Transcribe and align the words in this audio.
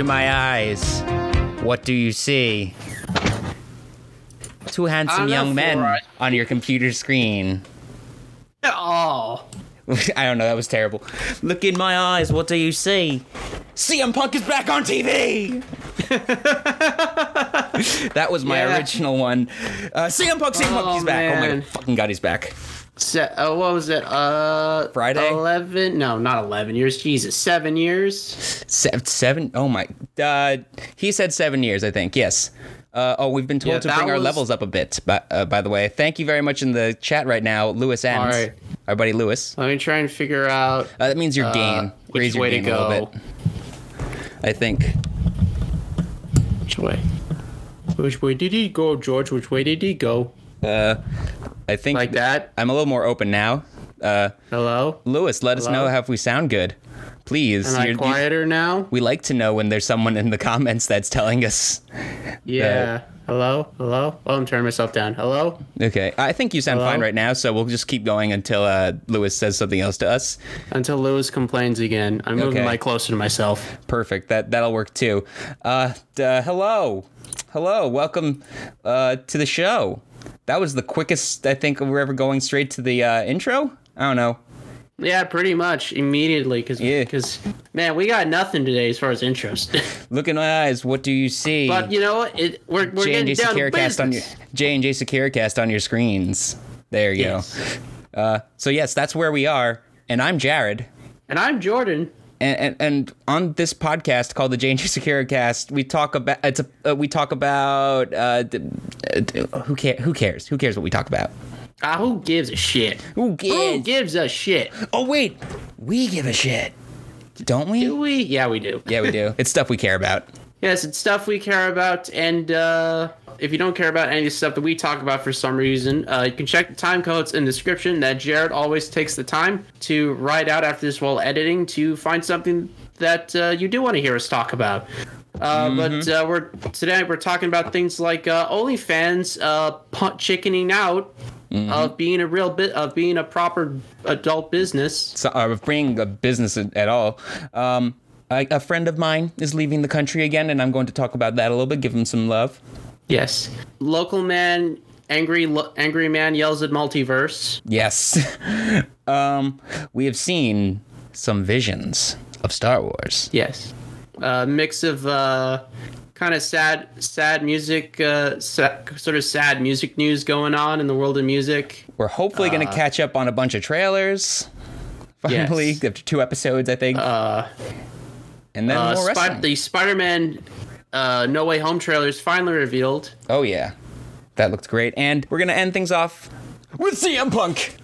Look 0.00 0.06
into 0.06 0.14
my 0.14 0.32
eyes. 0.32 1.02
What 1.62 1.84
do 1.84 1.92
you 1.92 2.12
see? 2.12 2.72
Two 4.68 4.86
handsome 4.86 5.28
young 5.28 5.54
men 5.54 5.98
on 6.18 6.32
your 6.32 6.46
computer 6.46 6.90
screen. 6.92 7.60
Oh, 8.64 9.44
I 10.16 10.24
don't 10.24 10.38
know, 10.38 10.44
that 10.44 10.56
was 10.56 10.68
terrible. 10.68 11.02
Look 11.42 11.64
in 11.64 11.76
my 11.76 11.98
eyes, 11.98 12.32
what 12.32 12.46
do 12.46 12.56
you 12.56 12.72
see? 12.72 13.26
CM 13.74 14.14
Punk 14.14 14.34
is 14.36 14.42
back 14.42 14.70
on 14.70 14.84
TV! 14.84 15.62
that 18.14 18.32
was 18.32 18.42
my 18.42 18.56
Yeah. 18.56 18.78
original 18.78 19.18
one. 19.18 19.50
Uh, 19.92 20.06
CM 20.06 20.38
Punk, 20.38 20.54
CM 20.54 20.70
Punk, 20.70 20.86
Oh, 20.86 20.94
he's 20.94 21.04
back. 21.04 21.36
Oh 21.36 21.40
my 21.56 21.60
fucking 21.60 21.94
god, 21.94 22.08
he's 22.08 22.20
back. 22.20 22.54
Se- 23.00 23.20
uh, 23.36 23.54
what 23.54 23.72
was 23.72 23.88
it? 23.88 24.04
Uh, 24.04 24.88
Friday? 24.88 25.26
Eleven? 25.30 25.96
No, 25.98 26.18
not 26.18 26.44
eleven 26.44 26.74
years. 26.76 27.02
Jesus, 27.02 27.34
seven 27.34 27.76
years. 27.76 28.20
Se- 28.66 28.90
seven? 29.04 29.50
Oh 29.54 29.68
my. 29.68 29.88
Uh, 30.22 30.58
he 30.96 31.10
said 31.10 31.32
seven 31.32 31.62
years, 31.62 31.82
I 31.82 31.90
think. 31.90 32.14
Yes. 32.14 32.50
Uh, 32.92 33.14
oh, 33.18 33.28
we've 33.30 33.46
been 33.46 33.58
told 33.60 33.74
Yeah, 33.84 33.92
to 33.92 33.96
bring 33.98 34.10
our 34.10 34.18
levels 34.18 34.50
up 34.50 34.62
a 34.62 34.66
bit. 34.66 34.98
By, 35.06 35.22
uh, 35.30 35.44
by 35.46 35.62
the 35.62 35.70
way, 35.70 35.88
thank 35.88 36.18
you 36.18 36.26
very 36.26 36.40
much 36.42 36.60
in 36.60 36.72
the 36.72 36.96
chat 37.00 37.26
right 37.26 37.42
now, 37.42 37.68
Luis 37.70 38.04
N. 38.04 38.18
All 38.18 38.26
right. 38.26 38.52
Our 38.88 38.96
buddy 38.96 39.12
Luis. 39.12 39.56
Let 39.56 39.68
me 39.68 39.78
try 39.78 39.98
and 39.98 40.10
figure 40.10 40.46
out 40.48 40.86
Uh, 40.98 41.08
that 41.08 41.16
means 41.16 41.36
your 41.36 41.52
gain. 41.52 41.92
which 42.08 42.20
Raise 42.20 42.34
your 42.34 42.42
way 42.42 42.50
to 42.50 42.56
gain 42.60 42.74
a 42.74 42.88
little 42.88 43.06
go. 43.06 43.12
bit. 43.12 43.22
I 44.42 44.52
think. 44.52 44.84
which 46.62 46.78
way. 46.78 46.98
Which 47.96 48.20
way 48.22 48.34
did 48.34 48.52
he 48.52 48.68
go, 48.68 48.96
George? 48.96 49.30
Which 49.30 49.50
way 49.50 49.62
did 49.64 49.82
he 49.82 49.94
go? 49.94 50.32
Uh, 50.62 50.96
I 51.70 51.76
think 51.76 51.96
Like 51.96 52.12
that? 52.12 52.52
I'm 52.58 52.68
a 52.68 52.72
little 52.72 52.86
more 52.88 53.04
open 53.04 53.30
now. 53.30 53.62
Uh, 54.02 54.30
Hello? 54.50 55.00
Luis, 55.04 55.42
let 55.42 55.56
us 55.58 55.68
know 55.68 55.86
how 55.88 55.98
if 56.00 56.08
we 56.08 56.16
sound 56.16 56.50
good, 56.50 56.74
please. 57.26 57.72
Am 57.72 57.80
I 57.80 57.84
You're- 57.84 57.92
you- 57.92 57.98
quieter 57.98 58.44
now? 58.46 58.86
we 58.90 58.98
like 59.00 59.22
to 59.22 59.34
know 59.34 59.54
when 59.54 59.68
there's 59.68 59.84
someone 59.84 60.16
in 60.16 60.30
the 60.30 60.38
comments 60.38 60.86
that's 60.86 61.08
telling 61.08 61.44
us. 61.44 61.80
Yeah. 62.44 63.02
Hello? 63.26 63.68
Hello? 63.78 64.16
Oh, 64.26 64.34
I'm 64.36 64.44
turning 64.46 64.64
myself 64.64 64.92
down. 64.92 65.14
Hello? 65.14 65.60
Okay, 65.80 66.12
I 66.18 66.32
think 66.32 66.52
you 66.54 66.60
sound 66.60 66.80
Hello? 66.80 66.90
fine 66.90 67.00
right 67.00 67.14
now, 67.14 67.32
so 67.34 67.52
we'll 67.52 67.66
just 67.66 67.86
keep 67.86 68.02
going 68.02 68.32
until 68.32 68.64
uh, 68.64 68.92
Luis 69.06 69.36
says 69.36 69.56
something 69.56 69.80
else 69.80 69.98
to 69.98 70.10
us. 70.10 70.38
Until 70.72 70.96
Luis 70.98 71.30
complains 71.30 71.78
again. 71.78 72.20
I'm 72.24 72.36
moving 72.36 72.56
Okay. 72.58 72.64
my 72.64 72.76
closer 72.76 73.12
to 73.12 73.16
myself. 73.16 73.78
Perfect. 73.86 74.30
That 74.30 74.50
that'll 74.50 74.72
work 74.72 74.92
too. 74.94 75.24
Uh, 75.62 75.92
uh, 76.18 76.42
hello, 76.42 77.04
hello. 77.52 77.86
Welcome 77.86 78.42
uh, 78.84 79.16
to 79.28 79.38
the 79.38 79.46
show. 79.46 80.00
That 80.46 80.60
was 80.60 80.74
the 80.74 80.82
quickest 80.82 81.46
I 81.46 81.54
think 81.54 81.80
we're 81.80 82.00
ever 82.00 82.12
going 82.12 82.40
straight 82.40 82.70
to 82.72 82.82
the 82.82 83.04
uh, 83.04 83.22
intro. 83.24 83.70
I 83.96 84.02
don't 84.02 84.16
know. 84.16 84.38
Yeah, 84.98 85.24
pretty 85.24 85.54
much 85.54 85.92
immediately. 85.94 86.60
Because, 86.60 86.80
Yeah. 86.80 87.04
Cause, 87.04 87.38
man, 87.72 87.94
we 87.94 88.06
got 88.06 88.28
nothing 88.28 88.64
today 88.66 88.90
as 88.90 88.98
far 88.98 89.10
as 89.10 89.22
intros. 89.22 89.70
Look 90.10 90.28
in 90.28 90.36
my 90.36 90.64
eyes. 90.64 90.84
What 90.84 91.02
do 91.02 91.10
you 91.12 91.28
see? 91.30 91.68
but 91.68 91.90
you 91.90 92.00
know 92.00 92.16
what? 92.18 92.38
It, 92.38 92.62
we're 92.66 92.90
we're 92.90 93.04
J 93.04 93.14
and 93.14 93.26
getting 93.26 93.44
down 93.44 93.54
to 93.54 94.02
on 94.02 94.12
your. 94.12 94.22
J 94.52 94.74
and 94.74 94.82
J 94.82 94.90
Securicast 94.90 95.60
on 95.60 95.70
your 95.70 95.80
screens. 95.80 96.56
There 96.90 97.12
you 97.14 97.24
Yes. 97.24 97.78
go. 98.14 98.20
Uh, 98.20 98.40
so 98.56 98.68
yes, 98.70 98.92
that's 98.92 99.14
where 99.14 99.30
we 99.32 99.46
are, 99.46 99.80
and 100.08 100.20
I'm 100.20 100.38
Jared. 100.38 100.84
And 101.28 101.38
I'm 101.38 101.60
Jordan. 101.60 102.10
And, 102.40 102.58
and, 102.58 102.76
and 102.80 103.12
on 103.28 103.52
this 103.54 103.74
podcast 103.74 104.34
called 104.34 104.52
the 104.52 104.56
J 104.56 104.70
and 104.70 105.28
Cast, 105.28 105.70
we 105.70 105.84
talk 105.84 106.14
about 106.14 106.38
it's 106.42 106.60
a 106.60 106.66
uh, 106.90 106.94
we 106.96 107.06
talk 107.08 107.32
about 107.32 108.12
uh, 108.14 108.42
d- 108.44 108.58
uh, 109.14 109.20
d- 109.20 109.44
who 109.64 109.76
care 109.76 109.94
who 109.96 110.12
cares 110.12 110.46
who 110.46 110.56
cares 110.58 110.76
what 110.76 110.82
we 110.82 110.90
talk 110.90 111.06
about. 111.08 111.30
Ah, 111.82 111.96
who 111.98 112.20
gives 112.20 112.50
a 112.50 112.56
shit? 112.56 113.00
Who 113.14 113.28
Who 113.30 113.36
gives? 113.36 113.84
gives 113.84 114.14
a 114.14 114.28
shit? 114.28 114.72
Oh 114.92 115.04
wait, 115.06 115.36
we 115.78 116.08
give 116.08 116.26
a 116.26 116.32
shit, 116.32 116.72
don't 117.36 117.68
we? 117.68 117.80
Do 117.80 117.96
we? 117.96 118.22
Yeah, 118.22 118.48
we 118.48 118.58
do. 118.60 118.82
Yeah, 118.86 119.00
we 119.02 119.10
do. 119.10 119.34
It's 119.38 119.50
stuff 119.50 119.68
we 119.70 119.76
care 119.76 119.94
about. 119.94 120.24
Yes, 120.62 120.84
it's 120.84 120.98
stuff 120.98 121.26
we 121.26 121.38
care 121.38 121.70
about, 121.70 122.10
and 122.10 122.50
uh, 122.50 123.08
if 123.40 123.52
you 123.52 123.58
don't 123.58 123.74
care 123.74 123.88
about 123.88 124.08
any 124.08 124.18
of 124.18 124.24
the 124.24 124.30
stuff 124.30 124.54
that 124.54 124.60
we 124.60 124.74
talk 124.74 125.02
about 125.02 125.22
for 125.22 125.32
some 125.32 125.56
reason, 125.56 126.08
uh, 126.08 126.22
you 126.22 126.32
can 126.32 126.46
check 126.46 126.68
the 126.68 126.74
time 126.74 127.02
codes 127.02 127.34
in 127.34 127.44
the 127.44 127.50
description. 127.50 128.00
That 128.00 128.14
Jared 128.14 128.52
always 128.52 128.88
takes 128.88 129.16
the 129.16 129.24
time 129.24 129.64
to 129.80 130.14
write 130.14 130.48
out 130.48 130.64
after 130.64 130.86
this 130.86 131.00
while 131.00 131.20
editing 131.20 131.66
to 131.66 131.96
find 131.96 132.24
something 132.24 132.68
that 132.96 133.34
uh, 133.34 133.50
you 133.58 133.68
do 133.68 133.82
want 133.82 133.94
to 133.96 134.00
hear 134.00 134.14
us 134.14 134.28
talk 134.28 134.52
about. 134.52 134.86
Uh, 135.40 135.74
But 135.74 136.08
uh, 136.08 136.26
we're 136.28 136.48
today 136.72 137.02
we're 137.02 137.16
talking 137.16 137.48
about 137.48 137.72
things 137.72 137.98
like 137.98 138.28
uh, 138.28 138.48
OnlyFans 138.48 139.38
uh, 139.40 140.10
chickening 140.16 140.70
out 140.70 141.14
of 141.52 141.96
being 141.96 142.20
a 142.20 142.26
real 142.26 142.50
bit 142.50 142.70
of 142.72 142.94
being 142.94 143.18
a 143.18 143.24
proper 143.24 143.76
adult 144.04 144.52
business. 144.52 144.96
So, 144.96 145.30
uh, 145.30 145.54
bringing 145.56 145.98
a 145.98 146.06
business 146.06 146.56
at 146.56 146.76
at 146.76 146.88
all. 146.88 147.18
Um, 147.54 147.94
I, 148.30 148.46
a 148.50 148.60
friend 148.60 148.86
of 148.86 148.96
mine 148.98 149.32
is 149.38 149.54
leaving 149.54 149.82
the 149.82 149.88
country 149.88 150.22
again, 150.22 150.50
and 150.50 150.62
I'm 150.62 150.70
going 150.70 150.86
to 150.86 150.92
talk 150.92 151.14
about 151.14 151.34
that 151.36 151.48
a 151.50 151.54
little 151.54 151.66
bit. 151.66 151.80
Give 151.80 151.92
him 151.92 152.04
some 152.04 152.28
love. 152.28 152.60
Yes, 153.10 153.50
local 153.80 154.22
man, 154.22 154.78
angry 155.08 155.46
lo- 155.46 155.72
angry 155.76 156.08
man 156.08 156.34
yells 156.34 156.62
at 156.62 156.70
multiverse. 156.70 157.60
Yes. 157.64 158.16
um, 159.06 159.60
we 159.92 160.04
have 160.06 160.16
seen 160.16 160.80
some 161.12 161.44
visions 161.44 162.16
of 162.42 162.52
Star 162.52 162.80
Wars. 162.80 163.28
Yes. 163.32 163.74
A 164.22 164.46
mix 164.46 164.82
of 164.84 165.06
uh, 165.06 165.64
kind 166.14 166.34
of 166.34 166.42
sad, 166.42 166.88
sad 167.02 167.42
music, 167.42 168.00
uh, 168.00 168.38
sa- 168.38 168.76
sort 168.96 169.16
of 169.16 169.24
sad 169.24 169.60
music 169.62 169.96
news 169.98 170.24
going 170.24 170.54
on 170.54 170.78
in 170.80 170.86
the 170.86 170.94
world 170.94 171.18
of 171.18 171.24
music. 171.24 171.84
We're 171.96 172.08
hopefully 172.08 172.48
going 172.50 172.66
to 172.66 172.72
catch 172.72 173.00
up 173.00 173.16
on 173.16 173.28
a 173.28 173.32
bunch 173.32 173.54
of 173.54 173.62
trailers. 173.62 174.48
Finally, 175.18 175.72
Yes. 175.72 175.84
after 175.84 176.02
two 176.02 176.22
episodes, 176.22 176.68
I 176.70 176.76
think. 176.76 176.96
Uh, 176.98 177.46
and 178.54 178.70
then 178.70 178.76
uh, 178.76 178.94
more 178.94 179.06
wrestling. 179.08 179.40
the 179.42 179.54
Spider-Man 179.54 180.38
uh, 180.92 181.26
No 181.28 181.44
Way 181.44 181.58
Home 181.58 181.78
trailer 181.78 182.08
is 182.08 182.20
finally 182.20 182.52
revealed. 182.54 183.14
oh 183.28 183.42
yeah, 183.42 183.72
that 184.36 184.50
looked 184.50 184.68
great. 184.68 184.94
And 184.96 185.26
we're 185.30 185.38
gonna 185.38 185.52
end 185.52 185.72
things 185.72 185.92
off 185.92 186.28
with 186.78 186.94
CM 186.94 187.32
Punk. 187.32 187.76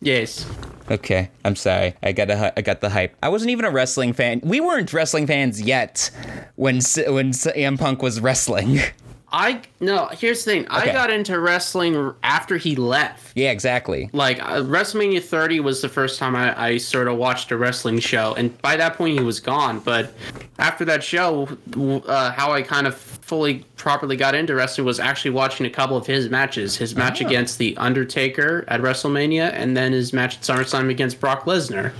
Yes. 0.00 0.46
Okay, 0.90 1.30
I'm 1.44 1.54
sorry. 1.54 1.94
I 2.02 2.10
got 2.12 2.30
a, 2.30 2.52
I 2.58 2.62
got 2.62 2.80
the 2.80 2.90
hype. 2.90 3.14
I 3.22 3.28
wasn't 3.28 3.50
even 3.52 3.64
a 3.64 3.70
wrestling 3.70 4.12
fan. 4.12 4.40
We 4.42 4.60
weren't 4.60 4.92
wrestling 4.92 5.26
fans 5.28 5.62
yet 5.62 6.10
when 6.56 6.76
when 6.76 7.30
CM 7.32 7.78
Punk 7.78 8.02
was 8.02 8.20
wrestling. 8.20 8.80
I 9.32 9.62
no. 9.80 10.06
Here's 10.08 10.44
the 10.44 10.50
thing. 10.52 10.66
Okay. 10.66 10.90
I 10.90 10.92
got 10.92 11.10
into 11.10 11.38
wrestling 11.38 12.12
after 12.22 12.56
he 12.56 12.74
left. 12.76 13.32
yeah, 13.36 13.50
exactly. 13.50 14.10
Like 14.12 14.42
uh, 14.42 14.62
WrestleMania 14.62 15.22
30 15.22 15.60
was 15.60 15.82
the 15.82 15.88
first 15.88 16.18
time 16.18 16.34
I, 16.34 16.60
I 16.60 16.76
sort 16.78 17.06
of 17.08 17.16
watched 17.16 17.50
a 17.52 17.56
wrestling 17.56 18.00
show, 18.00 18.34
and 18.34 18.60
by 18.62 18.76
that 18.76 18.96
point 18.96 19.16
he 19.18 19.24
was 19.24 19.38
gone. 19.40 19.78
But 19.80 20.12
after 20.58 20.84
that 20.86 21.04
show, 21.04 21.48
uh, 21.76 22.32
how 22.32 22.52
I 22.52 22.62
kind 22.62 22.86
of 22.86 22.96
fully 22.96 23.64
properly 23.76 24.16
got 24.16 24.34
into 24.34 24.54
wrestling 24.56 24.84
was 24.84 24.98
actually 24.98 25.30
watching 25.30 25.64
a 25.64 25.70
couple 25.70 25.96
of 25.96 26.06
his 26.06 26.28
matches. 26.28 26.76
His 26.76 26.96
match 26.96 27.22
Ah. 27.22 27.26
against 27.26 27.58
the 27.58 27.76
Undertaker 27.76 28.64
at 28.66 28.80
WrestleMania, 28.80 29.52
and 29.54 29.76
then 29.76 29.92
his 29.92 30.12
match 30.12 30.36
at 30.36 30.42
SummerSlam 30.42 30.90
against 30.90 31.20
Brock 31.20 31.44
Lesnar. 31.44 31.92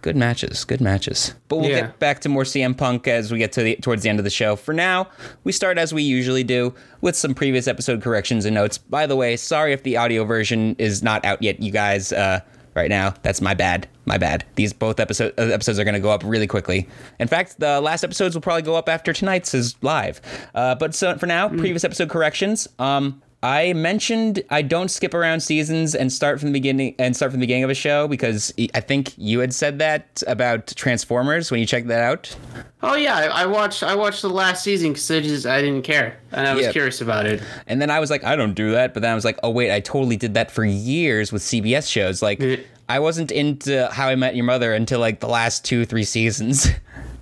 Good 0.00 0.16
matches, 0.16 0.64
good 0.64 0.80
matches. 0.80 1.34
But 1.48 1.56
we'll 1.56 1.70
Yeah. 1.70 1.80
get 1.80 1.98
back 1.98 2.20
to 2.20 2.28
more 2.28 2.44
CM 2.44 2.74
Punk 2.76 3.08
as 3.08 3.32
we 3.32 3.38
get 3.38 3.50
to 3.52 3.62
the 3.64 3.76
towards 3.76 4.04
the 4.04 4.08
end 4.08 4.20
of 4.20 4.24
the 4.24 4.30
show. 4.30 4.54
For 4.54 4.72
now, 4.72 5.08
we 5.42 5.50
start 5.50 5.76
as 5.76 5.92
we 5.92 6.02
usually 6.04 6.44
do 6.44 6.72
with 7.00 7.16
some 7.16 7.34
previous 7.34 7.66
episode 7.66 8.00
corrections 8.00 8.44
and 8.44 8.54
notes. 8.54 8.78
By 8.78 9.06
the 9.06 9.16
way, 9.16 9.36
sorry 9.36 9.72
if 9.72 9.82
the 9.82 9.96
audio 9.96 10.24
version 10.24 10.76
is 10.78 11.02
not 11.02 11.24
out 11.24 11.42
yet, 11.42 11.60
you 11.60 11.72
guys. 11.72 12.12
Uh, 12.12 12.40
right 12.76 12.88
now, 12.88 13.12
that's 13.22 13.40
my 13.40 13.54
bad. 13.54 13.88
My 14.04 14.18
bad. 14.18 14.44
These 14.54 14.72
both 14.72 15.00
episode, 15.00 15.34
uh, 15.36 15.42
episodes 15.42 15.80
are 15.80 15.84
going 15.84 15.94
to 15.94 16.00
go 16.00 16.10
up 16.10 16.22
really 16.24 16.46
quickly. 16.46 16.88
In 17.18 17.26
fact, 17.26 17.58
the 17.58 17.80
last 17.80 18.04
episodes 18.04 18.36
will 18.36 18.40
probably 18.42 18.62
go 18.62 18.76
up 18.76 18.88
after 18.88 19.12
tonight's 19.12 19.52
is 19.52 19.74
live. 19.82 20.20
Uh, 20.54 20.76
but 20.76 20.94
so 20.94 21.18
for 21.18 21.26
now, 21.26 21.48
previous 21.48 21.82
episode 21.82 22.08
corrections. 22.08 22.68
Um, 22.78 23.20
I 23.42 23.72
mentioned 23.72 24.42
I 24.50 24.62
don't 24.62 24.90
skip 24.90 25.14
around 25.14 25.40
seasons 25.40 25.94
and 25.94 26.12
start 26.12 26.40
from 26.40 26.48
the 26.48 26.52
beginning 26.52 26.96
and 26.98 27.14
start 27.14 27.30
from 27.30 27.38
the 27.38 27.44
beginning 27.44 27.62
of 27.62 27.70
a 27.70 27.74
show 27.74 28.08
because 28.08 28.52
I 28.74 28.80
think 28.80 29.12
you 29.16 29.38
had 29.38 29.54
said 29.54 29.78
that 29.78 30.22
about 30.26 30.66
Transformers 30.74 31.50
when 31.50 31.60
you 31.60 31.66
checked 31.66 31.86
that 31.86 32.02
out. 32.02 32.36
Oh 32.82 32.96
yeah, 32.96 33.14
I, 33.16 33.42
I 33.42 33.46
watched 33.46 33.84
I 33.84 33.94
watched 33.94 34.22
the 34.22 34.28
last 34.30 34.64
season 34.64 34.90
because 34.92 35.08
I 35.10 35.20
just 35.20 35.46
I 35.46 35.60
didn't 35.62 35.82
care, 35.82 36.18
and 36.32 36.48
I 36.48 36.54
was 36.54 36.64
Yeah. 36.66 36.72
curious 36.72 37.00
about 37.00 37.26
it. 37.26 37.40
And 37.68 37.80
then 37.80 37.90
I 37.90 38.00
was 38.00 38.10
like, 38.10 38.24
I 38.24 38.34
don't 38.34 38.54
do 38.54 38.72
that. 38.72 38.92
But 38.92 39.02
then 39.02 39.12
I 39.12 39.14
was 39.14 39.24
like, 39.24 39.38
oh 39.44 39.50
wait, 39.50 39.72
I 39.72 39.78
totally 39.80 40.16
did 40.16 40.34
that 40.34 40.50
for 40.50 40.64
years 40.64 41.32
with 41.32 41.42
CBS 41.42 41.88
shows. 41.90 42.20
Like 42.22 42.42
I 42.88 42.98
wasn't 42.98 43.30
into 43.30 43.86
How 43.92 44.08
I 44.08 44.16
Met 44.16 44.34
Your 44.34 44.46
Mother 44.46 44.72
until 44.74 44.98
like 44.98 45.20
the 45.20 45.28
last 45.28 45.64
two, 45.64 45.84
three 45.84 46.04
seasons. 46.04 46.68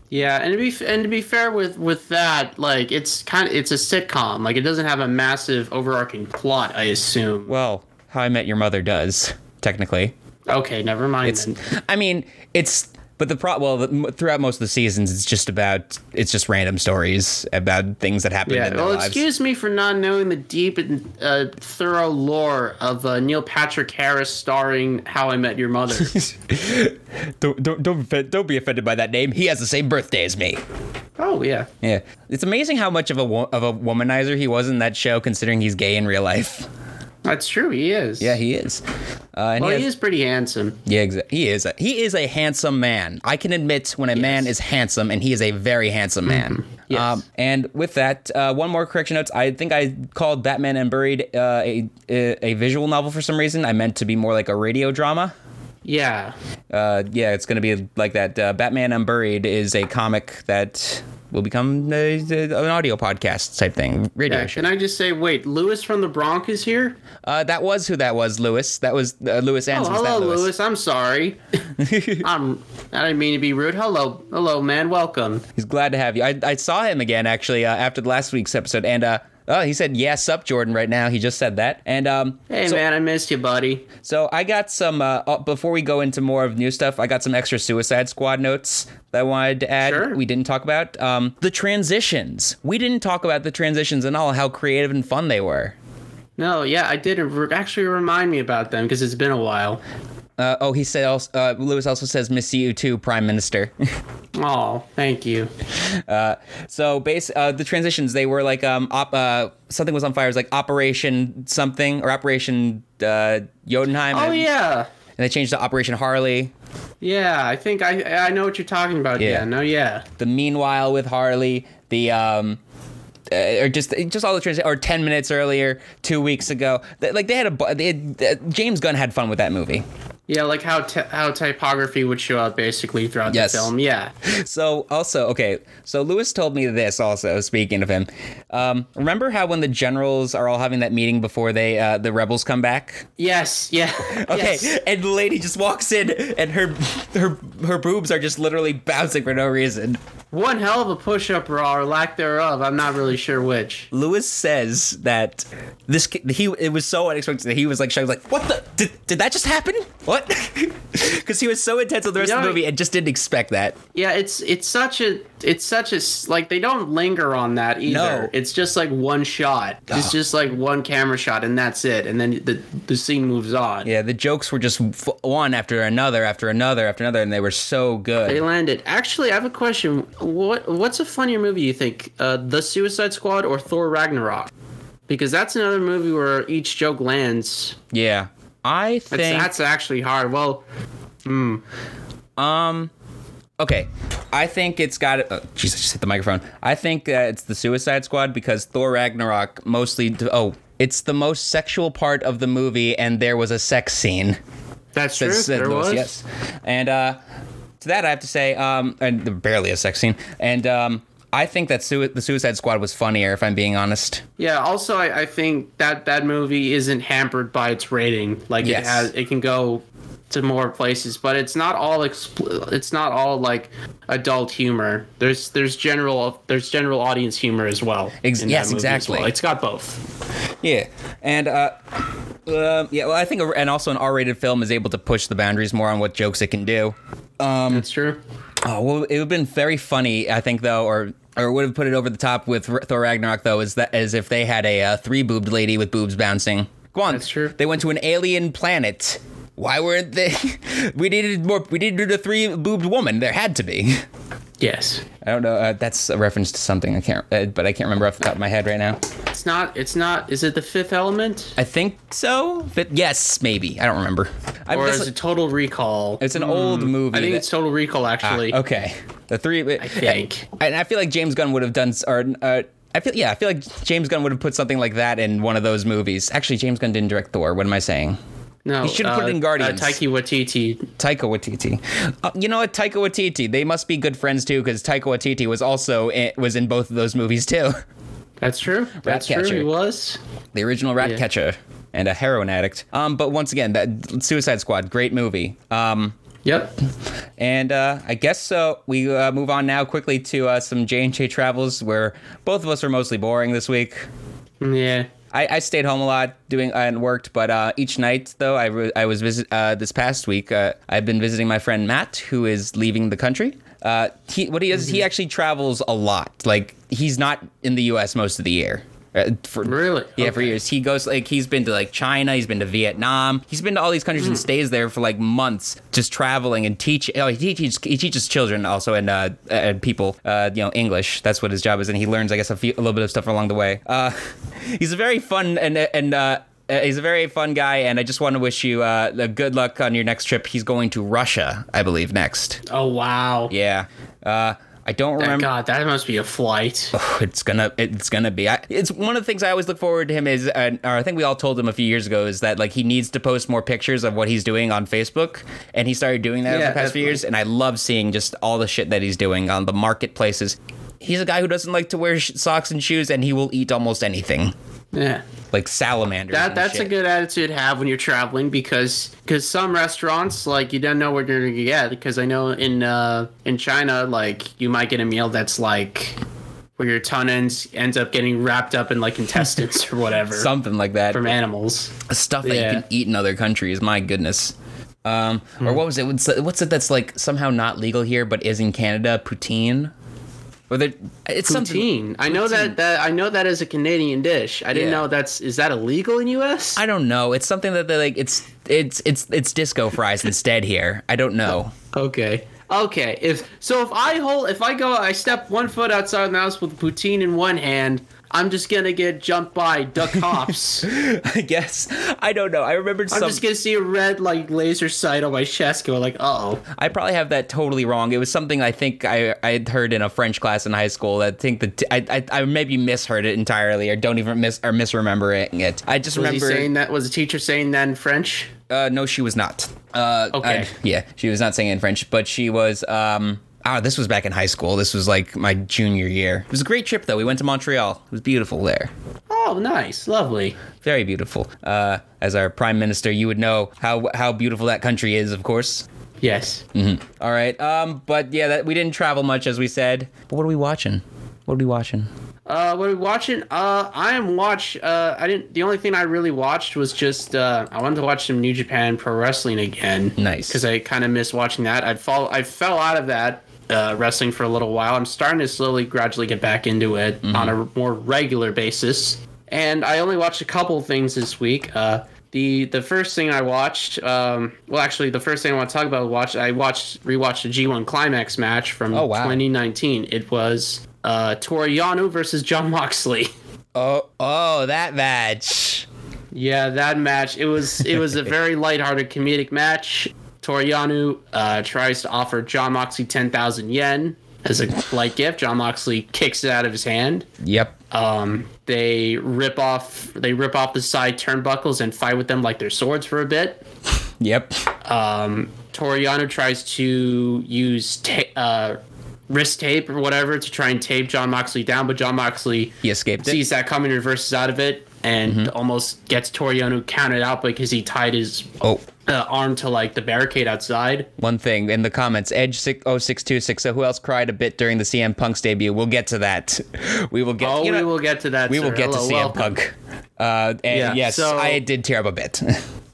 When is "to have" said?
75.92-76.16, 367.50-367.78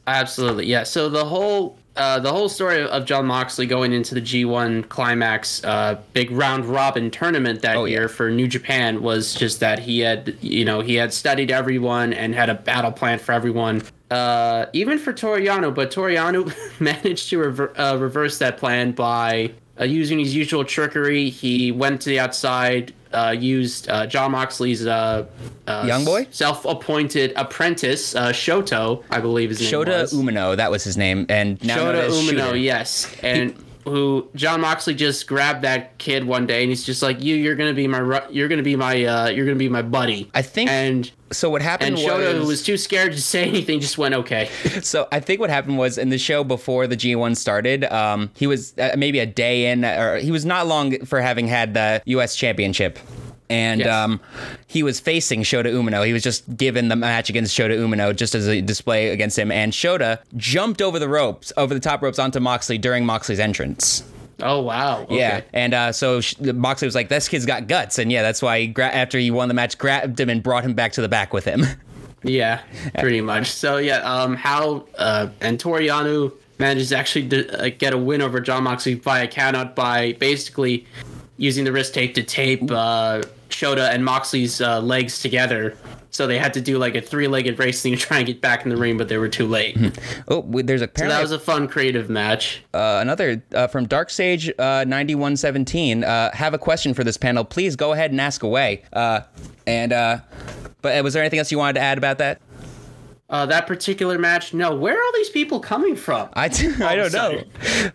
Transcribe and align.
Absolutely, 0.06 0.66
yeah. 0.66 0.82
So 0.82 1.08
the 1.08 1.24
whole 1.24 1.78
uh, 1.94 2.18
the 2.18 2.32
whole 2.32 2.48
story 2.48 2.82
of 2.82 3.04
John 3.04 3.24
Moxley 3.26 3.66
going 3.66 3.92
into 3.92 4.16
the 4.16 4.20
G1 4.20 4.88
Climax 4.88 5.62
uh, 5.62 6.00
big 6.12 6.32
round 6.32 6.64
robin 6.64 7.08
tournament 7.08 7.62
that 7.62 7.76
Oh, 7.76 7.84
yeah. 7.84 7.98
year 8.00 8.08
for 8.08 8.28
New 8.28 8.48
Japan 8.48 9.00
was 9.02 9.32
just 9.32 9.60
that 9.60 9.78
he 9.78 10.00
had 10.00 10.36
you 10.40 10.64
know 10.64 10.80
he 10.80 10.96
had 10.96 11.12
studied 11.12 11.52
everyone 11.52 12.12
and 12.12 12.34
had 12.34 12.50
a 12.50 12.54
battle 12.54 12.90
plan 12.90 13.20
for 13.20 13.30
everyone. 13.30 13.82
Uh, 14.12 14.66
even 14.74 14.98
for 14.98 15.12
Toru 15.12 15.40
Yano, 15.42 15.74
but 15.74 15.90
Toru 15.90 16.14
Yano 16.14 16.52
managed 16.80 17.30
to 17.30 17.38
rever- 17.38 17.72
uh, 17.80 17.96
reverse 17.96 18.36
that 18.38 18.58
plan 18.58 18.92
by 18.92 19.50
uh, 19.80 19.84
using 19.84 20.18
his 20.18 20.34
usual 20.34 20.64
trickery. 20.64 21.30
He 21.30 21.72
went 21.72 22.02
to 22.02 22.10
the 22.10 22.20
outside, 22.20 22.92
uh, 23.14 23.34
used 23.38 23.88
uh, 23.88 24.06
John 24.06 24.32
Moxley's 24.32 24.86
uh, 24.86 25.24
uh, 25.66 25.84
Young 25.86 26.04
boy? 26.04 26.26
self-appointed 26.30 27.32
apprentice, 27.36 28.14
uh, 28.14 28.32
Shoto, 28.32 29.02
I 29.10 29.20
believe 29.20 29.48
his 29.48 29.60
name 29.62 29.70
shota 29.72 30.02
was. 30.02 30.12
umino 30.12 30.56
that 30.56 30.70
was 30.70 30.84
his 30.84 30.96
name 30.98 31.24
and 31.30 31.62
now 31.64 31.78
Shota 31.78 32.08
Umino, 32.10 32.30
Shooter. 32.30 32.56
yes, 32.56 33.14
and 33.22 33.54
who 33.84 34.28
John 34.34 34.60
Moxley 34.60 34.94
just 34.94 35.26
grabbed 35.26 35.62
that 35.62 35.98
kid 35.98 36.24
one 36.24 36.46
day, 36.46 36.62
and 36.62 36.70
he's 36.70 36.84
just 36.84 37.02
like, 37.02 37.22
"You, 37.22 37.36
you're 37.36 37.54
gonna 37.54 37.72
be 37.74 37.86
my, 37.86 38.22
you're 38.30 38.48
gonna 38.48 38.62
be 38.62 38.76
my, 38.76 39.04
uh, 39.04 39.28
you're 39.28 39.46
gonna 39.46 39.56
be 39.56 39.68
my 39.68 39.82
buddy." 39.82 40.30
i 40.34 40.42
think 40.42 40.70
and 40.70 41.10
so 41.30 41.48
what 41.48 41.62
happened 41.62 41.96
and 41.96 41.98
Shota, 41.98 42.32
who 42.32 42.40
was, 42.40 42.48
was 42.48 42.62
too 42.62 42.76
scared 42.76 43.12
to 43.12 43.20
say 43.22 43.44
anything, 43.44 43.80
just 43.80 43.98
went, 43.98 44.14
"Okay." 44.14 44.48
so 44.82 45.08
i 45.12 45.20
think 45.20 45.40
what 45.40 45.50
happened 45.50 45.78
was 45.78 45.98
in 45.98 46.08
the 46.10 46.18
show 46.18 46.44
before 46.44 46.86
the 46.86 46.96
g1 46.96 47.36
started 47.36 47.84
um 47.84 48.30
he 48.34 48.46
was 48.46 48.76
uh, 48.78 48.94
maybe 48.96 49.18
a 49.18 49.26
day 49.26 49.70
in 49.70 49.84
or 49.84 50.16
he 50.16 50.30
was 50.30 50.44
not 50.44 50.66
long 50.66 51.04
for 51.04 51.20
having 51.20 51.46
had 51.46 51.74
the 51.74 52.02
us 52.06 52.36
championship 52.36 52.98
and 53.52 53.80
Yes. 53.80 53.88
um, 53.88 54.20
he 54.66 54.82
was 54.82 54.98
facing 55.00 55.42
Shota 55.42 55.66
Umino. 55.66 56.06
He 56.06 56.12
was 56.12 56.22
just 56.22 56.56
given 56.56 56.88
the 56.88 56.96
match 56.96 57.28
against 57.30 57.56
Shota 57.56 57.76
Umino 57.78 58.14
just 58.16 58.34
as 58.34 58.48
a 58.48 58.60
display 58.60 59.10
against 59.10 59.38
him. 59.38 59.50
And 59.52 59.72
Shota 59.72 60.18
jumped 60.36 60.80
over 60.80 60.98
the 60.98 61.08
ropes, 61.08 61.52
over 61.56 61.74
the 61.74 61.80
top 61.80 62.02
ropes 62.02 62.18
onto 62.18 62.40
Moxley 62.40 62.78
during 62.78 63.04
Moxley's 63.04 63.40
entrance. 63.40 64.02
Oh 64.40 64.60
wow. 64.62 65.02
Okay. 65.02 65.18
Yeah, 65.18 65.40
and 65.52 65.72
uh, 65.74 65.92
so 65.92 66.20
Moxley 66.40 66.86
was 66.86 66.94
like, 66.96 67.08
"This 67.08 67.28
kid's 67.28 67.46
got 67.46 67.68
guts," 67.68 67.98
and 67.98 68.10
yeah, 68.10 68.22
that's 68.22 68.42
why 68.42 68.60
he 68.60 68.66
gra- 68.66 68.86
after 68.86 69.16
he 69.18 69.30
won 69.30 69.46
the 69.46 69.54
match, 69.54 69.78
grabbed 69.78 70.18
him 70.18 70.28
and 70.30 70.42
brought 70.42 70.64
him 70.64 70.74
back 70.74 70.92
to 70.94 71.00
the 71.00 71.08
back 71.08 71.32
with 71.32 71.44
him. 71.44 71.64
Yeah, 72.24 72.60
pretty 72.98 73.20
much. 73.20 73.50
So 73.50 73.78
yeah, 73.78 73.96
um, 73.98 74.36
how 74.36 74.84
uh, 74.96 75.30
and 75.40 75.58
Toru 75.58 75.80
Yano 75.82 76.30
manages 76.60 76.92
actually 76.92 77.28
to 77.30 77.64
uh, 77.66 77.70
get 77.76 77.92
a 77.92 77.98
win 77.98 78.22
over 78.22 78.38
John 78.40 78.62
Moxley 78.62 78.94
via 78.94 79.26
countout 79.26 79.74
by 79.74 80.12
basically 80.12 80.86
using 81.36 81.64
the 81.64 81.72
wrist 81.72 81.94
tape 81.94 82.14
to 82.14 82.22
tape 82.22 82.70
uh, 82.70 83.22
Shota 83.52 83.88
and 83.92 84.04
Moxley's 84.04 84.60
uh, 84.60 84.80
legs 84.80 85.20
together. 85.20 85.76
So 86.10 86.26
they 86.26 86.38
had 86.38 86.52
to 86.54 86.60
do 86.60 86.76
like 86.76 86.94
a 86.94 87.00
three-legged 87.00 87.58
race 87.58 87.80
thing 87.80 87.92
to 87.94 87.98
try 87.98 88.18
and 88.18 88.26
get 88.26 88.42
back 88.42 88.64
in 88.64 88.68
the 88.70 88.76
ring, 88.76 88.98
but 88.98 89.08
they 89.08 89.16
were 89.16 89.28
too 89.30 89.46
late. 89.46 89.78
Oh, 90.28 90.42
there's 90.42 90.80
there's 90.80 90.90
So 90.94 91.08
that 91.08 91.22
was 91.22 91.32
a 91.32 91.38
fun, 91.38 91.68
creative 91.68 92.10
match. 92.10 92.62
uh, 92.74 92.98
another 93.00 93.42
uh, 93.54 93.66
from 93.68 93.86
Dark 93.86 94.10
Sage 94.10 94.50
uh, 94.58 94.84
9117. 94.86 96.04
Uh, 96.04 96.30
have 96.34 96.52
a 96.52 96.58
question 96.58 96.92
for 96.92 97.02
this 97.02 97.16
panel. 97.16 97.44
Please 97.44 97.76
go 97.76 97.92
ahead 97.92 98.10
and 98.10 98.20
ask 98.20 98.42
away. 98.42 98.82
Uh, 98.92 99.20
and 99.66 99.92
uh, 99.94 100.18
but 100.82 101.02
was 101.02 101.14
there 101.14 101.22
anything 101.22 101.38
else 101.38 101.50
you 101.50 101.56
wanted 101.58 101.74
to 101.74 101.80
add 101.80 101.96
about 101.96 102.18
that? 102.18 102.40
Uh, 103.30 103.46
that 103.46 103.66
particular 103.66 104.18
match, 104.18 104.52
no. 104.52 104.74
Where 104.76 104.94
are 104.94 105.02
all 105.02 105.12
these 105.14 105.30
people 105.30 105.60
coming 105.60 105.96
from? 105.96 106.28
I, 106.34 106.50
t- 106.50 106.68
I 106.84 106.94
don't 106.94 107.12
know. 107.14 107.42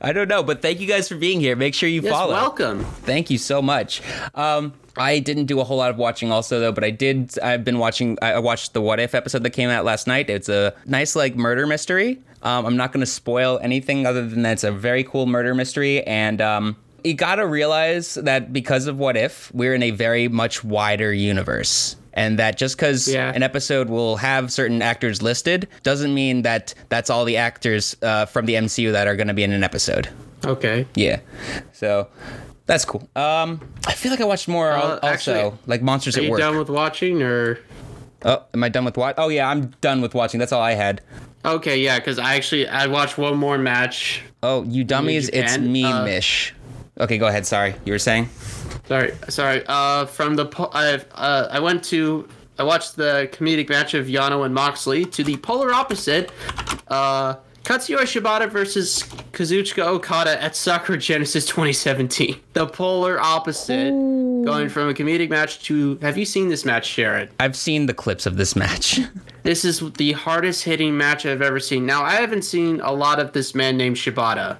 I 0.01 0.11
don't 0.11 0.27
know. 0.27 0.41
But 0.41 0.63
thank 0.63 0.79
you 0.79 0.87
guys 0.87 1.07
for 1.07 1.13
being 1.15 1.39
here. 1.39 1.55
Make 1.55 1.75
sure 1.75 1.87
you 1.87 2.01
Yes, 2.01 2.11
follow. 2.11 2.33
welcome. 2.33 2.83
Thank 3.03 3.29
you 3.29 3.37
so 3.37 3.61
much. 3.61 4.01
Um, 4.33 4.73
I 4.99 5.19
didn't 5.19 5.45
do 5.45 5.59
a 5.59 5.63
whole 5.63 5.77
lot 5.77 5.89
of 5.89 5.97
watching 5.97 6.31
also 6.31 6.59
though, 6.59 6.71
but 6.71 6.83
I 6.83 6.89
did. 6.91 7.37
I've 7.39 7.63
been 7.63 7.79
watching. 7.79 8.17
I 8.21 8.39
watched 8.39 8.73
the 8.73 8.81
What 8.81 8.99
If 8.99 9.13
episode 9.15 9.43
that 9.43 9.51
came 9.51 9.69
out 9.69 9.85
last 9.85 10.07
night. 10.07 10.29
It's 10.29 10.49
a 10.49 10.73
nice 10.85 11.15
like 11.15 11.35
murder 11.35 11.65
mystery. 11.67 12.19
Um, 12.43 12.65
I'm 12.65 12.77
not 12.77 12.91
going 12.93 13.01
to 13.01 13.11
spoil 13.11 13.59
anything 13.63 14.05
other 14.05 14.27
than 14.27 14.43
that 14.43 14.53
it's 14.53 14.63
a 14.63 14.71
very 14.71 15.03
cool 15.03 15.25
murder 15.25 15.55
mystery, 15.55 16.03
and 16.05 16.39
um, 16.41 16.75
you 17.03 17.13
got 17.15 17.35
to 17.35 17.47
realize 17.47 18.15
that 18.15 18.53
because 18.53 18.85
of 18.87 18.99
What 18.99 19.17
If, 19.17 19.51
we're 19.53 19.73
in 19.73 19.83
a 19.83 19.91
very 19.91 20.27
much 20.27 20.63
wider 20.63 21.11
universe. 21.13 21.95
And 22.13 22.39
that 22.39 22.57
just 22.57 22.75
because 22.77 23.07
Yeah. 23.07 23.31
an 23.33 23.43
episode 23.43 23.89
will 23.89 24.17
have 24.17 24.51
certain 24.51 24.81
actors 24.81 25.21
listed 25.21 25.67
doesn't 25.83 26.13
mean 26.15 26.41
that 26.41 26.73
that's 26.89 27.11
all 27.11 27.25
the 27.25 27.37
actors 27.37 27.95
uh, 28.01 28.25
from 28.25 28.47
the 28.47 28.55
MCU 28.55 28.91
that 28.91 29.05
are 29.07 29.15
going 29.15 29.27
to 29.27 29.35
be 29.35 29.43
in 29.43 29.51
an 29.53 29.63
episode. 29.63 30.09
Okay. 30.43 30.87
Yeah. 30.95 31.19
So 31.73 32.07
that's 32.67 32.85
cool. 32.85 33.07
Um, 33.15 33.59
I 33.87 33.93
feel 33.93 34.11
like 34.11 34.21
I 34.21 34.25
watched 34.25 34.47
more 34.47 34.71
Uh, 34.71 34.99
also, 34.99 35.07
actually, 35.07 35.53
like 35.65 35.81
Monsters 35.81 36.15
Are 36.17 36.19
at 36.19 36.25
you 36.25 36.31
Work. 36.31 36.39
done 36.39 36.57
with 36.57 36.69
watching, 36.69 37.23
or? 37.23 37.59
oh, 38.25 38.43
am 38.53 38.63
I 38.63 38.69
done 38.69 38.85
with 38.85 38.97
what? 38.97 39.15
Oh 39.17 39.29
yeah, 39.29 39.49
I'm 39.49 39.73
done 39.81 40.01
with 40.01 40.13
watching. 40.13 40.39
That's 40.39 40.51
all 40.51 40.61
I 40.61 40.73
had. 40.73 41.01
Okay, 41.45 41.79
yeah, 41.81 41.97
because 41.97 42.19
I 42.19 42.35
actually 42.35 42.67
I 42.67 42.87
watched 42.87 43.17
one 43.17 43.37
more 43.37 43.57
match. 43.57 44.21
Oh, 44.43 44.63
you 44.63 44.83
dummies! 44.83 45.29
It's 45.29 45.57
me, 45.57 45.83
uh, 45.83 46.03
Mish. 46.03 46.53
Okay, 46.99 47.17
go 47.17 47.27
ahead. 47.27 47.45
Sorry, 47.45 47.75
you 47.85 47.93
were 47.93 47.99
saying. 47.99 48.29
Sorry, 48.87 49.13
sorry. 49.29 49.63
Uh, 49.67 50.05
from 50.05 50.35
the 50.35 50.45
po- 50.45 50.69
I 50.73 50.95
uh, 51.15 51.47
I 51.51 51.59
went 51.59 51.83
to 51.85 52.27
I 52.59 52.63
watched 52.63 52.95
the 52.95 53.29
comedic 53.31 53.69
match 53.69 53.93
of 53.93 54.07
Yano 54.07 54.45
and 54.45 54.53
Moxley 54.53 55.05
to 55.05 55.23
the 55.23 55.37
polar 55.37 55.73
opposite. 55.73 56.31
Uh, 56.87 57.35
Katsuya 57.67 58.03
Shibata 58.03 58.49
versus 58.49 59.03
Kazuchika 59.33 59.83
Okada 59.83 60.41
at 60.41 60.55
Sakura 60.55 60.97
Genesis 60.97 61.45
2017. 61.47 62.39
The 62.53 62.65
polar 62.65 63.19
opposite, 63.19 63.91
going 64.45 64.69
from 64.69 64.87
a 64.87 64.93
comedic 64.93 65.29
match 65.29 65.61
to. 65.65 65.97
Have 65.97 66.17
you 66.17 66.23
seen 66.23 66.47
this 66.47 66.63
match, 66.63 66.95
Jared? 66.95 67.29
I've 67.41 67.57
seen 67.57 67.87
the 67.87 67.93
clips 67.93 68.25
of 68.25 68.37
this 68.37 68.55
match. 68.55 69.01
This 69.43 69.63
is 69.63 69.79
the 69.93 70.11
hardest 70.11 70.65
hitting 70.65 70.97
match 70.97 71.25
I've 71.25 71.41
ever 71.41 71.61
seen. 71.61 71.85
Now 71.85 72.03
I 72.03 72.15
haven't 72.15 72.41
seen 72.41 72.81
a 72.81 72.91
lot 72.91 73.17
of 73.17 73.31
this 73.31 73.55
man 73.55 73.77
named 73.77 73.95
Shibata, 73.95 74.57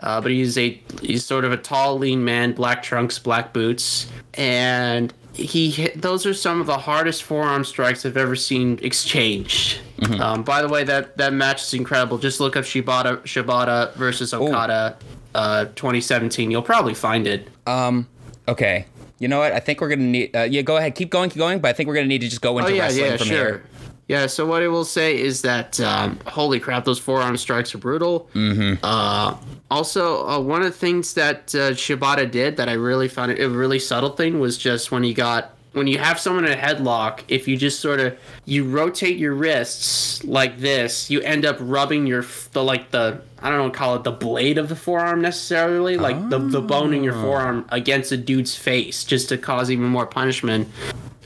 uh, 0.00 0.20
but 0.20 0.30
he's 0.30 0.58
a 0.58 0.78
he's 1.00 1.24
sort 1.24 1.46
of 1.46 1.52
a 1.52 1.56
tall, 1.56 1.96
lean 1.98 2.22
man, 2.22 2.52
black 2.52 2.82
trunks, 2.82 3.18
black 3.18 3.54
boots, 3.54 4.06
and 4.34 5.14
he 5.34 5.70
hit, 5.70 6.00
those 6.00 6.24
are 6.26 6.34
some 6.34 6.60
of 6.60 6.66
the 6.66 6.78
hardest 6.78 7.22
forearm 7.24 7.64
strikes 7.64 8.06
I've 8.06 8.16
ever 8.16 8.36
seen 8.36 8.78
exchanged. 8.82 9.80
Um, 10.20 10.42
by 10.42 10.60
the 10.62 10.68
way, 10.68 10.84
that 10.84 11.16
that 11.18 11.32
match 11.32 11.62
is 11.62 11.74
incredible. 11.74 12.18
Just 12.18 12.38
look 12.40 12.56
up 12.56 12.64
Shibata 12.64 13.18
Shibata 13.22 13.94
versus 13.94 14.34
Okada, 14.34 14.96
uh, 15.34 15.64
2017. 15.76 16.50
You'll 16.50 16.62
probably 16.62 16.94
find 16.94 17.26
it. 17.26 17.48
um. 17.66 18.06
Okay. 18.46 18.84
You 19.20 19.28
know 19.28 19.38
what? 19.38 19.52
I 19.52 19.60
think 19.60 19.80
we're 19.80 19.88
gonna 19.88 20.02
need. 20.02 20.36
Uh, 20.36 20.40
yeah, 20.42 20.60
go 20.62 20.76
ahead. 20.76 20.94
Keep 20.94 21.08
going. 21.10 21.30
Keep 21.30 21.38
going. 21.38 21.60
But 21.60 21.68
I 21.68 21.72
think 21.72 21.86
we're 21.86 21.94
gonna 21.94 22.08
need 22.08 22.20
to 22.20 22.28
just 22.28 22.42
go 22.42 22.58
into 22.58 22.70
Oh 22.70 22.74
yeah, 22.74 22.82
wrestling 22.82 23.04
yeah, 23.06 23.16
from 23.16 23.26
sure. 23.28 23.36
here. 23.36 23.64
Yeah, 24.08 24.26
so 24.26 24.44
what 24.44 24.62
I 24.62 24.68
will 24.68 24.84
say 24.84 25.18
is 25.18 25.42
that 25.42 25.80
um, 25.80 26.18
holy 26.26 26.60
crap, 26.60 26.84
those 26.84 26.98
forearm 26.98 27.36
strikes 27.38 27.74
are 27.74 27.78
brutal. 27.78 28.28
Mm-hmm. 28.34 28.84
Uh, 28.84 29.36
also, 29.70 30.28
uh, 30.28 30.40
one 30.40 30.60
of 30.60 30.66
the 30.66 30.78
things 30.78 31.14
that 31.14 31.54
uh, 31.54 31.72
Shibata 31.72 32.30
did 32.30 32.58
that 32.58 32.68
I 32.68 32.74
really 32.74 33.08
found 33.08 33.32
it 33.32 33.40
a 33.40 33.48
really 33.48 33.78
subtle 33.78 34.10
thing 34.10 34.40
was 34.40 34.58
just 34.58 34.92
when 34.92 35.02
he 35.02 35.14
got 35.14 35.52
when 35.74 35.88
you 35.88 35.98
have 35.98 36.20
someone 36.20 36.44
in 36.44 36.52
a 36.52 36.56
headlock, 36.56 37.20
if 37.26 37.48
you 37.48 37.56
just 37.56 37.80
sort 37.80 37.98
of 37.98 38.16
you 38.44 38.64
rotate 38.64 39.18
your 39.18 39.34
wrists 39.34 40.22
like 40.24 40.58
this, 40.58 41.10
you 41.10 41.20
end 41.22 41.44
up 41.44 41.56
rubbing 41.60 42.06
your 42.06 42.24
the 42.52 42.62
like 42.62 42.90
the 42.90 43.20
I 43.44 43.50
don't 43.50 43.58
know 43.58 43.70
call 43.70 43.94
it 43.94 44.04
the 44.04 44.10
blade 44.10 44.58
of 44.58 44.68
the 44.68 44.76
forearm 44.76 45.20
necessarily, 45.20 45.96
like 45.96 46.30
the 46.30 46.38
the 46.38 46.62
bone 46.62 46.92
in 46.94 47.04
your 47.04 47.14
ah. 47.14 47.22
forearm 47.22 47.66
against 47.68 48.10
a 48.10 48.16
dude's 48.16 48.56
face, 48.56 49.04
just 49.04 49.28
to 49.28 49.38
cause 49.38 49.70
even 49.70 49.84
more 49.84 50.06
punishment 50.06 50.68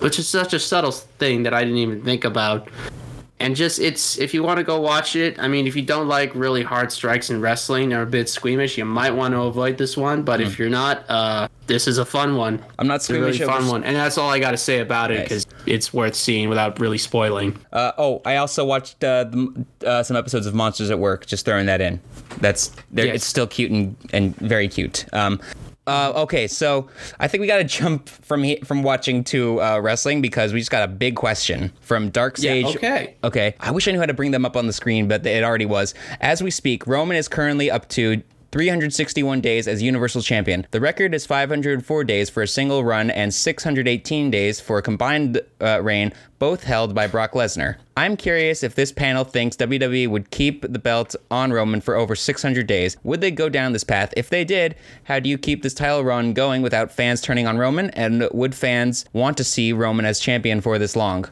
which 0.00 0.18
is 0.18 0.28
such 0.28 0.52
a 0.52 0.58
subtle 0.58 0.92
thing 0.92 1.42
that 1.42 1.54
I 1.54 1.64
didn't 1.64 1.78
even 1.78 2.02
think 2.02 2.24
about. 2.24 2.68
And 3.40 3.54
just 3.54 3.78
it's 3.78 4.18
if 4.18 4.34
you 4.34 4.42
want 4.42 4.58
to 4.58 4.64
go 4.64 4.80
watch 4.80 5.14
it, 5.14 5.38
I 5.38 5.46
mean, 5.46 5.66
if 5.68 5.76
you 5.76 5.82
don't 5.82 6.08
like 6.08 6.34
really 6.34 6.62
hard 6.64 6.90
strikes 6.90 7.30
in 7.30 7.40
wrestling 7.40 7.92
or 7.92 8.02
a 8.02 8.06
bit 8.06 8.28
squeamish, 8.28 8.76
you 8.76 8.84
might 8.84 9.12
want 9.12 9.32
to 9.34 9.42
avoid 9.42 9.78
this 9.78 9.96
one. 9.96 10.24
But 10.24 10.40
if 10.40 10.58
you're 10.58 10.68
not, 10.68 11.04
uh, 11.08 11.46
this 11.68 11.86
is 11.86 11.98
a 11.98 12.04
fun 12.04 12.34
one. 12.34 12.64
I'm 12.80 12.88
not 12.88 12.96
It's 12.96 13.10
a 13.10 13.14
really 13.14 13.32
squeamish. 13.34 13.54
fun 13.54 13.68
one, 13.68 13.84
and 13.84 13.94
that's 13.94 14.18
all 14.18 14.28
I 14.28 14.40
got 14.40 14.50
to 14.50 14.56
say 14.56 14.80
about 14.80 15.12
it 15.12 15.18
Nice. 15.18 15.22
because 15.24 15.46
it's 15.66 15.94
worth 15.94 16.16
seeing 16.16 16.48
without 16.48 16.80
really 16.80 16.98
spoiling. 16.98 17.56
Uh, 17.72 17.92
oh, 17.96 18.22
I 18.24 18.36
also 18.36 18.64
watched 18.64 19.04
uh, 19.04 19.24
the, 19.24 19.64
uh, 19.86 20.02
some 20.02 20.16
episodes 20.16 20.46
of 20.46 20.54
Monsters 20.54 20.90
at 20.90 20.98
Work. 20.98 21.26
Just 21.26 21.44
throwing 21.44 21.66
that 21.66 21.80
in. 21.80 22.00
That's. 22.40 22.72
Yes. 22.92 23.14
It's 23.16 23.24
still 23.26 23.46
cute 23.46 23.70
and, 23.70 23.96
and 24.12 24.34
very 24.36 24.66
cute. 24.66 25.06
Um, 25.12 25.40
uh, 25.88 26.12
okay, 26.22 26.46
so 26.46 26.88
I 27.18 27.26
think 27.28 27.40
we 27.40 27.46
got 27.46 27.56
to 27.58 27.64
jump 27.64 28.08
from 28.08 28.42
he- 28.44 28.60
from 28.60 28.82
watching 28.82 29.24
to 29.24 29.60
uh, 29.60 29.80
wrestling 29.80 30.20
because 30.22 30.52
we 30.52 30.60
just 30.60 30.70
got 30.70 30.82
a 30.84 30.92
big 30.92 31.16
question 31.16 31.72
from 31.80 32.10
Dark 32.10 32.36
Sage. 32.36 32.66
okay. 32.76 33.16
Okay. 33.24 33.54
I 33.60 33.70
wish 33.70 33.88
I 33.88 33.92
knew 33.92 33.98
how 33.98 34.06
to 34.06 34.14
bring 34.14 34.30
them 34.30 34.44
up 34.44 34.56
on 34.56 34.66
the 34.66 34.72
screen, 34.72 35.08
but 35.08 35.24
it 35.26 35.42
already 35.42 35.66
was. 35.66 35.94
As 36.20 36.42
we 36.42 36.50
speak, 36.50 36.86
Roman 36.86 37.16
is 37.16 37.26
currently 37.28 37.70
up 37.70 37.88
to 37.90 38.22
361 38.50 39.42
days 39.42 39.68
as 39.68 39.82
Universal 39.82 40.22
Champion. 40.22 40.66
The 40.70 40.80
record 40.80 41.14
is 41.14 41.26
504 41.26 42.04
days 42.04 42.30
for 42.30 42.42
a 42.42 42.48
single 42.48 42.82
run 42.82 43.10
and 43.10 43.32
618 43.34 44.30
days 44.30 44.58
for 44.58 44.78
a 44.78 44.82
combined 44.82 45.42
uh, 45.60 45.82
reign, 45.82 46.12
both 46.38 46.64
held 46.64 46.94
by 46.94 47.06
Brock 47.06 47.32
Lesnar. 47.32 47.76
I'm 47.96 48.16
curious 48.16 48.62
if 48.62 48.74
this 48.74 48.90
panel 48.90 49.24
thinks 49.24 49.56
WWE 49.56 50.08
would 50.08 50.30
keep 50.30 50.62
the 50.62 50.78
belt 50.78 51.14
on 51.30 51.52
Roman 51.52 51.82
for 51.82 51.94
over 51.94 52.16
600 52.16 52.66
days. 52.66 52.96
Would 53.02 53.20
they 53.20 53.30
go 53.30 53.50
down 53.50 53.72
this 53.72 53.84
path? 53.84 54.14
If 54.16 54.30
they 54.30 54.44
did, 54.44 54.76
how 55.04 55.20
do 55.20 55.28
you 55.28 55.36
keep 55.36 55.62
this 55.62 55.74
title 55.74 56.02
run 56.02 56.32
going 56.32 56.62
without 56.62 56.90
fans 56.90 57.20
turning 57.20 57.46
on 57.46 57.58
Roman? 57.58 57.90
And 57.90 58.28
would 58.32 58.54
fans 58.54 59.04
want 59.12 59.36
to 59.36 59.44
see 59.44 59.74
Roman 59.74 60.06
as 60.06 60.20
champion 60.20 60.62
for 60.62 60.78
this 60.78 60.96
long? 60.96 61.26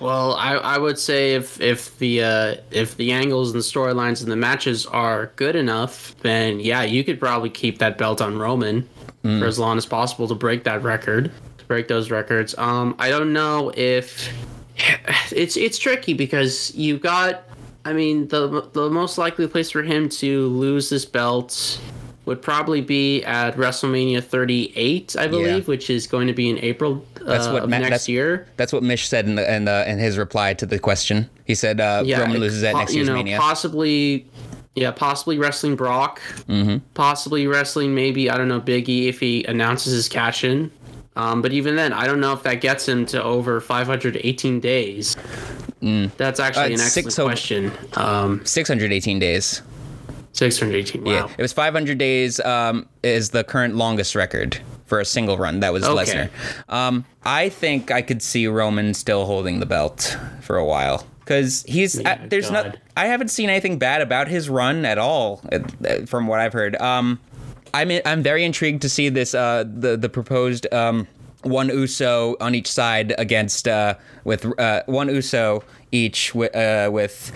Well, 0.00 0.34
I, 0.34 0.54
I 0.54 0.78
would 0.78 0.98
say 0.98 1.34
if 1.34 1.60
if 1.60 1.98
the 1.98 2.22
uh, 2.22 2.54
if 2.70 2.96
the 2.96 3.12
angles 3.12 3.52
and 3.52 3.60
the 3.60 3.64
storylines 3.64 4.22
and 4.22 4.30
the 4.30 4.36
matches 4.36 4.86
are 4.86 5.32
good 5.36 5.56
enough, 5.56 6.16
then 6.20 6.60
yeah, 6.60 6.82
you 6.82 7.04
could 7.04 7.20
probably 7.20 7.50
keep 7.50 7.78
that 7.78 7.98
belt 7.98 8.22
on 8.22 8.38
Roman 8.38 8.88
for 9.22 9.44
as 9.44 9.58
long 9.58 9.76
as 9.76 9.84
possible 9.84 10.26
to 10.28 10.34
break 10.34 10.64
that 10.64 10.82
record, 10.82 11.30
to 11.58 11.64
break 11.66 11.88
those 11.88 12.10
records. 12.10 12.56
Um, 12.56 12.94
I 12.98 13.10
don't 13.10 13.32
know 13.32 13.72
if 13.76 14.32
it's 15.32 15.56
it's 15.56 15.78
tricky 15.78 16.14
because 16.14 16.74
you 16.74 16.98
got. 16.98 17.44
I 17.84 17.92
mean, 17.92 18.28
the 18.28 18.68
the 18.72 18.90
most 18.90 19.18
likely 19.18 19.46
place 19.46 19.70
for 19.70 19.82
him 19.82 20.08
to 20.10 20.48
lose 20.48 20.90
this 20.90 21.04
belt 21.04 21.80
would 22.30 22.40
probably 22.40 22.80
be 22.80 23.24
at 23.24 23.56
WrestleMania 23.56 24.22
38, 24.22 25.16
I 25.18 25.26
believe, 25.26 25.66
which 25.66 25.90
is 25.90 26.06
going 26.06 26.28
to 26.28 26.32
be 26.32 26.48
in 26.48 26.58
April 26.60 27.04
uh, 27.20 27.24
That's 27.24 27.48
what 27.48 27.64
of 27.64 27.68
Ma- 27.70 27.78
next 27.78 27.88
that's- 27.90 28.08
year. 28.08 28.46
That's 28.56 28.72
what 28.72 28.84
Mish 28.84 29.08
said 29.08 29.26
in 29.26 29.34
the, 29.34 29.52
in, 29.52 29.64
the, 29.64 29.90
in 29.90 29.98
his 29.98 30.16
reply 30.16 30.54
to 30.54 30.64
the 30.64 30.78
question. 30.78 31.28
He 31.44 31.56
said 31.56 31.80
uh, 31.80 32.04
Roman 32.06 32.38
loses 32.38 32.62
at 32.62 32.74
po- 32.74 32.78
next 32.78 32.92
you 32.92 32.98
year's 32.98 33.08
know, 33.08 33.14
Mania. 33.16 33.36
Possibly, 33.36 34.28
yeah, 34.76 34.92
possibly 34.92 35.38
wrestling 35.38 35.74
Brock. 35.74 36.20
Mm-hmm. 36.46 36.76
Possibly 36.94 37.48
wrestling 37.48 37.96
maybe 37.96 38.30
I 38.30 38.38
don't 38.38 38.46
know 38.46 38.60
Biggie 38.60 39.08
if 39.08 39.18
he 39.18 39.42
announces 39.46 39.92
his 39.92 40.08
cash 40.08 40.44
in. 40.44 40.70
Um, 41.16 41.42
but 41.42 41.52
even 41.52 41.74
then, 41.74 41.92
I 41.92 42.06
don't 42.06 42.20
know 42.20 42.32
if 42.32 42.44
that 42.44 42.60
gets 42.60 42.86
him 42.88 43.04
to 43.06 43.20
over 43.20 43.60
518 43.60 44.60
days. 44.60 45.16
That's 45.80 46.38
actually 46.38 46.62
Uh, 46.66 46.68
an 46.74 46.78
six- 46.78 46.96
excellent 47.08 47.12
so- 47.12 47.24
question. 47.24 47.72
Um, 47.94 48.46
618 48.46 49.18
days. 49.18 49.62
618. 50.32 51.04
Wow. 51.04 51.10
Yeah, 51.12 51.28
it 51.36 51.42
was 51.42 51.52
500 51.52 51.98
days. 51.98 52.40
Um, 52.40 52.88
is 53.02 53.30
the 53.30 53.44
current 53.44 53.76
longest 53.76 54.14
record 54.14 54.60
for 54.86 55.00
a 55.00 55.04
single 55.04 55.36
run. 55.38 55.60
That 55.60 55.72
was 55.72 55.84
Okay. 55.84 56.28
Lesnar. 56.68 56.72
Um, 56.72 57.04
I 57.24 57.48
think 57.48 57.90
I 57.90 58.02
could 58.02 58.22
see 58.22 58.46
Roman 58.46 58.94
still 58.94 59.26
holding 59.26 59.60
the 59.60 59.66
belt 59.66 60.16
for 60.40 60.56
a 60.56 60.64
while 60.64 61.06
because 61.20 61.64
he's 61.68 61.98
uh, 61.98 62.02
Yeah, 62.02 62.26
there's 62.28 62.50
not. 62.50 62.76
I 62.96 63.06
haven't 63.06 63.28
seen 63.28 63.50
anything 63.50 63.78
bad 63.78 64.02
about 64.02 64.28
his 64.28 64.48
run 64.50 64.84
at 64.84 64.98
all, 64.98 65.40
uh, 65.52 65.58
uh, 65.86 66.06
from 66.06 66.26
what 66.26 66.40
I've 66.40 66.52
heard. 66.52 66.80
Um, 66.80 67.20
I'm 67.72 67.90
I'm 68.04 68.22
very 68.22 68.44
intrigued 68.44 68.82
to 68.82 68.88
see 68.88 69.08
this 69.10 69.32
uh 69.34 69.64
the 69.66 69.96
the 69.96 70.08
proposed 70.08 70.66
um 70.72 71.06
one 71.42 71.68
Uso 71.68 72.36
on 72.40 72.54
each 72.54 72.70
side 72.70 73.14
against 73.18 73.66
uh, 73.66 73.94
with 74.24 74.46
uh, 74.58 74.82
one 74.86 75.08
Uso 75.08 75.62
each 75.92 76.34
with, 76.34 76.54
uh, 76.54 76.88
with 76.92 77.32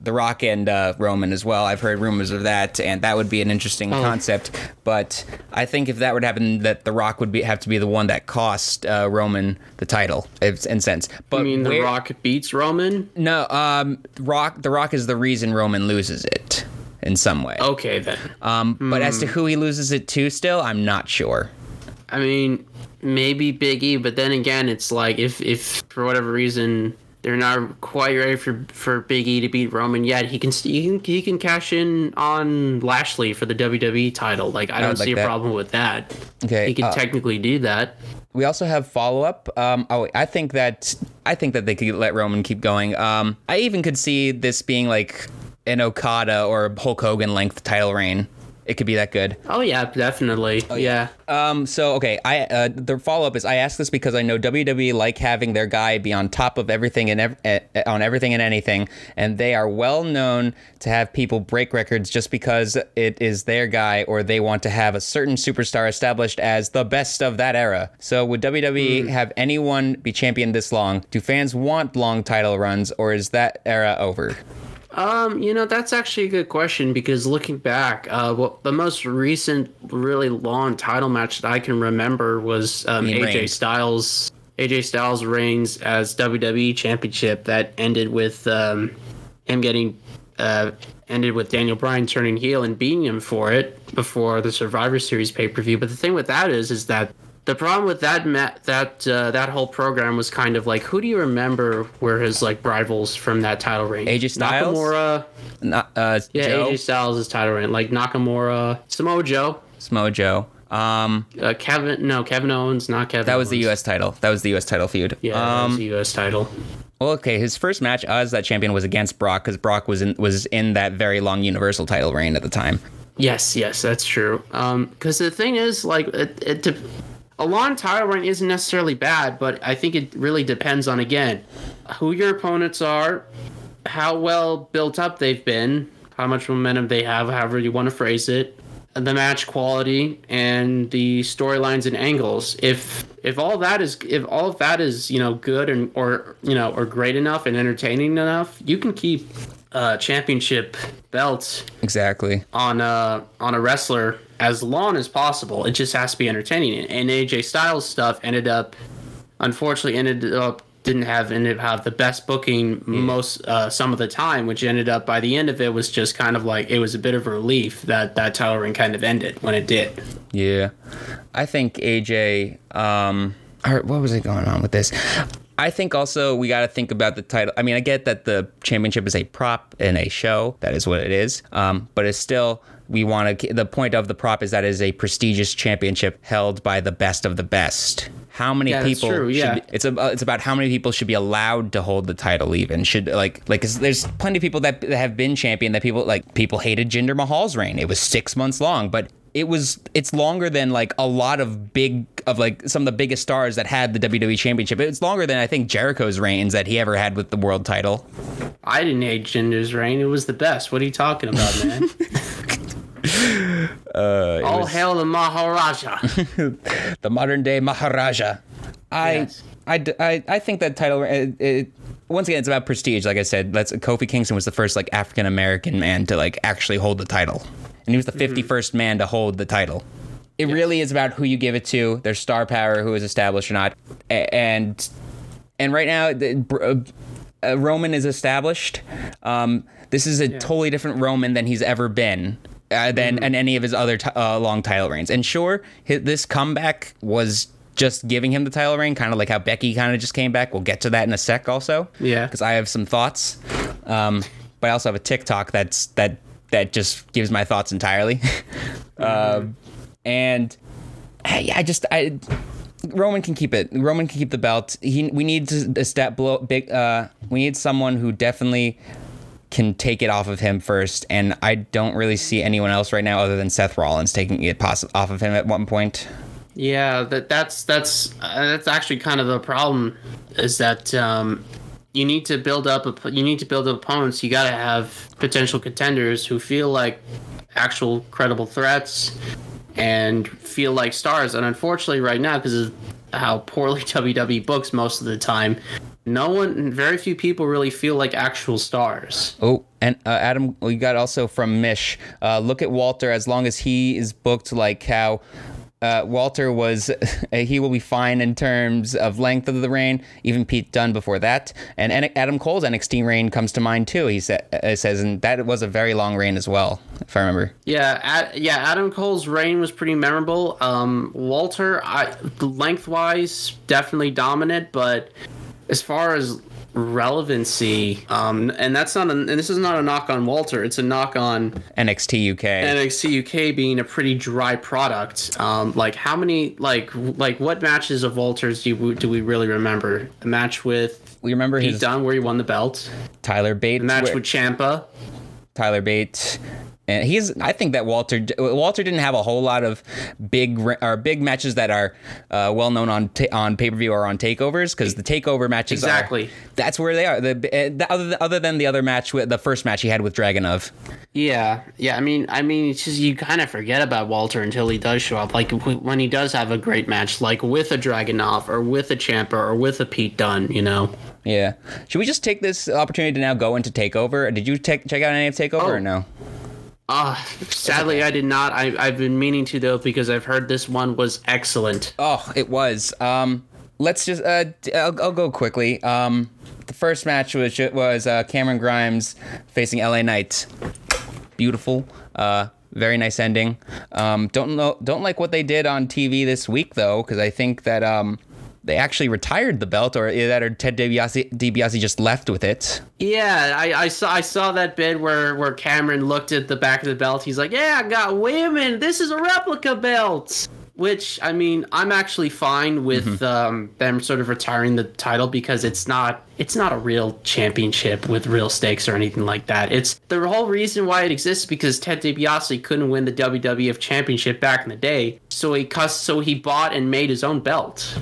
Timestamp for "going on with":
174.22-174.70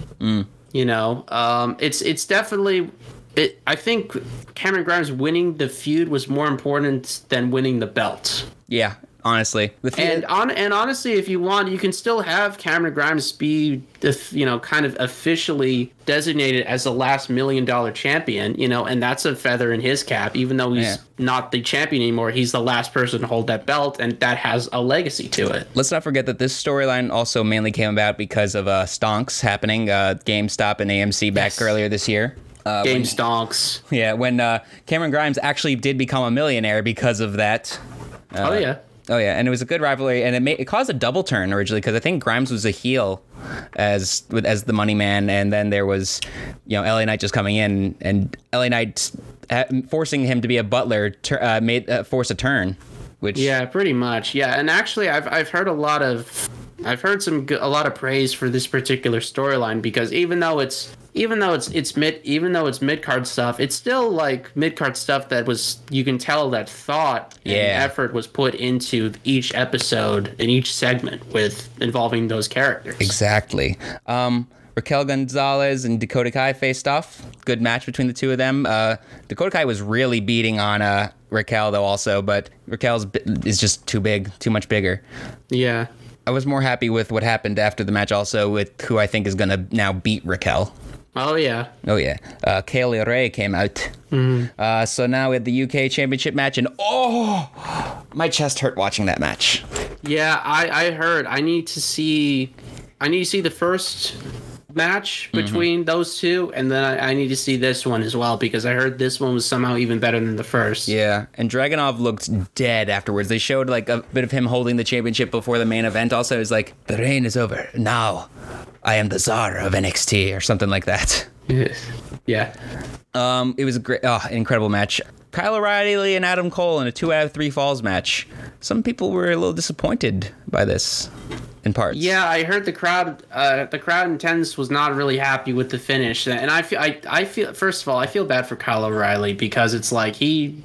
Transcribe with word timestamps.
You 0.73 0.85
know, 0.85 1.25
um, 1.29 1.77
it's 1.79 2.03
it's 2.03 2.27
definitely. 2.27 2.91
It, 3.35 3.61
I 3.67 3.77
think 3.77 4.17
Cameron 4.55 4.85
Grimes 4.85 5.13
winning 5.13 5.59
the 5.59 5.69
feud 5.69 6.09
was 6.09 6.27
more 6.27 6.47
important 6.47 7.21
than 7.29 7.51
winning 7.51 7.81
the 7.81 7.87
belt. 7.87 8.49
Yeah, 8.67 8.95
honestly. 9.27 9.73
And 9.99 10.25
on 10.27 10.51
and 10.51 10.73
honestly, 10.73 11.15
if 11.15 11.29
you 11.29 11.41
want, 11.41 11.69
you 11.69 11.79
can 11.79 11.93
still 11.93 12.21
have 12.21 12.57
Cameron 12.59 12.95
Grimes 12.95 13.33
be, 13.33 13.83
the, 14.01 14.17
you 14.31 14.47
know, 14.47 14.59
kind 14.61 14.87
of 14.87 14.97
officially 15.01 15.93
designated 16.07 16.65
as 16.67 16.85
the 16.85 16.93
last 16.93 17.29
million 17.29 17.65
dollar 17.65 17.91
champion. 17.91 18.55
You 18.55 18.69
know, 18.69 18.85
and 18.87 19.03
that's 19.03 19.25
a 19.25 19.35
feather 19.35 19.73
in 19.73 19.81
his 19.81 20.03
cap. 20.03 20.37
Even 20.37 20.57
though 20.57 20.73
he's 20.73 20.85
Yeah. 20.85 20.97
not 21.19 21.51
the 21.53 21.61
champion 21.61 22.03
anymore, 22.03 22.31
he's 22.31 22.53
the 22.53 22.61
last 22.61 22.95
person 22.95 23.21
to 23.23 23.27
hold 23.27 23.49
that 23.49 23.67
belt, 23.67 23.97
and 24.01 24.19
that 24.21 24.39
has 24.39 24.69
a 24.73 24.81
legacy 24.81 25.29
to 25.31 25.49
it. 25.51 25.69
Let's 25.75 25.91
not 25.91 26.05
forget 26.05 26.27
that 26.27 26.39
this 26.39 26.61
storyline 26.61 27.11
also 27.11 27.43
mainly 27.43 27.73
came 27.73 27.91
about 27.91 28.17
because 28.17 28.55
of 28.55 28.69
uh, 28.69 28.85
stonks 28.85 29.41
happening, 29.41 29.91
uh, 29.91 30.15
GameStop 30.25 30.81
and 30.81 30.91
AMC 30.91 31.35
back 31.35 31.53
Yes. 31.53 31.61
earlier 31.63 31.89
this 31.89 32.09
year. 32.09 32.37
Uh, 32.65 32.83
Game 32.83 33.03
stonks. 33.03 33.81
yeah, 33.91 34.13
when 34.13 34.41
uh, 34.41 34.59
Cameron 34.87 35.11
Grimes 35.13 35.39
actually 35.43 35.77
did 35.77 35.97
become 35.99 36.25
a 36.25 36.31
millionaire 36.31 36.83
because 36.83 37.21
of 37.21 37.35
that. 37.35 37.79
oh 38.35 38.53
yeah. 38.59 38.79
Oh 39.09 39.19
yeah, 39.19 39.39
and 39.39 39.47
it 39.47 39.51
was 39.51 39.63
a 39.63 39.65
good 39.65 39.81
rivalry, 39.81 40.25
and 40.25 40.35
it 40.35 40.41
made, 40.41 40.59
it 40.59 40.65
caused 40.65 40.91
a 40.91 40.93
double 40.93 41.23
turn 41.23 41.53
originally 41.53 41.81
because 41.81 41.95
I 41.95 42.01
think 42.01 42.23
Grimes 42.23 42.51
was 42.51 42.65
a 42.65 42.71
heel 42.71 43.23
as 43.77 44.25
as 44.45 44.65
the 44.65 44.73
money 44.73 44.95
man, 44.95 45.31
and 45.31 45.53
then 45.53 45.71
there 45.71 45.87
was 45.87 46.21
you 46.67 46.77
know 46.77 46.83
LA 46.83 47.05
Knight 47.05 47.21
just 47.21 47.33
coming 47.33 47.57
in, 47.57 47.95
and 48.01 48.37
LA 48.53 48.69
Knight 48.69 49.13
forcing 49.89 50.25
him 50.25 50.41
to 50.41 50.49
be 50.49 50.57
a 50.57 50.65
butler 50.65 51.15
uh, 51.41 51.61
made 51.63 51.89
uh, 51.89 52.03
force 52.03 52.31
a 52.31 52.35
turn, 52.35 52.77
which 53.21 53.39
Yeah, 53.39 53.65
pretty 53.67 53.93
much. 53.93 54.35
Yeah, 54.35 54.59
and 54.59 54.69
actually, 54.69 55.09
I've 55.09 55.29
I've 55.29 55.51
heard 55.51 55.69
a 55.69 55.73
lot 55.73 56.03
of, 56.03 56.49
I've 56.85 57.01
heard 57.01 57.23
some 57.23 57.47
a 57.59 57.69
lot 57.69 57.87
of 57.87 57.95
praise 57.95 58.33
for 58.33 58.49
this 58.51 58.67
particular 58.67 59.21
storyline 59.21 59.81
because 59.81 60.13
even 60.13 60.41
though 60.41 60.61
it's 60.61 60.95
even 61.15 61.39
though 61.39 61.55
it's 61.55 61.69
it's 61.71 61.97
mid 61.97 62.21
even 62.23 62.53
though 62.53 62.67
it's 62.67 62.83
mid 62.83 63.03
card 63.03 63.27
stuff, 63.27 63.59
it's 63.59 63.75
still 63.75 64.11
like 64.11 64.55
mid 64.55 64.77
card 64.77 64.97
stuff 64.97 65.31
that 65.31 65.47
was 65.47 65.79
you 65.91 66.05
can 66.05 66.19
tell 66.19 66.51
that 66.51 66.69
thought 66.69 67.35
and 67.47 67.55
Yeah. 67.55 67.83
effort 67.85 68.13
was 68.13 68.27
put 68.27 68.55
into 68.55 69.13
each 69.25 69.55
episode 69.55 70.35
and 70.39 70.51
each 70.51 70.75
segment 70.75 71.27
with 71.33 71.69
involving 71.81 72.29
those 72.29 72.47
characters. 72.49 72.97
Exactly. 73.01 73.79
Um, 74.07 74.47
Raquel 74.75 75.07
Gonzalez 75.07 75.87
and 75.87 75.99
Dakota 75.99 76.31
Kai 76.31 76.53
faced 76.53 76.87
off. 76.87 77.23
Good 77.47 77.63
match 77.63 77.87
between 77.87 78.09
the 78.09 78.13
two 78.13 78.31
of 78.31 78.37
them. 78.37 78.67
Uh, 78.67 78.97
Dakota 79.29 79.51
Kai 79.51 79.65
was 79.65 79.81
really 79.81 80.21
beating 80.21 80.61
on 80.61 80.83
uh, 80.83 81.11
Raquel 81.31 81.73
though, 81.73 81.85
also, 81.85 82.21
but 82.21 82.51
Raquel's 82.69 83.07
is 83.47 83.59
just 83.59 83.87
too 83.87 84.01
big, 84.01 84.31
too 84.39 84.51
much 84.51 84.69
bigger. 84.69 85.03
Yeah. 85.49 85.87
I 86.27 86.31
was 86.31 86.45
more 86.45 86.61
happy 86.61 86.91
with 86.91 87.13
what 87.13 87.23
happened 87.23 87.59
after 87.59 87.85
the 87.85 87.93
match, 87.93 88.11
also 88.11 88.51
with 88.51 88.81
who 88.83 88.99
I 88.99 89.07
think 89.07 89.27
is 89.27 89.35
gonna 89.35 89.67
now 89.71 89.93
beat 89.93 90.25
Raquel. 90.27 90.75
Oh 91.15 91.35
yeah. 91.35 91.69
Oh 91.87 91.97
yeah, 91.97 92.19
uh, 92.45 92.63
Kay 92.63 92.85
Lee 92.85 93.01
Ray 93.01 93.31
came 93.31 93.55
out. 93.55 93.91
Uh, 94.59 94.85
so 94.87 95.07
now 95.07 95.31
we 95.31 95.37
had 95.37 95.45
the 95.45 95.63
UK 95.63 95.91
Championship 95.91 96.35
match, 96.35 96.59
and 96.59 96.69
oh, 96.79 98.03
my 98.15 98.29
chest 98.29 98.59
hurt 98.59 98.77
watching 98.77 99.07
that 99.07 99.19
match. 99.19 99.65
Yeah, 100.03 100.41
I, 100.45 100.87
I 100.87 100.91
heard. 100.91 101.27
I 101.27 101.41
need 101.41 101.67
to 101.69 101.81
see. 101.81 102.53
I 103.01 103.09
need 103.09 103.21
to 103.21 103.25
see 103.25 103.41
the 103.41 103.51
first 103.51 104.17
match 104.77 105.31
Mm-hmm. 105.33 105.45
between 105.47 105.85
those 105.85 106.19
two, 106.19 106.53
and 106.55 106.71
then 106.71 106.85
I, 106.85 107.11
I 107.11 107.15
need 107.15 107.29
to 107.29 107.37
see 107.37 107.57
this 107.57 107.85
one 107.87 108.03
as 108.03 108.17
well 108.17 108.37
because 108.37 108.65
I 108.67 108.73
heard 108.75 108.99
this 108.99 109.19
one 109.19 109.35
was 109.35 109.45
somehow 109.47 109.77
even 109.77 109.99
better 109.99 110.21
than 110.21 110.37
the 110.37 110.45
first. 110.45 110.87
Yeah, 110.89 111.27
and 111.35 111.51
Dragunov 111.51 111.99
looked 111.99 112.55
dead 112.55 112.89
afterwards. 112.89 113.29
They 113.29 113.39
showed 113.39 113.69
like 113.69 113.89
a 113.89 114.05
bit 114.13 114.23
of 114.25 114.31
him 114.31 114.47
holding 114.47 114.77
the 114.77 114.85
championship 114.85 115.31
before 115.31 115.59
the 115.59 115.67
main 115.67 115.85
event. 115.85 116.13
Also, 116.13 116.41
it's 116.41 116.51
like 116.51 116.75
the 116.87 116.97
reign 116.99 117.25
is 117.25 117.37
over 117.37 117.69
now. 117.77 118.29
I 118.83 118.97
am 118.97 119.09
the 119.09 119.19
czar 119.19 119.57
of 119.59 119.73
NXT 119.73 120.37
or 120.37 120.41
something 120.41 120.69
like 120.69 120.85
that. 120.85 121.27
yeah. 122.27 122.55
Um, 123.15 123.55
it 123.59 123.65
was 123.65 123.77
a 123.77 123.81
great, 123.81 124.01
oh, 124.05 124.21
incredible 124.31 124.69
match. 124.69 125.01
Kyle 125.33 125.55
O'Reilly 125.57 126.17
and 126.17 126.25
Adam 126.25 126.51
Cole 126.51 126.81
in 126.81 126.87
a 126.87 126.93
two 126.93 127.13
out 127.13 127.25
of 127.27 127.33
three 127.33 127.51
falls 127.51 127.83
match. 127.83 128.27
Some 128.61 128.83
people 128.83 129.11
were 129.11 129.31
a 129.31 129.37
little 129.37 129.53
disappointed 129.53 130.31
by 130.49 130.65
this, 130.65 131.11
in 131.67 131.75
parts. 131.75 131.99
Yeah, 131.99 132.27
I 132.27 132.45
heard 132.45 132.65
the 132.65 132.73
crowd. 132.73 133.23
Uh, 133.31 133.67
the 133.67 133.79
crowd 133.79 134.09
in 134.09 134.15
attendance 134.15 134.57
was 134.57 134.71
not 134.71 134.95
really 134.95 135.19
happy 135.19 135.53
with 135.53 135.71
the 135.71 135.79
finish, 135.79 136.27
and 136.27 136.51
I 136.51 136.63
feel. 136.63 136.79
I, 136.79 136.99
I 137.09 137.25
feel. 137.25 137.53
First 137.53 137.83
of 137.83 137.89
all, 137.89 137.99
I 137.99 138.07
feel 138.07 138.25
bad 138.25 138.47
for 138.47 138.57
Kyle 138.57 138.85
O'Reilly 138.85 139.35
because 139.35 139.75
it's 139.75 139.93
like 139.93 140.15
he. 140.15 140.63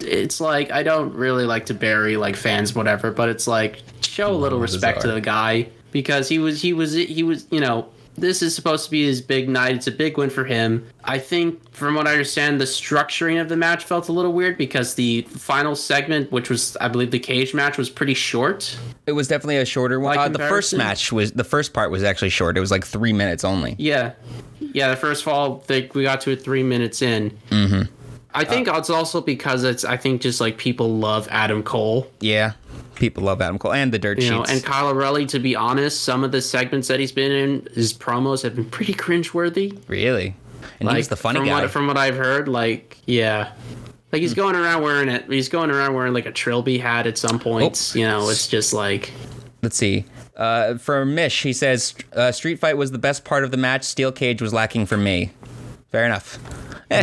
It's 0.00 0.40
like 0.40 0.70
I 0.70 0.82
don't 0.82 1.14
really 1.14 1.46
like 1.46 1.66
to 1.66 1.74
bury 1.74 2.16
like 2.16 2.36
fans, 2.36 2.74
whatever, 2.74 3.10
but 3.10 3.28
it's 3.28 3.48
like 3.48 3.82
show 4.02 4.32
a 4.32 4.36
little 4.36 4.60
respect 4.60 5.00
to 5.02 5.10
the 5.10 5.20
guy 5.20 5.68
because 5.90 6.28
he 6.28 6.38
was 6.38 6.60
he 6.60 6.72
was 6.72 6.92
he 6.92 7.22
was 7.22 7.46
you 7.50 7.60
know 7.60 7.88
this 8.14 8.42
is 8.42 8.54
supposed 8.54 8.84
to 8.84 8.90
be 8.90 9.04
his 9.06 9.22
big 9.22 9.48
night. 9.48 9.74
It's 9.76 9.86
a 9.86 9.92
big 9.92 10.18
win 10.18 10.30
for 10.30 10.44
him. 10.44 10.86
I 11.04 11.18
think, 11.18 11.72
from 11.72 11.94
what 11.94 12.06
I 12.06 12.12
understand, 12.12 12.60
the 12.60 12.66
structuring 12.66 13.40
of 13.40 13.48
the 13.48 13.56
match 13.56 13.84
felt 13.84 14.08
a 14.08 14.12
little 14.12 14.32
weird 14.32 14.58
because 14.58 14.94
the 14.94 15.22
final 15.22 15.74
segment, 15.74 16.30
which 16.30 16.50
was, 16.50 16.76
I 16.76 16.88
believe, 16.88 17.10
the 17.10 17.18
cage 17.18 17.54
match, 17.54 17.78
was 17.78 17.88
pretty 17.90 18.14
short. 18.14 18.76
It 19.06 19.12
was 19.12 19.28
definitely 19.28 19.58
a 19.58 19.64
shorter 19.64 19.98
one. 19.98 20.18
Uh, 20.18 20.28
the 20.28 20.38
first 20.38 20.74
match 20.74 21.10
was 21.10 21.32
the 21.32 21.44
first 21.44 21.72
part 21.72 21.90
was 21.90 22.02
actually 22.02 22.30
short. 22.30 22.56
It 22.56 22.60
was 22.60 22.70
like 22.70 22.84
three 22.84 23.12
minutes 23.12 23.44
only. 23.44 23.74
Yeah, 23.78 24.12
yeah. 24.60 24.90
The 24.90 24.96
first 24.96 25.24
fall, 25.24 25.64
they, 25.66 25.90
we 25.94 26.02
got 26.02 26.20
to 26.22 26.30
it 26.30 26.42
three 26.42 26.62
minutes 26.62 27.02
in. 27.02 27.30
Mm-hmm. 27.50 27.92
I 28.34 28.44
think 28.44 28.68
it's 28.68 28.90
also 28.90 29.20
because 29.20 29.64
it's. 29.64 29.84
I 29.84 29.96
think 29.96 30.22
just 30.22 30.40
like 30.40 30.56
people 30.58 30.96
love 30.96 31.28
Adam 31.30 31.62
Cole, 31.62 32.10
Yeah, 32.20 32.52
people 33.02 33.24
love 33.24 33.42
Adam 33.42 33.58
Cole 33.58 33.72
and 33.72 33.92
the 33.92 33.98
dirt 33.98 34.20
you 34.22 34.30
know, 34.30 34.44
and 34.44 34.62
Kyle 34.62 34.86
O'Reilly. 34.88 35.26
To 35.26 35.40
be 35.40 35.56
honest, 35.56 36.04
some 36.04 36.22
of 36.22 36.30
the 36.30 36.40
segments 36.40 36.86
that 36.86 37.00
he's 37.00 37.10
been 37.10 37.32
in, 37.32 37.68
his 37.74 37.92
promos 37.92 38.44
have 38.44 38.54
been 38.54 38.70
pretty 38.70 38.94
cringeworthy. 38.94 39.76
really, 39.88 40.36
and 40.78 40.86
Like 40.86 40.94
he 40.94 40.98
was 41.00 41.08
the 41.08 41.16
funny 41.16 41.40
from 41.40 41.48
guy. 41.48 41.62
What, 41.62 41.70
from 41.72 41.88
what 41.88 41.96
I've 41.96 42.14
heard, 42.14 42.46
like 42.46 42.98
yeah, 43.04 43.54
like 44.12 44.22
he's 44.22 44.34
going 44.34 44.54
around 44.54 44.84
wearing 44.84 45.08
it. 45.08 45.24
He's 45.28 45.48
going 45.48 45.72
around 45.72 45.94
wearing 45.94 46.12
like 46.12 46.26
a 46.26 46.32
Trilby 46.32 46.78
hat 46.78 47.08
at 47.08 47.18
some 47.18 47.40
points. 47.40 47.96
You 47.96 48.06
know, 48.06 48.28
it's 48.28 48.46
just 48.46 48.72
like 48.72 49.12
Let's 49.62 49.76
see. 49.76 50.04
Uh, 50.36 50.78
for 50.78 51.04
Mish, 51.04 51.42
he 51.42 51.52
says 51.52 51.96
uh, 52.12 52.30
Street 52.30 52.60
Fight 52.60 52.76
was 52.76 52.92
the 52.92 52.98
best 52.98 53.24
part 53.24 53.42
of 53.42 53.50
the 53.50 53.56
match. 53.56 53.82
Steel 53.82 54.12
Cage 54.12 54.40
was 54.40 54.52
lacking 54.52 54.86
for 54.86 54.96
me. 54.96 55.32
Fair 55.90 56.06
enough. 56.06 56.38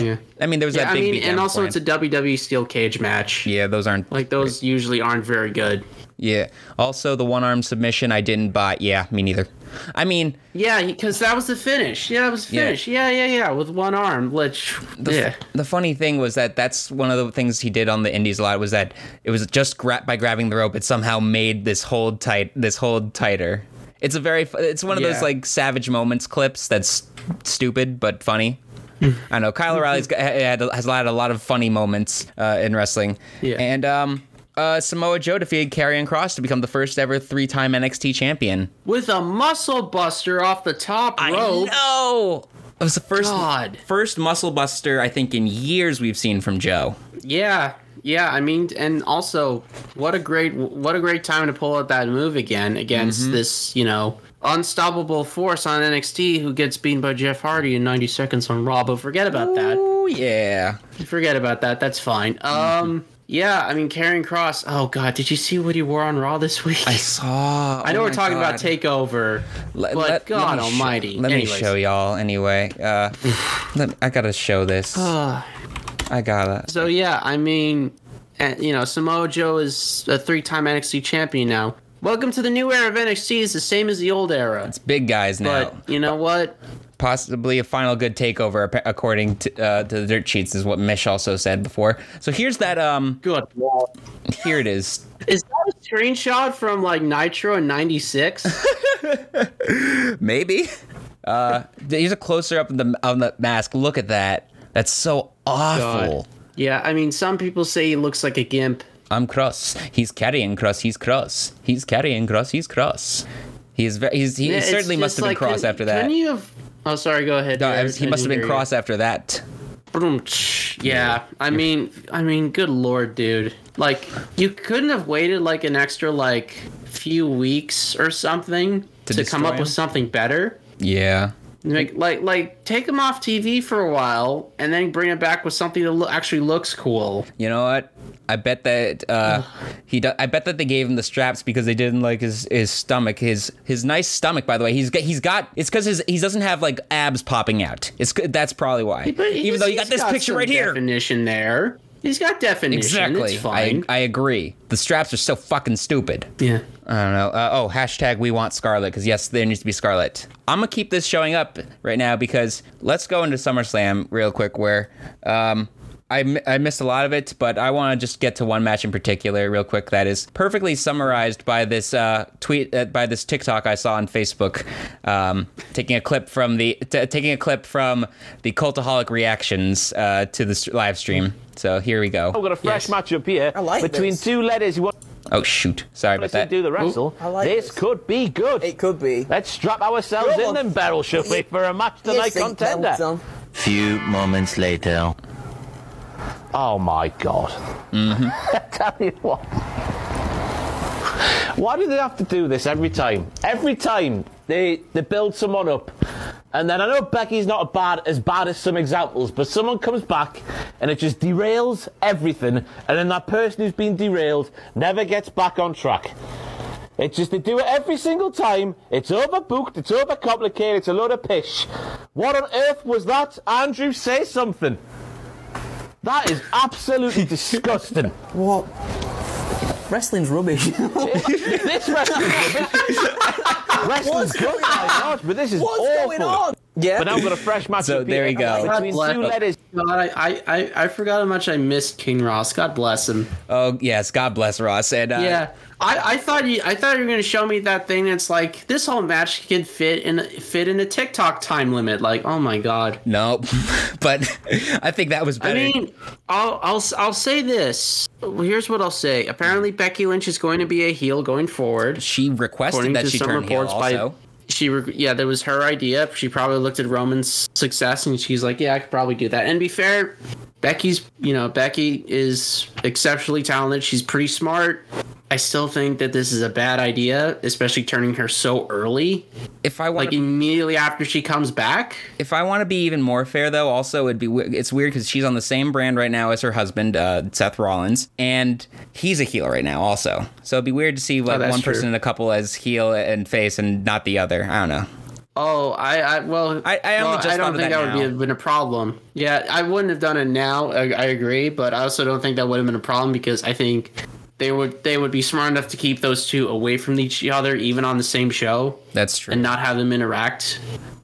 Yeah. 0.03 0.17
I 0.41 0.45
mean, 0.45 0.59
there 0.59 0.67
was 0.67 0.75
yeah. 0.75 0.85
that 0.85 0.91
I 0.91 0.93
big 0.99 1.11
mean, 1.13 1.23
and 1.23 1.39
also 1.39 1.61
beforehand. 1.61 1.87
it's 1.89 2.15
a 2.15 2.19
WWE 2.21 2.39
steel 2.39 2.65
cage 2.65 2.99
match. 2.99 3.45
yeah, 3.45 3.67
those 3.67 3.87
aren't 3.87 4.11
Like 4.11 4.29
those 4.29 4.63
usually 4.63 5.01
aren't 5.01 5.25
very 5.25 5.51
good. 5.51 5.83
Yeah. 6.21 6.49
Also, 6.77 7.15
the 7.15 7.23
one 7.23 7.45
arm 7.45 7.63
submission 7.63 8.11
I 8.11 8.19
didn't 8.19 8.51
buy. 8.51 8.75
Yeah, 8.81 9.05
me 9.09 9.21
neither. 9.23 9.47
I 9.95 10.03
mean, 10.03 10.35
Yeah, 10.53 10.83
because 10.85 11.19
that 11.19 11.33
was 11.33 11.47
the 11.47 11.55
finish. 11.55 12.09
Yeah, 12.09 12.23
that 12.23 12.31
was 12.31 12.47
the 12.47 12.57
Yeah. 12.57 12.65
finish. 12.65 12.87
Yeah, 12.87 13.09
yeah, 13.09 13.25
yeah, 13.27 13.51
with 13.51 13.69
one 13.69 13.95
arm. 13.95 14.31
Which 14.31 14.75
the, 14.97 15.13
yeah. 15.13 15.33
the 15.53 15.63
funny 15.63 15.93
thing 15.93 16.17
was 16.17 16.35
that 16.35 16.57
that's 16.57 16.91
one 16.91 17.09
of 17.09 17.17
the 17.25 17.31
things 17.31 17.61
he 17.61 17.69
did 17.69 17.87
on 17.87 18.03
the 18.03 18.13
indies 18.13 18.37
a 18.39 18.43
lot 18.43 18.59
was 18.59 18.71
that 18.71 18.93
it 19.23 19.31
was 19.31 19.47
just 19.47 19.77
gra- 19.77 20.03
by 20.05 20.17
grabbing 20.17 20.49
the 20.49 20.57
rope, 20.57 20.75
it 20.75 20.83
somehow 20.83 21.19
made 21.21 21.63
this 21.63 21.83
hold 21.83 22.19
tight, 22.19 22.51
this 22.53 22.75
hold 22.75 23.13
tighter. 23.13 23.63
It's 24.01 24.15
a 24.15 24.19
very, 24.19 24.47
it's 24.55 24.83
one 24.83 24.97
of 24.97 25.03
those 25.03 25.21
like 25.21 25.45
savage 25.45 25.89
moments 25.89 26.27
clips 26.27 26.67
that's 26.67 27.03
stupid 27.43 27.99
but 27.99 28.23
funny. 28.23 28.59
I 29.31 29.39
know 29.39 29.51
Kyle 29.51 29.75
O'Reilly's 29.77 30.07
had, 30.11 30.61
has 30.61 30.85
had 30.85 31.07
a 31.07 31.11
lot 31.11 31.31
of 31.31 31.41
funny 31.41 31.69
moments 31.69 32.27
uh, 32.37 32.59
in 32.61 32.75
wrestling. 32.75 33.17
Yeah. 33.41 33.55
And 33.59 33.85
um, 33.85 34.23
uh, 34.57 34.79
Samoa 34.81 35.19
Joe 35.19 35.37
defeated 35.37 35.71
Karrion 35.71 36.05
Cross 36.05 36.35
to 36.35 36.41
become 36.41 36.61
the 36.61 36.67
first 36.67 36.99
ever 36.99 37.19
three-time 37.19 37.73
NXT 37.73 38.13
champion. 38.15 38.69
With 38.85 39.07
a 39.09 39.21
muscle 39.21 39.83
buster 39.83 40.43
off 40.43 40.63
the 40.63 40.73
top 40.73 41.19
rope. 41.19 41.29
I 41.33 41.65
know. 41.65 42.43
It 42.79 42.83
was 42.83 42.95
the 42.95 43.01
first 43.01 43.29
God. 43.31 43.77
first 43.85 44.17
muscle 44.17 44.51
buster 44.51 45.01
I 45.01 45.09
think 45.09 45.33
in 45.33 45.47
years 45.47 45.99
we've 45.99 46.17
seen 46.17 46.39
from 46.39 46.59
Joe. 46.59 46.95
Yeah, 47.21 47.73
yeah. 48.03 48.29
I 48.31 48.39
mean, 48.39 48.69
and 48.77 49.03
also, 49.03 49.63
what 49.95 50.15
a 50.15 50.19
great, 50.19 50.53
what 50.53 50.95
a 50.95 51.01
great 51.01 51.25
time 51.25 51.47
to 51.47 51.53
pull 51.53 51.75
out 51.75 51.89
that 51.89 52.07
move 52.07 52.37
again 52.37 52.77
against 52.77 53.23
Mm-hmm. 53.23 53.31
this, 53.33 53.75
you 53.75 53.83
know, 53.83 54.17
unstoppable 54.41 55.23
force 55.23 55.65
on 55.65 55.81
NXT 55.81 56.41
who 56.41 56.53
gets 56.53 56.77
beaten 56.77 57.01
by 57.01 57.13
Jeff 57.13 57.41
Hardy 57.41 57.75
in 57.75 57.83
90 57.83 58.07
seconds 58.07 58.49
on 58.49 58.63
Raw. 58.65 58.83
But 58.83 58.97
forget 58.97 59.27
about 59.27 59.55
that. 59.55 59.77
Oh 59.79 60.05
yeah. 60.07 60.77
Forget 61.05 61.35
about 61.35 61.61
that. 61.61 61.79
That's 61.79 61.99
fine. 61.99 62.35
Mm-hmm. 62.35 62.83
Um, 62.85 63.05
yeah. 63.27 63.65
I 63.67 63.73
mean, 63.73 63.89
Karrion 63.89 64.25
Cross. 64.25 64.63
Oh 64.67 64.87
God, 64.87 65.13
did 65.13 65.29
you 65.29 65.37
see 65.37 65.59
what 65.59 65.75
he 65.75 65.81
wore 65.81 66.03
on 66.03 66.17
Raw 66.17 66.37
this 66.37 66.63
week? 66.65 66.81
I 66.87 66.95
saw. 66.95 67.81
I 67.85 67.91
know 67.93 67.99
oh 67.99 68.03
we're 68.03 68.13
talking 68.13 68.37
about 68.37 68.55
Takeover, 68.55 69.43
Let- 69.73 69.93
but 69.93 70.09
let- 70.09 70.25
God 70.25 70.57
let 70.57 70.63
me 70.63 70.69
sh- 70.69 70.71
Almighty. 70.73 71.17
let 71.17 71.31
Anyways. 71.31 71.53
me 71.53 71.59
show 71.59 71.75
y'all 71.75 72.15
anyway. 72.15 72.71
Uh, 72.81 73.09
let- 73.75 73.95
I 74.01 74.09
gotta 74.09 74.33
show 74.33 74.65
this. 74.65 74.97
Uh, 74.97 75.43
I 76.09 76.21
gotta. 76.21 76.69
So 76.71 76.85
yeah, 76.87 77.19
I 77.21 77.37
mean, 77.37 77.91
uh, 78.39 78.55
you 78.57 78.71
know, 78.73 78.83
Samoa 78.85 79.27
Joe 79.27 79.57
is 79.57 80.05
a 80.07 80.17
three-time 80.17 80.63
NXT 80.65 81.03
champion 81.03 81.49
now. 81.49 81.75
Welcome 82.01 82.31
to 82.31 82.41
the 82.41 82.49
new 82.49 82.71
era 82.71 82.87
of 82.87 82.95
NXT. 82.95 83.43
It's 83.43 83.51
the 83.53 83.59
same 83.59 83.89
as 83.89 83.99
the 83.99 84.09
old 84.11 84.31
era. 84.31 84.65
It's 84.65 84.77
big 84.79 85.07
guys 85.07 85.41
now. 85.41 85.65
But 85.65 85.89
you 85.89 85.99
know 85.99 86.15
what? 86.15 86.57
Possibly 86.97 87.59
a 87.59 87.63
final 87.65 87.95
good 87.97 88.15
takeover, 88.15 88.81
according 88.85 89.35
to, 89.37 89.61
uh, 89.61 89.83
to 89.83 90.01
the 90.01 90.07
dirt 90.07 90.27
sheets, 90.27 90.55
is 90.55 90.63
what 90.63 90.79
Mish 90.79 91.07
also 91.07 91.35
said 91.35 91.61
before. 91.61 91.99
So 92.21 92.31
here's 92.31 92.57
that. 92.57 92.77
Um, 92.77 93.19
Good. 93.21 93.43
here 94.43 94.59
it 94.59 94.67
is. 94.67 95.05
Is 95.27 95.43
that 95.43 95.73
a 95.73 95.73
screenshot 95.81 96.53
from 96.53 96.81
like 96.81 97.01
Nitro 97.01 97.57
in 97.57 97.67
'96? 97.67 98.65
Maybe. 100.21 100.69
Uh, 101.25 101.63
here's 101.89 102.13
a 102.13 102.17
closer 102.17 102.59
up 102.59 102.69
of 102.69 102.77
the 102.77 102.97
on 103.03 103.19
the 103.19 103.35
mask. 103.39 103.75
Look 103.75 103.97
at 103.97 104.07
that. 104.07 104.49
That's 104.71 104.91
so 104.91 105.31
awful. 105.45 106.27
yeah, 106.55 106.81
I 106.83 106.93
mean, 106.93 107.11
some 107.11 107.37
people 107.37 107.65
say 107.65 107.87
he 107.89 107.95
looks 107.97 108.23
like 108.23 108.37
a 108.37 108.43
gimp. 108.45 108.83
I'm 109.11 109.25
cross. 109.27 109.75
He's 109.91 110.11
carrying 110.11 110.55
cross. 110.55 110.79
He's 110.81 110.97
cross. 110.97 111.53
He's 111.63 111.83
carrying 111.85 112.27
cross. 112.27 112.51
He's 112.51 112.67
cross. 112.67 113.25
He's 113.73 113.97
ve- 113.97 114.09
he's 114.11 114.37
he 114.37 114.51
Yeah, 114.51 114.59
certainly 114.61 114.97
must 114.97 115.17
have 115.17 115.25
been 115.27 115.35
cross 115.35 115.61
can- 115.61 115.69
after 115.69 115.85
that. 115.85 116.01
Can 116.01 116.11
you 116.11 116.27
have? 116.27 116.51
Oh, 116.85 116.95
sorry. 116.95 117.25
Go 117.25 117.37
ahead. 117.39 117.59
No, 117.59 117.71
was- 117.83 117.95
he 117.97 118.07
must 118.07 118.23
have 118.23 118.29
been 118.29 118.39
hear 118.39 118.45
you. 118.47 118.51
cross 118.51 118.71
after 118.73 118.97
that. 118.97 119.41
Yeah, 120.81 121.23
I 121.39 121.49
mean, 121.49 121.89
I 122.11 122.21
mean, 122.21 122.51
good 122.51 122.69
lord, 122.69 123.15
dude. 123.15 123.53
Like, 123.77 124.07
you 124.37 124.49
couldn't 124.49 124.89
have 124.89 125.07
waited 125.07 125.41
like 125.41 125.63
an 125.63 125.75
extra 125.75 126.11
like 126.11 126.51
few 126.85 127.27
weeks 127.27 127.95
or 127.95 128.11
something 128.11 128.87
To 129.05 129.13
to, 129.15 129.25
come 129.25 129.45
up 129.45 129.53
him? 129.55 129.61
with 129.61 129.69
something 129.69 130.07
better. 130.07 130.59
Yeah. 130.77 131.31
Like, 131.63 131.93
like, 131.95 132.21
like, 132.21 132.63
take 132.63 132.87
him 132.87 132.99
off 132.99 133.19
TV 133.19 133.61
for 133.61 133.79
a 133.81 133.91
while 133.91 134.53
and 134.59 134.71
then 134.71 134.91
bring 134.91 135.09
it 135.09 135.19
back 135.19 135.43
with 135.43 135.53
something 135.53 135.83
that 135.83 135.91
lo- 135.91 136.07
actually 136.07 136.39
looks 136.41 136.73
cool. 136.73 137.25
You 137.37 137.49
know 137.49 137.63
what? 137.63 137.91
I 138.29 138.35
bet 138.35 138.63
that 138.63 139.09
uh, 139.09 139.41
he. 139.85 139.99
Do- 139.99 140.13
I 140.19 140.27
bet 140.27 140.45
that 140.45 140.57
they 140.57 140.65
gave 140.65 140.87
him 140.87 140.95
the 140.95 141.03
straps 141.03 141.43
because 141.43 141.65
they 141.65 141.73
didn't 141.73 142.01
like 142.01 142.21
his 142.21 142.47
his 142.51 142.71
stomach. 142.71 143.19
His 143.19 143.51
his 143.63 143.83
nice 143.83 144.07
stomach, 144.07 144.45
by 144.45 144.57
the 144.57 144.63
way. 144.63 144.73
He's 144.73 144.89
got 144.89 145.01
he's 145.01 145.19
got. 145.19 145.49
It's 145.55 145.69
because 145.69 145.85
his 145.85 146.03
he 146.07 146.19
doesn't 146.19 146.41
have 146.43 146.61
like 146.61 146.79
abs 146.91 147.21
popping 147.23 147.63
out. 147.63 147.91
It's 147.97 148.13
that's 148.13 148.53
probably 148.53 148.83
why. 148.83 149.03
He's- 149.05 149.19
Even 149.19 149.59
though 149.59 149.65
you 149.65 149.75
got 149.77 149.87
this 149.87 150.03
picture 150.03 150.19
some 150.33 150.37
right 150.37 150.47
here. 150.47 150.67
Definition 150.67 151.25
there. 151.25 151.79
He's 152.01 152.17
got 152.17 152.39
definition. 152.39 152.77
Exactly. 152.77 153.33
It's 153.35 153.43
I 153.45 153.71
fine. 153.71 153.85
I 153.89 153.97
agree. 153.97 154.55
The 154.69 154.77
straps 154.77 155.13
are 155.13 155.17
so 155.17 155.35
fucking 155.35 155.75
stupid. 155.75 156.25
yeah. 156.39 156.59
I 156.87 157.03
don't 157.03 157.13
know. 157.13 157.27
Uh, 157.29 157.49
oh, 157.51 157.69
hashtag 157.69 158.19
we 158.19 158.31
want 158.31 158.53
Scarlet 158.53 158.87
because 158.91 159.05
yes, 159.05 159.27
there 159.27 159.45
needs 159.45 159.59
to 159.59 159.65
be 159.65 159.71
Scarlet. 159.73 160.25
I'm 160.47 160.59
gonna 160.59 160.67
keep 160.69 160.91
this 160.91 161.05
showing 161.05 161.35
up 161.35 161.59
right 161.83 161.97
now 161.97 162.15
because 162.15 162.63
let's 162.81 163.05
go 163.05 163.23
into 163.23 163.35
SummerSlam 163.35 164.07
real 164.11 164.31
quick 164.31 164.57
where 164.57 164.89
um, 165.25 165.67
I, 166.11 166.41
I 166.47 166.57
missed 166.57 166.81
a 166.81 166.85
lot 166.85 167.05
of 167.05 167.13
it, 167.13 167.35
but 167.37 167.57
I 167.59 167.69
want 167.71 167.99
to 167.99 168.03
just 168.03 168.19
get 168.19 168.35
to 168.37 168.45
one 168.45 168.63
match 168.63 168.83
in 168.83 168.91
particular 168.91 169.49
real 169.51 169.63
quick 169.63 169.91
that 169.91 170.07
is 170.07 170.25
perfectly 170.33 170.73
summarized 170.73 171.45
by 171.45 171.65
this 171.65 171.93
uh, 171.93 172.25
tweet 172.39 172.73
uh, 172.73 172.85
by 172.85 173.05
this 173.05 173.23
TikTok 173.23 173.67
I 173.67 173.75
saw 173.75 173.93
on 173.95 174.07
Facebook, 174.07 174.65
um, 175.07 175.45
taking 175.73 175.95
a 175.95 176.01
clip 176.01 176.27
from 176.27 176.57
the 176.57 176.77
t- 176.89 177.05
taking 177.05 177.31
a 177.31 177.37
clip 177.37 177.65
from 177.65 178.07
the 178.41 178.51
Cultaholic 178.51 179.09
reactions 179.11 179.93
uh, 179.93 180.25
to 180.31 180.45
the 180.45 180.51
s- 180.51 180.67
live 180.69 180.97
stream. 180.97 181.33
So 181.55 181.79
here 181.79 181.99
we 182.01 182.09
go. 182.09 182.31
We've 182.31 182.41
got 182.41 182.53
a 182.53 182.55
fresh 182.55 182.83
Yes. 182.85 182.89
match 182.89 183.13
up 183.13 183.25
here 183.27 183.51
I 183.53 183.59
like 183.59 183.83
between 183.83 184.11
this. 184.11 184.21
two 184.23 184.41
ladies 184.41 184.77
who 184.77 184.83
want 184.83 184.95
Oh 185.31 185.43
shoot! 185.43 185.85
Sorry 185.93 186.17
to 186.17 186.23
about 186.23 186.31
see 186.31 186.37
that. 186.39 186.49
do 186.49 186.63
the 186.63 186.71
wrestle. 186.71 187.13
I 187.19 187.27
like 187.27 187.47
this 187.47 187.65
this. 187.67 187.75
could 187.77 188.07
be 188.07 188.29
good. 188.29 188.63
It 188.63 188.79
could 188.79 188.99
be. 188.99 189.25
Let's 189.29 189.51
strap 189.51 189.79
ourselves 189.81 190.31
Come 190.31 190.39
in 190.41 190.47
on. 190.47 190.53
them 190.55 190.69
barrels, 190.71 191.05
shall 191.05 191.21
we, 191.29 191.43
for 191.43 191.65
a 191.65 191.73
match 191.73 192.01
tonight 192.01 192.31
Yes, 192.33 192.37
ain't 192.37 192.57
that 192.57 192.73
contender. 192.73 192.95
some? 192.97 193.21
Few 193.53 193.99
moments 193.99 194.57
later. 194.57 195.13
Oh 196.53 196.79
my 196.79 197.09
god. 197.09 197.49
Mm-hmm. 197.91 198.25
I 198.55 198.59
tell 198.71 198.95
you 198.99 199.11
what. 199.21 199.39
Why 201.57 201.77
do 201.77 201.87
they 201.87 201.97
have 201.97 202.17
to 202.17 202.23
do 202.23 202.47
this 202.47 202.65
every 202.65 202.89
time? 202.89 203.27
Every 203.43 203.75
time 203.75 204.25
they 204.47 204.81
they 204.93 205.01
build 205.01 205.35
someone 205.35 205.67
up. 205.67 205.91
And 206.51 206.67
then 206.67 206.81
I 206.81 206.87
know 206.87 207.03
Becky's 207.03 207.45
not 207.45 207.61
a 207.61 207.65
bad, 207.65 208.01
as 208.07 208.19
bad 208.19 208.47
as 208.47 208.57
some 208.57 208.75
examples, 208.75 209.29
but 209.29 209.47
someone 209.47 209.77
comes 209.77 210.01
back 210.01 210.41
and 210.81 210.89
it 210.89 210.97
just 210.97 211.19
derails 211.19 211.87
everything, 212.01 212.57
and 212.57 212.97
then 212.97 213.07
that 213.09 213.27
person 213.27 213.63
who's 213.63 213.73
been 213.73 213.95
derailed 213.95 214.49
never 214.73 215.05
gets 215.05 215.29
back 215.29 215.59
on 215.59 215.75
track. 215.75 216.11
It's 216.97 217.15
just 217.15 217.31
they 217.31 217.37
do 217.37 217.59
it 217.59 217.65
every 217.67 217.97
single 217.97 218.31
time. 218.31 218.75
It's 218.89 219.11
overbooked, 219.11 219.77
it's 219.77 219.91
overcomplicated, 219.91 220.77
it's 220.77 220.87
a 220.87 220.93
load 220.93 221.11
of 221.11 221.21
pish. 221.21 221.65
What 222.13 222.35
on 222.35 222.49
earth 222.53 222.83
was 222.83 223.05
that? 223.05 223.37
Andrew, 223.45 223.93
say 223.93 224.23
something. 224.23 224.77
That 226.03 226.29
is 226.31 226.41
absolutely 226.53 227.25
disgusting. 227.35 228.05
What? 228.33 228.65
Wrestling's 229.91 230.29
rubbish. 230.29 230.65
this 230.67 231.89
wrestling's 231.89 232.33
wrestling's 233.87 234.31
good, 234.33 234.61
my 234.61 234.67
gosh, 234.99 235.19
but 235.23 235.35
this 235.35 235.51
is 235.53 235.61
What's 235.61 235.79
awful. 235.79 236.07
going 236.09 236.21
on? 236.21 236.53
Yeah. 236.75 236.99
But 236.99 237.05
now 237.07 237.15
we've 237.15 237.23
got 237.23 237.33
a 237.33 237.37
fresh 237.37 237.67
match. 237.69 237.85
So 237.85 238.01
up 238.01 238.07
there 238.07 238.23
here 238.23 238.31
you 238.31 238.37
go. 238.37 238.61
Between 238.69 238.93
God 238.93 239.13
two 239.13 239.21
bless- 239.21 239.57
God, 239.75 239.89
I, 239.89 240.09
I, 240.15 240.41
I, 240.47 240.71
I 240.83 240.87
forgot 240.87 241.19
how 241.19 241.25
much 241.25 241.49
I 241.49 241.57
missed 241.57 241.97
King 241.97 242.21
Ross. 242.21 242.53
God 242.53 242.75
bless 242.75 243.09
him. 243.09 243.27
Oh 243.49 243.77
yes, 243.81 244.11
God 244.11 244.35
bless 244.35 244.61
Ross. 244.61 244.93
And 244.93 245.11
uh, 245.11 245.17
Yeah, 245.19 245.49
I, 245.81 246.13
I 246.13 246.17
thought 246.17 246.45
you 246.45 246.61
I 246.65 246.75
thought 246.75 246.97
you 246.97 247.03
were 247.03 247.09
gonna 247.09 247.23
show 247.23 247.45
me 247.45 247.59
that 247.59 247.87
thing 247.87 248.05
that's 248.05 248.29
like 248.29 248.67
this 248.67 248.85
whole 248.85 249.01
match 249.01 249.47
could 249.47 249.65
fit 249.67 250.03
in 250.03 250.19
fit 250.41 250.67
in 250.67 250.79
a 250.79 250.85
TikTok 250.85 251.39
time 251.39 251.73
limit. 251.73 252.01
Like, 252.01 252.25
oh 252.25 252.39
my 252.39 252.57
god. 252.57 252.99
Nope. 253.05 253.45
but 254.01 254.21
I 254.81 254.91
think 254.91 255.09
that 255.11 255.25
was 255.25 255.39
Better. 255.39 255.57
I 255.57 255.71
mean, 255.71 255.93
I'll 256.27 256.59
I'll 256.61 256.83
I'll 256.97 257.13
say 257.13 257.41
this. 257.41 258.09
Well, 258.19 258.41
Here's 258.41 258.69
what 258.69 258.81
I'll 258.81 258.91
say. 258.91 259.25
Apparently, 259.27 259.71
Becky 259.71 260.05
Lynch 260.05 260.27
is 260.27 260.37
going 260.37 260.59
to 260.59 260.65
be 260.65 260.83
a 260.83 260.91
heel 260.91 261.23
going 261.23 261.47
forward. 261.47 262.03
she 262.03 262.29
requested 262.29 262.95
that 262.95 263.07
she 263.07 263.19
turn 263.19 263.43
heel 263.43 263.67
also. 263.67 264.09
by 264.09 264.15
she 264.49 264.67
re- 264.67 264.93
yeah 264.95 265.13
that 265.13 265.25
was 265.25 265.43
her 265.43 265.63
idea. 265.63 266.09
She 266.13 266.27
probably 266.27 266.57
looked 266.57 266.79
at 266.79 266.87
Roman's 266.87 267.49
success 267.53 268.05
and 268.05 268.19
she's 268.19 268.43
like, 268.43 268.59
yeah, 268.59 268.73
I 268.73 268.79
could 268.79 268.91
probably 268.91 269.15
do 269.15 269.29
that. 269.29 269.45
And 269.45 269.59
be 269.59 269.69
fair, 269.69 270.17
Becky's 270.59 271.09
you 271.21 271.33
know 271.33 271.47
Becky 271.47 272.03
is 272.07 272.67
exceptionally 272.83 273.43
talented. 273.43 273.83
She's 273.83 274.01
pretty 274.01 274.27
smart. 274.27 274.85
I 275.31 275.35
still 275.35 275.67
think 275.67 275.99
that 275.99 276.11
this 276.11 276.31
is 276.31 276.41
a 276.41 276.49
bad 276.49 276.79
idea, 276.79 277.37
especially 277.43 277.83
turning 277.83 278.15
her 278.15 278.27
so 278.27 278.65
early, 278.67 279.27
if 279.63 279.79
I 279.79 279.89
want 279.91 280.07
like 280.07 280.13
immediately 280.13 280.75
after 280.75 281.05
she 281.05 281.21
comes 281.21 281.51
back. 281.51 281.95
If 282.17 282.33
I 282.33 282.41
want 282.41 282.61
to 282.61 282.65
be 282.65 282.85
even 282.85 283.03
more 283.03 283.25
fair, 283.25 283.51
though, 283.51 283.69
also 283.69 284.07
it'd 284.07 284.17
be 284.17 284.25
it's 284.57 284.73
weird 284.73 284.91
because 284.91 285.07
she's 285.07 285.23
on 285.23 285.35
the 285.35 285.41
same 285.41 285.71
brand 285.71 285.97
right 285.97 286.09
now 286.09 286.31
as 286.31 286.41
her 286.41 286.51
husband, 286.51 286.95
uh, 286.97 287.23
Seth 287.31 287.59
Rollins, 287.59 288.09
and 288.17 288.65
he's 288.93 289.21
a 289.21 289.23
heel 289.23 289.47
right 289.47 289.63
now, 289.63 289.81
also. 289.81 290.25
So 290.41 290.55
it'd 290.55 290.65
be 290.65 290.71
weird 290.71 290.95
to 290.95 291.01
see 291.01 291.21
like 291.21 291.39
Oh, 291.41 291.49
one 291.49 291.61
person 291.61 291.81
true. 291.83 291.89
in 291.89 291.95
a 291.95 291.99
couple 291.99 292.31
as 292.31 292.55
heel 292.55 292.91
and 292.93 293.29
face, 293.29 293.59
and 293.59 293.85
not 293.85 294.05
the 294.05 294.17
other. 294.17 294.45
I 294.49 294.59
don't 294.61 294.69
know. 294.69 294.85
Oh, 295.35 295.71
I, 295.73 295.99
I 295.99 296.19
well, 296.21 296.59
I- 296.65 296.79
I 296.83 296.95
only 296.97 297.03
well, 297.09 297.15
just 297.17 297.27
I 297.29 297.37
don't 297.37 297.55
think 297.55 297.69
that 297.69 297.85
that, 297.85 297.93
would 297.95 298.01
be 298.03 298.11
now. 298.11 298.17
been 298.17 298.31
a 298.31 298.35
problem. 298.35 298.99
Yeah, 299.13 299.45
I 299.49 299.61
wouldn't 299.61 299.91
have 299.91 299.99
done 299.99 300.17
it 300.17 300.25
now. 300.25 300.71
I, 300.71 300.89
I 300.89 301.03
agree, 301.05 301.49
but 301.49 301.71
I 301.75 301.83
also 301.83 302.03
don't 302.03 302.19
think 302.19 302.35
that 302.37 302.49
would 302.49 302.57
have 302.57 302.65
been 302.65 302.73
a 302.73 302.79
problem 302.79 303.11
because 303.11 303.43
I 303.43 303.53
think 303.53 303.91
they 304.39 304.51
would 304.51 304.83
they 304.83 304.97
would 304.97 305.11
be 305.11 305.21
smart 305.21 305.51
enough 305.51 305.67
to 305.69 305.77
keep 305.77 306.01
those 306.01 306.27
two 306.27 306.47
away 306.47 306.77
from 306.77 306.99
each 306.99 307.23
other, 307.27 307.55
even 307.55 307.85
on 307.85 307.97
the 307.97 308.03
same 308.03 308.29
show, 308.31 308.79
That's 308.93 309.17
true. 309.19 309.33
and 309.33 309.41
not 309.43 309.59
have 309.59 309.77
them 309.77 309.93
interact. 309.93 310.59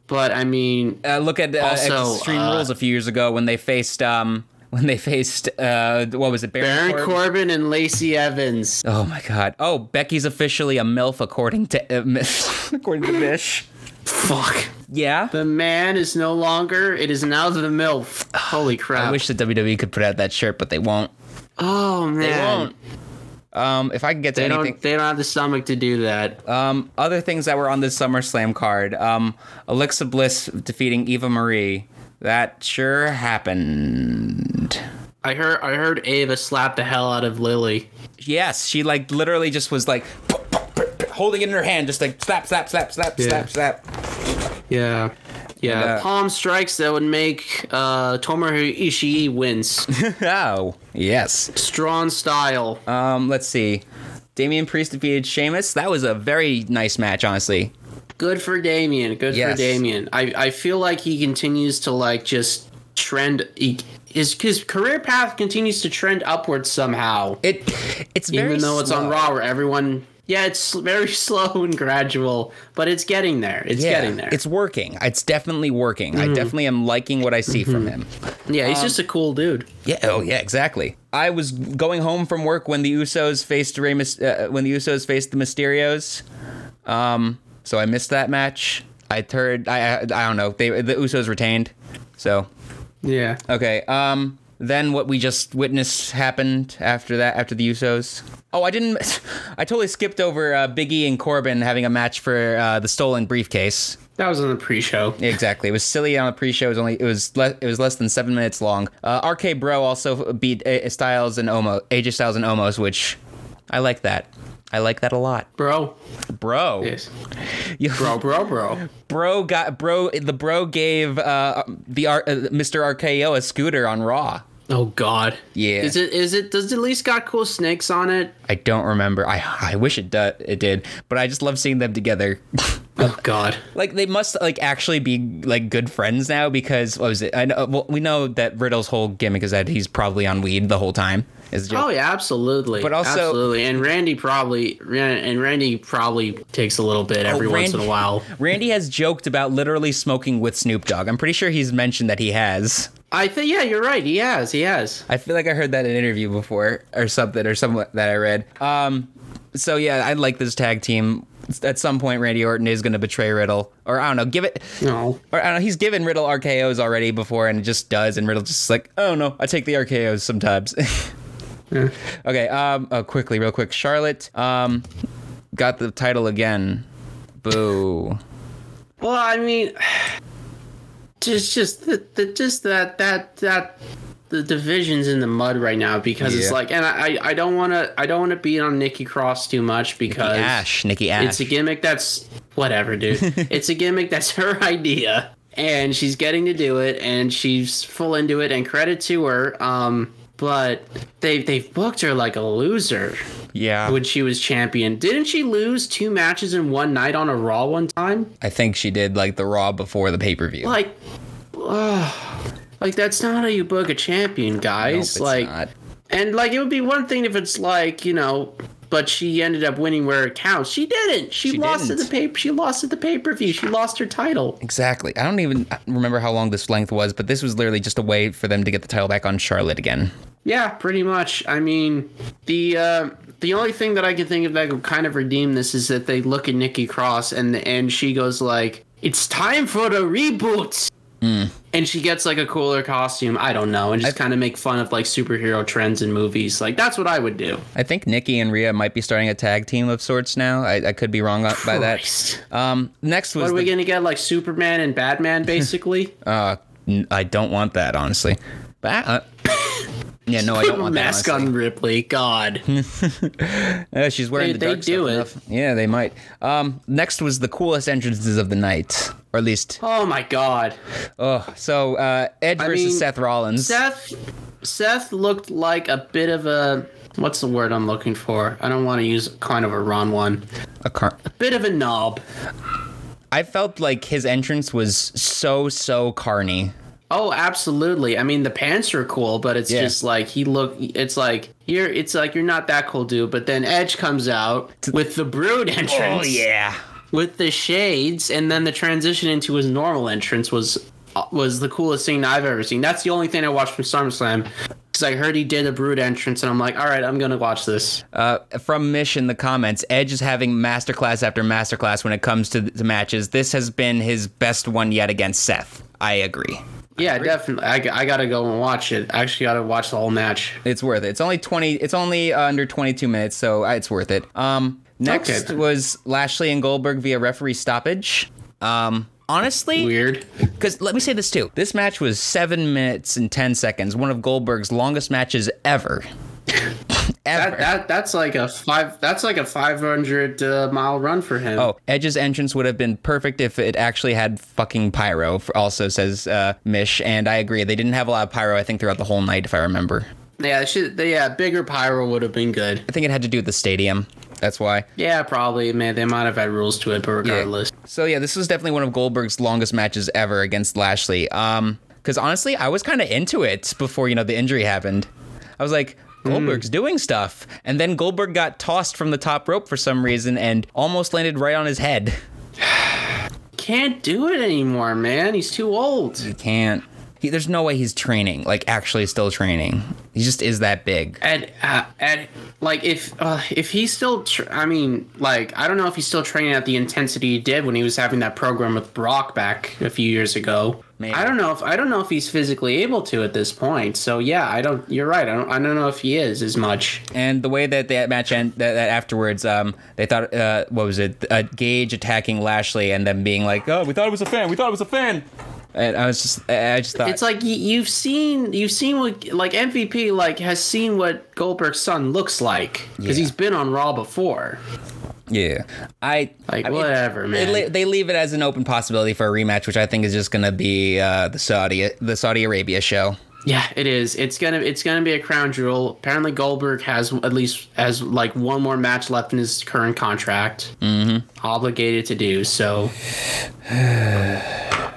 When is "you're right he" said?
153.61-154.17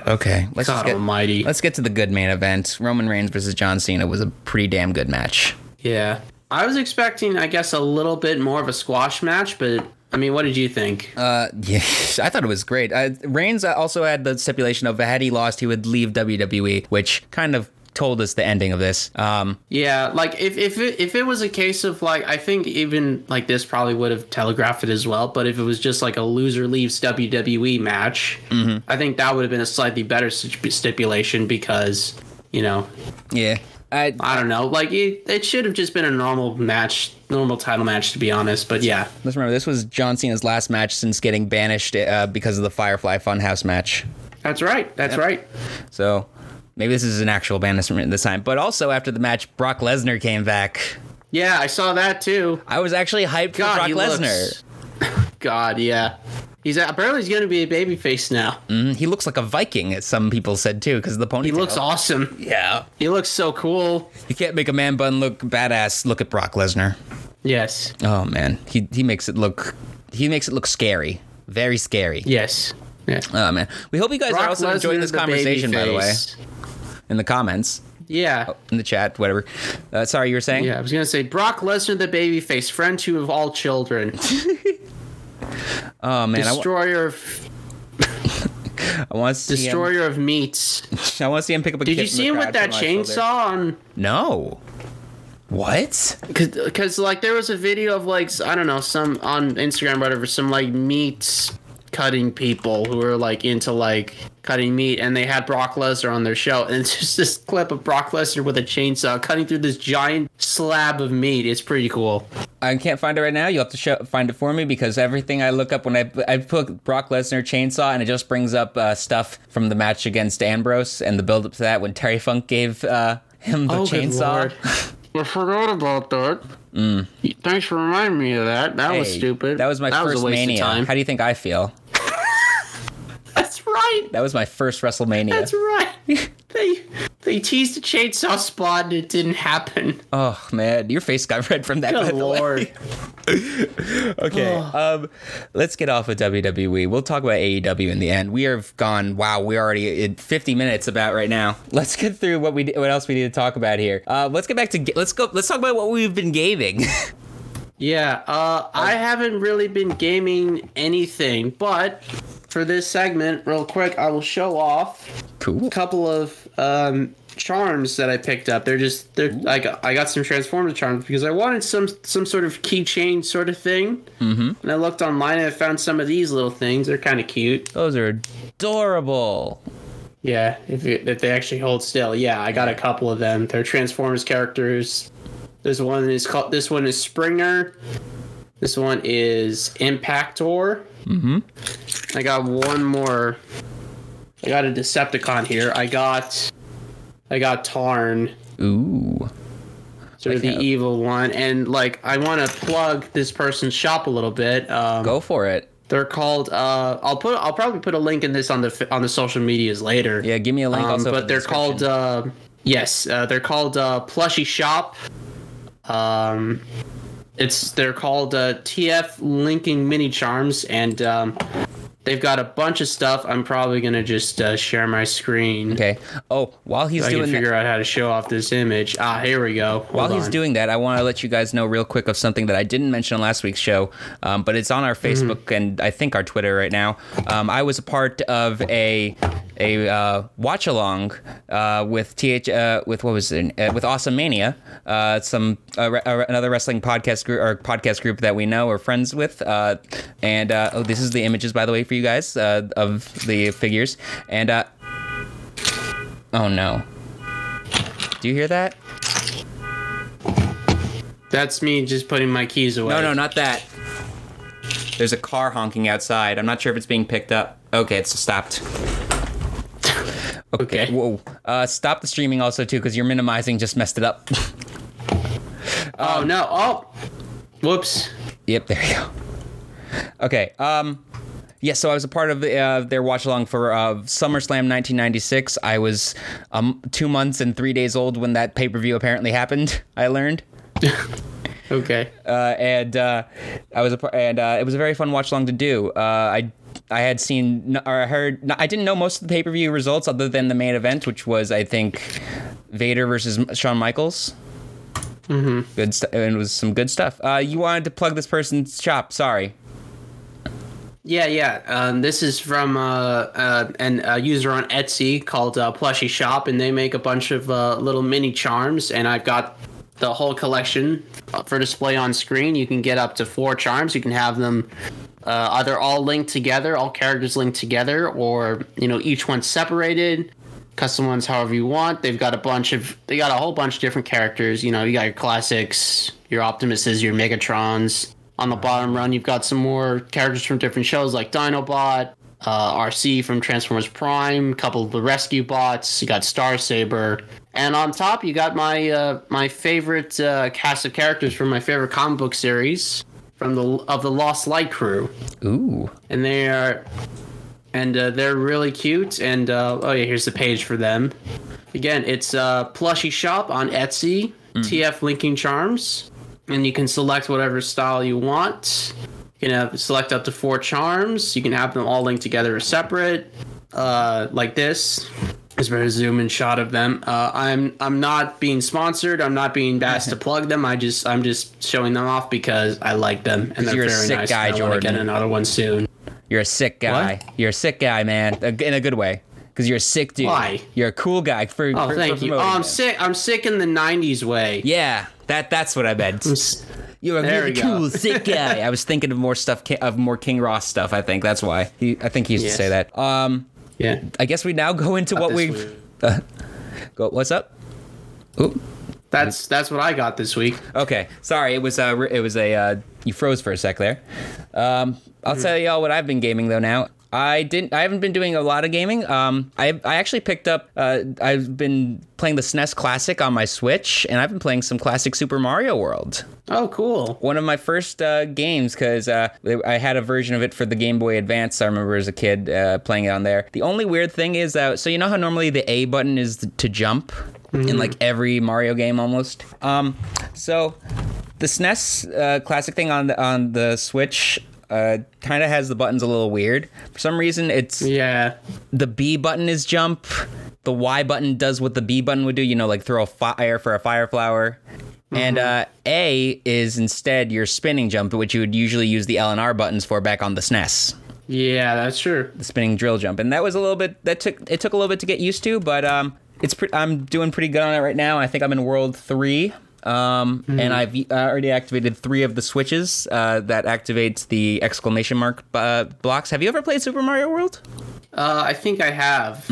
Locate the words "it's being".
266.77-267.05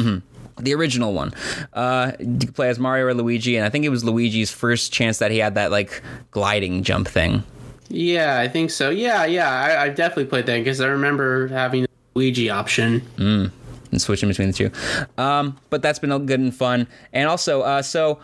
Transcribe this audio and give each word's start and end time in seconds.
the 0.59 0.74
original 0.74 1.14
one. 1.14 1.32
Uh, 1.72 2.12
you 2.18 2.53
play 2.53 2.68
as 2.68 2.78
Mario 2.78 3.07
or 3.07 3.14
Luigi, 3.14 3.57
and 3.57 3.64
I 3.64 3.70
think 3.70 3.84
it 3.84 3.89
was 3.91 4.05
Luigi's 4.05 4.51
first 4.51 4.93
chance 4.93 5.18
that 5.18 5.30
he 5.30 5.39
had 5.39 5.55
that 5.55 5.70
like 5.70 6.03
gliding 6.32 6.82
jump 6.82 7.09
thing. 7.09 7.43
Yeah, 7.89 8.39
I 8.39 8.49
think 8.49 8.70
so. 8.70 8.91
Yeah, 8.91 9.24
yeah. 9.26 9.49
I, 9.51 9.84
I 9.84 9.89
definitely 9.91 10.26
played 10.26 10.47
that 10.47 10.59
because 10.59 10.80
I 10.80 10.89
remember 10.89 11.47
having 11.49 11.82
the 11.82 11.89
Luigi 12.14 12.51
option. 12.51 13.53
And 13.91 14.01
switching 14.01 14.28
between 14.28 14.49
the 14.49 14.55
two. 14.55 14.70
Um, 15.18 15.59
but 15.70 15.82
that's 15.82 15.99
been 15.99 16.26
good 16.26 16.41
and 16.41 16.55
fun. 16.55 16.87
And 17.12 17.28
also, 17.28 17.62
uh, 17.62 17.82
so 17.82 18.20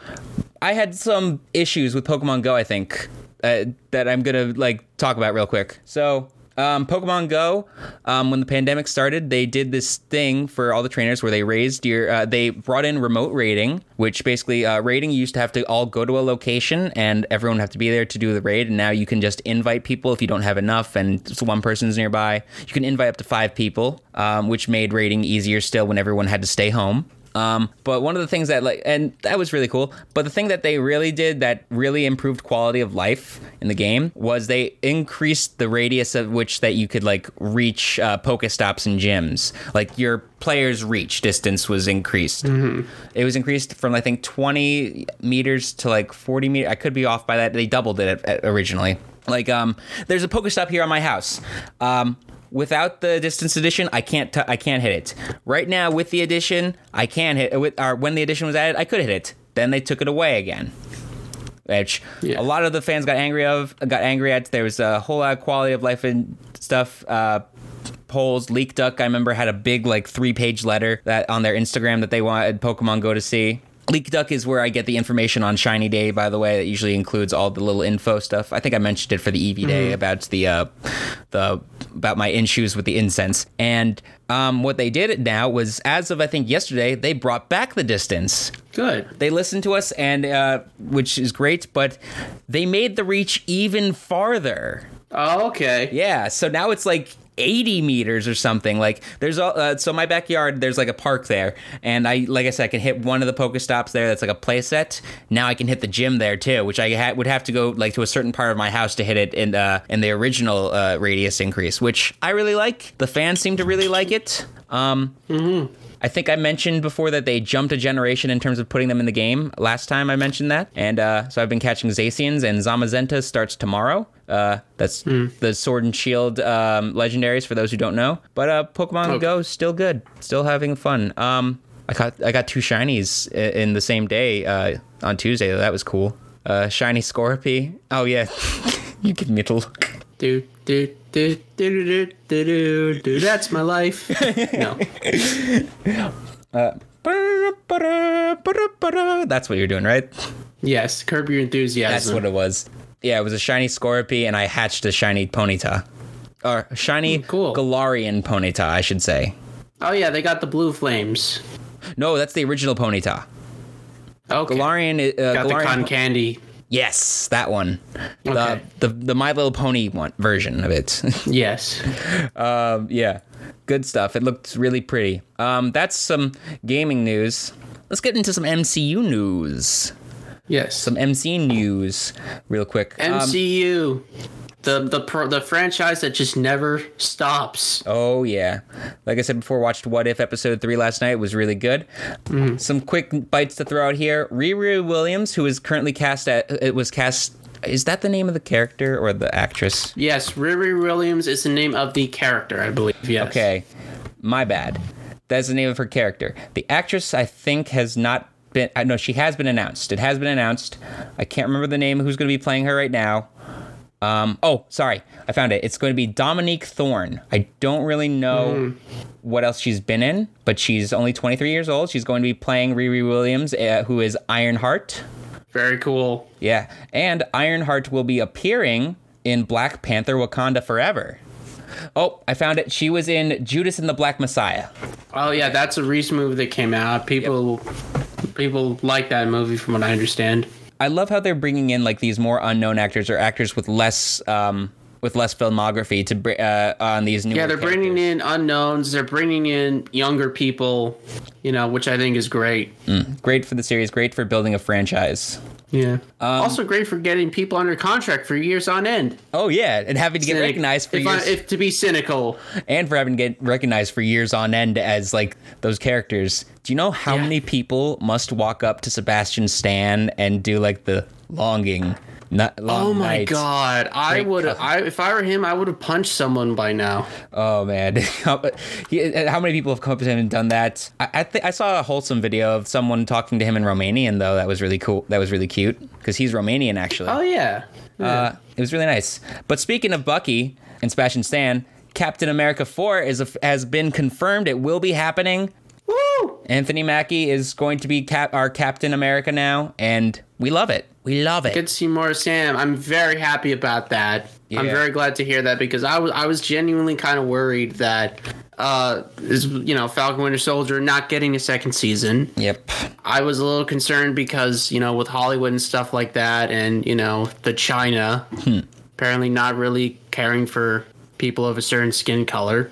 I 0.61 0.73
had 0.73 0.95
some 0.95 1.41
issues 1.55 1.95
with 1.95 2.05
Pokemon 2.05 2.43
Go. 2.43 2.55
I 2.55 2.65
think 2.65 3.09
uh, 3.43 3.67
that 3.91 4.09
I'm 4.09 4.23
gonna 4.23 4.47
like 4.57 4.85
talk 4.97 5.17
about 5.17 5.35
real 5.35 5.47
quick. 5.47 5.79
So. 5.85 6.29
Um, 6.57 6.87
Pokemon 6.87 7.29
Go, 7.29 7.67
um, 8.05 8.31
when 8.31 8.41
the 8.41 8.47
pandemic 8.47 8.89
started, 8.89 9.31
they 9.31 9.47
did 9.47 9.73
this 9.73 9.97
thing 9.97 10.47
for 10.47 10.73
all 10.73 10.83
the 10.83 10.89
trainers 10.89 11.23
where 11.23 11.31
they 11.31 11.43
raised 11.43 11.87
your, 11.87 12.11
uh, 12.11 12.27
they 12.27 12.51
brought 12.51 12.85
in 12.85 12.99
remote 12.99 13.33
raiding, 13.33 13.83
which 13.97 14.25
basically 14.25 14.67
uh, 14.67 14.81
raiding 14.81 15.11
you 15.11 15.19
used 15.19 15.35
to 15.35 15.41
have 15.41 15.53
to 15.53 15.63
all 15.67 15.87
go 15.87 16.05
to 16.05 16.19
a 16.19 16.21
location 16.21 16.93
and 16.97 17.27
everyone 17.31 17.59
have 17.59 17.71
to 17.71 17.79
be 17.79 17.91
there 17.91 18.05
to 18.05 18.19
do 18.19 18.35
the 18.35 18.43
raid. 18.43 18.69
And 18.69 18.77
now 18.77 18.91
you 18.91 19.07
can 19.07 19.21
just 19.21 19.41
invite 19.43 19.85
people 19.85 20.13
if 20.13 20.21
you 20.21 20.29
don't 20.29 20.43
have 20.43 20.59
enough 20.59 20.97
and 20.97 21.27
one 21.41 21.63
person's 21.63 21.97
nearby. 21.97 22.43
You 22.61 22.73
can 22.73 22.85
invite 22.85 23.09
up 23.09 23.17
to 23.19 23.25
five 23.25 23.55
people, 23.55 24.03
um, 24.15 24.49
which 24.49 24.69
made 24.69 24.93
raiding 24.93 25.25
easier 25.25 25.61
still 25.61 25.87
when 25.87 25.99
everyone 25.99 26.27
had 26.27 26.43
to 26.43 26.49
stay 26.49 26.71
home. 26.71 27.07
Um, 27.35 27.71
but 27.85 28.03
one 28.03 28.15
of 28.17 28.21
the 28.21 28.29
things 28.29 28.49
that 28.49 28.63
like, 28.63 28.83
and 28.85 29.13
that 29.23 29.39
was 29.39 29.53
really 29.53 29.69
cool. 29.69 29.93
But 30.15 30.25
the 30.25 30.31
thing 30.31 30.49
that 30.49 30.63
they 30.63 30.79
really 30.79 31.13
did 31.13 31.41
that 31.41 31.65
really 31.71 32.07
improved 32.07 32.43
quality 32.43 32.81
of 32.81 32.95
life 32.95 33.41
in 33.61 33.69
the 33.69 33.75
game 33.75 34.13
was 34.15 34.47
they 34.47 34.77
increased 34.83 35.59
the 35.59 35.69
radius 35.69 36.15
of 36.15 36.31
which 36.31 36.61
that 36.61 36.75
you 36.75 36.89
could 36.89 37.05
like 37.05 37.29
reach 37.39 37.99
uh, 37.99 38.19
Pokestops 38.19 38.87
and 38.87 39.01
gyms. 39.01 39.53
Like 39.75 39.97
your 39.99 40.19
player's 40.41 40.85
reach 40.85 41.21
distance 41.21 41.69
was 41.69 41.89
increased. 41.89 42.45
It 43.15 43.25
was 43.25 43.37
increased 43.37 43.75
from 43.75 43.95
I 43.95 44.01
think 44.01 44.23
20 44.23 45.07
meters 45.21 45.73
to 45.75 45.89
like 45.89 46.13
40 46.13 46.49
meters. 46.49 46.71
I 46.71 46.75
could 46.75 46.93
be 46.93 47.05
off 47.05 47.27
by 47.27 47.37
that. 47.37 47.53
They 47.53 47.67
doubled 47.67 48.01
it 48.01 48.09
at, 48.09 48.25
at 48.25 48.45
originally. 48.45 48.99
Like 49.27 49.49
um, 49.49 49.77
there's 50.09 50.25
a 50.25 50.29
Pokestop 50.29 50.69
here 50.69 50.83
on 50.83 50.89
my 50.89 51.01
house. 51.01 51.41
Um, 51.81 52.17
Without 52.53 53.01
the 53.01 53.19
distance 53.19 53.57
edition, 53.57 53.89
I 53.93 54.03
can't 54.03 54.33
t- 54.33 54.43
I 54.47 54.57
can't 54.57 54.83
hit 54.83 54.93
it. 54.93 55.15
Right 55.47 55.69
now, 55.69 55.91
with 55.91 56.11
the 56.11 56.21
edition, 56.21 56.77
I 56.93 57.07
can 57.07 57.37
hit. 57.37 57.59
With 57.59 57.81
or 57.81 57.95
when 57.97 58.15
the 58.15 58.23
edition 58.23 58.47
was 58.47 58.55
added, 58.55 58.77
I 58.79 58.85
could 58.85 59.01
hit 59.01 59.11
it. 59.11 59.35
Then 59.55 59.71
they 59.71 59.81
took 59.81 60.03
it 60.03 60.09
away 60.09 60.39
again, 60.39 60.71
which 61.65 62.03
Yeah. 62.21 62.41
a 62.41 62.43
lot 62.43 62.65
of 62.65 62.73
the 62.73 62.83
fans 62.83 63.05
got 63.07 63.17
angry 63.17 63.45
of. 63.47 63.75
Got 63.81 64.03
angry 64.03 64.33
at. 64.33 64.51
There 64.53 64.65
was 64.65 64.79
a 64.81 65.01
whole 65.01 65.19
lot 65.21 65.37
of 65.37 65.41
quality 65.43 65.73
of 65.73 65.83
life 65.83 66.05
and 66.05 66.37
stuff. 66.61 67.05
Uh, 67.09 67.41
polls. 68.09 68.51
Leek 68.51 68.75
Duck, 68.75 69.01
I 69.01 69.05
remember, 69.05 69.33
had 69.33 69.49
a 69.49 69.53
big 69.55 69.87
like 69.87 70.07
three 70.07 70.35
page 70.35 70.65
letter 70.65 71.01
that 71.05 71.29
on 71.31 71.43
their 71.43 71.55
Instagram 71.55 72.01
that 72.01 72.11
they 72.11 72.21
wanted 72.21 72.61
Pokemon 72.61 73.01
Go 73.01 73.15
to 73.15 73.21
see. 73.23 73.63
Leek 73.91 74.11
Duck 74.11 74.31
is 74.31 74.47
where 74.47 74.61
I 74.61 74.69
get 74.69 74.87
the 74.87 74.97
information 74.97 75.43
on 75.43 75.57
Shiny 75.57 75.89
Day, 75.89 76.13
by 76.13 76.31
the 76.31 76.39
way. 76.39 76.57
That 76.57 76.67
usually 76.67 76.95
includes 76.95 77.33
all 77.33 77.51
the 77.51 77.63
little 77.63 77.83
info 77.83 78.21
stuff. 78.21 78.53
I 78.53 78.61
think 78.61 78.75
I 78.75 78.79
mentioned 78.79 79.13
it 79.13 79.19
for 79.19 79.31
the 79.31 79.55
Eevee 79.55 79.67
Day 79.67 79.93
about 79.93 80.23
the 80.31 80.47
uh, 80.47 80.65
the 81.33 81.61
about 81.95 82.17
my 82.17 82.29
issues 82.29 82.77
with 82.77 82.85
the 82.85 82.97
incense. 82.97 83.45
And 83.59 84.01
um, 84.29 84.63
what 84.63 84.77
they 84.79 84.89
did 84.89 85.21
now 85.25 85.49
was, 85.49 85.81
as 85.81 86.11
of 86.11 86.21
I 86.21 86.27
think 86.27 86.49
yesterday, 86.49 86.95
they 86.95 87.13
brought 87.13 87.49
back 87.49 87.75
the 87.75 87.85
distance 87.85 88.51
Good. 88.73 89.09
they 89.19 89.29
listened 89.31 89.63
to 89.65 89.75
us 89.75 89.93
and 89.93 90.25
uh, 90.25 90.61
which 90.79 91.19
is 91.19 91.33
great 91.33 91.71
but 91.75 91.99
they 92.49 92.65
made 92.65 92.97
the 92.97 93.05
reach 93.05 93.43
even 93.47 93.93
farther 93.93 94.89
Oh, 95.11 95.49
okay. 95.49 95.91
yeah 95.93 96.29
so 96.29 96.49
now 96.49 96.71
it's 96.71 96.87
like 96.87 97.15
80 97.39 97.83
meters 97.83 98.29
or 98.29 98.35
something 98.35 98.79
like 98.79 99.03
there's 99.21 99.39
all 99.39 99.53
uh, 99.59 99.77
so 99.77 99.93
my 99.93 100.07
backyard 100.07 100.61
there's 100.61 100.77
like 100.77 100.89
a 100.89 100.95
park 100.95 101.27
there 101.29 101.55
and 101.83 102.07
i 102.07 102.27
like 102.29 102.47
i 102.47 102.51
said 102.51 102.65
i 102.65 102.69
can 102.69 102.81
hit 102.81 102.99
one 103.01 103.23
of 103.23 103.27
the 103.27 103.33
pokestops 103.33 103.93
there 103.93 104.09
that's 104.09 104.21
like 104.21 104.31
a 104.31 104.35
play 104.35 104.61
set 104.61 105.01
now 105.31 105.47
i 105.47 105.55
can 105.55 105.67
hit 105.67 105.81
the 105.81 105.87
gym 105.87 106.19
there 106.19 106.37
too 106.37 106.65
which 106.65 106.79
i 106.79 106.95
ha- 106.95 107.15
would 107.15 107.27
have 107.27 107.43
to 107.45 107.53
go 107.53 107.71
like 107.71 107.95
to 107.95 108.03
a 108.03 108.07
certain 108.07 108.33
part 108.33 108.51
of 108.51 108.57
my 108.59 108.71
house 108.71 108.95
to 108.95 109.03
hit 109.05 109.17
it 109.17 109.33
in 109.35 109.55
uh 109.55 109.83
in 109.89 110.01
the 110.03 110.11
original 110.11 110.73
uh, 110.73 110.97
radius 110.99 111.41
increase 111.41 111.81
which 111.81 112.15
i 112.21 112.31
really 112.31 112.55
like. 112.55 112.93
The 112.99 113.07
fans 113.07 113.41
seem 113.41 113.57
to 113.57 113.65
really 113.65 113.89
like 113.89 114.13
it. 114.13 114.47
Um 114.69 115.15
I 116.05 116.09
think 116.09 116.29
I 116.29 116.35
mentioned 116.37 116.83
before 116.83 117.13
that 117.13 117.25
they 117.27 117.39
jumped 117.41 117.73
a 117.73 117.77
generation 117.77 118.29
in 118.29 118.41
terms 118.41 118.59
of 118.59 118.69
putting 118.69 118.89
them 118.89 118.99
in 118.99 119.07
the 119.07 119.13
game. 119.13 119.53
Last 119.57 119.87
time 119.89 120.11
I 120.11 120.17
mentioned 120.17 120.51
that, 120.51 120.69
and 120.75 120.99
uh, 120.99 121.29
so 121.29 121.41
I've 121.41 121.49
been 121.49 121.61
catching 121.61 121.91
Zacians, 121.91 122.43
and 122.43 122.59
Zamazenta 122.59 123.23
starts 123.23 123.55
tomorrow. 123.55 124.09
Uh, 124.29 124.59
that's 124.79 125.03
the 125.03 125.55
Sword 125.55 125.85
and 125.85 125.95
Shield 125.95 126.41
um, 126.41 126.95
legendaries 126.95 127.47
for 127.47 127.55
those 127.55 127.71
who 127.71 127.77
don't 127.77 127.95
know. 127.95 128.19
But 128.35 128.49
uh, 128.49 128.65
Pokemon 128.75 129.11
Okay. 129.11 129.19
Go 129.21 129.39
is 129.39 129.49
still 129.49 129.73
good, 129.73 130.03
still 130.21 130.43
having 130.43 130.75
fun. 130.75 131.13
Um, 131.17 131.61
I 131.89 131.93
got 131.95 132.23
I 132.23 132.33
got 132.33 132.49
two 132.49 132.61
shinies 132.61 133.31
in 133.31 133.75
the 133.75 133.81
same 133.81 134.09
day 134.09 134.45
uh, 134.45 134.79
on 135.03 135.17
Tuesday. 135.17 135.55
That 135.55 135.71
was 135.73 135.83
cool. 135.85 136.17
Uh, 136.45 136.69
shiny 136.69 137.01
Scorpy. 137.01 137.75
Oh 137.93 138.05
yeah, 138.05 138.29
you 139.03 139.13
give 139.13 139.31
me 139.31 139.43
the 139.43 139.55
look. 139.55 139.89
Dude, 140.19 140.49
do 140.65 140.95
do 141.13 141.37
do 141.57 141.85
do 141.85 142.07
do 142.29 142.45
do 142.45 143.01
do. 143.01 143.21
That's 143.21 143.53
my 143.53 143.63
life. 143.63 144.11
No. 144.53 144.79
That's 149.27 149.49
what 149.49 149.59
you're 149.59 149.67
doing, 149.67 149.85
right? 149.85 150.09
Yes. 150.63 151.03
Curb 151.03 151.31
your 151.31 151.41
enthusiasm. 151.41 151.93
That's 151.93 152.11
what 152.13 152.25
it 152.25 152.33
was. 152.33 152.69
Yeah, 153.03 153.19
it 153.19 153.25
was 153.25 153.33
a 153.33 153.39
shiny 153.39 153.67
Scorpy, 153.67 154.27
and 154.27 154.37
I 154.37 154.47
hatched 154.47 154.85
a 154.85 154.93
shiny 154.93 155.27
Ponyta. 155.27 155.85
Or 156.45 156.67
a 156.71 156.77
shiny 156.77 157.17
Hmm, 157.17 157.23
cool. 157.23 157.55
Galarian 157.55 158.23
Ponyta, 158.23 158.65
I 158.65 158.81
should 158.81 159.03
say. 159.03 159.35
Oh 159.81 159.93
yeah, 159.93 160.11
they 160.11 160.23
got 160.23 160.41
the 160.41 160.47
blue 160.47 160.73
flames. 160.73 161.41
No, 161.97 162.17
that's 162.17 162.33
the 162.33 162.45
original 162.45 162.75
Ponyta. 162.75 163.25
Okay. 164.31 164.55
Galarian, 164.55 165.19
uh, 165.19 165.33
got 165.35 165.49
the 165.49 165.55
Galarian 165.55 165.65
cotton 165.65 165.85
candy. 165.85 166.39
Yes, 166.73 167.29
that 167.29 167.51
one. 167.51 167.79
Okay. 168.27 168.63
The, 168.81 168.89
the 168.89 168.95
the 168.95 169.15
My 169.15 169.33
Little 169.33 169.53
Pony 169.53 169.91
one 169.91 170.15
version 170.17 170.65
of 170.65 170.71
it. 170.71 171.03
Yes. 171.27 171.83
um, 172.35 172.87
yeah, 172.91 173.21
good 173.67 173.85
stuff. 173.85 174.17
It 174.17 174.23
looked 174.23 174.57
really 174.57 174.81
pretty. 174.81 175.21
Um, 175.39 175.73
that's 175.73 175.95
some 175.95 176.33
gaming 176.65 177.05
news. 177.05 177.53
Let's 177.91 178.01
get 178.01 178.17
into 178.17 178.33
some 178.33 178.45
MCU 178.45 179.05
news. 179.05 179.93
Yes. 180.49 180.75
Some 180.75 180.95
MCU 180.97 181.47
news, 181.47 182.15
real 182.49 182.65
quick. 182.65 182.95
Um, 182.99 183.21
MCU. 183.21 184.03
The 184.63 184.81
the 184.81 185.01
pro, 185.01 185.27
the 185.27 185.41
franchise 185.41 186.01
that 186.01 186.11
just 186.11 186.37
never 186.37 186.83
stops. 186.97 187.83
Oh 187.87 188.23
yeah, 188.23 188.61
like 189.07 189.19
I 189.19 189.23
said 189.23 189.41
before, 189.41 189.61
watched 189.61 189.87
What 189.87 190.07
If 190.07 190.21
episode 190.21 190.61
three 190.61 190.77
last 190.77 191.01
night. 191.01 191.13
It 191.13 191.19
was 191.19 191.35
really 191.35 191.55
good. 191.55 191.87
Mm-hmm. 192.25 192.57
Some 192.57 192.81
quick 192.81 193.31
bites 193.31 193.57
to 193.57 193.65
throw 193.65 193.89
out 193.89 193.95
here. 193.95 194.27
Riri 194.29 194.85
Williams, 194.85 195.35
who 195.35 195.47
is 195.47 195.59
currently 195.59 195.93
cast 195.93 196.29
at 196.29 196.51
uh, 196.51 196.59
it 196.63 196.75
was 196.75 196.91
cast 196.91 197.37
is 197.65 197.85
that 197.85 198.01
the 198.01 198.09
name 198.09 198.29
of 198.29 198.35
the 198.35 198.41
character 198.41 198.99
or 198.99 199.13
the 199.13 199.33
actress? 199.35 199.93
Yes, 199.97 200.33
Riri 200.33 200.81
Williams 200.81 201.27
is 201.27 201.45
the 201.45 201.49
name 201.49 201.75
of 201.75 201.95
the 201.95 202.09
character, 202.09 202.61
I 202.61 202.71
believe. 202.71 203.09
Yes. 203.09 203.29
Okay, 203.29 203.65
my 204.21 204.45
bad. 204.45 204.81
That's 205.29 205.49
the 205.49 205.55
name 205.55 205.69
of 205.69 205.79
her 205.79 205.87
character. 205.87 206.35
The 206.55 206.67
actress, 206.69 207.15
I 207.15 207.25
think, 207.25 207.69
has 207.69 207.97
not 207.97 208.29
been. 208.53 208.69
Uh, 208.77 208.81
I 208.81 208.85
know 208.85 208.97
she 208.97 209.15
has 209.15 209.37
been 209.37 209.47
announced. 209.47 209.93
It 209.93 209.99
has 209.99 210.19
been 210.19 210.29
announced. 210.29 210.77
I 211.19 211.25
can't 211.25 211.47
remember 211.47 211.67
the 211.67 211.79
name. 211.79 212.01
Who's 212.01 212.17
going 212.17 212.29
to 212.29 212.33
be 212.33 212.43
playing 212.43 212.65
her 212.65 212.77
right 212.77 212.91
now? 212.91 213.29
Um, 214.03 214.37
oh, 214.43 214.65
sorry, 214.69 215.01
I 215.29 215.33
found 215.33 215.53
it. 215.53 215.63
It's 215.63 215.79
going 215.79 215.93
to 215.93 215.95
be 215.95 216.09
Dominique 216.09 216.65
Thorne. 216.65 217.21
I 217.31 217.47
don't 217.61 217.85
really 217.85 218.09
know 218.09 218.75
what 219.23 219.45
else 219.45 219.61
she's 219.61 219.79
been 219.79 220.03
in, 220.03 220.27
but 220.45 220.59
she's 220.59 220.93
only 220.93 221.13
23 221.13 221.53
years 221.53 221.69
old. 221.69 221.89
She's 221.89 222.03
going 222.03 222.21
to 222.21 222.27
be 222.27 222.35
playing 222.35 222.75
Riri 222.75 223.09
Williams, 223.09 223.55
uh, 223.55 223.85
who 223.87 224.01
is 224.01 224.19
Ironheart. 224.29 225.05
Very 225.53 225.79
cool. 225.79 226.29
Yeah, 226.41 226.69
and 226.93 227.23
Ironheart 227.33 227.93
will 227.93 228.03
be 228.03 228.19
appearing 228.19 228.97
in 229.23 229.45
Black 229.45 229.83
Panther: 229.83 230.15
Wakanda 230.15 230.65
Forever. 230.65 231.19
Oh, 231.95 232.21
I 232.27 232.35
found 232.35 232.59
it. 232.59 232.73
She 232.73 232.91
was 232.91 233.09
in 233.09 233.45
Judas 233.45 233.79
and 233.79 233.89
the 233.89 233.95
Black 233.95 234.19
Messiah. 234.19 234.69
Oh 235.15 235.31
yeah, 235.31 235.49
that's 235.49 235.79
a 235.79 235.85
recent 235.85 236.19
movie 236.19 236.35
that 236.37 236.51
came 236.51 236.75
out. 236.75 237.07
People, 237.07 237.61
people 238.35 238.81
like 238.83 239.11
that 239.11 239.29
movie, 239.29 239.57
from 239.57 239.75
what 239.75 239.85
I 239.85 239.93
understand. 239.93 240.47
I 240.83 240.89
love 240.89 241.09
how 241.09 241.21
they're 241.21 241.37
bringing 241.37 241.71
in 241.71 241.85
like 241.85 242.01
these 242.01 242.19
more 242.19 242.41
unknown 242.43 242.77
actors 242.77 243.09
or 243.09 243.17
actors 243.17 243.55
with 243.55 243.69
less 243.69 244.21
um, 244.27 244.73
with 245.01 245.15
less 245.15 245.33
filmography 245.33 246.05
to 246.07 246.17
br- 246.17 246.33
uh, 246.41 246.75
on 246.81 247.05
these 247.05 247.25
new. 247.25 247.37
Yeah, 247.37 247.47
they're 247.47 247.57
bringing 247.57 247.99
in 247.99 248.21
unknowns. 248.21 248.91
They're 248.91 249.05
bringing 249.05 249.47
in 249.47 249.87
younger 249.93 250.29
people, 250.29 251.01
you 251.45 251.53
know, 251.53 251.69
which 251.69 251.87
I 251.87 251.97
think 251.97 252.17
is 252.17 252.27
great. 252.27 252.73
great 253.23 253.45
for 253.45 253.55
the 253.55 253.63
series, 253.63 253.93
great 253.93 254.13
for 254.13 254.25
building 254.25 254.57
a 254.57 254.59
franchise. 254.59 255.41
Yeah. 255.73 255.95
Um, 256.21 256.43
also 256.43 256.65
great 256.65 256.87
for 256.87 256.99
getting 256.99 257.31
people 257.31 257.59
under 257.59 257.75
contract 257.75 258.27
for 258.27 258.37
years 258.37 258.69
on 258.69 258.87
end. 258.87 259.19
Oh 259.35 259.49
yeah, 259.49 259.83
and 259.87 259.97
having 259.99 260.21
to 260.21 260.27
get 260.27 260.35
Cynic- 260.35 260.43
recognized 260.51 260.91
for 260.91 260.97
if, 260.99 261.05
years, 261.05 261.27
I, 261.27 261.31
if 261.31 261.47
to 261.49 261.57
be 261.57 261.71
cynical. 261.71 262.39
and 262.69 262.89
for 262.89 262.97
having 262.97 263.17
to 263.17 263.29
get 263.29 263.43
recognized 263.43 263.93
for 263.95 264.03
years 264.03 264.33
on 264.35 264.53
end 264.55 264.77
as 264.79 265.13
like 265.15 265.37
those 265.63 265.79
characters. 265.79 266.45
Do 266.63 266.73
you 266.73 266.77
know 266.77 266.91
how 266.91 267.17
Yeah. 267.17 267.23
many 267.23 267.41
people 267.41 267.99
must 268.01 268.33
walk 268.33 268.63
up 268.63 268.83
to 268.83 268.91
Sebastian 268.91 269.49
Stan 269.49 270.11
and 270.19 270.43
do 270.43 270.59
like 270.61 270.85
the 270.85 271.07
longing? 271.31 271.97
Not, 272.33 272.59
long 272.59 272.87
Oh 272.87 272.95
my 272.95 273.19
night? 273.19 273.29
god, 273.29 273.91
I 273.93 274.23
would. 274.23 274.47
I 274.47 274.79
if 274.79 274.99
I 274.99 275.13
were 275.13 275.23
him, 275.23 275.45
I 275.45 275.53
would 275.53 275.69
have 275.69 275.79
punched 275.79 276.13
someone 276.13 276.55
by 276.55 276.73
now. 276.73 277.07
Oh 277.31 277.67
man, 277.67 277.97
how, 278.25 278.41
many 278.41 279.53
people 279.53 279.71
have 279.71 279.83
come 279.83 279.93
up 279.93 279.99
to 279.99 280.07
him 280.07 280.19
and 280.19 280.31
done 280.31 280.49
that? 280.49 280.91
I 280.99 281.09
I, 281.13 281.25
th- 281.25 281.45
I 281.45 281.51
saw 281.51 281.79
a 281.79 281.83
wholesome 281.83 282.23
video 282.23 282.57
of 282.57 282.67
someone 282.67 283.05
talking 283.05 283.39
to 283.39 283.45
him 283.45 283.55
in 283.55 283.65
Romanian 283.65 284.19
though. 284.19 284.35
That 284.35 284.49
was 284.49 284.63
really 284.63 284.79
cool. 284.79 285.05
That 285.11 285.19
was 285.19 285.31
really 285.31 285.47
cute 285.47 285.79
because 285.99 286.17
he's 286.17 286.33
Romanian 286.33 286.77
actually. 286.77 287.11
Oh 287.11 287.21
yeah. 287.21 287.65
Uh, 288.01 288.33
it 288.57 288.61
was 288.61 288.73
really 288.73 288.87
nice. 288.87 289.21
But 289.47 289.61
speaking 289.61 289.93
of 289.93 290.05
Bucky 290.05 290.57
and 290.81 290.91
Sebastian 290.91 291.23
Stan, 291.23 291.67
Captain 291.93 292.31
America 292.31 292.65
4 292.65 293.01
is 293.01 293.21
a, 293.21 293.29
has 293.43 293.65
been 293.67 293.93
confirmed. 293.93 294.49
It 294.49 294.59
will 294.59 294.81
be 294.81 294.93
happening. 294.93 295.53
Woo! 295.87 296.39
Anthony 296.47 296.83
Mackie 296.83 297.31
is 297.31 297.55
going 297.55 297.79
to 297.79 297.89
be 297.89 298.03
cap- 298.03 298.35
our 298.35 298.49
Captain 298.51 298.93
America 298.95 299.31
now, 299.31 299.75
and 299.79 300.21
we 300.39 300.51
love 300.51 300.71
it. 300.71 300.87
We 301.05 301.23
love 301.23 301.47
it. 301.47 301.55
Good 301.55 301.67
to 301.67 301.73
see 301.73 301.89
more 301.89 302.15
Sam. 302.15 302.57
I'm 302.57 302.77
very 302.77 303.19
happy 303.19 303.53
about 303.53 303.91
that. 303.91 304.31
I'm 304.57 304.67
very 304.67 304.91
glad 304.91 305.17
to 305.17 305.25
hear 305.25 305.41
that 305.43 305.59
because 305.59 305.83
I 305.83 305.99
was 305.99 306.13
I 306.13 306.27
was 306.27 306.41
genuinely 306.41 306.95
kind 306.95 307.19
of 307.19 307.25
worried 307.25 307.73
that 307.77 308.21
uh 308.59 309.05
is 309.23 309.47
you 309.47 309.75
know 309.75 309.89
Falcon 309.89 310.23
Winter 310.23 310.39
Soldier 310.39 310.81
not 310.81 311.09
getting 311.09 311.35
a 311.35 311.39
second 311.39 311.73
season. 311.73 312.31
Yep. 312.37 312.71
I 313.05 313.23
was 313.23 313.39
a 313.39 313.45
little 313.45 313.65
concerned 313.65 314.15
because 314.15 314.71
you 314.71 314.79
know 314.79 314.95
with 314.95 315.09
Hollywood 315.09 315.53
and 315.53 315.63
stuff 315.63 315.93
like 315.93 316.13
that, 316.13 316.51
and 316.51 316.85
you 316.85 316.95
know 316.95 317.31
the 317.43 317.55
China 317.55 318.27
apparently 318.95 319.31
not 319.31 319.57
really 319.57 319.99
caring 320.11 320.47
for 320.47 320.85
people 321.19 321.47
of 321.47 321.57
a 321.57 321.63
certain 321.63 321.93
skin 321.93 322.27
color. 322.27 322.71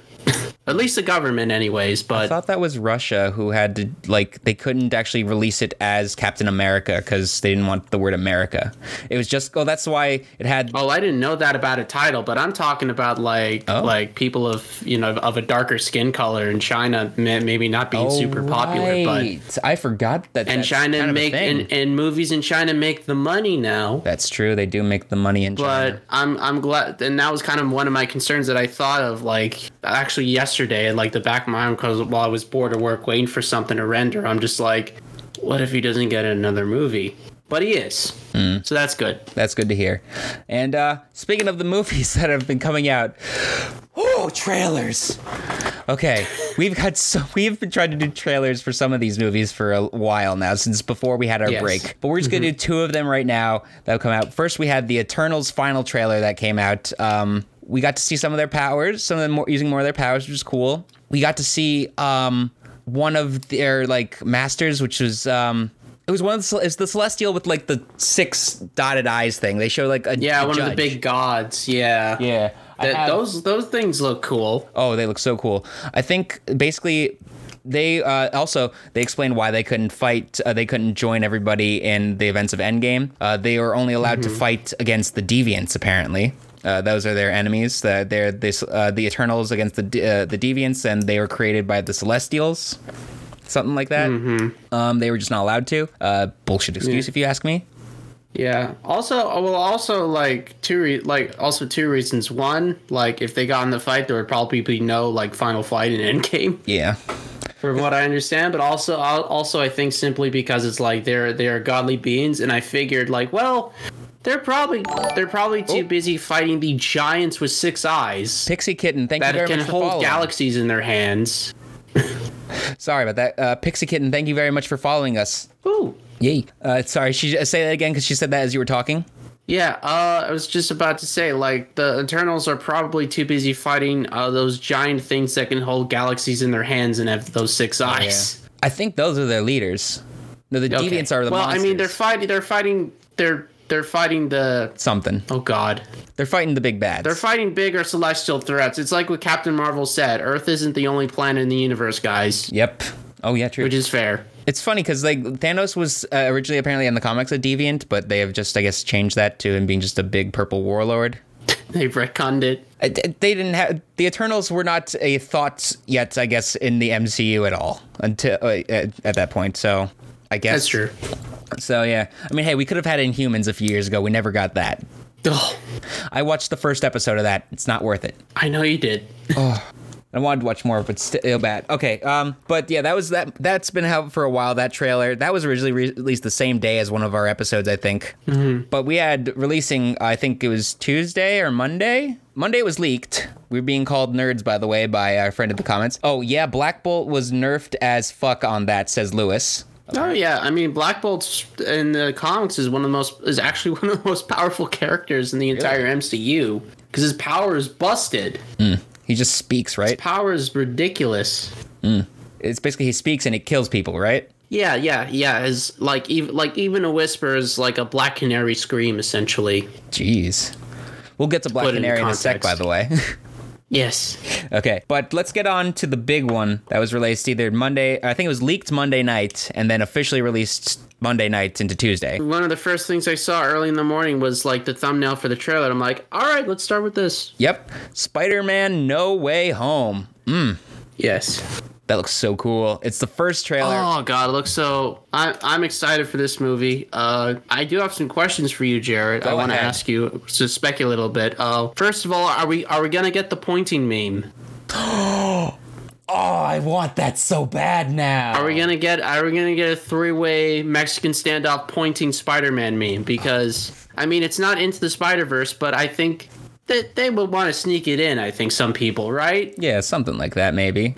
At 0.70 0.76
least 0.76 0.96
the 0.96 1.02
government, 1.02 1.52
anyways. 1.52 2.02
But 2.02 2.24
I 2.24 2.28
thought 2.28 2.46
that 2.46 2.60
was 2.60 2.78
Russia 2.78 3.30
who 3.32 3.50
had 3.50 3.76
to 3.76 3.88
like 4.06 4.42
they 4.44 4.54
couldn't 4.54 4.94
actually 4.94 5.24
release 5.24 5.60
it 5.62 5.74
as 5.80 6.14
Captain 6.14 6.48
America 6.48 6.96
because 6.96 7.40
they 7.40 7.50
didn't 7.50 7.66
want 7.66 7.90
the 7.90 7.98
word 7.98 8.14
America. 8.14 8.72
It 9.10 9.16
was 9.16 9.28
just 9.28 9.56
oh 9.56 9.64
that's 9.64 9.86
why 9.86 10.22
it 10.38 10.46
had 10.46 10.70
oh, 10.74 10.88
I 10.88 11.00
didn't 11.00 11.20
know 11.20 11.36
that 11.36 11.56
about 11.56 11.78
a 11.78 11.84
title. 11.84 12.22
But 12.22 12.38
I'm 12.38 12.52
talking 12.52 12.90
about 12.90 13.18
like 13.18 13.64
Oh. 13.68 13.82
like 13.84 14.14
people 14.14 14.46
of 14.46 14.82
you 14.86 14.96
know 14.98 15.14
of 15.16 15.36
a 15.36 15.42
darker 15.42 15.78
skin 15.78 16.12
color 16.12 16.50
in 16.50 16.60
China, 16.60 17.12
may- 17.16 17.40
maybe 17.40 17.68
not 17.68 17.90
being 17.90 18.06
oh, 18.06 18.10
super 18.18 18.42
popular, 18.42 19.04
but 19.04 19.24
Oh. 19.24 19.38
I 19.64 19.76
forgot 19.76 20.26
that. 20.32 20.48
and 20.48 20.64
China 20.64 21.12
make 21.12 21.34
and, 21.34 21.70
and 21.72 21.96
movies 21.96 22.30
in 22.32 22.42
China 22.42 22.72
make 22.74 23.06
the 23.06 23.14
money 23.14 23.56
now. 23.56 23.98
That's 24.04 24.28
true. 24.28 24.54
They 24.54 24.66
do 24.66 24.82
make 24.82 25.08
the 25.08 25.16
money 25.16 25.44
in 25.44 25.56
China. 25.56 25.92
But 25.94 26.02
I'm 26.10 26.38
I'm 26.38 26.60
glad, 26.60 27.02
and 27.02 27.18
that 27.18 27.30
was 27.32 27.42
kind 27.42 27.60
of 27.60 27.70
one 27.70 27.86
of 27.86 27.92
my 27.92 28.06
concerns 28.06 28.46
that 28.46 28.56
I 28.56 28.66
thought 28.66 29.02
of 29.02 29.22
like 29.22 29.58
actually 29.82 30.26
yesterday, 30.26 30.59
in 30.66 30.96
like 30.96 31.12
the 31.12 31.20
back 31.20 31.42
of 31.42 31.48
my 31.48 31.64
mind, 31.66 31.76
because 31.76 32.02
while 32.02 32.24
I 32.24 32.28
was 32.28 32.44
bored 32.44 32.72
at 32.72 32.80
work 32.80 33.06
waiting 33.06 33.26
for 33.26 33.42
something 33.42 33.76
to 33.76 33.86
render, 33.86 34.26
I'm 34.26 34.40
just 34.40 34.60
like, 34.60 34.94
what 35.40 35.60
if 35.60 35.70
he 35.72 35.80
doesn't 35.80 36.08
get 36.10 36.24
another 36.24 36.66
movie? 36.66 37.16
But 37.48 37.62
he 37.62 37.72
is, 37.72 38.12
Mm. 38.32 38.64
so 38.64 38.76
that's 38.76 38.94
good. 38.94 39.26
That's 39.34 39.56
good 39.56 39.68
to 39.70 39.74
hear. 39.74 40.02
And 40.48 40.72
uh, 40.76 40.98
speaking 41.12 41.48
of 41.48 41.58
the 41.58 41.64
movies 41.64 42.14
that 42.20 42.30
have 42.30 42.46
been 42.46 42.60
coming 42.60 42.88
out, 42.88 43.16
oh, 43.96 44.30
trailers. 44.32 45.18
Okay, 45.88 46.24
we've 46.56 46.76
got 46.76 46.96
so 46.96 47.22
we've 47.34 47.58
been 47.58 47.70
trying 47.72 47.90
to 47.90 47.96
do 47.96 48.06
trailers 48.08 48.62
for 48.62 48.72
some 48.72 48.92
of 48.92 49.00
these 49.00 49.18
movies 49.18 49.50
for 49.50 49.72
a 49.72 49.82
while 49.86 50.36
now, 50.36 50.54
since 50.54 50.80
before 50.82 51.16
we 51.16 51.26
had 51.26 51.42
our 51.42 51.50
Yes. 51.50 51.60
break. 51.62 51.96
But 52.00 52.08
we're 52.08 52.18
just 52.20 52.30
gonna 52.30 52.42
do 52.42 52.52
two 52.52 52.80
of 52.82 52.92
them 52.92 53.08
right 53.08 53.26
now 53.26 53.64
that 53.84 53.92
have 53.92 54.00
come 54.00 54.12
out. 54.12 54.32
First, 54.32 54.60
we 54.60 54.68
had 54.68 54.86
the 54.86 54.98
Eternals 54.98 55.50
final 55.50 55.82
trailer 55.82 56.20
that 56.20 56.36
came 56.36 56.60
out. 56.60 56.92
Um, 57.00 57.44
we 57.70 57.80
got 57.80 57.96
to 57.96 58.02
see 58.02 58.16
some 58.16 58.32
of 58.32 58.36
their 58.36 58.48
powers, 58.48 59.02
some 59.04 59.16
of 59.16 59.22
them 59.22 59.30
more, 59.32 59.44
using 59.48 59.68
more 59.70 59.78
of 59.80 59.84
their 59.84 59.92
powers, 59.92 60.26
which 60.26 60.34
is 60.34 60.42
cool. 60.42 60.84
We 61.08 61.20
got 61.20 61.36
to 61.38 61.44
see 61.44 61.88
um, 61.98 62.50
one 62.84 63.16
of 63.16 63.48
their 63.48 63.86
like 63.86 64.22
masters, 64.24 64.82
which 64.82 65.00
was 65.00 65.26
um, 65.26 65.70
it 66.06 66.10
was 66.10 66.22
one 66.22 66.38
of 66.38 66.48
the 66.48 66.56
it's 66.58 66.76
the 66.76 66.86
celestial 66.86 67.32
with 67.32 67.46
like 67.46 67.66
the 67.68 67.82
six 67.96 68.54
dotted 68.54 69.06
eyes 69.06 69.38
thing. 69.38 69.58
They 69.58 69.68
show 69.68 69.86
like 69.86 70.06
a 70.06 70.18
Yeah, 70.18 70.42
a 70.42 70.48
one 70.48 70.60
of 70.60 70.68
the 70.68 70.74
big 70.74 71.00
gods. 71.00 71.68
Yeah, 71.68 72.16
Yeah. 72.20 72.50
That- 72.80 72.94
have- 72.96 73.08
those 73.08 73.42
those 73.42 73.66
things 73.66 74.00
look 74.00 74.22
cool. 74.22 74.68
Oh, 74.74 74.96
they 74.96 75.06
look 75.06 75.18
so 75.18 75.36
cool. 75.36 75.64
I 75.94 76.02
think 76.02 76.40
basically 76.56 77.18
they 77.64 78.02
uh, 78.02 78.36
also 78.36 78.72
they 78.94 79.02
explained 79.02 79.36
why 79.36 79.50
they 79.50 79.62
couldn't 79.62 79.92
fight. 79.92 80.40
Uh, 80.44 80.52
they 80.54 80.66
couldn't 80.66 80.94
join 80.94 81.22
everybody 81.22 81.82
in 81.82 82.18
the 82.18 82.26
events 82.28 82.52
of 82.52 82.58
Endgame. 82.58 83.10
Uh, 83.20 83.36
they 83.36 83.58
were 83.58 83.74
only 83.76 83.92
allowed 83.94 84.22
to 84.22 84.30
fight 84.30 84.72
against 84.80 85.14
the 85.14 85.22
Deviants. 85.22 85.76
Apparently, 85.76 86.32
uh, 86.64 86.80
those 86.82 87.06
are 87.06 87.14
their 87.14 87.30
enemies. 87.30 87.84
Uh, 87.84 88.04
they're 88.04 88.32
this 88.32 88.62
uh, 88.62 88.90
the 88.90 89.06
Eternals 89.06 89.50
against 89.50 89.76
the 89.76 89.82
uh, 89.82 90.24
the 90.24 90.38
Deviants, 90.38 90.84
and 90.84 91.02
they 91.04 91.18
were 91.18 91.28
created 91.28 91.66
by 91.66 91.80
the 91.80 91.92
Celestials. 91.94 92.78
Something 93.44 93.74
like 93.74 93.88
that. 93.88 94.08
Um, 94.70 94.98
they 95.00 95.10
were 95.10 95.18
just 95.18 95.30
not 95.30 95.42
allowed 95.42 95.66
to. 95.68 95.88
Uh, 96.00 96.28
bullshit 96.44 96.76
excuse, 96.76 97.08
if 97.08 97.16
you 97.16 97.24
ask 97.24 97.44
me. 97.44 97.64
Yeah. 98.32 98.74
Also, 98.84 99.16
well, 99.42 99.56
also 99.56 100.06
like 100.06 100.60
two, 100.62 100.80
re- 100.80 101.00
like 101.00 101.34
also 101.40 101.66
two 101.66 101.90
reasons. 101.90 102.30
One, 102.30 102.78
like 102.90 103.20
if 103.20 103.34
they 103.34 103.46
got 103.46 103.64
in 103.64 103.70
the 103.70 103.80
fight, 103.80 104.06
there 104.06 104.16
would 104.16 104.28
probably 104.28 104.60
be 104.60 104.78
no 104.78 105.08
like 105.10 105.34
final 105.34 105.64
fight 105.64 105.90
in 105.92 106.00
Endgame. 106.22 106.58
Yeah. 106.64 106.94
from 107.58 107.78
what 107.78 107.92
I 107.92 108.04
understand. 108.04 108.52
But 108.52 108.60
also, 108.60 108.96
also 108.96 109.60
I 109.60 109.68
think 109.68 109.92
simply 109.94 110.30
because 110.30 110.64
it's 110.64 110.78
like 110.78 111.02
they're 111.02 111.32
they're 111.32 111.58
godly 111.58 111.96
beings, 111.96 112.38
and 112.38 112.52
I 112.52 112.60
figured 112.60 113.10
like, 113.10 113.32
well, 113.32 113.72
they're 114.22 114.38
probably 114.38 114.82
they're 115.14 115.26
probably 115.26 115.62
too 115.62 115.84
busy 115.84 116.16
fighting 116.16 116.60
the 116.60 116.74
giants 116.74 117.40
with 117.40 117.50
six 117.50 117.84
eyes 117.84 118.44
Pixie 118.46 118.74
Kitten, 118.74 119.08
thank 119.08 119.24
you 119.24 119.32
very 119.32 119.46
can 119.48 119.58
much 119.58 119.66
for 119.66 119.72
hold 119.72 119.84
following. 119.84 120.02
galaxies 120.02 120.56
in 120.56 120.68
their 120.68 120.82
hands. 120.82 121.54
Sorry 122.78 123.02
about 123.08 123.16
that. 123.16 123.38
Uh, 123.38 123.54
Pixie 123.56 123.86
Kitten, 123.86 124.10
thank 124.10 124.28
you 124.28 124.34
very 124.34 124.50
much 124.50 124.68
for 124.68 124.76
following 124.76 125.16
us. 125.18 125.48
Ooh. 125.66 125.94
Yay. 126.20 126.44
Uh, 126.60 126.82
sorry, 126.82 127.12
she 127.12 127.32
say 127.44 127.64
that 127.64 127.70
again 127.72 127.92
because 127.92 128.04
she 128.04 128.14
said 128.14 128.30
that 128.30 128.42
as 128.42 128.52
you 128.52 128.60
were 128.60 128.66
talking. 128.66 129.04
Yeah, 129.46 129.78
uh, 129.82 130.26
I 130.28 130.30
was 130.30 130.46
just 130.46 130.70
about 130.70 130.98
to 130.98 131.06
say, 131.06 131.32
like, 131.32 131.74
the 131.74 132.00
Eternals 132.00 132.46
are 132.46 132.56
probably 132.56 133.08
too 133.08 133.24
busy 133.24 133.52
fighting 133.52 134.06
uh, 134.12 134.30
those 134.30 134.58
giant 134.60 135.02
things 135.02 135.34
that 135.34 135.48
can 135.48 135.60
hold 135.60 135.90
galaxies 135.90 136.42
in 136.42 136.50
their 136.52 136.62
hands 136.62 136.98
and 137.00 137.08
have 137.08 137.32
those 137.32 137.52
six 137.52 137.80
eyes. 137.80 138.40
I 138.62 138.68
think 138.68 138.94
those 138.96 139.18
are 139.18 139.26
their 139.26 139.42
leaders. 139.42 140.02
No, 140.52 140.60
the 140.60 140.66
Okay. 140.74 140.88
deviants 140.90 141.10
are 141.10 141.24
the 141.24 141.30
well, 141.32 141.42
monsters. 141.46 141.62
I 141.64 141.66
mean, 141.66 141.76
they're 141.78 141.88
fighting. 141.88 142.28
They're 142.28 142.42
fighting. 142.42 142.92
They're 143.16 143.48
they're 143.70 143.82
fighting 143.82 144.28
the. 144.28 144.70
something. 144.76 145.22
Oh 145.30 145.40
God, 145.40 145.82
They're 146.16 146.26
fighting 146.26 146.52
the 146.54 146.60
big 146.60 146.78
bads. 146.78 147.04
they're 147.04 147.14
fighting 147.14 147.54
bigger 147.54 147.82
celestial 147.84 148.40
threats. 148.40 148.78
It's 148.78 148.92
like 148.92 149.08
what 149.08 149.22
Captain 149.22 149.54
Marvel 149.56 149.86
said: 149.86 150.20
Earth 150.20 150.46
isn't 150.48 150.74
the 150.74 150.86
only 150.88 151.08
planet 151.08 151.42
in 151.42 151.48
the 151.48 151.56
universe, 151.56 151.98
guys. 151.98 152.52
yep. 152.52 152.82
Oh 153.24 153.34
yeah, 153.34 153.48
true. 153.48 153.64
Which 153.64 153.74
is 153.74 153.88
fair. 153.88 154.26
it's 154.46 154.60
funny 154.62 154.82
because 154.82 155.02
like 155.04 155.20
Thanos 155.22 155.76
was 155.76 156.04
uh, 156.12 156.26
originally 156.28 156.58
apparently 156.58 156.86
in 156.86 156.94
the 156.94 157.00
comics 157.00 157.32
a 157.32 157.38
deviant, 157.38 157.88
but 157.88 158.08
they 158.10 158.18
have 158.18 158.32
just 158.34 158.56
I 158.56 158.62
guess 158.62 158.82
changed 158.82 159.16
that 159.16 159.38
to 159.40 159.54
him 159.54 159.66
being 159.66 159.80
just 159.80 159.98
a 159.98 160.02
big 160.02 160.32
purple 160.32 160.62
warlord. 160.62 161.18
They've 161.70 161.92
retconned 161.92 162.42
it. 162.42 162.66
Uh, 162.82 162.88
They 163.20 163.34
didn't 163.34 163.54
have 163.54 163.80
the 163.96 164.06
Eternals 164.06 164.50
were 164.50 164.64
not 164.64 164.94
a 165.00 165.18
thought 165.18 165.76
yet, 165.86 166.16
I 166.18 166.26
guess, 166.26 166.56
in 166.56 166.78
the 166.80 166.90
MCU 166.90 167.46
at 167.46 167.52
all 167.52 167.80
until 168.00 168.38
uh, 168.42 168.62
at, 168.68 168.90
at 169.04 169.14
that 169.16 169.30
point. 169.30 169.56
So 169.56 169.90
I 170.30 170.38
guess. 170.38 170.54
That's 170.54 170.68
true. 170.68 170.90
So 171.58 171.82
yeah, 171.82 172.08
I 172.30 172.34
mean, 172.34 172.44
hey, 172.44 172.54
we 172.54 172.64
could 172.64 172.76
have 172.76 172.86
had 172.86 173.00
Inhumans 173.00 173.48
a 173.48 173.52
few 173.52 173.68
years 173.68 173.88
ago. 173.88 174.00
We 174.00 174.10
never 174.10 174.30
got 174.30 174.54
that. 174.54 174.82
Oh, 175.26 175.58
I 176.12 176.22
watched 176.22 176.50
the 176.50 176.56
first 176.56 176.84
episode 176.84 177.18
of 177.18 177.24
that. 177.24 177.46
It's 177.52 177.66
not 177.66 177.82
worth 177.82 178.04
it. 178.04 178.14
I 178.36 178.48
know 178.48 178.62
you 178.62 178.78
did. 178.78 179.06
I 180.12 180.18
wanted 180.18 180.40
to 180.40 180.46
watch 180.46 180.64
more, 180.64 180.82
but 180.82 180.98
still 180.98 181.38
bad. 181.38 181.66
Okay, 181.70 182.00
um, 182.00 182.34
but 182.48 182.68
yeah, 182.68 182.82
that 182.82 182.96
was 182.96 183.10
that. 183.10 183.34
That's 183.36 183.70
been 183.70 183.84
out 183.84 184.12
for 184.12 184.24
a 184.24 184.30
while. 184.30 184.56
That 184.56 184.72
trailer 184.72 185.14
that 185.14 185.32
was 185.32 185.44
originally 185.44 185.70
re- 185.70 185.92
released 185.92 186.24
the 186.24 186.32
same 186.32 186.58
day 186.58 186.80
as 186.80 186.90
one 186.90 187.04
of 187.04 187.14
our 187.14 187.28
episodes, 187.28 187.68
I 187.68 187.76
think. 187.76 188.16
Mm-hmm. 188.26 188.64
But 188.70 188.84
we 188.84 188.96
had 188.96 189.36
releasing. 189.36 189.96
I 190.00 190.16
think 190.16 190.42
it 190.42 190.48
was 190.48 190.74
Tuesday 190.74 191.40
or 191.40 191.52
Monday. 191.52 192.18
Monday 192.34 192.58
it 192.58 192.64
was 192.64 192.80
leaked. 192.80 193.28
We 193.50 193.60
are 193.60 193.62
being 193.62 193.84
called 193.84 194.14
nerds, 194.14 194.42
by 194.42 194.58
the 194.58 194.66
way, 194.66 194.86
by 194.86 195.18
our 195.18 195.30
friend 195.30 195.52
in 195.52 195.56
the 195.56 195.62
comments. 195.62 196.00
Oh 196.02 196.22
yeah, 196.22 196.46
Black 196.46 196.82
Bolt 196.82 197.06
was 197.06 197.30
nerfed 197.30 197.76
as 197.80 198.10
fuck 198.10 198.42
on 198.42 198.66
that, 198.66 198.90
says 198.90 199.14
Luis. 199.14 199.64
Oh 199.96 200.12
yeah, 200.12 200.38
I 200.40 200.50
mean 200.50 200.72
Black 200.72 201.02
Bolt 201.02 201.46
in 201.66 201.92
the 201.92 202.12
comics 202.12 202.58
is 202.58 202.68
one 202.68 202.82
of 202.82 202.90
the 202.90 202.96
most 202.96 203.20
is 203.22 203.38
actually 203.38 203.72
one 203.80 203.90
of 203.90 204.02
the 204.02 204.08
most 204.08 204.28
powerful 204.28 204.66
characters 204.66 205.32
in 205.32 205.38
the 205.38 205.50
entire 205.50 205.86
MCU 205.86 206.62
because 206.86 207.02
his 207.02 207.12
power 207.14 207.56
is 207.56 207.68
busted. 207.68 208.38
Hmm. 208.58 208.74
He 209.04 209.14
just 209.14 209.36
speaks, 209.36 209.76
right? 209.76 209.90
His 209.90 209.96
power 209.96 210.32
is 210.32 210.54
ridiculous. 210.54 211.52
Hmm. 211.82 212.00
It's 212.38 212.58
basically 212.58 212.86
he 212.86 212.92
speaks 212.92 213.26
and 213.26 213.34
it 213.34 213.46
kills 213.46 213.68
people, 213.68 213.98
right? 213.98 214.30
Yeah, 214.48 214.74
yeah, 214.74 215.08
yeah. 215.10 215.44
Is 215.44 215.78
like 215.80 216.08
even 216.10 216.34
like 216.34 216.56
even 216.58 216.84
a 216.84 216.90
whisper 216.90 217.36
is 217.36 217.58
like 217.58 217.78
a 217.78 217.84
black 217.84 218.16
canary 218.16 218.54
scream 218.54 218.98
essentially. 218.98 219.62
Jeez. 219.90 220.56
We'll 221.18 221.28
get 221.28 221.42
to 221.42 221.50
Black 221.50 221.66
Put 221.66 221.74
it 221.74 221.78
in 221.78 221.82
Canary 221.82 222.00
in 222.00 222.08
a 222.08 222.14
sec, 222.14 222.40
by 222.40 222.54
the 222.54 222.66
way. 222.66 222.88
Yes. 223.70 224.18
okay, 224.52 224.82
but 224.88 225.12
let's 225.12 225.30
get 225.30 225.46
on 225.46 225.72
to 225.74 225.86
the 225.86 225.96
big 225.96 226.28
one 226.30 226.60
that 226.68 226.80
was 226.80 226.92
released 226.92 227.28
either 227.28 227.50
Monday, 227.52 228.00
I 228.02 228.14
think 228.14 228.26
it 228.26 228.28
was 228.28 228.42
leaked 228.42 228.72
Monday 228.72 229.02
night, 229.02 229.50
and 229.54 229.70
then 229.70 229.80
officially 229.80 230.22
released 230.22 230.80
Monday 231.00 231.28
night 231.28 231.60
into 231.60 231.76
Tuesday. 231.76 232.18
One 232.20 232.42
of 232.42 232.48
the 232.48 232.56
first 232.56 232.86
things 232.88 233.06
I 233.06 233.14
saw 233.14 233.44
early 233.44 233.68
in 233.68 233.76
the 233.76 233.84
morning 233.84 234.18
was 234.18 234.44
like 234.44 234.64
the 234.64 234.74
thumbnail 234.74 235.14
for 235.16 235.28
the 235.28 235.36
trailer. 235.36 235.70
I'm 235.70 235.78
like, 235.78 236.04
all 236.10 236.26
right, 236.28 236.46
let's 236.46 236.64
start 236.64 236.82
with 236.82 236.94
this. 236.94 237.32
Yep, 237.38 237.70
Spider 237.94 238.42
Man 238.42 238.88
No 238.88 239.14
Way 239.14 239.50
Home. 239.50 240.08
Mm. 240.26 240.58
Yes. 240.96 241.62
That 241.90 241.96
looks 241.96 242.14
so 242.14 242.36
cool. 242.36 242.78
It's 242.84 243.00
the 243.00 243.08
first 243.08 243.44
trailer. 243.48 243.74
Oh 243.74 244.00
god, 244.02 244.28
it 244.28 244.32
looks 244.32 244.52
so. 244.52 245.02
I'm 245.12 245.34
I'm 245.42 245.64
excited 245.64 246.06
for 246.08 246.18
this 246.18 246.38
movie. 246.38 246.88
Uh, 246.92 247.40
I 247.50 247.64
do 247.64 247.80
have 247.80 247.92
some 247.92 248.08
questions 248.08 248.52
for 248.52 248.64
you, 248.64 248.80
Jared. 248.80 249.26
I 249.26 249.34
want 249.34 249.50
to 249.50 249.60
ask 249.60 249.88
you 249.88 250.22
to 250.28 250.48
speculate 250.48 250.86
a 250.86 251.02
little 251.02 251.08
bit. 251.08 251.34
Uh, 251.36 251.72
first 251.74 252.04
of 252.04 252.12
all, 252.12 252.28
are 252.28 252.46
we 252.46 252.64
are 252.66 252.80
we 252.80 252.90
gonna 252.90 253.10
get 253.10 253.28
the 253.28 253.36
pointing 253.36 253.88
meme? 253.88 254.32
Oh, 256.12 256.42
I 256.42 256.58
want 256.58 256.96
that 256.96 257.18
so 257.18 257.46
bad 257.46 257.92
now. 257.92 258.40
Are 258.40 258.44
we 258.44 258.56
gonna 258.56 258.76
get 258.76 259.00
are 259.00 259.24
we 259.24 259.30
gonna 259.30 259.54
get 259.54 259.72
a 259.72 259.76
three 259.76 260.10
way 260.10 260.60
Mexican 260.62 261.12
standoff 261.12 261.68
pointing 261.68 262.10
Spider 262.10 262.50
Man 262.50 262.78
meme? 262.78 263.04
Because 263.04 263.86
I 263.96 264.06
mean, 264.06 264.24
it's 264.24 264.38
not 264.38 264.60
into 264.60 264.80
the 264.80 264.90
Spider 264.90 265.24
Verse, 265.24 265.52
but 265.52 265.72
I 265.72 265.86
think 265.86 266.28
that 266.70 266.94
they 266.94 267.10
would 267.10 267.30
want 267.30 267.48
to 267.48 267.52
sneak 267.52 267.86
it 267.86 268.00
in. 268.00 268.18
I 268.18 268.30
think 268.30 268.52
some 268.52 268.72
people, 268.72 269.12
right? 269.12 269.54
Yeah, 269.58 269.80
something 269.80 270.16
like 270.16 270.34
that, 270.34 270.54
maybe. 270.54 270.94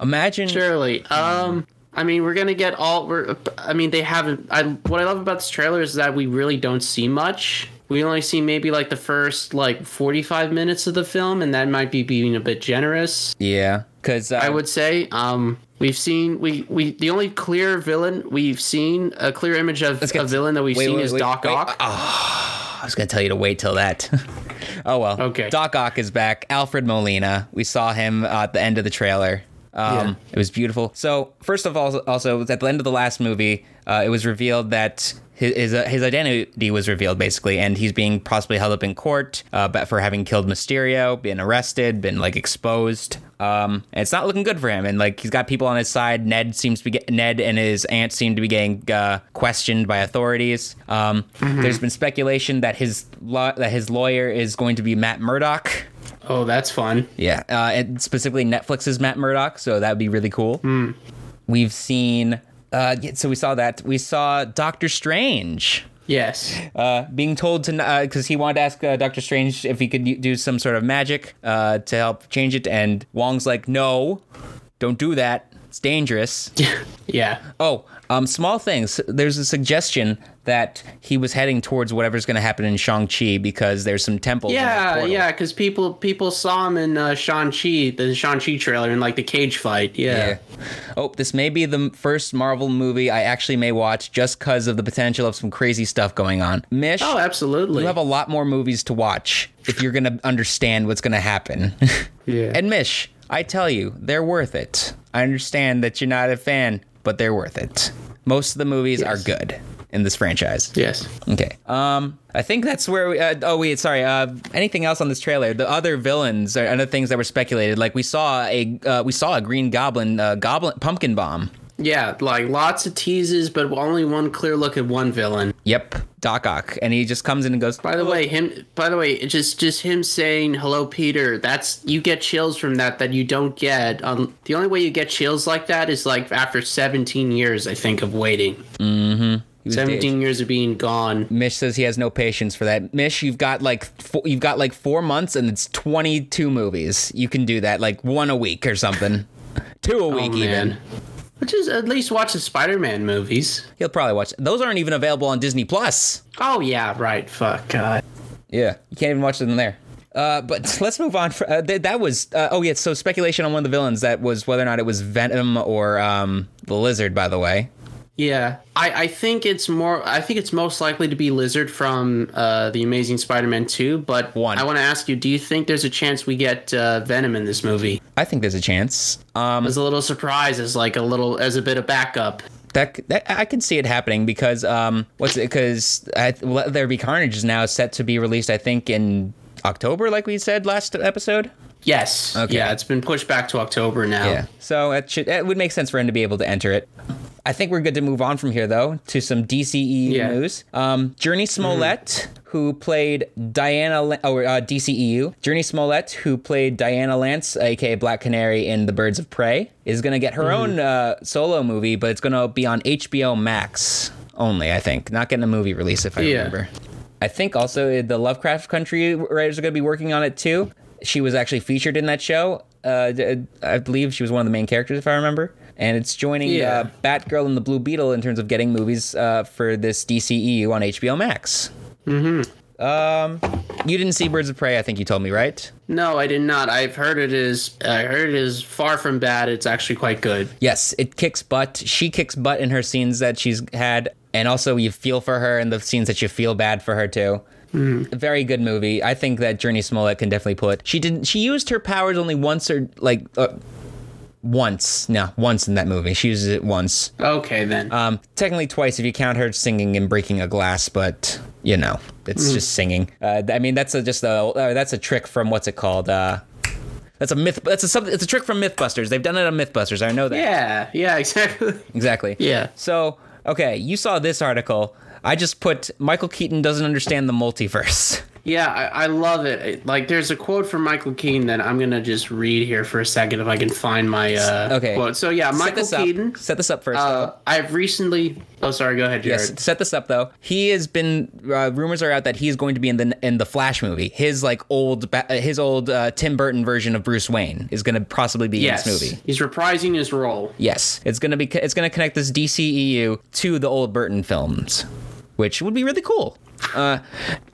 Imagine. 0.00 0.48
Surely. 0.48 1.04
Um, 1.06 1.66
I 1.94 2.04
mean, 2.04 2.22
we're 2.24 2.34
gonna 2.34 2.54
get 2.54 2.74
all. 2.74 3.06
We're. 3.06 3.36
I 3.56 3.72
mean, 3.72 3.90
they 3.90 4.02
haven't. 4.02 4.48
I 4.50 4.64
what 4.64 5.00
I 5.00 5.04
love 5.04 5.20
about 5.20 5.38
this 5.38 5.48
trailer 5.48 5.80
is 5.80 5.94
that 5.94 6.14
we 6.14 6.26
really 6.26 6.56
don't 6.56 6.82
see 6.82 7.08
much. 7.08 7.68
We 7.88 8.02
only 8.02 8.22
see 8.22 8.40
maybe 8.40 8.70
like 8.70 8.90
the 8.90 8.96
first 8.96 9.54
like 9.54 9.84
forty 9.84 10.22
five 10.22 10.52
minutes 10.52 10.86
of 10.86 10.94
the 10.94 11.04
film, 11.04 11.40
and 11.40 11.54
that 11.54 11.68
might 11.68 11.90
be 11.90 12.02
being 12.02 12.34
a 12.34 12.40
bit 12.40 12.60
generous. 12.60 13.34
Yeah, 13.38 13.84
because 14.00 14.32
uh, 14.32 14.40
I 14.42 14.48
would 14.48 14.68
say. 14.68 15.08
Um, 15.10 15.58
we've 15.78 15.98
seen 15.98 16.40
we 16.40 16.62
we 16.68 16.92
the 16.92 17.10
only 17.10 17.28
clear 17.28 17.78
villain 17.78 18.22
we've 18.30 18.60
seen 18.60 19.12
a 19.16 19.32
clear 19.32 19.56
image 19.56 19.82
of 19.82 20.00
a 20.00 20.24
villain 20.24 20.54
that 20.54 20.62
we've 20.62 20.76
wait, 20.76 20.86
seen 20.86 20.96
wait, 20.96 21.04
is 21.04 21.12
wait, 21.12 21.18
Doc 21.18 21.44
Ock. 21.44 21.76
I 21.80 22.80
was 22.84 22.94
gonna 22.94 23.08
tell 23.08 23.20
you 23.20 23.28
to 23.28 23.36
wait 23.36 23.58
till 23.58 23.74
that. 23.74 24.08
oh 24.84 24.98
well. 24.98 25.20
Okay. 25.20 25.50
Doc 25.50 25.74
Ock 25.76 25.98
is 25.98 26.10
back. 26.10 26.46
Alfred 26.50 26.86
Molina. 26.86 27.48
We 27.52 27.64
saw 27.64 27.92
him 27.92 28.24
uh, 28.24 28.28
at 28.44 28.52
the 28.52 28.60
end 28.60 28.78
of 28.78 28.84
the 28.84 28.90
trailer. 28.90 29.42
Um, 29.74 29.94
Yeah. 29.94 30.14
It 30.32 30.38
was 30.38 30.50
beautiful. 30.50 30.92
So 30.94 31.32
first 31.42 31.66
of 31.66 31.76
all, 31.76 31.98
also 32.00 32.42
at 32.42 32.60
the 32.60 32.66
end 32.66 32.80
of 32.80 32.84
the 32.84 32.90
last 32.90 33.20
movie, 33.20 33.64
uh, 33.86 34.02
it 34.04 34.08
was 34.10 34.26
revealed 34.26 34.70
that 34.70 35.14
his 35.34 35.72
his, 35.72 36.02
uh, 36.02 36.06
identity 36.06 36.70
was 36.70 36.88
revealed 36.88 37.18
basically, 37.18 37.58
and 37.58 37.76
he's 37.78 37.92
being 37.92 38.20
possibly 38.20 38.58
held 38.58 38.72
up 38.72 38.84
in 38.84 38.94
court, 38.94 39.42
uh, 39.52 39.66
but 39.68 39.88
for 39.88 39.98
having 40.00 40.24
killed 40.24 40.46
Mysterio, 40.46 41.20
been 41.20 41.40
arrested, 41.40 42.00
been 42.00 42.18
like 42.18 42.36
exposed. 42.36 43.16
Um, 43.42 43.82
it's 43.92 44.12
not 44.12 44.26
looking 44.26 44.44
good 44.44 44.60
for 44.60 44.68
him. 44.70 44.86
And 44.86 44.98
like 44.98 45.18
he's 45.20 45.30
got 45.30 45.48
people 45.48 45.66
on 45.66 45.76
his 45.76 45.88
side. 45.88 46.26
Ned 46.26 46.54
seems 46.54 46.78
to 46.78 46.84
be 46.84 46.90
get, 46.92 47.10
Ned 47.10 47.40
and 47.40 47.58
his 47.58 47.84
aunt 47.86 48.12
seem 48.12 48.36
to 48.36 48.40
be 48.40 48.48
getting 48.48 48.88
uh, 48.90 49.18
questioned 49.32 49.88
by 49.88 49.98
authorities. 49.98 50.76
Um, 50.88 51.24
There's 51.40 51.78
been 51.78 51.90
speculation 51.90 52.60
that 52.60 52.76
his 52.76 53.06
law 53.20 53.52
that 53.52 53.70
his 53.70 53.90
lawyer 53.90 54.28
is 54.30 54.54
going 54.54 54.76
to 54.76 54.82
be 54.82 54.94
Matt 54.94 55.20
Murdock. 55.20 55.86
Oh, 56.28 56.44
that's 56.44 56.70
fun. 56.70 57.08
Yeah, 57.16 57.42
uh, 57.48 57.70
and 57.74 58.00
specifically 58.00 58.44
Netflix's 58.44 59.00
Matt 59.00 59.18
Murdock. 59.18 59.58
So 59.58 59.80
that 59.80 59.88
would 59.90 59.98
be 59.98 60.08
really 60.08 60.30
cool. 60.30 60.60
We've 61.48 61.72
seen. 61.72 62.40
Uh, 62.72 62.96
so 63.14 63.28
we 63.28 63.34
saw 63.34 63.54
that. 63.56 63.82
We 63.82 63.98
saw 63.98 64.44
Doctor 64.44 64.88
Strange 64.88 65.84
Yes. 66.12 66.60
uh, 66.76 67.04
being 67.14 67.34
told 67.36 67.64
to 67.64 67.72
because 68.02 68.26
he 68.26 68.36
wanted 68.36 68.54
to 68.54 68.60
ask 68.60 68.84
uh, 68.84 68.96
Doctor 68.96 69.20
Strange 69.20 69.64
if 69.64 69.78
he 69.78 69.88
could 69.88 70.04
do 70.20 70.36
some 70.36 70.58
sort 70.58 70.76
of 70.76 70.84
magic 70.84 71.34
uh, 71.42 71.78
to 71.78 71.96
help 71.96 72.28
change 72.28 72.54
it, 72.54 72.66
and 72.66 73.06
Wong's 73.12 73.46
like, 73.46 73.66
"No, 73.68 74.20
don't 74.78 74.98
do 74.98 75.14
that. 75.14 75.52
It's 75.72 75.80
dangerous." 75.80 76.50
yeah. 77.06 77.40
Oh, 77.58 77.86
um, 78.10 78.26
small 78.26 78.58
things. 78.58 79.00
There's 79.08 79.38
a 79.38 79.44
suggestion 79.46 80.18
that 80.44 80.82
he 81.00 81.16
was 81.16 81.32
heading 81.32 81.62
towards 81.62 81.94
whatever's 81.94 82.26
going 82.26 82.34
to 82.34 82.42
happen 82.42 82.66
in 82.66 82.76
Shang 82.76 83.06
Chi 83.06 83.38
because 83.38 83.84
there's 83.84 84.04
some 84.04 84.18
temples. 84.18 84.52
Yeah, 84.52 85.02
yeah, 85.06 85.32
because 85.32 85.54
people 85.54 85.94
people 85.94 86.30
saw 86.30 86.66
him 86.66 86.76
in 86.76 86.98
uh, 86.98 87.14
Shang 87.14 87.50
Chi, 87.52 87.94
the 87.96 88.14
Shang 88.14 88.38
Chi 88.38 88.58
trailer, 88.58 88.90
in 88.90 89.00
like 89.00 89.16
the 89.16 89.22
cage 89.22 89.56
fight. 89.56 89.96
Yeah. 89.96 90.12
Yeah. 90.28 90.38
Oh, 90.98 91.10
this 91.16 91.32
may 91.32 91.48
be 91.48 91.64
the 91.64 91.88
first 91.94 92.34
Marvel 92.34 92.68
movie 92.68 93.08
I 93.10 93.22
actually 93.22 93.56
may 93.56 93.72
watch 93.72 94.12
just 94.12 94.38
because 94.40 94.66
of 94.66 94.76
the 94.76 94.82
potential 94.82 95.26
of 95.26 95.34
some 95.34 95.50
crazy 95.50 95.86
stuff 95.86 96.14
going 96.14 96.42
on. 96.42 96.66
Mish, 96.70 97.00
Oh, 97.02 97.16
absolutely. 97.16 97.80
you 97.80 97.86
have 97.86 97.96
a 97.96 98.02
lot 98.02 98.28
more 98.28 98.44
movies 98.44 98.84
to 98.84 98.92
watch 98.92 99.50
if 99.66 99.80
you're 99.80 99.92
going 99.92 100.04
to 100.04 100.20
understand 100.22 100.86
what's 100.86 101.00
going 101.00 101.12
to 101.12 101.20
happen. 101.20 101.72
yeah. 102.26 102.52
and 102.54 102.68
Mish, 102.68 103.10
I 103.32 103.42
tell 103.42 103.68
you, 103.68 103.92
they're 103.98 104.22
worth 104.22 104.54
it. 104.54 104.92
I 105.14 105.22
understand 105.24 105.82
that 105.82 106.00
you're 106.00 106.08
not 106.08 106.30
a 106.30 106.36
fan, 106.36 106.80
but 107.02 107.18
they're 107.18 107.34
worth 107.34 107.58
it. 107.58 107.90
Most 108.24 108.52
of 108.52 108.58
the 108.58 108.64
movies 108.64 109.00
Yes. 109.00 109.08
are 109.08 109.24
good 109.24 109.60
in 109.90 110.04
this 110.04 110.14
franchise. 110.16 110.70
yes. 110.74 111.08
Okay. 111.28 111.56
Um, 111.66 112.18
I 112.34 112.42
think 112.42 112.64
that's 112.64 112.88
where 112.88 113.08
we. 113.08 113.18
Uh, 113.18 113.34
oh 113.42 113.58
wait, 113.58 113.78
sorry. 113.78 114.04
Uh, 114.04 114.28
anything 114.54 114.84
else 114.84 115.00
on 115.00 115.08
this 115.08 115.18
trailer? 115.20 115.52
The 115.54 115.68
other 115.68 115.96
villains 115.96 116.56
or 116.56 116.66
other 116.66 116.86
things 116.86 117.08
that 117.08 117.18
were 117.18 117.24
speculated. 117.24 117.78
Like 117.78 117.94
we 117.94 118.02
saw 118.02 118.44
a 118.46 118.78
uh, 118.86 119.02
we 119.02 119.12
saw 119.12 119.34
a 119.34 119.40
Green 119.40 119.70
Goblin, 119.70 120.20
uh, 120.20 120.36
Goblin 120.36 120.74
Pumpkin 120.80 121.14
Bomb. 121.14 121.50
Yeah, 121.84 122.16
like 122.20 122.48
lots 122.48 122.86
of 122.86 122.94
teases, 122.94 123.50
but 123.50 123.70
only 123.72 124.04
one 124.04 124.30
clear 124.30 124.56
look 124.56 124.76
at 124.76 124.86
one 124.86 125.10
villain. 125.12 125.52
Yep, 125.64 125.96
Doc 126.20 126.46
Ock, 126.46 126.78
and 126.80 126.92
he 126.92 127.04
just 127.04 127.24
comes 127.24 127.44
in 127.44 127.52
and 127.52 127.60
goes. 127.60 127.78
By 127.78 127.96
the 127.96 128.04
way, 128.04 128.26
him. 128.28 128.66
By 128.74 128.88
the 128.88 128.96
way, 128.96 129.12
it's 129.14 129.32
just 129.32 129.58
just 129.58 129.82
him 129.82 130.02
saying 130.02 130.54
"Hello, 130.54 130.86
Peter." 130.86 131.38
That's 131.38 131.80
you 131.84 132.00
get 132.00 132.20
chills 132.20 132.56
from 132.56 132.76
that 132.76 132.98
that 133.00 133.12
you 133.12 133.24
don't 133.24 133.56
get. 133.56 134.02
Um, 134.04 134.34
the 134.44 134.54
only 134.54 134.68
way 134.68 134.80
you 134.80 134.90
get 134.90 135.08
chills 135.08 135.46
like 135.46 135.66
that 135.66 135.90
is 135.90 136.06
like 136.06 136.30
after 136.32 136.62
17 136.62 137.32
years, 137.32 137.66
I 137.66 137.74
think, 137.74 138.02
of 138.02 138.14
waiting. 138.14 138.62
Was 139.64 139.74
17 139.76 140.20
years 140.20 140.40
of 140.40 140.48
being 140.48 140.76
gone. 140.76 141.28
Mish 141.30 141.54
says 141.54 141.76
he 141.76 141.84
has 141.84 141.96
no 141.96 142.10
patience 142.10 142.56
for 142.56 142.64
that. 142.64 142.92
Mish, 142.92 143.22
you've 143.22 143.38
got 143.38 143.62
like 143.62 143.84
four, 144.02 144.22
you've 144.24 144.40
got 144.40 144.58
like 144.58 144.72
four 144.72 145.02
months, 145.02 145.36
and 145.36 145.48
it's 145.48 145.66
twenty 145.68 146.20
two 146.20 146.50
movies. 146.50 147.12
You 147.14 147.28
can 147.28 147.44
do 147.44 147.60
that, 147.60 147.80
like 147.80 148.02
one 148.02 148.28
a 148.28 148.36
week 148.36 148.66
or 148.66 148.74
something, 148.74 149.26
two 149.82 149.98
a 149.98 150.04
Oh 150.04 150.08
week 150.08 150.34
even. 150.34 150.68
man. 150.70 150.78
Which 151.42 151.54
is 151.54 151.66
at 151.66 151.86
least 151.88 152.12
watch 152.12 152.34
the 152.34 152.38
Spider-Man 152.38 153.04
movies. 153.04 153.66
He'll 153.76 153.88
probably 153.88 154.14
watch. 154.14 154.32
Those 154.38 154.60
aren't 154.60 154.78
even 154.78 154.92
available 154.92 155.26
on 155.26 155.40
Disney 155.40 155.64
Plus. 155.64 156.22
Oh 156.38 156.60
yeah, 156.60 156.94
right. 156.96 157.28
Fuck 157.28 157.66
God. 157.66 158.04
Yeah, 158.48 158.76
you 158.90 158.96
can't 158.96 159.10
even 159.10 159.22
watch 159.22 159.40
them 159.40 159.56
there. 159.56 159.76
Uh, 160.14 160.42
but 160.42 160.78
let's 160.80 161.00
move 161.00 161.16
on. 161.16 161.32
For, 161.32 161.50
uh, 161.50 161.60
th- 161.60 161.82
that 161.82 161.98
was 161.98 162.32
uh, 162.32 162.46
oh 162.52 162.62
yeah. 162.62 162.74
So 162.74 162.94
speculation 162.94 163.44
on 163.44 163.52
one 163.52 163.58
of 163.58 163.64
the 163.64 163.76
villains 163.76 164.02
that 164.02 164.20
was 164.20 164.46
whether 164.46 164.62
or 164.62 164.66
not 164.66 164.78
it 164.78 164.86
was 164.86 165.00
Venom 165.00 165.56
or 165.56 165.98
um, 165.98 166.48
the 166.62 166.76
Lizard. 166.76 167.12
By 167.12 167.26
the 167.26 167.40
way, 167.40 167.70
Yeah, 168.16 168.58
I, 168.76 169.04
I 169.04 169.06
think 169.06 169.46
it's 169.46 169.70
more. 169.70 170.06
I 170.06 170.20
think 170.20 170.38
it's 170.38 170.52
most 170.52 170.82
likely 170.82 171.08
to 171.08 171.16
be 171.16 171.30
Lizard 171.30 171.70
from 171.70 172.30
uh, 172.34 172.68
the 172.70 172.82
Amazing 172.82 173.18
Spider-Man 173.18 173.64
2. 173.64 173.98
But 173.98 174.34
One. 174.34 174.58
I 174.58 174.64
want 174.64 174.76
to 174.76 174.82
ask 174.82 175.08
you: 175.08 175.16
Do 175.16 175.30
you 175.30 175.38
think 175.38 175.66
there's 175.66 175.84
a 175.84 175.90
chance 175.90 176.26
we 176.26 176.36
get 176.36 176.74
uh, 176.74 177.00
Venom 177.00 177.34
in 177.34 177.46
this 177.46 177.64
movie? 177.64 178.02
I 178.18 178.24
think 178.24 178.42
there's 178.42 178.54
a 178.54 178.60
chance. 178.60 179.18
Um, 179.34 179.66
As 179.66 179.78
a 179.78 179.82
little 179.82 180.02
surprise, 180.02 180.60
as 180.60 180.76
like 180.76 180.96
a 180.96 181.02
little, 181.02 181.38
as 181.38 181.56
a 181.56 181.62
bit 181.62 181.78
of 181.78 181.86
backup. 181.86 182.42
that, 182.74 183.00
that 183.08 183.30
I 183.30 183.46
can 183.46 183.62
see 183.62 183.78
it 183.78 183.86
happening 183.86 184.26
because 184.26 184.62
um, 184.62 185.06
what's 185.16 185.38
it? 185.38 185.48
Because 185.48 186.06
Let 186.42 186.72
There 186.72 186.86
Be 186.86 186.98
Carnage 186.98 187.36
is 187.36 187.44
now 187.44 187.64
set 187.64 187.94
to 187.94 188.04
be 188.04 188.18
released. 188.18 188.50
I 188.50 188.58
think 188.58 188.90
in 188.90 189.32
October, 189.64 190.10
like 190.10 190.26
we 190.26 190.36
said 190.36 190.66
last 190.66 190.94
episode. 190.94 191.50
Yes. 191.84 192.36
Okay. 192.36 192.56
Yeah, 192.56 192.72
it's 192.72 192.84
been 192.84 193.00
pushed 193.00 193.26
back 193.26 193.48
to 193.48 193.58
October 193.58 194.06
now. 194.06 194.26
Yeah. 194.26 194.46
So 194.58 194.92
it 194.92 195.10
should 195.10 195.28
it 195.28 195.46
would 195.46 195.56
make 195.56 195.72
sense 195.72 195.90
for 195.90 195.98
him 195.98 196.06
to 196.06 196.12
be 196.12 196.22
able 196.22 196.38
to 196.38 196.48
enter 196.48 196.72
it. 196.72 196.88
I 197.44 197.52
think 197.52 197.72
we're 197.72 197.80
good 197.80 197.94
to 197.96 198.00
move 198.02 198.22
on 198.22 198.36
from 198.36 198.52
here, 198.52 198.68
though, 198.68 199.00
to 199.08 199.20
some 199.20 199.44
DCEU 199.44 200.12
Yeah. 200.12 200.28
news. 200.30 200.62
Um, 200.72 201.10
Jurnee 201.18 201.48
Smollett, 201.48 202.28
who 202.44 202.72
played 202.72 203.26
Diana, 203.50 204.00
or 204.22 204.44
uh, 204.46 204.60
DCEU, 204.60 205.34
Jurnee 205.42 205.64
Smollett, 205.64 206.12
who 206.12 206.36
played 206.36 206.76
Dinah 206.76 207.16
Lance, 207.16 207.56
aka 207.56 207.96
Black 207.96 208.20
Canary 208.20 208.68
in 208.68 208.86
The 208.86 208.92
Birds 208.92 209.18
of 209.18 209.28
Prey, 209.28 209.70
is 209.84 210.00
going 210.00 210.12
to 210.12 210.20
get 210.20 210.34
her 210.34 210.52
own 210.52 210.78
uh, 210.78 211.16
solo 211.24 211.64
movie, 211.64 211.96
but 211.96 212.10
it's 212.10 212.20
going 212.20 212.32
to 212.32 212.46
be 212.46 212.64
on 212.64 212.80
HBO 212.82 213.36
Max 213.36 214.12
only, 214.36 214.72
I 214.72 214.78
think. 214.78 215.10
Not 215.10 215.28
getting 215.28 215.42
a 215.42 215.48
movie 215.48 215.74
release, 215.74 216.04
if 216.04 216.16
I 216.16 216.20
Yeah. 216.20 216.36
remember. 216.38 216.68
I 217.20 217.26
think 217.28 217.56
also 217.56 218.02
the 218.02 218.18
Lovecraft 218.18 218.68
Country 218.68 219.16
writers 219.16 219.58
are 219.58 219.62
going 219.62 219.72
to 219.72 219.76
be 219.76 219.80
working 219.80 220.12
on 220.12 220.22
it 220.22 220.36
too. 220.36 220.70
She 221.02 221.20
was 221.20 221.34
actually 221.34 221.60
featured 221.60 221.96
in 221.96 222.06
that 222.06 222.20
show. 222.22 222.62
Uh, 222.84 223.10
d- 223.12 223.42
I 223.62 223.78
believe 223.78 224.14
she 224.14 224.22
was 224.22 224.30
one 224.30 224.40
of 224.40 224.46
the 224.46 224.50
main 224.52 224.66
characters, 224.66 224.98
if 224.98 225.06
I 225.08 225.14
remember. 225.14 225.52
And 225.82 225.96
it's 225.96 226.14
joining 226.14 226.50
Yeah. 226.50 226.78
uh, 226.80 226.90
Batgirl 227.02 227.44
and 227.44 227.56
the 227.56 227.60
Blue 227.60 227.80
Beetle 227.80 228.12
in 228.12 228.22
terms 228.22 228.38
of 228.38 228.46
getting 228.46 228.72
movies 228.72 229.16
uh, 229.16 229.42
for 229.42 229.76
this 229.76 230.04
DCEU 230.04 230.70
on 230.72 230.82
HBO 230.82 231.18
Max. 231.18 231.70
Mm-hmm. 232.06 232.82
Um, 232.82 233.40
you 233.84 233.98
didn't 233.98 234.12
see 234.12 234.28
Birds 234.28 234.48
of 234.48 234.56
Prey, 234.56 234.78
I 234.78 234.82
think 234.82 235.00
you 235.00 235.04
told 235.04 235.22
me, 235.22 235.30
right? 235.30 235.70
No, 235.88 236.18
I 236.18 236.28
did 236.28 236.40
not. 236.42 236.68
I've 236.68 236.94
heard 236.94 237.18
it 237.18 237.32
is. 237.32 237.76
I 237.84 238.02
heard 238.04 238.28
it 238.28 238.34
is 238.36 238.62
far 238.62 238.96
from 238.96 239.18
bad. 239.18 239.48
It's 239.48 239.66
actually 239.66 239.96
quite 239.96 240.20
good. 240.20 240.48
Yes, 240.60 240.94
it 240.98 241.16
kicks 241.16 241.42
butt. 241.42 241.82
She 241.84 242.10
kicks 242.10 242.34
butt 242.36 242.60
in 242.60 242.70
her 242.70 242.82
scenes 242.82 243.18
that 243.18 243.38
she's 243.38 243.60
had, 243.72 244.10
and 244.32 244.46
also 244.48 244.76
you 244.76 244.90
feel 244.92 245.20
for 245.20 245.38
her 245.40 245.58
in 245.58 245.70
the 245.70 245.80
scenes 245.80 246.06
that 246.06 246.22
you 246.22 246.28
feel 246.28 246.54
bad 246.54 246.80
for 246.82 246.94
her 246.94 247.08
too. 247.08 247.40
A 247.74 248.16
very 248.16 248.44
good 248.44 248.60
movie. 248.60 249.02
I 249.02 249.14
think 249.14 249.40
that 249.40 249.58
Jurnee 249.58 249.82
Smollett 249.82 250.18
can 250.18 250.28
definitely 250.28 250.56
pull 250.56 250.70
it. 250.70 250.82
She 250.84 250.98
didn't. 250.98 251.24
She 251.24 251.38
used 251.40 251.70
her 251.70 251.80
powers 251.80 252.18
only 252.18 252.34
once 252.34 252.70
or 252.70 252.88
like 252.98 253.24
uh, 253.38 253.48
once. 254.42 255.08
No, 255.08 255.30
once 255.36 255.68
in 255.68 255.74
that 255.74 255.86
movie. 255.86 256.14
She 256.14 256.28
uses 256.28 256.48
it 256.48 256.64
once. 256.64 257.12
Okay 257.20 257.64
then. 257.64 257.92
Um, 257.92 258.20
technically 258.34 258.66
twice 258.66 258.98
if 258.98 259.06
you 259.06 259.12
count 259.12 259.38
her 259.38 259.52
singing 259.52 259.96
and 259.96 260.08
breaking 260.08 260.40
a 260.40 260.46
glass, 260.46 260.88
but 260.88 261.40
you 261.62 261.76
know, 261.76 261.98
it's 262.26 262.52
just 262.52 262.72
singing. 262.72 263.10
Uh, 263.20 263.42
I 263.52 263.58
mean, 263.58 263.74
that's 263.74 263.94
a, 263.94 264.02
just 264.02 264.24
a 264.24 264.30
uh, 264.30 264.74
that's 264.74 264.92
a 264.92 264.98
trick 264.98 265.26
from 265.26 265.50
what's 265.50 265.68
it 265.68 265.76
called? 265.76 266.08
Uh, 266.08 266.40
that's 267.18 267.30
a 267.30 267.36
myth. 267.36 267.60
That's 267.62 267.84
a 267.84 267.88
something. 267.88 268.12
It's 268.12 268.24
a 268.24 268.26
trick 268.26 268.42
from 268.42 268.60
MythBusters. 268.60 269.08
They've 269.08 269.22
done 269.22 269.36
it 269.36 269.46
on 269.46 269.54
MythBusters. 269.54 270.04
I 270.04 270.10
know 270.10 270.28
that. 270.28 270.36
yeah. 270.36 270.90
Yeah. 270.92 271.16
Exactly. 271.18 271.74
Exactly. 271.94 272.36
Yeah. 272.40 272.70
So, 272.74 273.18
okay, 273.46 273.76
you 273.76 273.96
saw 273.96 274.18
this 274.18 274.42
article. 274.42 274.96
I 275.22 275.36
just 275.36 275.60
put 275.60 275.90
Michael 276.00 276.26
Keaton 276.28 276.62
doesn't 276.62 276.84
understand 276.84 277.28
the 277.28 277.32
multiverse. 277.32 278.22
Yeah, 278.44 278.66
I, 278.66 279.04
I 279.04 279.06
love 279.06 279.46
it. 279.46 279.60
It- 279.60 279.86
Like, 279.86 280.08
there's 280.08 280.30
a 280.32 280.36
quote 280.36 280.66
from 280.66 280.82
Michael 280.82 281.14
Keaton 281.14 281.46
that 281.46 281.60
I'm 281.60 281.78
gonna 281.78 282.00
just 282.00 282.30
read 282.30 282.66
here 282.66 282.82
for 282.84 282.98
a 283.00 283.06
second 283.06 283.40
if 283.40 283.46
I 283.46 283.56
can 283.56 283.68
find 283.70 284.10
my 284.10 284.34
uh, 284.34 284.68
Okay. 284.78 284.94
quote. 284.96 285.16
So 285.16 285.30
yeah, 285.30 285.50
set 285.52 285.58
Michael 285.58 285.94
up. 285.94 286.04
Keaton. 286.04 286.34
Set 286.34 286.56
this 286.56 286.68
up 286.70 286.82
first. 286.82 286.98
Uh, 286.98 287.34
I've 287.46 287.72
recently. 287.72 288.42
Oh, 288.60 288.70
sorry. 288.72 288.96
Go 288.96 289.04
ahead, 289.04 289.22
Jared. 289.22 289.40
Yes, 289.40 289.62
set 289.62 289.78
this 289.78 289.92
up 289.94 290.08
though. 290.08 290.30
He 290.40 290.70
has 290.70 290.86
been 290.88 291.30
uh, 291.52 291.70
rumors 291.72 292.02
are 292.02 292.10
out 292.10 292.24
that 292.24 292.36
he's 292.36 292.56
going 292.56 292.74
to 292.74 292.80
be 292.80 292.88
in 292.88 292.96
the 292.96 293.16
in 293.22 293.38
the 293.38 293.46
Flash 293.46 293.80
movie. 293.82 294.08
His 294.08 294.42
like 294.42 294.62
old 294.70 295.12
uh, 295.14 295.22
his 295.34 295.58
old 295.60 295.88
uh, 295.88 296.10
Tim 296.12 296.36
Burton 296.36 296.64
version 296.64 296.96
of 296.96 297.04
Bruce 297.04 297.30
Wayne 297.30 297.68
is 297.70 297.82
going 297.84 297.94
to 297.94 298.00
possibly 298.00 298.48
be 298.48 298.58
Yes. 298.58 298.84
in 298.86 298.92
this 298.92 299.02
movie. 299.02 299.22
He's 299.24 299.38
reprising 299.38 299.94
his 299.94 300.12
role. 300.12 300.52
Yes, 300.58 301.00
it's 301.04 301.18
going 301.20 301.30
to 301.30 301.36
be 301.36 301.46
it's 301.46 301.74
going 301.74 301.88
to 301.88 301.92
connect 301.94 302.16
this 302.16 302.30
DCEU 302.32 303.20
to 303.34 303.58
the 303.60 303.68
old 303.68 303.92
Burton 303.92 304.22
films, 304.24 304.82
which 305.36 305.62
would 305.62 305.74
be 305.74 305.84
really 305.84 306.02
cool. 306.02 306.36
Uh, 306.74 306.98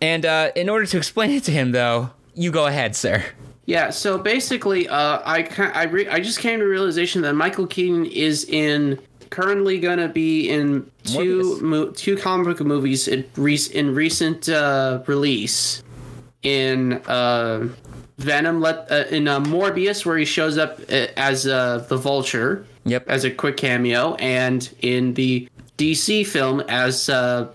and 0.00 0.24
uh, 0.26 0.50
in 0.54 0.68
order 0.68 0.86
to 0.86 0.96
explain 0.96 1.30
it 1.30 1.44
to 1.44 1.50
him 1.50 1.72
though, 1.72 2.10
you 2.34 2.50
go 2.50 2.66
ahead, 2.66 2.94
sir. 2.96 3.24
Yeah, 3.66 3.90
so 3.90 4.16
basically, 4.16 4.88
uh, 4.88 5.20
I 5.24 5.46
I, 5.74 5.84
re- 5.84 6.08
I 6.08 6.20
just 6.20 6.38
came 6.40 6.58
to 6.60 6.64
realization 6.66 7.20
that 7.22 7.34
Michael 7.34 7.66
Keaton 7.66 8.06
is 8.06 8.44
in 8.44 8.98
currently 9.30 9.78
gonna 9.78 10.08
be 10.08 10.48
in 10.48 10.90
two 11.04 11.60
mo- 11.60 11.90
two 11.90 12.16
comic 12.16 12.46
book 12.46 12.66
movies 12.66 13.08
in, 13.08 13.24
re- 13.36 13.58
in 13.74 13.94
recent 13.94 14.48
uh, 14.48 15.02
release 15.06 15.82
in 16.42 16.94
uh, 17.08 17.68
Venom 18.18 18.60
let 18.62 18.90
uh, 18.90 19.04
in 19.10 19.28
uh, 19.28 19.40
Morbius 19.40 20.06
where 20.06 20.16
he 20.16 20.24
shows 20.24 20.56
up 20.56 20.80
uh, 20.90 21.08
as 21.16 21.46
uh, 21.46 21.84
the 21.88 21.96
Vulture 21.96 22.64
Yep. 22.84 23.04
as 23.08 23.24
a 23.24 23.30
quick 23.30 23.58
cameo 23.58 24.14
and 24.14 24.70
in 24.80 25.12
the 25.12 25.46
DC 25.76 26.26
film 26.26 26.60
as 26.68 27.10
uh, 27.10 27.48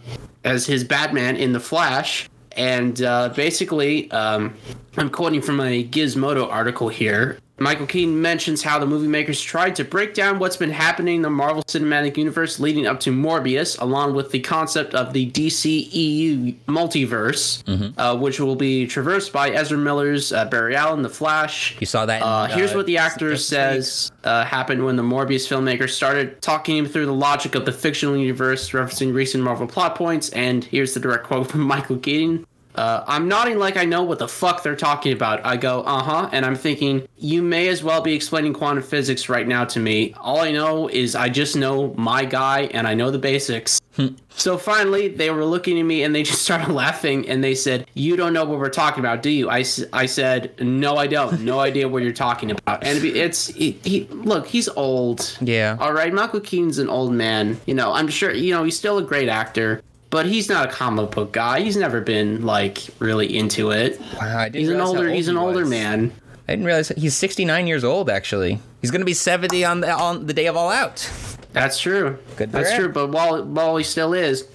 as 0.43 0.65
his 0.65 0.83
Batman 0.83 1.35
in 1.35 1.53
the 1.53 1.59
Flash. 1.59 2.29
And 2.55 3.01
uh, 3.01 3.29
basically, 3.29 4.11
um, 4.11 4.55
I'm 4.97 5.09
quoting 5.09 5.41
from 5.41 5.59
a 5.59 5.83
Gizmodo 5.83 6.47
article 6.49 6.89
here. 6.89 7.39
Michael 7.64 7.88
Keaton 7.88 8.22
mentions 8.22 8.61
how 8.61 8.78
the 8.78 8.86
movie 8.86 9.07
makers 9.07 9.41
tried 9.41 9.78
to 9.78 9.86
break 9.86 10.14
down 10.14 10.38
what's 10.38 10.57
been 10.57 10.70
happening 10.70 11.18
in 11.18 11.22
the 11.22 11.30
Marvel 11.30 11.64
Cinematic 11.64 12.18
Universe 12.18 12.59
leading 12.59 12.86
up 12.86 12.99
to 12.99 13.11
Morbius, 13.11 13.80
along 13.80 14.16
with 14.16 14.32
the 14.32 14.41
concept 14.41 14.93
of 14.93 15.14
the 15.14 15.32
DCEU 15.32 16.55
multiverse, 16.68 17.64
uh, 17.97 18.18
which 18.18 18.41
will 18.41 18.57
be 18.57 18.86
traversed 18.86 19.32
by 19.32 19.49
Ezra 19.49 19.78
Miller's 19.78 20.34
uh, 20.34 20.43
Barry 20.45 20.76
Allen, 20.76 21.03
The 21.03 21.09
Flash, 21.09 21.78
You 21.80 21.86
saw 21.86 22.05
that. 22.05 22.18
In, 22.18 22.24
uh, 22.24 22.47
here's 22.47 22.74
uh, 22.74 22.78
what 22.78 22.86
the 22.86 22.97
actor 22.97 23.38
says 23.38 24.11
uh, 24.26 24.43
happened 24.43 24.84
when 24.84 24.97
the 24.97 25.03
Morbius 25.03 25.47
filmmaker 25.47 25.89
started 25.89 26.41
talking 26.41 26.76
him 26.78 26.86
through 26.86 27.05
the 27.05 27.14
logic 27.14 27.55
of 27.55 27.64
the 27.66 27.72
fictional 27.72 28.18
universe, 28.18 28.72
referencing 28.72 29.14
recent 29.14 29.41
Marvel 29.41 29.68
plot 29.68 29.95
points. 29.95 30.30
And 30.32 30.66
here's 30.66 30.93
the 30.93 30.99
direct 30.99 31.28
quote 31.28 31.49
from 31.49 31.61
Michael 31.74 31.97
Keaton. 31.97 32.45
Uh, 32.76 33.03
I'm 33.07 33.28
nodding 33.28 33.59
like 33.59 33.78
I 33.78 33.86
know 33.86 34.03
what 34.03 34.19
the 34.19 34.28
fuck 34.28 34.63
they're 34.63 34.76
talking 34.76 35.13
about. 35.13 35.45
I 35.45 35.57
go, 35.57 35.82
uh 35.82 36.01
huh, 36.01 36.30
and 36.32 36.45
I'm 36.45 36.55
thinking, 36.55 37.07
you 37.17 37.41
may 37.41 37.67
as 37.67 37.84
well 37.84 38.01
be 38.01 38.13
explaining 38.13 38.53
quantum 38.53 38.84
physics 38.84 39.30
right 39.30 39.47
now 39.47 39.65
to 39.65 39.80
me. 39.80 40.13
All 40.19 40.39
I 40.39 40.51
know 40.51 40.88
is 40.88 41.15
I 41.15 41.30
just 41.30 41.55
know 41.55 41.93
my 41.95 42.26
guy 42.26 42.63
and 42.74 42.88
I 42.88 42.93
know 42.93 43.11
the 43.11 43.19
basics. 43.19 43.80
So 44.36 44.57
finally, 44.57 45.09
they 45.09 45.30
were 45.30 45.45
looking 45.45 45.80
at 45.80 45.84
me 45.84 46.03
and 46.03 46.13
they 46.13 46.24
just 46.32 46.41
started 46.41 46.69
laughing 46.74 47.30
and 47.30 47.43
they 47.43 47.55
said, 47.55 47.88
You 47.93 48.15
don't 48.15 48.34
know 48.34 48.45
what 48.45 48.59
we're 48.59 48.69
talking 48.69 48.99
about, 48.99 49.21
do 49.21 49.30
you? 49.30 49.49
I, 49.49 49.63
I 49.93 50.05
said, 50.05 50.59
No, 50.59 50.95
I 50.95 51.07
don't. 51.07 51.41
No 51.41 51.59
idea 51.69 51.88
what 51.88 52.03
you're 52.03 52.13
talking 52.13 52.51
about. 52.51 52.84
And 52.84 53.03
it's, 53.03 53.47
he, 53.47 53.71
he, 53.84 54.05
look, 54.05 54.47
he's 54.47 54.67
old. 54.69 55.38
Yeah. 55.41 55.78
All 55.80 55.93
right. 55.93 56.13
Michael 56.13 56.39
Keaton's 56.39 56.80
an 56.80 56.89
old 56.89 57.13
man. 57.13 57.59
You 57.65 57.76
know, 57.76 57.93
I'm 57.93 58.07
sure, 58.07 58.34
you 58.34 58.53
know, 58.53 58.63
he's 58.63 58.78
still 58.78 58.97
a 58.97 59.03
great 59.03 59.30
actor, 59.30 59.82
but 60.14 60.28
he's 60.28 60.47
not 60.47 60.70
a 60.70 60.72
comic 60.72 61.09
book 61.09 61.32
guy. 61.32 61.61
He's 61.61 61.76
never 61.76 61.99
been, 61.99 62.45
like, 62.45 62.84
really 62.99 63.36
into 63.36 63.72
it. 63.72 63.99
Wow, 64.22 64.38
I 64.38 64.47
didn't 64.47 64.59
He's 64.59 64.70
an 64.70 64.80
older, 64.80 65.07
old 65.07 65.16
he's 65.16 65.26
he 65.26 65.32
an 65.32 65.38
older 65.38 65.66
man. 65.66 66.14
I 66.47 66.51
didn't 66.51 66.66
realize 66.66 66.89
he's 66.89 67.16
69 67.16 67.66
years 67.66 67.84
old. 67.84 68.11
Actually, 68.11 68.59
he's 68.80 68.91
going 68.91 69.01
to 69.01 69.07
be 69.07 69.16
70 69.16 69.66
on 69.66 69.80
the 69.80 69.91
on 69.91 70.28
the 70.28 70.34
day 70.34 70.45
of 70.45 70.55
All 70.55 70.70
Out. 70.70 71.09
That's 71.51 71.80
true. 71.80 72.20
Good 72.36 72.51
That's 72.51 72.76
true. 72.76 72.89
But 72.89 73.09
while, 73.09 73.43
while 73.43 73.76
he 73.76 73.84
still 73.84 74.14
is, 74.14 74.47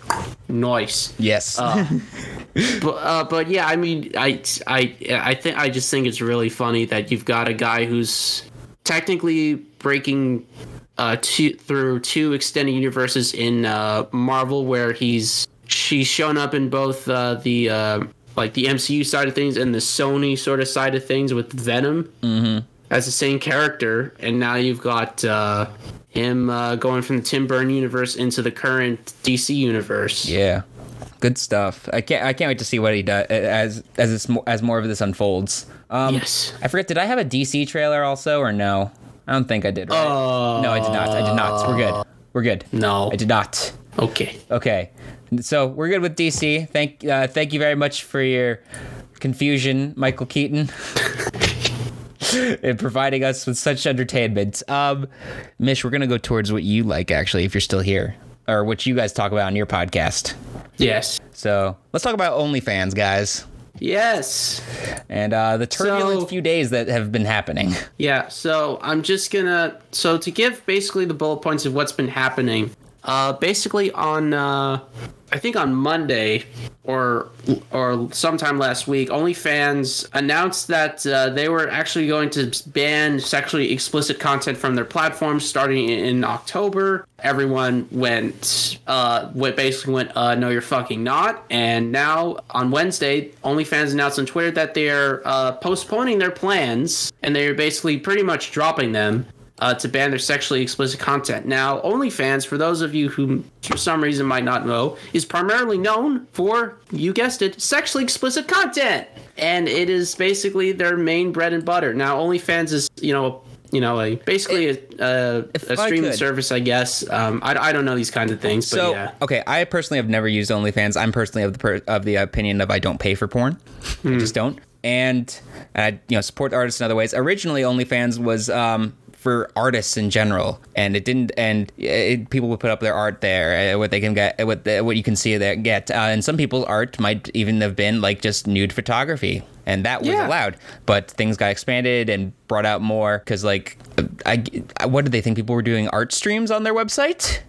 nice. 0.48 1.12
Yes. 1.18 1.56
but 2.80 2.94
uh, 2.94 3.24
but 3.24 3.48
yeah, 3.48 3.66
I 3.66 3.74
mean, 3.74 4.12
I 4.16 4.40
I 4.68 4.96
I 5.10 5.34
think 5.34 5.58
I 5.58 5.70
just 5.70 5.90
think 5.90 6.06
it's 6.06 6.20
really 6.20 6.50
funny 6.50 6.84
that 6.84 7.10
you've 7.10 7.24
got 7.24 7.48
a 7.48 7.54
guy 7.54 7.84
who's 7.84 8.44
technically 8.84 9.54
breaking 9.54 10.46
uh 10.98 11.16
two, 11.20 11.54
through 11.54 12.00
two 12.00 12.32
extended 12.32 12.72
universes 12.72 13.32
in 13.34 13.64
uh, 13.64 14.04
Marvel, 14.12 14.64
where 14.66 14.92
he's 14.92 15.46
she's 15.66 16.06
shown 16.06 16.36
up 16.36 16.54
in 16.54 16.68
both 16.68 17.08
uh, 17.08 17.34
the 17.34 17.70
uh, 17.70 18.00
like 18.36 18.54
the 18.54 18.64
MCU 18.64 19.04
side 19.06 19.28
of 19.28 19.34
things 19.34 19.56
and 19.56 19.74
the 19.74 19.78
Sony 19.78 20.36
sort 20.38 20.60
of 20.60 20.68
side 20.68 20.94
of 20.94 21.04
things 21.04 21.32
with 21.34 21.52
Venom 21.52 22.12
as 22.90 23.04
the 23.06 23.12
same 23.12 23.38
character, 23.38 24.14
and 24.20 24.38
now 24.38 24.54
you've 24.56 24.80
got. 24.82 25.24
Uh, 25.24 25.66
him 26.10 26.48
uh, 26.48 26.74
going 26.74 27.02
from 27.02 27.18
the 27.18 27.22
Tim 27.22 27.46
Burton 27.46 27.68
universe 27.70 28.16
into 28.16 28.40
the 28.42 28.50
current 28.50 29.12
DC 29.22 29.54
universe. 29.54 30.26
yeah. 30.26 30.62
Good 31.20 31.36
stuff. 31.36 31.88
I 31.92 32.00
can't. 32.00 32.24
I 32.24 32.32
can't 32.32 32.48
wait 32.48 32.58
to 32.60 32.64
see 32.64 32.78
what 32.78 32.94
he 32.94 33.02
does 33.02 33.26
as 33.26 33.84
as 33.98 34.12
it's 34.12 34.28
more, 34.28 34.42
as 34.46 34.62
more 34.62 34.78
of 34.78 34.88
this 34.88 35.00
unfolds. 35.00 35.66
Um, 35.90 36.14
Yes. 36.14 36.54
I 36.62 36.68
forget. 36.68 36.86
Did 36.88 36.96
I 36.96 37.04
have 37.04 37.18
a 37.18 37.24
DC 37.24 37.68
trailer 37.68 38.02
also 38.04 38.40
or 38.40 38.52
no? 38.52 38.90
I 39.28 39.32
don't 39.32 39.46
think 39.46 39.66
I 39.66 39.70
did. 39.70 39.90
Right? 39.90 40.60
no, 40.62 40.72
I 40.72 40.80
did 40.80 40.90
not. 40.90 41.10
I 41.10 41.20
did 41.20 41.34
not. 41.34 41.68
We're 41.68 41.76
good. 41.76 42.06
We're 42.32 42.42
good. 42.42 42.64
No. 42.72 43.12
I 43.12 43.16
did 43.16 43.28
not. 43.28 43.72
Okay. 43.98 44.38
Okay, 44.50 44.90
so 45.40 45.66
we're 45.66 45.88
good 45.88 46.00
with 46.00 46.16
DC. 46.16 46.68
Thank, 46.70 47.04
uh, 47.04 47.26
thank 47.26 47.52
you 47.52 47.58
very 47.58 47.74
much 47.74 48.04
for 48.04 48.22
your 48.22 48.60
confusion, 49.20 49.92
Michael 49.96 50.24
Keaton, 50.26 50.70
and 52.62 52.78
providing 52.78 53.24
us 53.24 53.46
with 53.46 53.58
such 53.58 53.86
entertainment. 53.86 54.62
Um, 54.68 55.08
Mish, 55.58 55.84
we're 55.84 55.90
gonna 55.90 56.06
go 56.06 56.16
towards 56.18 56.50
what 56.52 56.62
you 56.62 56.84
like, 56.84 57.10
actually, 57.10 57.44
if 57.44 57.52
you're 57.52 57.60
still 57.60 57.80
here, 57.80 58.14
or 58.46 58.64
what 58.64 58.86
you 58.86 58.94
guys 58.94 59.12
talk 59.12 59.32
about 59.32 59.46
on 59.46 59.56
your 59.56 59.66
podcast. 59.66 60.34
Yes. 60.78 61.20
So 61.32 61.76
let's 61.92 62.04
talk 62.04 62.14
about 62.14 62.38
OnlyFans, 62.38 62.94
guys, 62.94 63.44
Yes. 63.80 64.60
and 65.08 65.32
uh, 65.32 65.56
the 65.56 65.66
turbulent 65.66 66.20
So- 66.20 66.26
few 66.26 66.40
days 66.40 66.70
that 66.70 66.88
have 66.88 67.10
been 67.12 67.24
happening. 67.24 67.72
Yeah. 67.98 68.28
So 68.28 68.78
I'm 68.82 69.02
just 69.02 69.30
gonna. 69.32 69.78
So 69.92 70.18
to 70.18 70.30
give 70.30 70.64
basically 70.66 71.04
the 71.04 71.14
bullet 71.14 71.38
points 71.42 71.66
of 71.66 71.74
what's 71.74 71.92
been 71.92 72.08
happening. 72.08 72.70
Uh, 73.04 73.32
basically 73.34 73.90
on 73.92 74.34
uh, 74.34 74.80
I 75.30 75.38
think 75.38 75.56
on 75.56 75.74
Monday 75.74 76.44
or 76.84 77.28
or 77.70 78.08
sometime 78.12 78.58
last 78.58 78.88
week, 78.88 79.10
OnlyFans 79.10 80.08
announced 80.14 80.68
that 80.68 81.06
uh, 81.06 81.28
they 81.30 81.48
were 81.48 81.68
actually 81.68 82.08
going 82.08 82.30
to 82.30 82.50
ban 82.68 83.20
sexually 83.20 83.70
explicit 83.72 84.18
content 84.18 84.56
from 84.56 84.74
their 84.74 84.86
platform 84.86 85.38
starting 85.38 85.88
in 85.88 86.24
October. 86.24 87.06
Everyone 87.18 87.88
went, 87.90 88.78
uh, 88.86 89.30
went 89.34 89.56
basically 89.56 89.94
went, 89.94 90.16
uh, 90.16 90.34
no, 90.34 90.48
you're 90.48 90.62
fucking 90.62 91.02
not. 91.02 91.44
And 91.50 91.92
now 91.92 92.38
on 92.50 92.70
Wednesday, 92.70 93.32
OnlyFans 93.44 93.92
announced 93.92 94.18
on 94.18 94.26
Twitter 94.26 94.50
that 94.52 94.74
they're 94.74 95.26
uh, 95.26 95.52
postponing 95.52 96.18
their 96.18 96.30
plans 96.30 97.12
and 97.22 97.36
they're 97.36 97.54
basically 97.54 97.98
pretty 97.98 98.22
much 98.22 98.50
dropping 98.50 98.92
them 98.92 99.26
uh, 99.60 99.74
to 99.74 99.88
ban 99.88 100.10
their 100.10 100.18
sexually 100.18 100.62
explicit 100.62 101.00
content. 101.00 101.46
Now, 101.46 101.80
OnlyFans, 101.80 102.46
for 102.46 102.56
those 102.58 102.80
of 102.80 102.94
you 102.94 103.08
who 103.08 103.44
for 103.62 103.76
some 103.76 104.02
reason 104.02 104.26
might 104.26 104.44
not 104.44 104.66
know, 104.66 104.96
is 105.12 105.24
primarily 105.24 105.78
known 105.78 106.26
for, 106.32 106.76
you 106.92 107.12
guessed 107.12 107.42
it, 107.42 107.60
sexually 107.60 108.04
explicit 108.04 108.46
content. 108.48 109.08
And 109.36 109.68
it 109.68 109.90
is 109.90 110.14
basically 110.14 110.72
their 110.72 110.96
main 110.96 111.32
bread 111.32 111.52
and 111.52 111.64
butter. 111.64 111.92
Now, 111.94 112.18
OnlyFans 112.18 112.72
is, 112.72 112.88
you 113.00 113.12
know, 113.12 113.42
you 113.70 113.82
know, 113.82 114.00
a 114.00 114.14
basically 114.14 114.70
a, 114.70 114.78
a, 114.98 115.40
a 115.42 115.72
I 115.72 115.86
streaming 115.86 116.12
service, 116.14 116.50
I 116.50 116.58
guess. 116.58 117.08
Um, 117.10 117.40
I, 117.44 117.54
I 117.54 117.72
don't 117.72 117.84
know 117.84 117.94
these 117.96 118.10
kinds 118.10 118.32
of 118.32 118.40
things, 118.40 118.70
but 118.70 118.76
So 118.76 118.90
yeah. 118.92 119.10
okay, 119.20 119.42
I 119.46 119.64
personally 119.64 119.98
have 119.98 120.08
never 120.08 120.26
used 120.26 120.50
OnlyFans. 120.50 120.96
I'm 120.98 121.12
personally 121.12 121.42
of 121.42 121.52
the 121.52 121.58
per- 121.58 121.82
of 121.86 122.06
the 122.06 122.14
opinion 122.16 122.62
of 122.62 122.70
I 122.70 122.78
don't 122.78 122.98
pay 122.98 123.14
for 123.14 123.28
porn. 123.28 123.58
I 123.82 123.84
Hmm. 124.08 124.18
just 124.18 124.34
don't. 124.34 124.58
And 124.82 125.38
I 125.74 125.98
you 126.08 126.16
know 126.16 126.22
support 126.22 126.54
artists 126.54 126.80
in 126.80 126.86
other 126.86 126.94
ways. 126.94 127.12
Originally, 127.12 127.60
OnlyFans 127.60 128.18
was 128.18 128.48
um, 128.48 128.96
for 129.18 129.50
artists 129.56 129.96
in 129.96 130.10
general, 130.10 130.60
and 130.76 130.96
it 130.96 131.04
didn't. 131.04 131.32
And 131.36 131.70
it, 131.76 132.30
people 132.30 132.48
would 132.50 132.60
put 132.60 132.70
up 132.70 132.80
their 132.80 132.94
art 132.94 133.20
there, 133.20 133.74
uh, 133.74 133.78
what 133.78 133.90
they 133.90 134.00
can 134.00 134.14
get, 134.14 134.46
what 134.46 134.64
the, 134.64 134.80
what 134.82 134.96
you 134.96 135.02
can 135.02 135.16
see 135.16 135.36
there 135.36 135.56
get. 135.56 135.90
Uh, 135.90 135.94
and 135.94 136.24
some 136.24 136.36
people's 136.36 136.64
art 136.66 136.98
might 137.00 137.28
even 137.34 137.60
have 137.60 137.74
been 137.74 138.00
like 138.00 138.22
just 138.22 138.46
nude 138.46 138.72
photography. 138.72 139.42
And 139.66 139.84
that 139.84 140.00
was 140.00 140.08
Yeah. 140.08 140.26
allowed, 140.26 140.56
but 140.86 141.10
things 141.10 141.36
got 141.36 141.50
expanded 141.50 142.08
and 142.08 142.32
brought 142.46 142.64
out 142.64 142.80
more 142.80 143.18
because, 143.18 143.44
like, 143.44 143.76
I, 144.24 144.42
I, 144.78 144.86
what 144.86 145.04
did 145.04 145.12
they 145.12 145.20
think 145.20 145.36
people 145.36 145.54
were 145.54 145.60
doing 145.62 145.88
art 145.88 146.12
streams 146.14 146.50
on 146.50 146.62
their 146.62 146.72
website? 146.72 147.40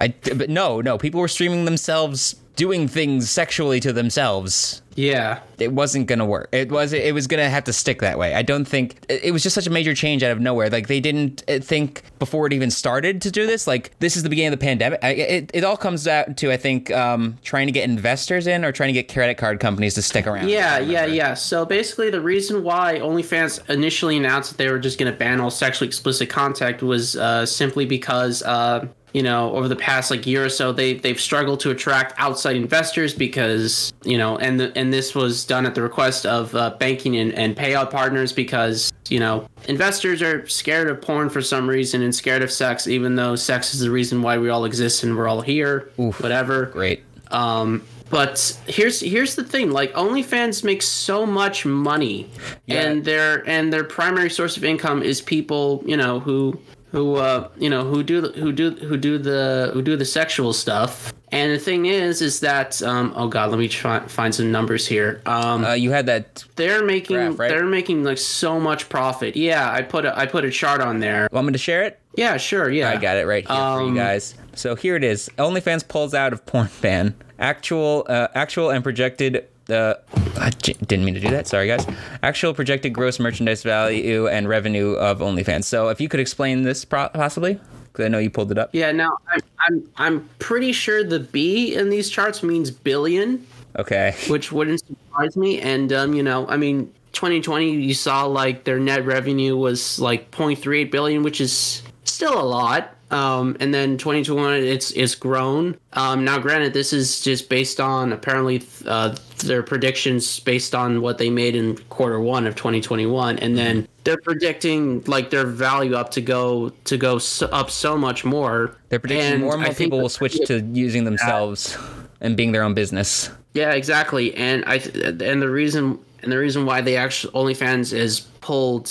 I 0.00 0.14
but 0.34 0.50
no, 0.50 0.80
no, 0.80 0.98
people 0.98 1.20
were 1.20 1.28
streaming 1.28 1.64
themselves 1.64 2.36
doing 2.58 2.88
things 2.88 3.30
sexually 3.30 3.78
to 3.78 3.92
themselves. 3.92 4.82
Yeah. 4.96 5.38
It 5.60 5.72
wasn't 5.72 6.08
gonna 6.08 6.26
work. 6.26 6.48
It 6.50 6.72
was 6.72 6.92
it 6.92 7.14
was 7.14 7.28
gonna 7.28 7.48
have 7.48 7.62
to 7.64 7.72
stick 7.72 8.00
that 8.00 8.18
way. 8.18 8.34
I 8.34 8.42
don't 8.42 8.64
think 8.64 8.98
it 9.08 9.32
was 9.32 9.44
just 9.44 9.54
such 9.54 9.68
a 9.68 9.70
major 9.70 9.94
change 9.94 10.24
out 10.24 10.32
of 10.32 10.40
nowhere. 10.40 10.68
Like 10.68 10.88
they 10.88 10.98
didn't 10.98 11.44
uh, 11.48 11.60
think 11.60 12.02
before 12.18 12.48
it 12.48 12.52
even 12.52 12.72
started 12.72 13.22
to 13.22 13.30
do 13.30 13.46
this. 13.46 13.68
Like 13.68 13.96
this 14.00 14.16
is 14.16 14.24
the 14.24 14.28
beginning 14.28 14.52
of 14.52 14.58
the 14.58 14.64
pandemic. 14.64 14.98
I, 15.04 15.10
it 15.10 15.50
it 15.54 15.62
all 15.62 15.76
comes 15.76 16.08
out 16.08 16.36
to 16.38 16.50
I 16.50 16.56
think 16.56 16.90
um, 16.90 17.38
trying 17.44 17.68
to 17.68 17.72
get 17.72 17.88
investors 17.88 18.48
in 18.48 18.64
or 18.64 18.72
trying 18.72 18.88
to 18.88 19.00
get 19.00 19.12
credit 19.12 19.38
card 19.38 19.60
companies 19.60 19.94
to 19.94 20.02
stick 20.02 20.26
around. 20.26 20.48
Yeah, 20.48 20.80
yeah, 20.80 21.06
yeah. 21.06 21.34
So 21.34 21.64
basically, 21.64 22.10
the 22.10 22.20
reason 22.20 22.64
why 22.64 22.98
OnlyFans 22.98 23.70
initially 23.70 24.16
announced 24.16 24.50
that 24.50 24.58
they 24.58 24.68
were 24.68 24.80
just 24.80 24.98
going 24.98 25.12
to 25.12 25.16
ban 25.16 25.40
all 25.40 25.52
sexually 25.52 25.86
explicit 25.86 26.28
content 26.28 26.82
was 26.82 27.14
uh, 27.14 27.46
simply 27.46 27.86
because. 27.86 28.42
Uh, 28.42 28.88
you 29.18 29.24
know, 29.24 29.52
over 29.52 29.66
the 29.66 29.74
past 29.74 30.12
like 30.12 30.28
year 30.28 30.44
or 30.44 30.48
so, 30.48 30.70
they 30.70 30.94
they've 30.94 31.20
struggled 31.20 31.58
to 31.58 31.70
attract 31.70 32.14
outside 32.18 32.54
investors 32.54 33.12
because 33.12 33.92
you 34.04 34.16
know, 34.16 34.38
and 34.38 34.60
the, 34.60 34.72
and 34.78 34.92
this 34.92 35.12
was 35.12 35.44
done 35.44 35.66
at 35.66 35.74
the 35.74 35.82
request 35.82 36.24
of 36.24 36.54
uh, 36.54 36.70
banking 36.78 37.16
and, 37.16 37.32
and 37.32 37.56
payout 37.56 37.90
partners 37.90 38.32
because 38.32 38.92
you 39.08 39.18
know 39.18 39.48
investors 39.66 40.22
are 40.22 40.46
scared 40.46 40.88
of 40.88 41.02
porn 41.02 41.28
for 41.30 41.42
some 41.42 41.68
reason 41.68 42.00
and 42.00 42.14
scared 42.14 42.42
of 42.42 42.52
sex, 42.52 42.86
even 42.86 43.16
though 43.16 43.34
sex 43.34 43.74
is 43.74 43.80
the 43.80 43.90
reason 43.90 44.22
why 44.22 44.38
we 44.38 44.50
all 44.50 44.64
exist 44.64 45.02
and 45.02 45.16
we're 45.16 45.26
all 45.26 45.40
here. 45.40 45.90
Whatever. 45.96 46.66
Great. 46.66 47.02
Um, 47.32 47.82
but 48.10 48.56
here's 48.68 49.00
here's 49.00 49.34
the 49.34 49.42
thing: 49.42 49.72
like 49.72 49.92
OnlyFans 49.94 50.62
makes 50.62 50.86
so 50.86 51.26
much 51.26 51.66
money, 51.66 52.30
and 52.68 53.04
their 53.04 53.42
and 53.48 53.72
their 53.72 53.82
primary 53.82 54.30
source 54.30 54.56
of 54.56 54.62
income 54.62 55.02
is 55.02 55.20
people 55.20 55.82
you 55.84 55.96
know 55.96 56.20
who 56.20 56.56
who 56.92 57.16
uh 57.16 57.48
you 57.58 57.68
know 57.70 57.84
who 57.84 58.02
do 58.02 58.22
who 58.32 58.52
do 58.52 58.70
who 58.70 58.96
do 58.96 59.18
the 59.18 59.70
who 59.74 59.82
do 59.82 59.96
the 59.96 60.04
sexual 60.04 60.52
stuff. 60.52 61.12
And 61.30 61.52
the 61.52 61.58
thing 61.58 61.84
is, 61.86 62.22
is 62.22 62.40
that 62.40 62.80
um 62.82 63.12
oh 63.16 63.28
god, 63.28 63.50
let 63.50 63.58
me 63.58 63.68
try 63.68 64.00
find 64.06 64.34
some 64.34 64.50
numbers 64.50 64.86
here. 64.86 65.20
Um, 65.26 65.64
Uh, 65.64 65.74
you 65.74 65.90
had 65.90 66.06
that. 66.06 66.44
they're 66.56 66.84
making 66.84 67.16
graph, 67.16 67.38
right? 67.38 67.48
they're 67.50 67.66
making 67.66 68.04
like 68.04 68.18
so 68.18 68.58
much 68.58 68.88
profit. 68.88 69.36
Yeah, 69.36 69.70
I 69.70 69.82
put 69.82 70.04
a 70.06 70.18
I 70.18 70.26
put 70.26 70.44
a 70.44 70.50
chart 70.50 70.80
on 70.80 71.00
there. 71.00 71.28
Want 71.32 71.46
me 71.46 71.52
to 71.52 71.58
share 71.58 71.82
it? 71.82 71.98
Yeah, 72.16 72.36
sure. 72.38 72.70
Yeah, 72.70 72.90
I 72.90 72.96
got 72.96 73.16
it 73.16 73.26
right 73.26 73.46
here 73.46 73.56
for 73.56 73.82
you 73.82 73.88
Um, 73.88 73.94
guys. 73.94 74.34
So 74.54 74.74
here 74.74 74.96
it 74.96 75.04
is. 75.04 75.28
OnlyFans 75.38 75.86
pulls 75.86 76.14
out 76.14 76.32
of 76.32 76.44
porn 76.46 76.68
ban. 76.80 77.14
Actual, 77.38 78.04
uh, 78.08 78.26
actual 78.34 78.70
and 78.70 78.82
projected. 78.82 79.44
Uh, 79.70 79.94
I 80.38 80.50
j- 80.50 80.74
didn't 80.86 81.04
mean 81.04 81.14
to 81.14 81.20
do 81.20 81.30
that. 81.30 81.46
Sorry, 81.46 81.66
guys. 81.66 81.86
Actual 82.22 82.54
projected 82.54 82.92
gross 82.92 83.18
merchandise 83.18 83.62
value 83.62 84.28
and 84.28 84.48
revenue 84.48 84.92
of 84.94 85.18
OnlyFans. 85.18 85.64
So 85.64 85.88
if 85.88 86.00
you 86.00 86.08
could 86.08 86.20
explain 86.20 86.62
this 86.62 86.84
pro- 86.84 87.08
possibly, 87.08 87.60
because 87.92 88.04
I 88.04 88.08
know 88.08 88.18
you 88.18 88.30
pulled 88.30 88.50
it 88.52 88.58
up. 88.58 88.70
Yeah, 88.72 88.92
now 88.92 89.18
I'm 89.30 89.40
I'm 89.60 89.88
I'm 89.96 90.28
pretty 90.38 90.72
sure 90.72 91.02
the 91.04 91.20
B 91.20 91.74
in 91.74 91.90
these 91.90 92.08
charts 92.10 92.42
means 92.42 92.70
billion. 92.70 93.46
Okay. 93.78 94.14
which 94.28 94.50
wouldn't 94.50 94.80
surprise 94.84 95.36
me. 95.36 95.60
And 95.60 95.92
um, 95.92 96.12
you 96.14 96.22
know, 96.22 96.48
I 96.48 96.56
mean, 96.56 96.92
2020, 97.12 97.70
you 97.72 97.94
saw 97.94 98.24
like 98.24 98.64
their 98.64 98.78
net 98.80 99.04
revenue 99.04 99.56
was 99.56 100.00
like 100.00 100.30
0.38 100.32 100.90
billion, 100.90 101.22
which 101.22 101.40
is 101.40 101.82
still 102.04 102.40
a 102.40 102.42
lot. 102.42 102.94
Um, 103.10 103.56
and 103.58 103.72
then 103.72 103.96
2021, 103.96 104.62
it's 104.62 104.90
it's 104.90 105.14
grown. 105.14 105.76
Um, 105.94 106.24
now, 106.24 106.38
granted, 106.38 106.74
this 106.74 106.92
is 106.92 107.20
just 107.20 107.48
based 107.48 107.80
on 107.80 108.12
apparently 108.12 108.66
uh, 108.86 109.16
their 109.38 109.62
predictions 109.62 110.40
based 110.40 110.74
on 110.74 111.00
what 111.00 111.18
they 111.18 111.30
made 111.30 111.56
in 111.56 111.78
quarter 111.88 112.20
one 112.20 112.46
of 112.46 112.54
2021, 112.54 113.38
and 113.38 113.56
then 113.56 113.88
they're 114.04 114.18
predicting 114.18 115.02
like 115.04 115.30
their 115.30 115.46
value 115.46 115.94
up 115.94 116.10
to 116.12 116.20
go 116.20 116.70
to 116.84 116.96
go 116.96 117.18
so, 117.18 117.46
up 117.46 117.70
so 117.70 117.96
much 117.96 118.24
more. 118.24 118.76
They're 118.90 118.98
predicting 118.98 119.32
And 119.32 119.42
more 119.42 119.54
and 119.54 119.62
more 119.62 119.74
people 119.74 120.00
will 120.00 120.08
switch 120.08 120.38
to 120.46 120.60
using 120.60 121.04
themselves 121.04 121.78
and 122.20 122.36
being 122.36 122.52
their 122.52 122.62
own 122.62 122.74
business. 122.74 123.30
Yeah, 123.54 123.72
exactly. 123.72 124.34
And 124.34 124.64
I 124.66 124.76
and 124.76 125.42
the 125.42 125.48
reason 125.48 125.98
and 126.22 126.32
the 126.32 126.38
reason 126.38 126.66
why 126.66 126.80
they 126.80 126.96
actually 126.96 127.32
OnlyFans 127.32 127.92
is 127.92 128.20
pulled 128.40 128.90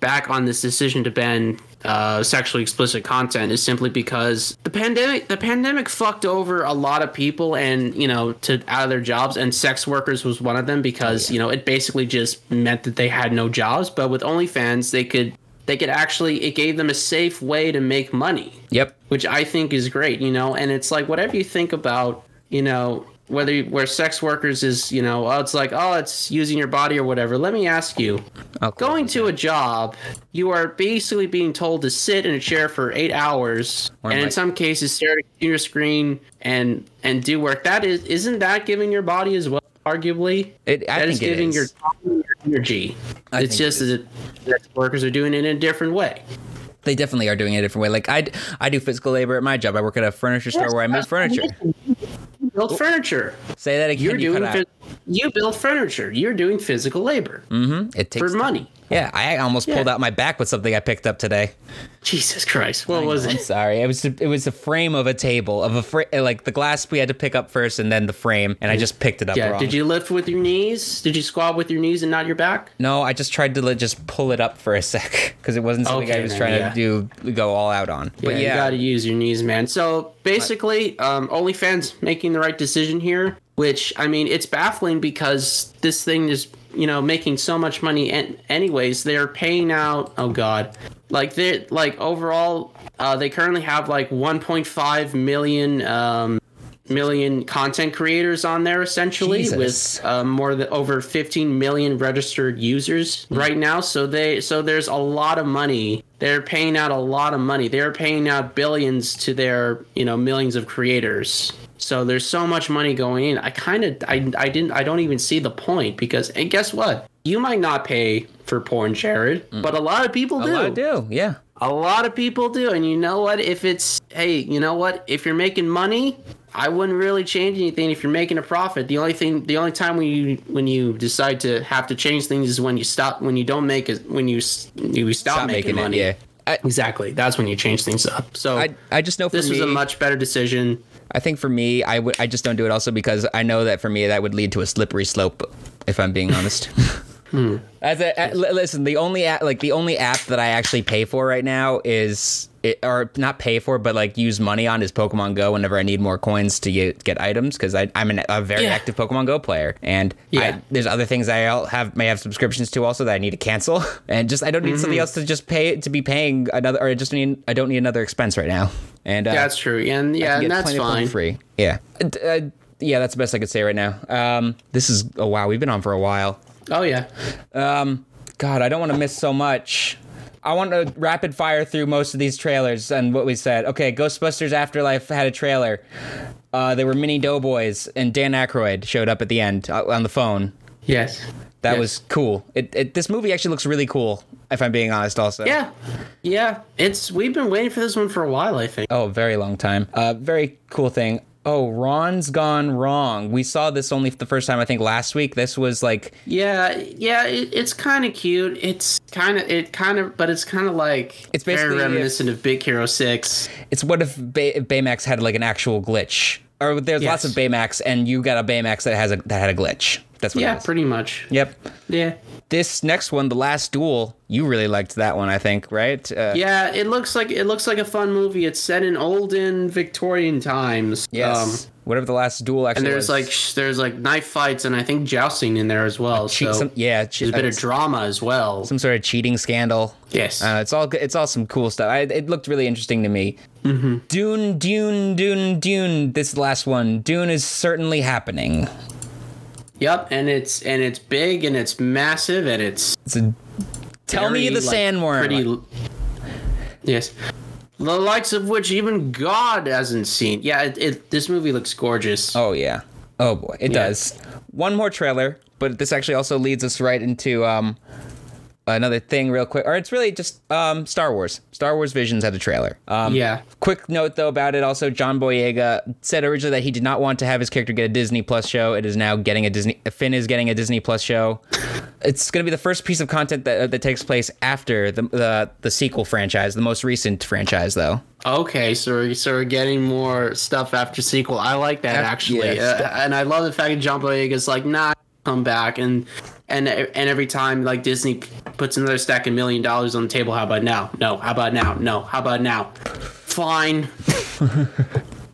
back 0.00 0.30
on 0.30 0.44
this 0.44 0.60
decision 0.60 1.04
to 1.04 1.10
ban 1.10 1.58
uh, 1.84 2.22
sexually 2.22 2.62
explicit 2.62 3.04
content 3.04 3.52
is 3.52 3.62
simply 3.62 3.90
because 3.90 4.56
the 4.64 4.70
pandemic 4.70 5.28
the 5.28 5.36
pandemic 5.36 5.88
fucked 5.88 6.24
over 6.24 6.64
a 6.64 6.72
lot 6.72 7.02
of 7.02 7.12
people 7.12 7.54
and 7.56 7.94
you 7.94 8.08
know 8.08 8.32
to 8.32 8.62
out 8.68 8.84
of 8.84 8.90
their 8.90 9.00
jobs 9.00 9.36
and 9.36 9.54
sex 9.54 9.86
workers 9.86 10.24
was 10.24 10.40
one 10.40 10.56
of 10.56 10.66
them 10.66 10.80
because 10.82 11.30
you 11.30 11.38
know 11.38 11.50
it 11.50 11.64
basically 11.64 12.06
just 12.06 12.50
meant 12.50 12.82
that 12.84 12.96
they 12.96 13.08
had 13.08 13.32
no 13.32 13.48
jobs. 13.48 13.90
But 13.90 14.08
with 14.08 14.22
OnlyFans, 14.22 14.90
they 14.92 15.04
could 15.04 15.36
they 15.66 15.76
could 15.76 15.88
actually 15.90 16.42
it 16.44 16.54
gave 16.54 16.76
them 16.76 16.90
a 16.90 16.94
safe 16.94 17.40
way 17.42 17.72
to 17.72 17.80
make 17.80 18.12
money 18.12 18.52
Yep. 18.70 18.96
which 19.08 19.24
I 19.26 19.44
think 19.44 19.72
is 19.72 19.88
great, 19.88 20.20
you 20.20 20.30
know. 20.30 20.54
And 20.56 20.70
it's 20.70 20.90
like 20.90 21.08
whatever 21.08 21.36
you 21.36 21.44
think 21.44 21.72
about, 21.72 22.24
you 22.48 22.62
know, 22.62 23.06
whether 23.28 23.62
where 23.62 23.86
sex 23.86 24.22
workers 24.22 24.62
is, 24.62 24.92
you 24.92 25.00
know, 25.02 25.26
oh, 25.26 25.40
it's 25.40 25.54
like 25.54 25.72
oh, 25.72 25.94
it's 25.94 26.30
using 26.30 26.58
your 26.58 26.66
body 26.66 26.98
or 26.98 27.04
whatever. 27.04 27.38
Let 27.38 27.52
me 27.54 27.66
ask 27.66 27.98
you, 27.98 28.22
I'll 28.60 28.72
going 28.72 29.06
to 29.08 29.26
a 29.26 29.32
job, 29.32 29.96
you 30.32 30.50
are 30.50 30.68
basically 30.68 31.26
being 31.26 31.52
told 31.52 31.82
to 31.82 31.90
sit 31.90 32.26
in 32.26 32.34
a 32.34 32.40
chair 32.40 32.68
for 32.68 32.92
eight 32.92 33.12
hours, 33.12 33.90
Or 34.02 34.12
and 34.12 34.20
in 34.20 34.30
some 34.30 34.52
cases 34.52 34.92
stare 34.92 35.12
at 35.12 35.18
a 35.18 35.22
computer 35.22 35.58
screen 35.58 36.20
and 36.42 36.88
and 37.02 37.22
do 37.24 37.40
work. 37.40 37.64
That 37.64 37.84
is, 37.84 38.04
isn't 38.04 38.40
that 38.40 38.66
giving 38.66 38.92
your 38.92 39.02
body 39.02 39.36
as 39.36 39.48
well? 39.48 39.62
Arguably, 39.86 40.52
It- 40.66 40.88
I 40.88 41.00
that 41.00 41.08
is 41.08 41.18
giving 41.18 41.50
is. 41.50 41.54
your 41.54 41.66
time 41.66 41.92
your 42.04 42.24
energy. 42.46 42.96
I 43.32 43.42
it's 43.42 43.56
think 43.56 43.60
it 43.60 43.64
just 43.64 43.78
that 43.80 44.06
sex 44.44 44.68
workers 44.74 45.04
are 45.04 45.10
doing 45.10 45.34
it 45.34 45.44
in 45.44 45.56
a 45.56 45.60
different 45.60 45.92
way. 45.92 46.22
They 46.84 46.94
definitely 46.94 47.28
are 47.28 47.36
doing 47.36 47.54
it 47.54 47.58
a 47.58 47.62
different 47.62 47.82
way. 47.82 47.88
Like 47.88 48.08
I, 48.08 48.26
I 48.60 48.68
do 48.68 48.78
physical 48.80 49.12
labor 49.12 49.36
at 49.36 49.42
my 49.42 49.56
job. 49.56 49.74
I 49.76 49.80
work 49.80 49.96
at 49.96 50.04
a 50.04 50.12
furniture 50.12 50.50
store 50.50 50.72
where 50.72 50.82
I 50.82 50.86
make 50.86 51.06
furniture. 51.06 51.42
Build 52.54 52.72
oh. 52.72 52.76
furniture. 52.76 53.34
Say 53.56 53.78
that 53.78 53.90
again. 53.90 54.04
You're 54.04 54.16
doing 54.16 54.44
out. 54.44 54.54
phys- 54.54 54.66
you 55.06 55.30
build 55.32 55.56
furniture. 55.56 56.10
You're 56.12 56.34
doing 56.34 56.58
physical 56.58 57.02
labor 57.02 57.42
mm-hmm. 57.50 57.98
It 57.98 58.10
takes 58.10 58.32
for 58.32 58.36
money. 58.36 58.70
Yeah, 58.94 59.10
I 59.12 59.36
almost 59.38 59.68
pulled 59.68 59.88
out 59.88 60.00
my 60.00 60.10
back 60.10 60.38
with 60.38 60.48
something 60.48 60.74
I 60.74 60.80
picked 60.80 61.06
up 61.06 61.18
today. 61.18 61.52
Jesus 62.02 62.44
Christ! 62.44 62.86
What 62.86 63.04
was 63.04 63.24
it 63.26 63.30
I'm 63.30 63.36
it? 63.36 63.40
sorry. 63.42 63.80
It 63.80 63.86
was 63.86 64.04
it 64.04 64.26
was 64.26 64.44
the 64.44 64.52
frame 64.52 64.94
of 64.94 65.06
a 65.06 65.14
table 65.14 65.62
of 65.64 65.74
a 65.74 65.82
fr- 65.82 66.02
like 66.12 66.44
the 66.44 66.52
glass 66.52 66.90
we 66.90 66.98
had 66.98 67.08
to 67.08 67.14
pick 67.14 67.34
up 67.34 67.50
first 67.50 67.78
and 67.78 67.90
then 67.90 68.06
the 68.06 68.12
frame, 68.12 68.56
and 68.60 68.70
I 68.70 68.76
just 68.76 69.00
picked 69.00 69.22
it 69.22 69.28
up 69.30 69.36
Yeah. 69.36 69.48
wrong. 69.50 69.60
Did 69.60 69.72
you 69.72 69.84
lift 69.84 70.10
with 70.10 70.28
your 70.28 70.38
knees? 70.40 71.00
Did 71.00 71.16
you 71.16 71.22
squat 71.22 71.56
with 71.56 71.70
your 71.70 71.80
knees 71.80 72.02
and 72.02 72.10
not 72.10 72.26
your 72.26 72.36
back? 72.36 72.70
No, 72.78 73.02
I 73.02 73.12
just 73.14 73.32
tried 73.32 73.54
to 73.56 73.62
like, 73.62 73.78
just 73.78 74.06
pull 74.06 74.32
it 74.32 74.40
up 74.40 74.58
for 74.58 74.74
a 74.74 74.82
sec 74.82 75.34
because 75.40 75.56
it 75.56 75.62
wasn't 75.62 75.86
something 75.86 76.12
I 76.12 76.20
was 76.20 76.30
then, 76.32 76.38
trying 76.38 76.54
yeah. 76.60 76.68
to 76.70 77.08
do 77.22 77.32
go 77.32 77.54
all 77.54 77.70
out 77.70 77.88
on. 77.88 78.12
But 78.22 78.36
you 78.36 78.46
got 78.48 78.70
to 78.70 78.76
use 78.76 79.04
your 79.06 79.16
knees, 79.16 79.42
man. 79.42 79.66
So 79.66 80.12
basically, 80.22 80.98
um, 80.98 81.28
OnlyFans 81.28 82.00
making 82.02 82.32
the 82.32 82.40
right 82.40 82.56
decision 82.56 83.00
here. 83.00 83.38
Which 83.56 83.92
I 83.96 84.08
mean, 84.08 84.26
it's 84.26 84.46
baffling 84.46 84.98
because 84.98 85.72
this 85.80 86.02
thing 86.02 86.28
is 86.28 86.48
you 86.76 86.86
know 86.86 87.00
making 87.02 87.38
so 87.38 87.58
much 87.58 87.82
money. 87.82 88.10
And 88.10 88.38
anyways, 88.48 89.04
they're 89.04 89.28
paying 89.28 89.72
out. 89.72 90.14
Oh 90.18 90.28
God, 90.28 90.76
like 91.10 91.34
they 91.34 91.66
like 91.70 91.98
overall, 92.00 92.74
uh, 92.98 93.16
they 93.16 93.30
currently 93.30 93.62
have 93.62 93.88
like 93.88 94.10
1.5 94.10 95.14
million 95.14 95.82
um, 95.82 96.40
million 96.88 97.44
content 97.44 97.94
creators 97.94 98.44
on 98.44 98.64
there 98.64 98.82
essentially 98.82 99.44
Jesus. 99.44 99.96
with 99.96 100.04
um, 100.04 100.28
more 100.28 100.54
than 100.54 100.68
over 100.68 101.00
15 101.00 101.58
million 101.58 101.96
registered 101.96 102.58
users 102.58 103.26
right 103.30 103.56
now 103.56 103.80
so 103.80 104.06
they 104.06 104.38
so 104.38 104.60
there's 104.60 104.86
a 104.86 104.94
lot 104.94 105.38
of 105.38 105.46
money 105.46 106.04
they're 106.18 106.42
paying 106.42 106.76
out 106.76 106.90
a 106.90 106.96
lot 106.96 107.32
of 107.32 107.40
money 107.40 107.68
they're 107.68 107.92
paying 107.92 108.28
out 108.28 108.54
billions 108.54 109.14
to 109.14 109.32
their 109.32 109.82
you 109.94 110.04
know 110.04 110.16
millions 110.16 110.56
of 110.56 110.66
creators 110.66 111.54
so 111.78 112.04
there's 112.04 112.26
so 112.26 112.46
much 112.46 112.70
money 112.70 112.94
going 112.94 113.24
in 113.24 113.38
i 113.38 113.50
kind 113.50 113.84
of 113.84 113.96
I, 114.08 114.30
I 114.38 114.48
didn't 114.48 114.72
i 114.72 114.82
don't 114.82 115.00
even 115.00 115.18
see 115.18 115.38
the 115.38 115.50
point 115.50 115.96
because 115.96 116.30
and 116.30 116.50
guess 116.50 116.72
what 116.72 117.08
you 117.24 117.40
might 117.40 117.60
not 117.60 117.84
pay 117.84 118.26
for 118.44 118.60
porn 118.60 118.94
jared 118.94 119.50
mm. 119.50 119.62
but 119.62 119.74
a 119.74 119.80
lot 119.80 120.04
of 120.06 120.12
people 120.12 120.42
A 120.42 120.46
do 120.46 120.52
lot 120.52 120.74
do, 120.74 121.06
yeah. 121.10 121.34
a 121.60 121.72
lot 121.72 122.04
of 122.04 122.14
people 122.14 122.48
do. 122.50 122.70
And 122.72 122.84
you 122.88 122.96
know 122.96 123.20
what? 123.20 123.40
If 123.40 123.64
it's, 123.64 124.00
hey, 124.10 124.38
you 124.38 124.60
know 124.60 124.74
what? 124.74 125.04
If 125.06 125.24
you're 125.24 125.34
making 125.36 125.68
money, 125.68 126.18
I 126.54 126.68
wouldn't 126.68 126.98
really 126.98 127.24
change 127.24 127.56
anything 127.58 127.90
if 127.90 128.02
you're 128.02 128.12
making 128.12 128.38
a 128.38 128.42
profit. 128.42 128.88
The 128.88 128.98
only 128.98 129.12
thing, 129.14 129.44
the 129.44 129.56
only 129.56 129.72
time 129.72 129.96
when 129.96 130.06
you 130.06 130.36
when 130.46 130.66
you 130.66 130.92
decide 130.92 131.40
to 131.40 131.62
have 131.64 131.86
to 131.86 131.94
change 131.94 132.26
things 132.26 132.50
is 132.50 132.60
when 132.60 132.76
you 132.76 132.84
stop, 132.84 133.22
when 133.22 133.36
you 133.36 133.44
don't 133.44 133.66
make 133.66 133.88
it, 133.88 134.08
when 134.10 134.28
you 134.28 134.40
you 134.74 135.12
stop, 135.14 135.36
Stop 135.36 135.46
making, 135.46 135.76
making 135.76 135.78
it, 135.78 135.82
money. 135.82 135.98
yeah. 135.98 136.14
I- 136.46 136.58
exactly. 136.64 137.12
That's 137.12 137.38
when 137.38 137.46
you 137.46 137.56
change 137.56 137.82
things 137.84 138.04
up. 138.04 138.36
So 138.36 138.58
I, 138.58 138.74
I 138.92 139.00
just 139.00 139.18
know 139.18 139.28
for 139.28 139.36
this 139.36 139.46
me, 139.46 139.52
was 139.52 139.60
a 139.60 139.66
much 139.66 139.98
better 139.98 140.16
decision. 140.16 140.82
I 141.14 141.20
think 141.20 141.38
for 141.38 141.48
me, 141.48 141.82
I 141.82 141.98
would 141.98 142.18
I 142.20 142.26
just 142.26 142.44
don't 142.44 142.56
do 142.56 142.64
it 142.66 142.70
also 142.70 142.90
because 142.90 143.26
I 143.32 143.42
know 143.42 143.64
that 143.64 143.80
for 143.80 143.88
me 143.88 144.06
that 144.06 144.22
would 144.22 144.34
lead 144.34 144.52
to 144.52 144.60
a 144.60 144.66
slippery 144.66 145.04
slope. 145.04 145.42
If 145.86 146.00
I'm 146.00 146.12
being 146.12 146.32
honest. 146.32 146.70
Hmm. 147.34 147.56
As 147.82 148.00
a, 148.00 148.12
a- 148.16 148.32
listen, 148.32 148.84
the 148.84 148.96
only 148.96 149.24
app, 149.24 149.42
like 149.42 149.58
the 149.58 149.72
only 149.72 149.98
app 149.98 150.20
that 150.26 150.38
I 150.38 150.46
actually 150.46 150.82
pay 150.82 151.04
for 151.04 151.26
right 151.26 151.44
now 151.44 151.80
is 151.84 152.48
it, 152.62 152.78
or 152.84 153.10
not 153.16 153.40
pay 153.40 153.58
for, 153.58 153.76
but 153.76 153.96
like 153.96 154.16
use 154.16 154.38
money 154.38 154.68
on 154.68 154.82
is 154.82 154.92
Pokemon 154.92 155.34
Go. 155.34 155.50
Whenever 155.50 155.76
I 155.76 155.82
need 155.82 156.00
more 156.00 156.16
coins 156.16 156.60
to 156.60 156.70
get, 156.70 157.02
get 157.02 157.20
items, 157.20 157.56
because 157.56 157.74
I'm 157.74 157.90
an, 158.10 158.22
a 158.28 158.40
very 158.40 158.62
Yeah. 158.62 158.70
active 158.70 158.94
Pokemon 158.94 159.26
Go 159.26 159.40
player, 159.40 159.74
and 159.82 160.14
Yeah. 160.30 160.42
I, 160.42 160.62
there's 160.70 160.86
other 160.86 161.06
things 161.06 161.28
I 161.28 161.38
have 161.66 161.96
may 161.96 162.06
have 162.06 162.20
subscriptions 162.20 162.70
to 162.70 162.84
also 162.84 163.04
that 163.04 163.14
I 163.14 163.18
need 163.18 163.30
to 163.30 163.36
cancel, 163.36 163.82
and 164.08 164.28
just 164.30 164.44
I 164.44 164.52
don't 164.52 164.64
need 164.64 164.78
something 164.78 164.92
mm-hmm. 164.92 165.00
else 165.00 165.14
to 165.14 165.24
just 165.24 165.48
pay 165.48 165.74
to 165.74 165.90
be 165.90 166.02
paying 166.02 166.46
another, 166.52 166.80
or 166.80 166.86
I 166.86 166.94
just 166.94 167.12
need 167.12 167.42
I 167.48 167.52
don't 167.52 167.68
need 167.68 167.78
another 167.78 168.02
expense 168.02 168.38
right 168.38 168.46
now, 168.48 168.70
and 169.04 169.26
uh, 169.26 169.32
That's 169.32 169.56
true. 169.56 169.80
And 169.80 170.16
yeah, 170.16 170.40
and 170.40 170.50
that's 170.50 170.64
plenty 170.64 170.78
of 170.78 170.84
fine. 170.84 171.08
Free. 171.08 171.38
Yeah. 171.58 171.78
Uh, 172.02 172.40
yeah, 172.80 172.98
that's 172.98 173.14
the 173.14 173.18
best 173.18 173.34
I 173.34 173.38
could 173.38 173.50
say 173.50 173.62
right 173.62 173.74
now. 173.74 173.98
Um, 174.08 174.56
this 174.72 174.90
is 174.90 175.04
oh 175.16 175.26
wow, 175.26 175.46
we've 175.48 175.60
been 175.60 175.68
on 175.68 175.82
for 175.82 175.92
a 175.92 175.98
while. 175.98 176.38
Oh 176.70 176.82
yeah. 176.82 177.08
God, 178.38 178.62
I 178.62 178.68
don't 178.68 178.80
want 178.80 178.92
to 178.92 178.98
miss 178.98 179.16
so 179.16 179.32
much. 179.32 179.96
I 180.42 180.52
want 180.52 180.72
to 180.72 180.92
rapid 180.98 181.34
fire 181.34 181.64
through 181.64 181.86
most 181.86 182.12
of 182.12 182.20
these 182.20 182.36
trailers 182.36 182.90
and 182.90 183.14
what 183.14 183.24
we 183.24 183.34
said. 183.34 183.64
Okay, 183.64 183.92
Ghostbusters 183.92 184.52
Afterlife 184.52 185.08
had 185.08 185.26
a 185.26 185.30
trailer. 185.30 185.82
Uh, 186.52 186.74
there 186.74 186.86
were 186.86 186.94
mini 186.94 187.18
doughboys, 187.18 187.86
and 187.96 188.12
Dan 188.12 188.32
Aykroyd 188.32 188.84
showed 188.84 189.08
up 189.08 189.22
at 189.22 189.28
the 189.28 189.40
end 189.40 189.70
uh, 189.70 189.86
on 189.86 190.02
the 190.02 190.08
phone. 190.08 190.52
Yes. 190.82 191.24
That 191.64 191.72
Yes. 191.72 191.78
was 191.80 192.02
cool. 192.08 192.44
It, 192.54 192.72
it, 192.76 192.94
this 192.94 193.08
movie 193.10 193.32
actually 193.32 193.50
looks 193.50 193.66
really 193.66 193.86
cool, 193.86 194.22
if 194.50 194.62
I'm 194.62 194.70
being 194.72 194.92
honest. 194.92 195.18
Also, 195.18 195.44
Yeah. 195.44 195.70
Yeah. 196.22 196.60
It's 196.78 197.10
we've 197.10 197.34
been 197.34 197.50
waiting 197.50 197.70
for 197.70 197.80
this 197.80 197.96
one 197.96 198.08
for 198.08 198.22
a 198.22 198.30
while. 198.30 198.58
I 198.58 198.66
think. 198.68 198.86
Oh, 198.90 199.08
very 199.08 199.36
long 199.36 199.56
time. 199.56 199.88
Uh, 199.92 200.14
very 200.14 200.58
cool 200.70 200.90
thing. 200.90 201.20
Oh, 201.46 201.68
Ron's 201.70 202.30
gone 202.30 202.70
wrong. 202.70 203.30
We 203.30 203.42
saw 203.42 203.70
this 203.70 203.92
only 203.92 204.08
the 204.08 204.24
first 204.24 204.46
time, 204.46 204.58
I 204.60 204.64
think, 204.64 204.80
last 204.80 205.14
week. 205.14 205.34
This 205.34 205.58
was 205.58 205.82
like 205.82 206.12
Yeah, 206.24 206.74
yeah, 206.96 207.26
it, 207.26 207.52
it's 207.52 207.74
kind 207.74 208.06
of 208.06 208.14
cute. 208.14 208.58
It's 208.62 208.98
kind 209.12 209.36
of, 209.36 209.46
it 209.50 209.70
kind 209.70 209.98
of, 209.98 210.16
but 210.16 210.30
it's 210.30 210.42
kind 210.44 210.66
of 210.66 210.74
like 210.74 211.28
It's 211.34 211.44
very 211.44 211.56
basically 211.58 211.76
if- 211.76 211.82
reminiscent 211.82 212.28
of 212.30 212.42
Big 212.42 212.62
Hero 212.62 212.86
Six. 212.86 213.50
It's 213.70 213.84
what 213.84 214.00
if, 214.00 214.16
Bay- 214.32 214.54
if 214.54 214.64
Baymax 214.64 215.04
had 215.04 215.22
like 215.22 215.34
an 215.34 215.42
actual 215.42 215.82
glitch, 215.82 216.38
or 216.62 216.80
there's 216.80 217.02
lots 217.02 217.24
of 217.26 217.36
Yes. 217.36 217.50
Baymax, 217.50 217.82
and 217.84 218.08
you 218.08 218.22
got 218.22 218.38
a 218.38 218.44
Baymax 218.46 218.84
that 218.84 218.96
has 218.96 219.12
a 219.12 219.16
that 219.26 219.38
had 219.38 219.50
a 219.50 219.54
glitch. 219.54 219.98
That's 220.24 220.34
what. 220.34 220.40
Yeah, 220.42 220.58
pretty 220.58 220.84
much. 220.84 221.26
Yep. 221.30 221.54
Yeah, 221.88 222.14
This 222.48 222.82
next 222.82 223.12
one, 223.12 223.28
the 223.28 223.34
last 223.36 223.70
duel, 223.72 224.16
you 224.28 224.46
really 224.46 224.68
liked 224.68 224.94
that 224.94 225.16
one, 225.18 225.28
I 225.28 225.36
think, 225.36 225.70
right? 225.70 226.10
Uh, 226.10 226.32
yeah. 226.34 226.72
It 226.74 226.86
looks 226.86 227.14
like 227.14 227.30
it 227.30 227.44
looks 227.44 227.66
like 227.66 227.76
a 227.78 227.84
fun 227.84 228.10
movie. 228.12 228.46
It's 228.46 228.58
set 228.58 228.82
in 228.82 228.96
olden 228.96 229.68
Victorian 229.68 230.40
times. 230.40 231.06
Yes. 231.10 231.66
Um, 231.66 231.70
Whatever 231.84 232.06
the 232.06 232.14
last 232.14 232.46
duel 232.46 232.66
actually 232.66 232.86
and 232.86 232.94
there's 232.94 233.08
was. 233.08 233.08
like 233.10 233.30
sh- 233.30 233.52
there's 233.52 233.76
like 233.78 233.94
knife 233.96 234.24
fights 234.26 234.64
and 234.64 234.74
I 234.74 234.82
think 234.82 235.06
jousting 235.06 235.58
in 235.58 235.68
there 235.68 235.84
as 235.84 235.98
well. 236.00 236.30
Che- 236.30 236.46
so 236.46 236.52
some, 236.54 236.70
yeah, 236.74 237.04
che- 237.04 237.26
there's 237.26 237.34
a 237.34 237.36
bit 237.36 237.44
uh, 237.44 237.48
of 237.48 237.56
drama 237.58 238.00
as 238.04 238.22
well. 238.22 238.64
some 238.64 238.78
sort 238.78 238.94
of 238.96 239.02
cheating 239.02 239.36
scandal. 239.36 239.94
Yes. 240.10 240.40
Uh, 240.42 240.60
it's 240.62 240.72
all 240.72 240.86
good- 240.86 241.02
it's 241.02 241.14
all 241.14 241.26
some 241.26 241.46
cool 241.46 241.68
stuff. 241.70 241.90
I, 241.90 241.98
it 242.08 242.30
looked 242.30 242.48
really 242.48 242.66
interesting 242.66 243.02
to 243.02 243.10
me. 243.10 243.36
Mm-hmm. 243.64 243.98
Dune, 244.08 244.56
Dune, 244.58 245.14
Dune, 245.14 245.60
Dune. 245.60 246.12
This 246.14 246.38
last 246.38 246.66
one, 246.66 247.00
Dune 247.00 247.28
is 247.28 247.44
certainly 247.44 248.00
happening. 248.00 248.66
Yep, 249.80 250.08
and 250.10 250.28
it's 250.28 250.62
and 250.62 250.82
it's 250.82 250.98
big 250.98 251.44
and 251.44 251.56
it's 251.56 251.80
massive 251.80 252.46
and 252.46 252.62
it's 252.62 252.96
It's 253.06 253.16
a, 253.16 253.34
tell 254.06 254.30
me 254.30 254.48
the 254.48 254.60
like, 254.60 254.74
sandworm. 254.76 255.18
Pretty. 255.26 255.60
Yes. 256.84 257.12
The 257.78 257.98
likes 257.98 258.32
of 258.32 258.48
which 258.48 258.70
even 258.70 259.10
God 259.10 259.66
hasn't 259.66 260.06
seen. 260.06 260.40
Yeah, 260.42 260.62
it, 260.62 260.78
it 260.78 261.10
this 261.10 261.28
movie 261.28 261.50
looks 261.52 261.74
gorgeous. 261.74 262.34
Oh 262.36 262.52
yeah. 262.52 262.82
Oh 263.18 263.34
boy, 263.34 263.56
it 263.60 263.72
Yeah. 263.72 263.88
does. 263.88 264.16
One 264.52 264.74
more 264.76 264.90
trailer, 264.90 265.40
but 265.58 265.78
this 265.78 265.92
actually 265.92 266.14
also 266.14 266.38
leads 266.38 266.62
us 266.62 266.80
right 266.80 267.02
into 267.02 267.44
um 267.44 267.76
another 268.66 269.00
thing 269.00 269.30
real 269.30 269.46
quick. 269.46 269.66
Or 269.66 269.76
it's 269.76 269.92
really 269.92 270.12
just 270.12 270.40
um 270.50 270.86
Star 270.86 271.12
Wars. 271.12 271.40
Star 271.52 271.74
Wars 271.76 271.92
Visions 271.92 272.24
had 272.24 272.34
a 272.34 272.38
trailer. 272.38 272.78
Um 272.88 273.14
yeah. 273.14 273.42
quick 273.60 273.88
note 273.88 274.16
though 274.16 274.28
about 274.28 274.54
it 274.54 274.62
also 274.62 274.90
John 274.90 275.20
Boyega 275.20 275.94
said 276.00 276.24
originally 276.24 276.58
that 276.58 276.62
he 276.62 276.70
did 276.70 276.82
not 276.82 277.00
want 277.00 277.18
to 277.20 277.26
have 277.26 277.40
his 277.40 277.50
character 277.50 277.72
get 277.72 277.84
a 277.84 277.88
Disney 277.88 278.22
Plus 278.22 278.48
show. 278.48 278.74
It 278.74 278.86
is 278.86 278.96
now 278.96 279.16
getting 279.16 279.46
a 279.46 279.50
Disney 279.50 279.80
Finn 279.90 280.14
is 280.14 280.26
getting 280.26 280.50
a 280.50 280.54
Disney 280.54 280.80
Plus 280.80 281.02
show. 281.02 281.40
It's 282.04 282.30
going 282.30 282.44
to 282.44 282.44
be 282.44 282.50
the 282.50 282.58
first 282.58 282.84
piece 282.84 283.00
of 283.00 283.08
content 283.08 283.46
that 283.46 283.70
that 283.70 283.80
takes 283.80 284.02
place 284.02 284.30
after 284.42 284.92
the 284.92 285.02
the 285.04 285.50
the 285.62 285.70
sequel 285.70 286.04
franchise, 286.04 286.54
the 286.54 286.60
most 286.60 286.84
recent 286.84 287.24
franchise 287.24 287.72
though. 287.72 288.02
Okay, 288.26 288.74
so 288.74 288.92
we're, 288.92 289.14
so 289.14 289.32
we're 289.32 289.44
getting 289.44 289.82
more 289.82 290.34
stuff 290.34 290.74
after 290.74 291.00
sequel. 291.00 291.38
I 291.38 291.54
like 291.54 291.80
that 291.82 292.04
actually, 292.04 292.56
yes. 292.56 292.80
uh, 292.80 292.90
and 292.94 293.14
I 293.14 293.22
love 293.22 293.44
the 293.44 293.52
fact 293.52 293.70
that 293.70 293.80
John 293.80 294.02
Boyega's 294.02 294.46
like, 294.46 294.66
nah, 294.66 294.92
come 295.24 295.44
back, 295.44 295.78
and 295.78 296.06
and 296.48 296.68
and 296.68 297.08
every 297.08 297.26
time 297.26 297.64
like 297.64 297.82
Disney 297.82 298.20
puts 298.56 298.76
another 298.76 298.98
stack 298.98 299.26
of 299.26 299.32
million 299.34 299.62
dollars 299.62 299.94
on 299.94 300.04
the 300.04 300.08
table, 300.08 300.32
how 300.32 300.44
about 300.44 300.62
now? 300.62 300.90
No, 300.98 301.16
how 301.18 301.32
about 301.32 301.52
now? 301.54 301.74
No, 301.74 302.00
how 302.02 302.20
about 302.20 302.40
now? 302.42 302.70
Fine. 302.74 303.88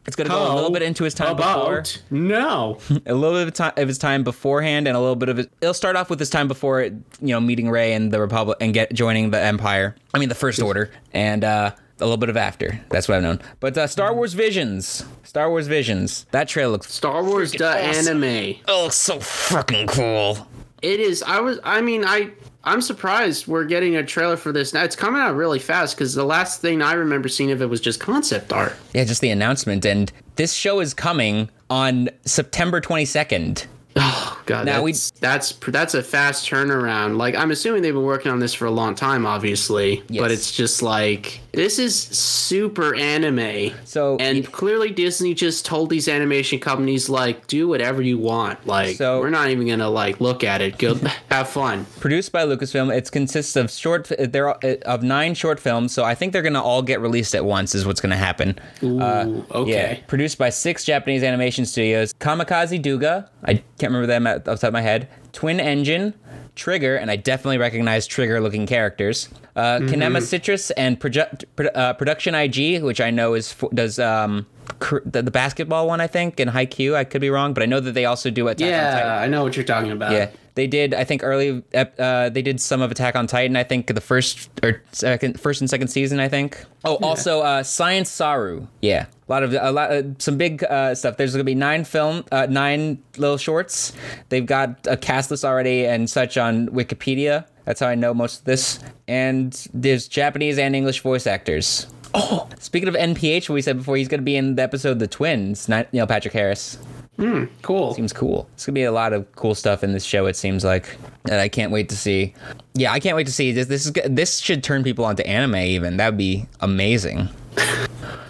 It's 0.06 0.16
going 0.16 0.28
to 0.28 0.34
go 0.34 0.52
a 0.52 0.54
little 0.56 0.70
bit 0.72 0.82
into 0.82 1.04
his 1.04 1.14
time 1.14 1.36
before. 1.36 1.84
no. 2.10 2.78
a 3.06 3.14
little 3.14 3.38
bit 3.38 3.46
of, 3.48 3.54
time, 3.54 3.72
of 3.76 3.86
his 3.86 3.98
time 3.98 4.24
beforehand 4.24 4.88
and 4.88 4.96
a 4.96 5.00
little 5.00 5.14
bit 5.14 5.28
of 5.28 5.38
it 5.38 5.52
it'll 5.60 5.72
start 5.72 5.94
off 5.94 6.10
with 6.10 6.18
his 6.18 6.30
time 6.30 6.48
before 6.48 6.82
you 6.82 6.92
know 7.20 7.38
meeting 7.38 7.70
Rey 7.70 7.92
and 7.92 8.12
the 8.12 8.18
republic 8.18 8.56
and 8.60 8.74
get 8.74 8.92
joining 8.92 9.30
the 9.30 9.38
empire 9.38 9.94
i 10.12 10.18
mean 10.18 10.28
the 10.28 10.34
first 10.34 10.60
order 10.60 10.90
and 11.12 11.44
uh 11.44 11.70
a 12.00 12.04
little 12.04 12.16
bit 12.16 12.28
of 12.28 12.36
after 12.36 12.80
that's 12.88 13.06
what 13.06 13.18
i've 13.18 13.22
known 13.22 13.40
but 13.60 13.78
uh, 13.78 13.86
star 13.86 14.12
wars 14.12 14.32
visions 14.32 15.04
star 15.22 15.48
wars 15.48 15.68
visions 15.68 16.26
that 16.32 16.48
trailer 16.48 16.72
looks 16.72 16.92
Star 16.92 17.22
Wars 17.22 17.52
the 17.52 17.68
awesome. 17.68 18.24
anime. 18.24 18.56
oh 18.66 18.88
so 18.88 19.20
fucking 19.20 19.86
cool 19.86 20.48
It 20.82 20.98
is. 20.98 21.22
I 21.22 21.40
was. 21.40 21.58
I 21.62 21.82
mean, 21.82 22.04
I. 22.06 22.30
I'm 22.62 22.82
surprised 22.82 23.46
we're 23.46 23.64
getting 23.64 23.96
a 23.96 24.04
trailer 24.04 24.36
for 24.36 24.52
this 24.52 24.74
now. 24.74 24.84
It's 24.84 24.96
coming 24.96 25.20
out 25.20 25.34
really 25.34 25.58
fast 25.58 25.96
because 25.96 26.14
the 26.14 26.24
last 26.24 26.60
thing 26.60 26.82
I 26.82 26.92
remember 26.92 27.28
seeing 27.28 27.50
of 27.52 27.62
it 27.62 27.66
was 27.66 27.80
just 27.80 28.00
concept 28.00 28.52
art. 28.52 28.76
yeah 28.92 29.04
just 29.04 29.20
the 29.22 29.30
announcement 29.30 29.86
and 29.86 30.12
this 30.36 30.52
show 30.52 30.80
is 30.80 30.92
coming 30.94 31.48
on 31.70 32.08
september 32.24 32.80
22nd 32.80 33.66
Oh 33.96 34.40
God, 34.46 34.66
Now 34.66 34.82
we- 34.82 34.92
that's, 34.92 35.10
that's 35.20 35.52
that's 35.52 35.94
a 35.94 36.02
fast 36.02 36.48
turnaround. 36.48 37.16
Like 37.16 37.34
I'm 37.34 37.50
assuming 37.50 37.82
they've 37.82 37.94
been 37.94 38.02
working 38.04 38.30
on 38.30 38.38
this 38.38 38.54
for 38.54 38.66
a 38.66 38.70
long 38.70 38.94
time, 38.94 39.26
obviously. 39.26 40.02
Yes. 40.08 40.20
But 40.20 40.30
it's 40.30 40.52
just 40.52 40.82
like 40.82 41.40
this 41.52 41.78
is 41.80 41.96
super 42.00 42.94
anime. 42.94 43.72
So- 43.84 44.16
and 44.20 44.50
clearly 44.52 44.90
Disney 44.90 45.34
just 45.34 45.66
told 45.66 45.90
these 45.90 46.08
animation 46.08 46.60
companies 46.60 47.08
like 47.08 47.46
do 47.48 47.66
whatever 47.68 48.00
you 48.02 48.18
want. 48.18 48.64
Like 48.66 48.96
So- 48.96 49.18
we're 49.20 49.30
not 49.30 49.50
even 49.50 49.66
gonna 49.66 49.90
like 49.90 50.20
look 50.20 50.44
at 50.44 50.60
it. 50.62 50.78
Go 50.78 50.94
have 51.30 51.48
fun. 51.48 51.86
produced 51.98 52.30
by 52.32 52.44
lucasfilm 52.44 52.94
it 52.94 53.10
consists 53.10 53.56
of 53.56 53.70
short 53.70 54.10
uh, 54.12 54.26
there 54.28 54.48
uh, 54.48 54.76
of 54.86 55.02
nine 55.02 55.34
short 55.34 55.58
films 55.60 55.92
so 55.92 56.04
i 56.04 56.14
think 56.14 56.32
they're 56.32 56.42
gonna 56.42 56.62
all 56.62 56.82
get 56.82 57.00
released 57.00 57.34
at 57.34 57.44
once 57.44 57.74
is 57.74 57.86
what's 57.86 58.00
gonna 58.00 58.16
happen 58.16 58.58
Ooh, 58.82 59.00
uh, 59.00 59.24
Yeah, 59.26 59.42
okay. 59.54 60.04
produced 60.06 60.38
by 60.38 60.50
six 60.50 60.84
Japanese 60.84 61.22
animation 61.22 61.64
studios 61.66 62.12
Kamikaze 62.20 62.80
Douga, 62.82 63.28
I 63.44 63.62
can't 63.80 63.90
remember 63.92 64.06
them 64.06 64.26
at, 64.26 64.36
off 64.48 64.60
the 64.60 64.66
top 64.66 64.68
of 64.68 64.72
my 64.74 64.82
head, 64.82 65.08
Twin 65.32 65.58
Engine, 65.58 66.14
Trigger, 66.54 66.96
and 66.96 67.10
I 67.10 67.16
definitely 67.16 67.58
recognize 67.58 68.06
Trigger 68.06 68.40
looking 68.40 68.66
characters, 68.66 69.28
uh, 69.56 69.78
Mm-hmm. 69.78 69.94
Kinema 69.94 70.22
Citrus, 70.22 70.70
and 70.72 71.00
Produ- 71.00 71.44
Pro- 71.56 71.66
uh, 71.68 71.92
Production 71.94 72.34
IG, 72.34 72.82
which 72.82 73.00
I 73.00 73.10
know 73.10 73.34
is 73.34 73.54
does 73.74 73.98
um, 73.98 74.46
the, 74.78 75.22
the 75.22 75.30
basketball 75.30 75.86
one, 75.86 76.00
I 76.00 76.06
think, 76.06 76.40
in 76.40 76.48
Haikyuu. 76.48 76.94
I 76.94 77.04
could 77.04 77.20
be 77.20 77.30
wrong, 77.30 77.54
but 77.54 77.62
I 77.62 77.66
know 77.66 77.80
that 77.80 77.92
they 77.92 78.04
also 78.04 78.30
do 78.30 78.48
Attack 78.48 78.66
on 78.66 78.92
Titan. 78.92 79.06
Yeah, 79.06 79.20
I 79.20 79.28
know 79.28 79.42
what 79.42 79.56
you're 79.56 79.64
talking 79.64 79.90
about. 79.90 80.12
Yeah, 80.12 80.30
they 80.54 80.66
did. 80.66 80.94
I 80.94 81.04
think 81.04 81.22
early. 81.22 81.62
Uh, 81.74 82.28
they 82.28 82.42
did 82.42 82.60
some 82.60 82.82
of 82.82 82.90
Attack 82.90 83.16
on 83.16 83.26
Titan. 83.26 83.56
I 83.56 83.64
think 83.64 83.86
the 83.86 84.00
first 84.00 84.50
or 84.62 84.82
second, 84.92 85.40
first 85.40 85.60
and 85.60 85.70
second 85.70 85.88
season. 85.88 86.20
I 86.20 86.28
think. 86.28 86.64
Oh, 86.84 86.96
also 86.96 87.40
uh, 87.42 87.62
Science 87.62 88.10
Saru. 88.10 88.66
Yeah, 88.82 89.06
a 89.28 89.32
lot 89.32 89.42
of 89.42 89.52
a 89.52 89.72
lot, 89.72 89.90
uh, 89.90 90.02
some 90.18 90.36
big 90.38 90.64
uh, 90.64 90.94
stuff. 90.94 91.16
There's 91.16 91.32
gonna 91.32 91.44
be 91.44 91.54
nine 91.54 91.84
film, 91.84 92.24
uh, 92.32 92.46
nine 92.48 93.02
little 93.16 93.38
shorts. 93.38 93.92
They've 94.28 94.46
got 94.46 94.86
a 94.86 94.96
cast 94.96 95.30
list 95.30 95.44
already 95.44 95.86
and 95.86 96.08
such 96.08 96.36
on 96.36 96.68
Wikipedia. 96.68 97.46
That's 97.64 97.80
how 97.80 97.88
I 97.88 97.94
know 97.94 98.12
most 98.14 98.40
of 98.40 98.44
this. 98.46 98.80
And 99.06 99.52
there's 99.72 100.08
Japanese 100.08 100.58
and 100.58 100.74
English 100.74 101.02
voice 101.02 101.26
actors. 101.26 101.86
Oh, 102.14 102.48
speaking 102.58 102.88
of 102.88 102.94
NPH, 102.94 103.48
what 103.48 103.54
we 103.54 103.62
said 103.62 103.78
before, 103.78 103.96
he's 103.96 104.08
gonna 104.08 104.22
be 104.22 104.36
in 104.36 104.56
the 104.56 104.62
episode 104.62 104.98
The 104.98 105.06
Twins. 105.06 105.68
Not 105.68 105.92
Neil 105.92 106.06
Patrick 106.06 106.34
Harris 106.34 106.76
hmm, 107.16 107.44
Cool. 107.62 107.94
seems 107.94 108.12
cool. 108.12 108.48
It's 108.54 108.66
gonna 108.66 108.74
be 108.74 108.82
a 108.84 108.92
lot 108.92 109.12
of 109.12 109.30
cool 109.36 109.54
stuff 109.54 109.84
in 109.84 109.92
this 109.92 110.04
show. 110.04 110.26
It 110.26 110.36
seems 110.36 110.64
like 110.64 110.96
that 111.24 111.38
I 111.38 111.48
can't 111.48 111.70
wait 111.70 111.88
to 111.90 111.96
see. 111.96 112.34
Yeah, 112.74 112.92
I 112.92 113.00
can't 113.00 113.16
wait 113.16 113.26
to 113.26 113.32
see 113.32 113.52
this. 113.52 113.68
This 113.68 113.86
is 113.86 113.92
this 114.08 114.38
should 114.38 114.64
turn 114.64 114.82
people 114.82 115.04
onto 115.04 115.22
anime. 115.22 115.56
Even 115.56 115.98
that 115.98 116.10
would 116.10 116.18
be 116.18 116.46
amazing. 116.60 117.28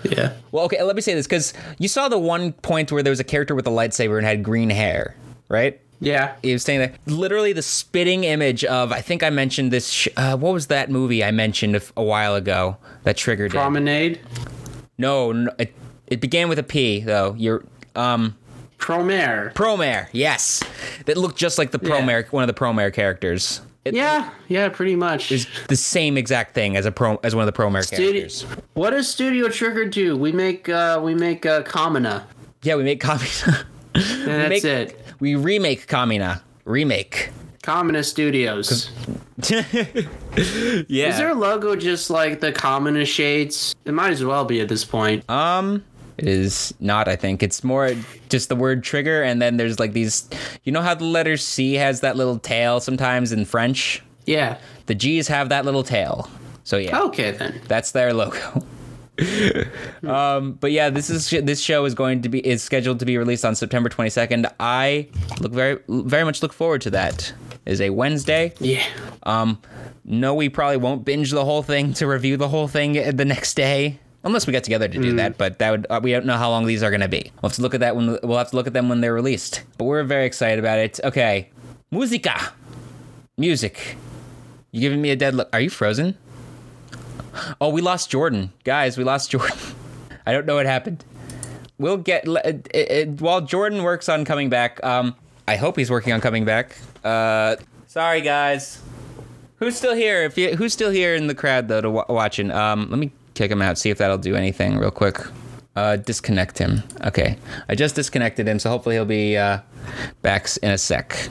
Yeah. 0.02 0.32
Well, 0.51 0.65
okay, 0.65 0.82
let 0.82 0.97
me 0.97 1.02
say 1.02 1.12
this 1.15 1.27
because 1.27 1.52
you 1.78 1.86
saw 1.86 2.09
the 2.09 2.19
one 2.19 2.52
point 2.52 2.90
where 2.90 3.02
there 3.02 3.11
was 3.11 3.20
a 3.20 3.24
character 3.24 3.55
with 3.55 3.66
a 3.66 3.70
lightsaber 3.70 4.16
and 4.16 4.27
had 4.27 4.43
green 4.43 4.70
hair, 4.70 5.15
right? 5.51 5.78
Yeah. 6.01 6.35
He 6.43 6.52
was 6.52 6.62
saying 6.62 6.81
that 6.81 6.94
literally 7.06 7.52
the 7.52 7.62
spitting 7.62 8.24
image 8.24 8.64
of 8.64 8.90
I 8.93 9.01
think 9.02 9.22
I 9.22 9.31
mentioned 9.31 9.70
this. 9.70 9.89
Sh- 9.90 10.09
uh, 10.16 10.36
what 10.36 10.52
was 10.55 10.68
that 10.68 10.90
movie 10.90 11.22
I 11.22 11.31
mentioned 11.31 11.77
a, 11.97 12.02
while 12.02 12.35
ago 12.35 12.78
that 13.05 13.16
triggered 13.16 13.52
it? 13.52 13.56
Promenade. 13.56 14.20
No, 14.98 15.32
no 15.32 15.51
it, 15.59 15.74
it 16.06 16.20
began 16.20 16.48
with 16.48 16.59
a 16.59 16.62
P 16.62 17.01
though. 17.01 17.35
You're 17.39 17.64
um. 17.94 18.36
Promare. 18.78 19.52
Promare, 19.52 20.09
yes, 20.12 20.62
that 21.05 21.18
looked 21.18 21.36
just 21.36 21.59
like 21.59 21.70
the 21.70 21.78
Promare, 21.78 22.27
one 22.32 22.43
of 22.43 22.47
the 22.47 22.55
Promare 22.59 22.90
characters. 22.90 23.60
It, 23.85 23.94
Yeah, 23.94 24.31
yeah, 24.48 24.70
pretty 24.70 24.97
much. 24.97 25.31
is 25.31 25.47
the 25.68 25.77
same 25.77 26.16
exact 26.16 26.55
thing 26.55 26.78
as 26.78 26.86
a 26.86 26.93
pro 26.93 27.16
as 27.22 27.35
one 27.35 27.47
of 27.47 27.55
the 27.55 27.62
Promare 27.62 27.85
Studio, 27.85 28.10
characters. 28.12 28.43
what 28.72 28.90
does 28.90 29.06
Studio 29.06 29.48
Trigger 29.48 29.85
do? 29.85 30.16
We 30.16 30.32
make 30.32 30.70
uh 30.70 30.98
we 31.05 31.14
make 31.14 31.44
uh 31.44 31.62
Kamina. 31.62 32.24
Yeah, 32.62 32.77
we 32.77 32.85
make 32.85 33.02
Kamina. 33.02 33.64
And 33.94 34.27
that's 34.27 34.48
make- 34.48 34.64
it. 34.64 34.98
We 35.20 35.34
remake 35.36 35.86
Kamina. 35.86 36.40
Remake. 36.64 37.30
Kamina 37.62 38.05
Studios. 38.05 38.90
Yeah. 40.88 41.09
Is 41.09 41.16
their 41.18 41.34
logo 41.34 41.74
just 41.76 42.10
like 42.10 42.40
the 42.40 42.52
Kamina 42.52 43.06
shades? 43.06 43.74
It 43.84 43.92
might 43.92 44.12
as 44.12 44.24
well 44.24 44.44
be 44.44 44.60
at 44.60 44.68
this 44.68 44.84
point. 44.84 45.28
um, 45.30 45.84
it 46.18 46.28
is 46.28 46.74
not. 46.80 47.09
I 47.09 47.16
think 47.16 47.42
it's 47.42 47.64
more 47.64 47.92
just 48.28 48.48
the 48.51 48.55
word 48.56 48.84
trigger, 48.84 49.22
and 49.22 49.40
then 49.40 49.56
there's 49.56 49.78
like 49.80 49.92
these. 49.94 50.28
You 50.64 50.72
know 50.72 50.82
how 50.82 50.94
the 50.94 51.05
letter 51.06 51.36
C 51.38 51.74
has 51.74 52.01
that 52.01 52.16
little 52.16 52.38
tail 52.38 52.78
sometimes 52.80 53.32
in 53.32 53.44
French. 53.47 54.02
yeah. 54.26 54.59
The 54.86 54.94
G's 54.94 55.28
have 55.28 55.48
that 55.51 55.64
little 55.64 55.82
tail. 55.84 56.28
So 56.64 56.76
yeah. 56.76 57.01
Okay 57.02 57.30
then. 57.30 57.60
That's 57.68 57.92
their 57.92 58.12
logo. 58.12 58.38
Um, 60.06 60.52
but 60.52 60.72
yeah, 60.72 60.90
this 60.90 61.10
is 61.10 61.30
this 61.30 61.60
show 61.60 61.84
is 61.84 61.94
going 61.94 62.22
to 62.22 62.28
be 62.28 62.47
is 62.47 62.62
scheduled 62.62 62.98
to 63.01 63.05
be 63.05 63.18
released 63.18 63.44
on 63.44 63.55
September 63.55 63.88
22nd. 63.88 64.52
I 64.59 65.09
look 65.40 65.52
very 65.52 65.78
very 65.88 66.24
much 66.24 66.42
look 66.42 66.52
forward 66.52 66.80
to 66.82 66.90
that. 66.90 67.32
Is 67.66 67.80
a 67.80 67.90
Wednesday. 67.90 68.55
Yeah. 68.59 68.84
Um, 69.24 69.60
no, 70.05 70.34
we 70.34 70.48
probably 70.48 70.78
won't 70.78 71.05
binge 71.05 71.30
the 71.30 71.44
whole 71.44 71.62
thing 71.62 71.92
to 71.94 72.06
review 72.06 72.36
the 72.36 72.48
whole 72.48 72.66
thing 72.68 72.94
the 73.14 73.24
next 73.24 73.55
day. 73.55 73.98
Unless 74.22 74.47
we 74.47 74.52
get 74.52 74.64
together 74.64 74.86
to 74.86 74.98
do 75.01 75.16
that, 75.16 75.38
but 75.38 75.59
that 75.60 75.70
would 75.70 75.86
uh, 75.88 76.01
we 76.02 76.12
don't 76.12 76.26
know 76.26 76.36
how 76.36 76.51
long 76.51 76.66
these 76.66 76.82
are 76.82 76.90
going 76.90 77.01
to 77.01 77.09
be. 77.09 77.32
We'll 77.40 77.48
have 77.48 77.56
to 77.56 77.62
look 77.62 77.72
at 77.72 77.80
that 77.80 77.97
when 77.97 78.18
we'll 78.22 78.36
have 78.36 78.51
to 78.51 78.56
look 78.56 78.66
at 78.66 78.74
them 78.74 78.88
when 78.90 79.01
they're 79.01 79.14
released. 79.14 79.62
But 79.78 79.84
we're 79.84 80.02
very 80.05 80.26
excited 80.26 80.59
about 80.59 80.78
it. 80.78 81.01
Okay, 81.05 81.48
musica, 81.90 82.52
music. 83.38 83.97
You 84.72 84.80
giving 84.80 85.01
me 85.01 85.10
a 85.10 85.16
dead 85.16 85.34
look? 85.34 85.48
Are 85.55 85.60
you 85.60 85.70
frozen? 85.70 86.18
Oh, 87.61 87.70
we 87.70 87.81
lost 87.81 88.11
Jordan, 88.11 88.52
guys. 88.65 88.98
We 88.98 89.05
lost 89.05 89.31
Jordan. 89.31 89.57
I 90.27 90.32
don't 90.32 90.47
know 90.47 90.57
what 90.57 90.66
happened. 90.66 91.05
We'll 91.78 91.97
get 91.97 92.24
it, 92.27 92.69
it, 92.74 93.20
while 93.20 93.40
Jordan 93.40 93.82
works 93.82 94.09
on 94.09 94.24
coming 94.24 94.51
back. 94.51 94.82
Um, 94.85 95.16
I 95.48 95.57
hope 95.57 95.77
he's 95.77 95.90
working 95.90 96.12
on 96.12 96.20
coming 96.20 96.44
back. 96.44 96.77
Uh, 97.02 97.57
sorry, 97.86 98.20
guys. 98.20 98.82
Who's 99.57 99.77
still 99.77 99.94
here? 99.94 100.23
If 100.23 100.39
you, 100.39 100.57
who's 100.57 100.73
still 100.73 100.90
here 100.90 101.15
in 101.15 101.27
the 101.27 101.35
crowd 101.35 101.69
though 101.69 101.81
to 101.81 101.89
w- 101.89 102.05
watching? 102.09 102.51
Um, 102.51 102.89
let 102.90 102.98
me 102.98 103.11
kick 103.35 103.51
him 103.51 103.62
out. 103.62 103.78
See 103.78 103.90
if 103.90 103.98
that'll 103.98 104.19
do 104.19 104.36
anything 104.36 104.78
real 104.78 104.90
quick. 104.90 105.19
Uh, 105.77 105.97
disconnect 105.97 106.59
him. 106.59 106.82
Okay, 107.05 107.36
I 107.69 107.74
just 107.74 107.94
disconnected 107.94 108.47
him, 108.47 108.59
so 108.59 108.70
hopefully 108.70 108.97
he'll 108.97 109.05
be 109.05 109.36
uh, 109.36 109.61
back 110.23 110.48
in 110.62 110.70
a 110.70 110.78
sec. 110.78 111.28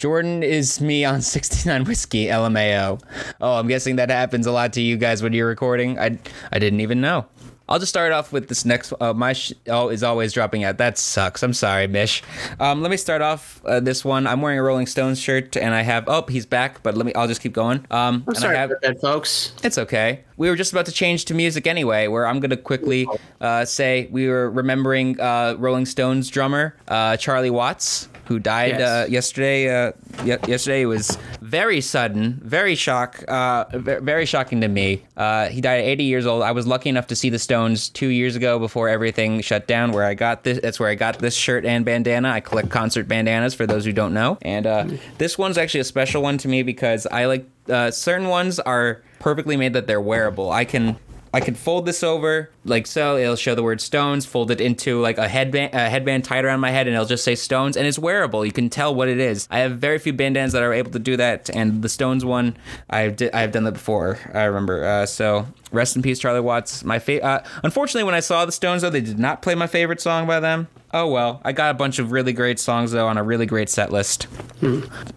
Jordan 0.00 0.42
is 0.42 0.80
me 0.80 1.04
on 1.04 1.20
69 1.20 1.84
whiskey 1.84 2.26
LMAO. 2.28 3.02
Oh, 3.38 3.58
I'm 3.58 3.68
guessing 3.68 3.96
that 3.96 4.08
happens 4.08 4.46
a 4.46 4.50
lot 4.50 4.72
to 4.72 4.80
you 4.80 4.96
guys 4.96 5.22
when 5.22 5.34
you're 5.34 5.46
recording. 5.46 5.98
I 5.98 6.18
I 6.50 6.58
didn't 6.58 6.80
even 6.80 7.02
know. 7.02 7.26
I'll 7.68 7.78
just 7.78 7.90
start 7.90 8.10
off 8.10 8.32
with 8.32 8.48
this 8.48 8.64
next. 8.64 8.94
Uh, 8.98 9.12
my 9.12 9.34
sh- 9.34 9.52
oh 9.68 9.90
is 9.90 10.02
always 10.02 10.32
dropping 10.32 10.64
out. 10.64 10.78
That 10.78 10.96
sucks. 10.96 11.42
I'm 11.42 11.52
sorry, 11.52 11.86
Mish. 11.86 12.22
Um, 12.58 12.80
let 12.80 12.90
me 12.90 12.96
start 12.96 13.20
off 13.20 13.62
uh, 13.66 13.78
this 13.78 14.02
one. 14.02 14.26
I'm 14.26 14.40
wearing 14.40 14.58
a 14.58 14.62
Rolling 14.62 14.86
Stones 14.86 15.20
shirt, 15.20 15.54
and 15.56 15.74
I 15.74 15.82
have. 15.82 16.04
Oh, 16.08 16.24
he's 16.26 16.46
back. 16.46 16.82
But 16.82 16.96
let 16.96 17.04
me. 17.04 17.12
I'll 17.12 17.28
just 17.28 17.42
keep 17.42 17.52
going. 17.52 17.86
Um, 17.90 18.24
I'm 18.26 18.28
and 18.28 18.36
sorry 18.38 18.56
I 18.56 18.60
have, 18.60 18.70
about 18.70 18.80
that, 18.82 19.00
folks. 19.02 19.52
it's 19.62 19.76
okay. 19.76 20.24
We 20.38 20.48
were 20.48 20.56
just 20.56 20.72
about 20.72 20.86
to 20.86 20.92
change 20.92 21.26
to 21.26 21.34
music 21.34 21.66
anyway, 21.66 22.08
where 22.08 22.26
I'm 22.26 22.40
going 22.40 22.50
to 22.50 22.56
quickly 22.56 23.06
uh, 23.40 23.66
say 23.66 24.08
we 24.10 24.26
were 24.28 24.50
remembering 24.50 25.20
uh, 25.20 25.56
Rolling 25.58 25.84
Stones 25.84 26.28
drummer 26.30 26.74
uh, 26.88 27.18
Charlie 27.18 27.50
Watts, 27.50 28.08
who 28.30 28.38
died 28.38 28.78
Yes. 28.78 28.80
uh, 28.88 29.06
yesterday. 29.10 29.68
Uh, 29.88 29.92
ye- 30.24 30.36
yesterday 30.46 30.84
was 30.84 31.18
very 31.42 31.80
sudden, 31.80 32.40
very 32.44 32.76
shock, 32.76 33.24
uh, 33.26 33.64
very 33.74 34.24
shocking 34.24 34.60
to 34.60 34.68
me. 34.68 35.02
Uh, 35.16 35.48
he 35.48 35.60
died 35.60 35.80
at 35.80 35.84
80 35.86 36.04
years 36.04 36.26
old. 36.26 36.44
I 36.44 36.52
was 36.52 36.64
lucky 36.64 36.88
enough 36.90 37.08
to 37.08 37.16
see 37.16 37.28
the 37.28 37.40
Stones 37.40 37.88
two 37.88 38.06
years 38.06 38.36
ago 38.36 38.60
before 38.60 38.88
everything 38.88 39.40
shut 39.40 39.66
down. 39.66 39.90
Where 39.90 40.04
I 40.04 40.14
got 40.14 40.44
this, 40.44 40.60
that's 40.62 40.78
where 40.78 40.88
I 40.88 40.94
got 40.94 41.18
this 41.18 41.34
shirt 41.34 41.64
and 41.64 41.84
bandana. 41.84 42.30
I 42.30 42.38
collect 42.38 42.70
concert 42.70 43.08
bandanas 43.08 43.52
for 43.52 43.66
those 43.66 43.84
who 43.84 43.92
don't 43.92 44.14
know, 44.14 44.38
and 44.42 44.64
uh, 44.64 44.84
this 45.18 45.36
one's 45.36 45.58
actually 45.58 45.80
a 45.80 45.84
special 45.84 46.22
one 46.22 46.38
to 46.38 46.46
me 46.46 46.62
because 46.62 47.08
I 47.10 47.24
like 47.24 47.46
uh, 47.68 47.90
certain 47.90 48.28
ones 48.28 48.60
are 48.60 49.02
perfectly 49.18 49.56
made 49.56 49.72
that 49.72 49.88
they're 49.88 50.00
wearable. 50.00 50.52
I 50.52 50.64
can 50.64 50.96
I 51.32 51.40
can 51.40 51.54
fold 51.54 51.86
this 51.86 52.02
over 52.02 52.50
like 52.64 52.86
so. 52.86 53.16
It'll 53.16 53.36
show 53.36 53.54
the 53.54 53.62
word 53.62 53.80
Stones. 53.80 54.26
Fold 54.26 54.50
it 54.50 54.60
into 54.60 55.00
like 55.00 55.16
a 55.16 55.28
headband, 55.28 55.74
a 55.74 55.88
headband 55.88 56.24
tied 56.24 56.44
around 56.44 56.60
my 56.60 56.70
head, 56.70 56.86
and 56.88 56.94
it'll 56.94 57.06
just 57.06 57.22
say 57.22 57.34
Stones, 57.36 57.76
and 57.76 57.86
it's 57.86 57.98
wearable. 57.98 58.44
You 58.44 58.52
can 58.52 58.68
tell 58.68 58.94
what 58.94 59.08
it 59.08 59.18
is. 59.18 59.46
I 59.50 59.60
have 59.60 59.78
very 59.78 59.98
few 59.98 60.12
bandanas 60.12 60.52
that 60.52 60.62
are 60.62 60.72
able 60.72 60.90
to 60.90 60.98
do 60.98 61.16
that, 61.16 61.48
and 61.50 61.82
the 61.82 61.88
Stones 61.88 62.24
one, 62.24 62.56
I've 62.88 63.16
di- 63.16 63.32
I've 63.32 63.52
done 63.52 63.64
that 63.64 63.72
before. 63.72 64.18
I 64.34 64.44
remember. 64.44 64.84
Uh, 64.84 65.06
so 65.06 65.46
rest 65.70 65.94
in 65.94 66.02
peace, 66.02 66.18
Charlie 66.18 66.40
Watts. 66.40 66.82
My 66.84 66.98
fa- 66.98 67.22
uh, 67.22 67.44
unfortunately, 67.62 68.04
when 68.04 68.14
I 68.14 68.20
saw 68.20 68.44
the 68.44 68.52
Stones 68.52 68.82
though, 68.82 68.90
they 68.90 69.00
did 69.00 69.18
not 69.18 69.40
play 69.42 69.54
my 69.54 69.68
favorite 69.68 70.00
song 70.00 70.26
by 70.26 70.40
them. 70.40 70.66
Oh 70.92 71.06
well, 71.06 71.40
I 71.44 71.52
got 71.52 71.70
a 71.70 71.74
bunch 71.74 72.00
of 72.00 72.10
really 72.10 72.32
great 72.32 72.58
songs 72.58 72.90
though 72.90 73.06
on 73.06 73.16
a 73.16 73.22
really 73.22 73.46
great 73.46 73.68
set 73.68 73.92
list. 73.92 74.26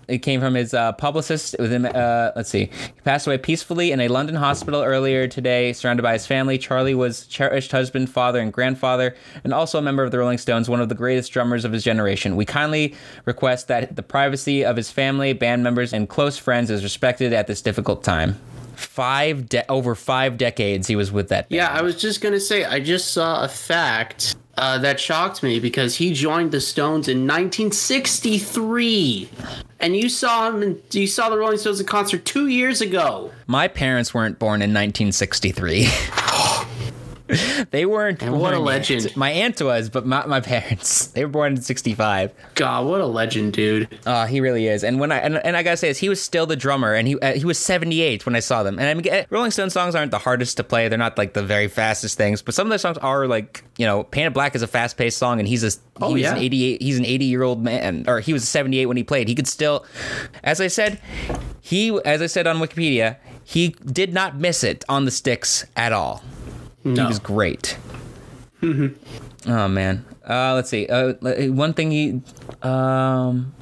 It 0.08 0.20
came 0.20 0.40
from 0.40 0.54
his 0.54 0.74
uh, 0.74 0.92
publicist. 0.94 1.56
With 1.58 1.72
him, 1.72 1.86
uh, 1.86 2.32
let's 2.36 2.50
see, 2.50 2.66
he 2.66 3.02
passed 3.04 3.26
away 3.26 3.40
peacefully 3.40 3.92
in 3.92 4.00
a 4.00 4.08
London 4.08 4.36
hospital 4.36 4.84
earlier 4.84 5.28
today, 5.28 5.74
surrounded 5.74 6.04
by 6.04 6.14
his 6.14 6.28
family. 6.28 6.60
Charlie 6.60 6.94
was 6.94 7.26
cherished 7.26 7.72
husband, 7.72 8.12
father, 8.12 8.40
and 8.40 8.54
grandfather, 8.54 9.16
and 9.44 9.52
also 9.52 9.80
a 9.80 9.82
member 9.82 10.04
of 10.04 10.12
the 10.12 10.20
Rolling 10.20 10.38
Stones, 10.38 10.70
one 10.70 10.80
of 10.80 10.90
the 10.90 10.96
greatest 10.96 11.32
drummers 11.32 11.66
of 11.66 11.72
his 11.72 11.84
generation. 11.84 12.36
We 12.36 12.46
kindly 12.46 12.94
request 13.26 13.68
that 13.70 13.96
the 13.96 14.04
privacy 14.04 14.64
of 14.64 14.78
his 14.78 14.92
family, 14.92 15.34
band 15.34 15.64
members, 15.64 15.92
and 15.92 16.08
close 16.08 16.38
friends 16.38 16.70
is 16.70 16.84
respected 16.84 17.34
at 17.34 17.48
this 17.48 17.64
difficult 17.64 18.04
time. 18.04 18.40
Five 18.76 19.50
de- 19.50 19.70
over 19.72 19.96
five 19.96 20.38
decades 20.38 20.88
he 20.88 20.96
was 20.96 21.12
with 21.12 21.30
that. 21.30 21.50
Band. 21.50 21.58
Yeah, 21.58 21.70
I 21.72 21.82
was 21.82 22.00
just 22.00 22.22
gonna 22.22 22.40
say 22.40 22.64
I 22.64 22.80
just 22.80 23.12
saw 23.12 23.44
a 23.44 23.48
fact 23.48 24.36
uh, 24.58 24.78
that 24.80 25.00
shocked 25.00 25.44
me 25.44 25.60
because 25.60 25.96
he 25.96 26.14
joined 26.14 26.52
the 26.52 26.62
Stones 26.62 27.08
in 27.08 27.28
1963, 27.28 29.30
and 29.80 29.96
you 29.96 30.10
saw 30.10 30.50
him. 30.50 30.62
In, 30.62 30.82
you 30.92 31.08
saw 31.08 31.30
the 31.30 31.38
Rolling 31.38 31.58
Stones 31.58 31.80
in 31.80 31.86
concert 31.86 32.26
two 32.26 32.48
years 32.48 32.82
ago. 32.82 33.32
My 33.48 33.68
parents 33.68 34.14
weren't 34.14 34.40
born 34.40 34.62
in 34.62 34.72
1963. 34.72 35.88
they 37.72 37.86
weren't. 37.86 38.22
And 38.22 38.40
what 38.40 38.54
a 38.54 38.58
yet. 38.58 38.64
legend. 38.64 39.18
My 39.18 39.30
aunt 39.32 39.62
was, 39.62 39.90
but 39.90 40.06
not 40.06 40.28
my 40.28 40.40
parents. 40.54 41.08
They 41.08 41.24
were 41.24 41.32
born 41.32 41.54
in 41.54 41.62
65. 41.62 42.32
God, 42.56 42.86
what 42.86 43.02
a 43.02 43.06
legend, 43.06 43.54
dude! 43.54 43.88
Uh, 44.06 44.26
he 44.28 44.42
really 44.42 44.68
is. 44.68 44.84
And 44.84 45.00
when 45.00 45.12
I 45.12 45.20
and, 45.20 45.38
and 45.38 45.56
I 45.56 45.64
gotta 45.64 45.78
say 45.78 45.88
this, 45.88 45.98
he 46.00 46.10
was 46.10 46.22
still 46.22 46.46
the 46.46 46.56
drummer, 46.56 46.94
and 46.94 47.08
he 47.08 47.20
uh, 47.20 47.34
he 47.34 47.46
was 47.46 47.58
78 47.60 48.26
when 48.26 48.36
I 48.36 48.40
saw 48.40 48.64
them. 48.64 48.78
And 48.78 48.88
I 48.88 48.94
mean, 48.94 49.14
uh, 49.14 49.26
Rolling 49.30 49.52
Stone 49.52 49.70
songs 49.70 49.96
aren't 49.96 50.12
the 50.12 50.20
hardest 50.20 50.58
to 50.58 50.64
play. 50.64 50.88
They're 50.90 50.98
not 50.98 51.18
like 51.18 51.34
the 51.34 51.44
very 51.44 51.68
fastest 51.68 52.18
things, 52.18 52.42
but 52.42 52.54
some 52.54 52.68
of 52.68 52.70
their 52.70 52.78
songs 52.80 52.98
are 52.98 53.28
like 53.28 53.64
you 53.78 53.86
know, 53.86 54.04
Paint 54.04 54.28
It 54.28 54.34
Black 54.34 54.56
is 54.56 54.62
a 54.62 54.68
fast 54.68 54.98
paced 54.98 55.18
song, 55.18 55.40
and 55.40 55.48
he's 55.48 55.64
a 55.64 55.72
Oh, 56.02 56.08
he 56.08 56.14
was 56.16 56.22
yeah. 56.24 56.32
an 56.34 56.40
88. 56.40 56.82
He's 56.82 56.98
an 56.98 57.06
80 57.06 57.26
year 57.26 57.44
old 57.44 57.64
man, 57.64 58.06
or 58.08 58.20
he 58.20 58.34
was 58.34 58.48
78 58.50 58.88
when 58.88 58.98
he 58.98 59.04
played. 59.04 59.28
He 59.28 59.36
could 59.36 59.48
still, 59.48 59.86
as 60.44 60.60
I 60.60 60.68
said, 60.68 61.00
he 61.62 61.98
as 62.04 62.22
I 62.22 62.26
said 62.26 62.48
on 62.48 62.58
Wikipedia, 62.58 63.18
he 63.44 63.70
did 63.70 64.14
not 64.14 64.36
miss 64.38 64.64
it 64.64 64.84
on 64.90 65.06
the 65.06 65.12
sticks 65.12 65.66
at 65.76 65.94
all. 65.94 66.24
No. 66.84 67.04
He 67.04 67.08
was 67.08 67.20
great. 67.20 67.78
Oh 69.46 69.68
man. 69.68 70.06
Uh, 70.28 70.54
let's 70.54 70.70
see. 70.70 70.88
Uh, 70.88 71.14
one 71.52 71.74
thing 71.74 71.92
he, 71.92 72.22
um, 72.62 73.54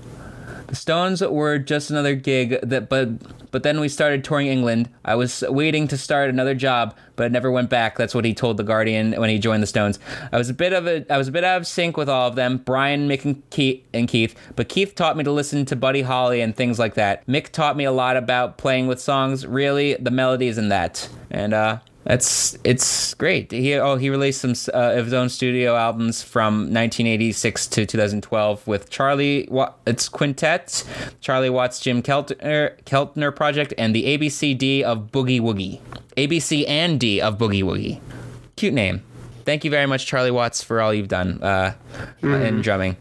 the 0.68 0.76
Stones 0.76 1.22
were 1.22 1.57
just 1.57 1.89
another 1.89 2.14
gig 2.14 2.60
that, 2.61 2.88
but 2.88 3.10
but 3.52 3.64
then 3.64 3.80
we 3.80 3.89
started 3.89 4.23
touring 4.23 4.48
England. 4.48 4.89
I 5.03 5.15
was 5.15 5.43
waiting 5.49 5.88
to 5.89 5.98
start 5.98 6.30
another 6.30 6.56
job, 6.56 6.95
but 7.15 7.26
it 7.26 7.31
never 7.31 7.52
went 7.52 7.69
back. 7.69 7.98
That's 7.98 8.15
what 8.15 8.23
he 8.23 8.34
told 8.34 8.57
the 8.57 8.64
Guardian 8.64 9.14
when 9.14 9.30
he 9.30 9.39
joined 9.39 9.61
the 9.61 9.68
Stones. 9.68 9.99
I 10.31 10.38
was 10.38 10.49
a 10.49 10.53
bit 10.53 10.72
of 10.72 10.88
a 10.88 11.11
I 11.11 11.18
was 11.18 11.27
a 11.27 11.31
bit 11.31 11.43
out 11.43 11.57
of 11.57 11.68
sync 11.68 11.98
with 11.98 12.07
all 12.07 12.27
of 12.27 12.35
them, 12.35 12.57
Brian, 12.57 13.10
Mick, 13.10 13.26
and 13.26 13.48
Keith, 13.49 13.84
and 13.93 14.07
Keith. 14.07 14.35
But 14.56 14.69
Keith 14.69 14.95
taught 14.95 15.18
me 15.18 15.23
to 15.23 15.31
listen 15.31 15.65
to 15.65 15.76
Buddy 15.76 16.03
Holly 16.03 16.41
and 16.41 16.56
things 16.56 16.80
like 16.80 16.93
that. 16.93 17.26
Mick 17.27 17.49
taught 17.49 17.76
me 17.76 17.84
a 17.84 17.91
lot 17.91 18.15
about 18.18 18.57
playing 18.57 18.88
with 18.88 19.02
songs. 19.02 19.45
Really, 19.45 19.95
the 19.95 20.11
melodies 20.11 20.57
and 20.57 20.72
that. 20.72 21.10
And 21.30 21.53
uh, 21.53 21.80
that's 22.03 22.57
it's 22.63 23.13
great. 23.13 23.51
He 23.51 23.75
oh 23.75 23.95
he 23.95 24.09
released 24.09 24.41
some 24.41 24.53
uh, 24.73 24.93
of 24.97 25.05
his 25.05 25.13
own 25.13 25.29
studio 25.29 25.75
albums 25.75 26.23
from 26.23 26.73
1986 26.73 27.67
to 27.67 27.85
2012 27.85 28.65
with 28.67 28.89
Charlie. 28.89 29.47
Wa- 29.51 29.73
it's 29.85 30.09
quintet, 30.09 30.83
Charlie 31.19 31.49
Watts, 31.49 31.79
Jim 31.79 32.01
Keltner, 32.01 32.81
Keltner 32.85 33.35
project, 33.35 33.73
and 33.77 33.93
the 33.95 34.17
ABCD 34.17 34.81
of 34.81 35.11
Boogie 35.11 35.39
Woogie. 35.41 35.79
ABC 36.17 36.65
and 36.67 36.99
D 36.99 37.21
of 37.21 37.37
Boogie 37.37 37.63
Woogie. 37.63 37.99
Cute 38.55 38.73
name. 38.73 39.03
Thank 39.45 39.63
you 39.63 39.71
very 39.71 39.85
much, 39.85 40.05
Charlie 40.05 40.31
Watts, 40.31 40.63
for 40.63 40.81
all 40.81 40.93
you've 40.93 41.07
done 41.07 41.41
uh, 41.41 41.73
in 42.21 42.61
drumming. 42.61 42.97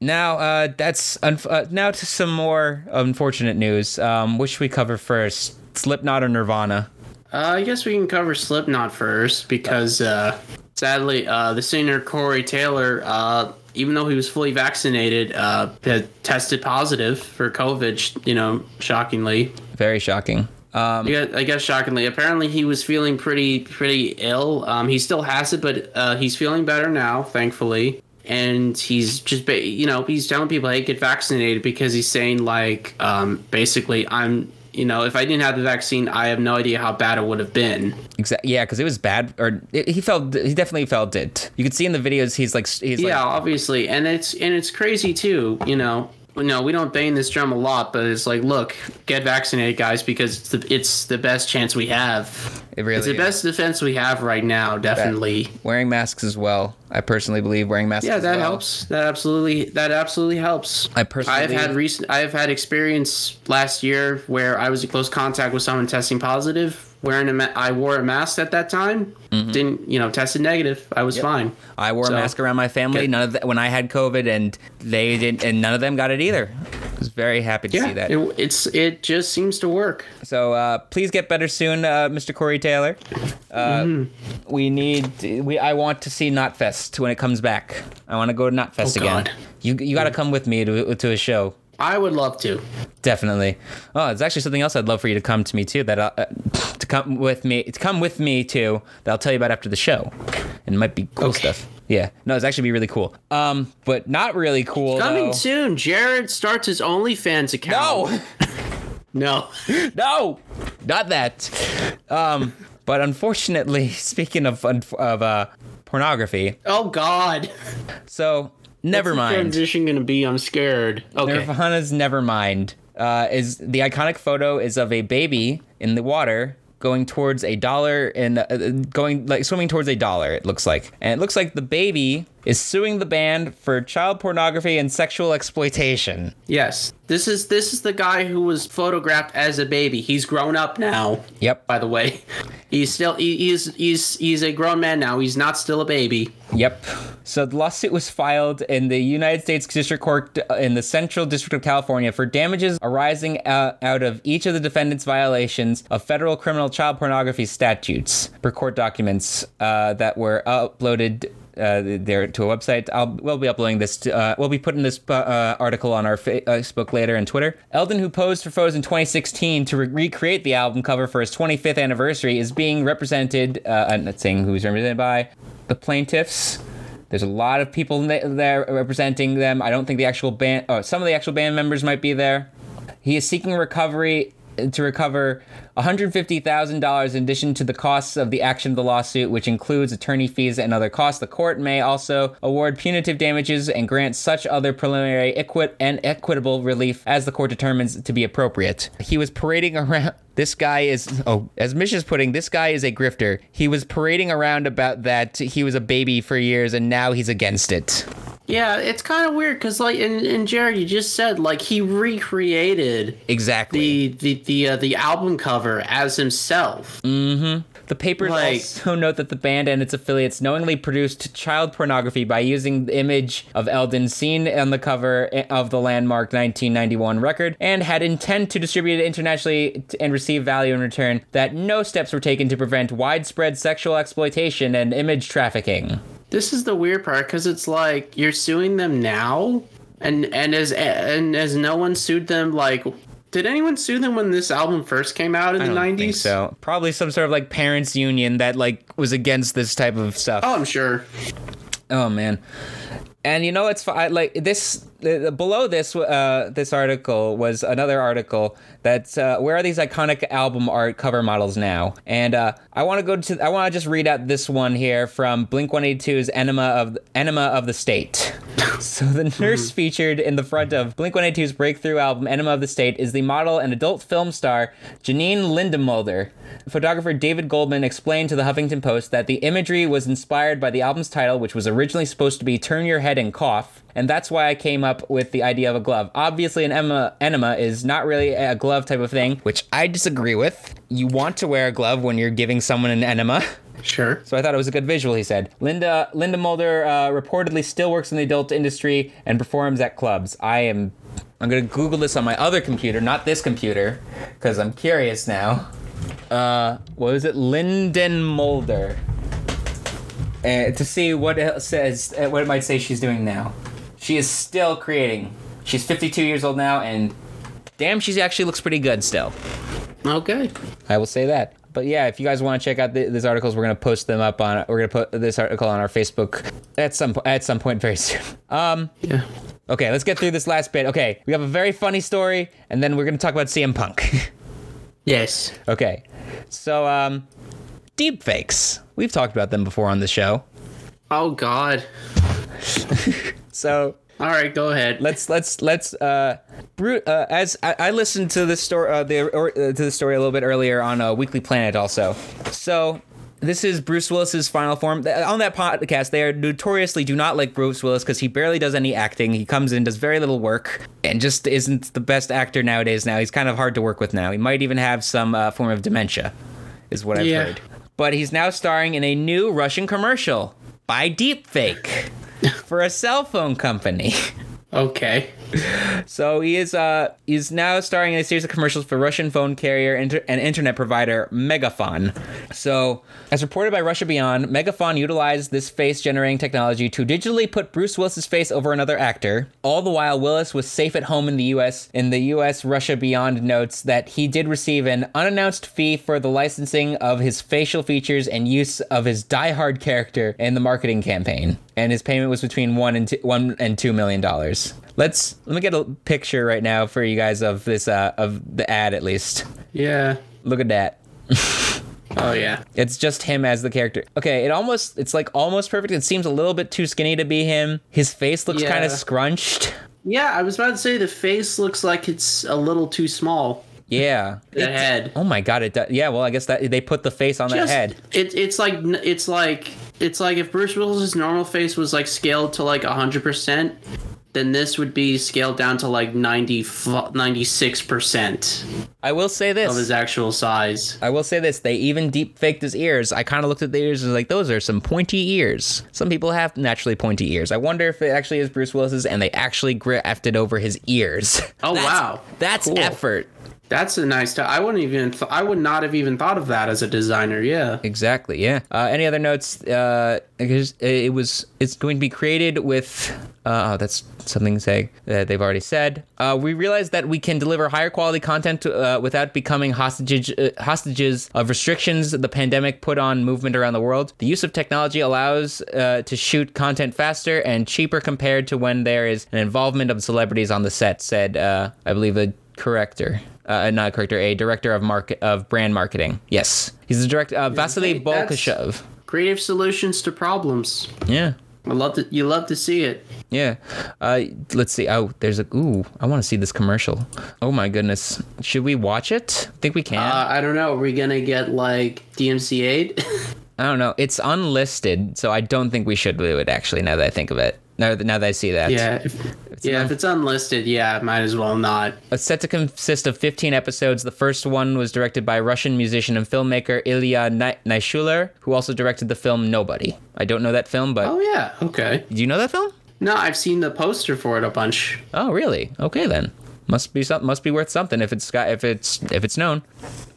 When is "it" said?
25.52-25.60, 37.18-37.24, 38.78-38.84, 39.72-39.88, 41.16-41.50, 52.76-52.82, 76.10-76.20, 78.10-78.34, 78.68-79.02, 87.10-87.16, 100.74-100.78, 130.32-130.46, 131.18-131.20, 207.72-208.04, 228.98-229.04, 294.54-294.56, 307.24-307.36, 311.38-311.60, 312.42-312.46, 414.46-414.50, 415.92-416.02, 424.62-424.68, 425.62-425.74, 428.12-428.34, 448.02-448.08, 460.38-461.12, 492.82-493.06, 499.12-499.48, 506.38-506.48, 507.38-507.58, 524.38-524.44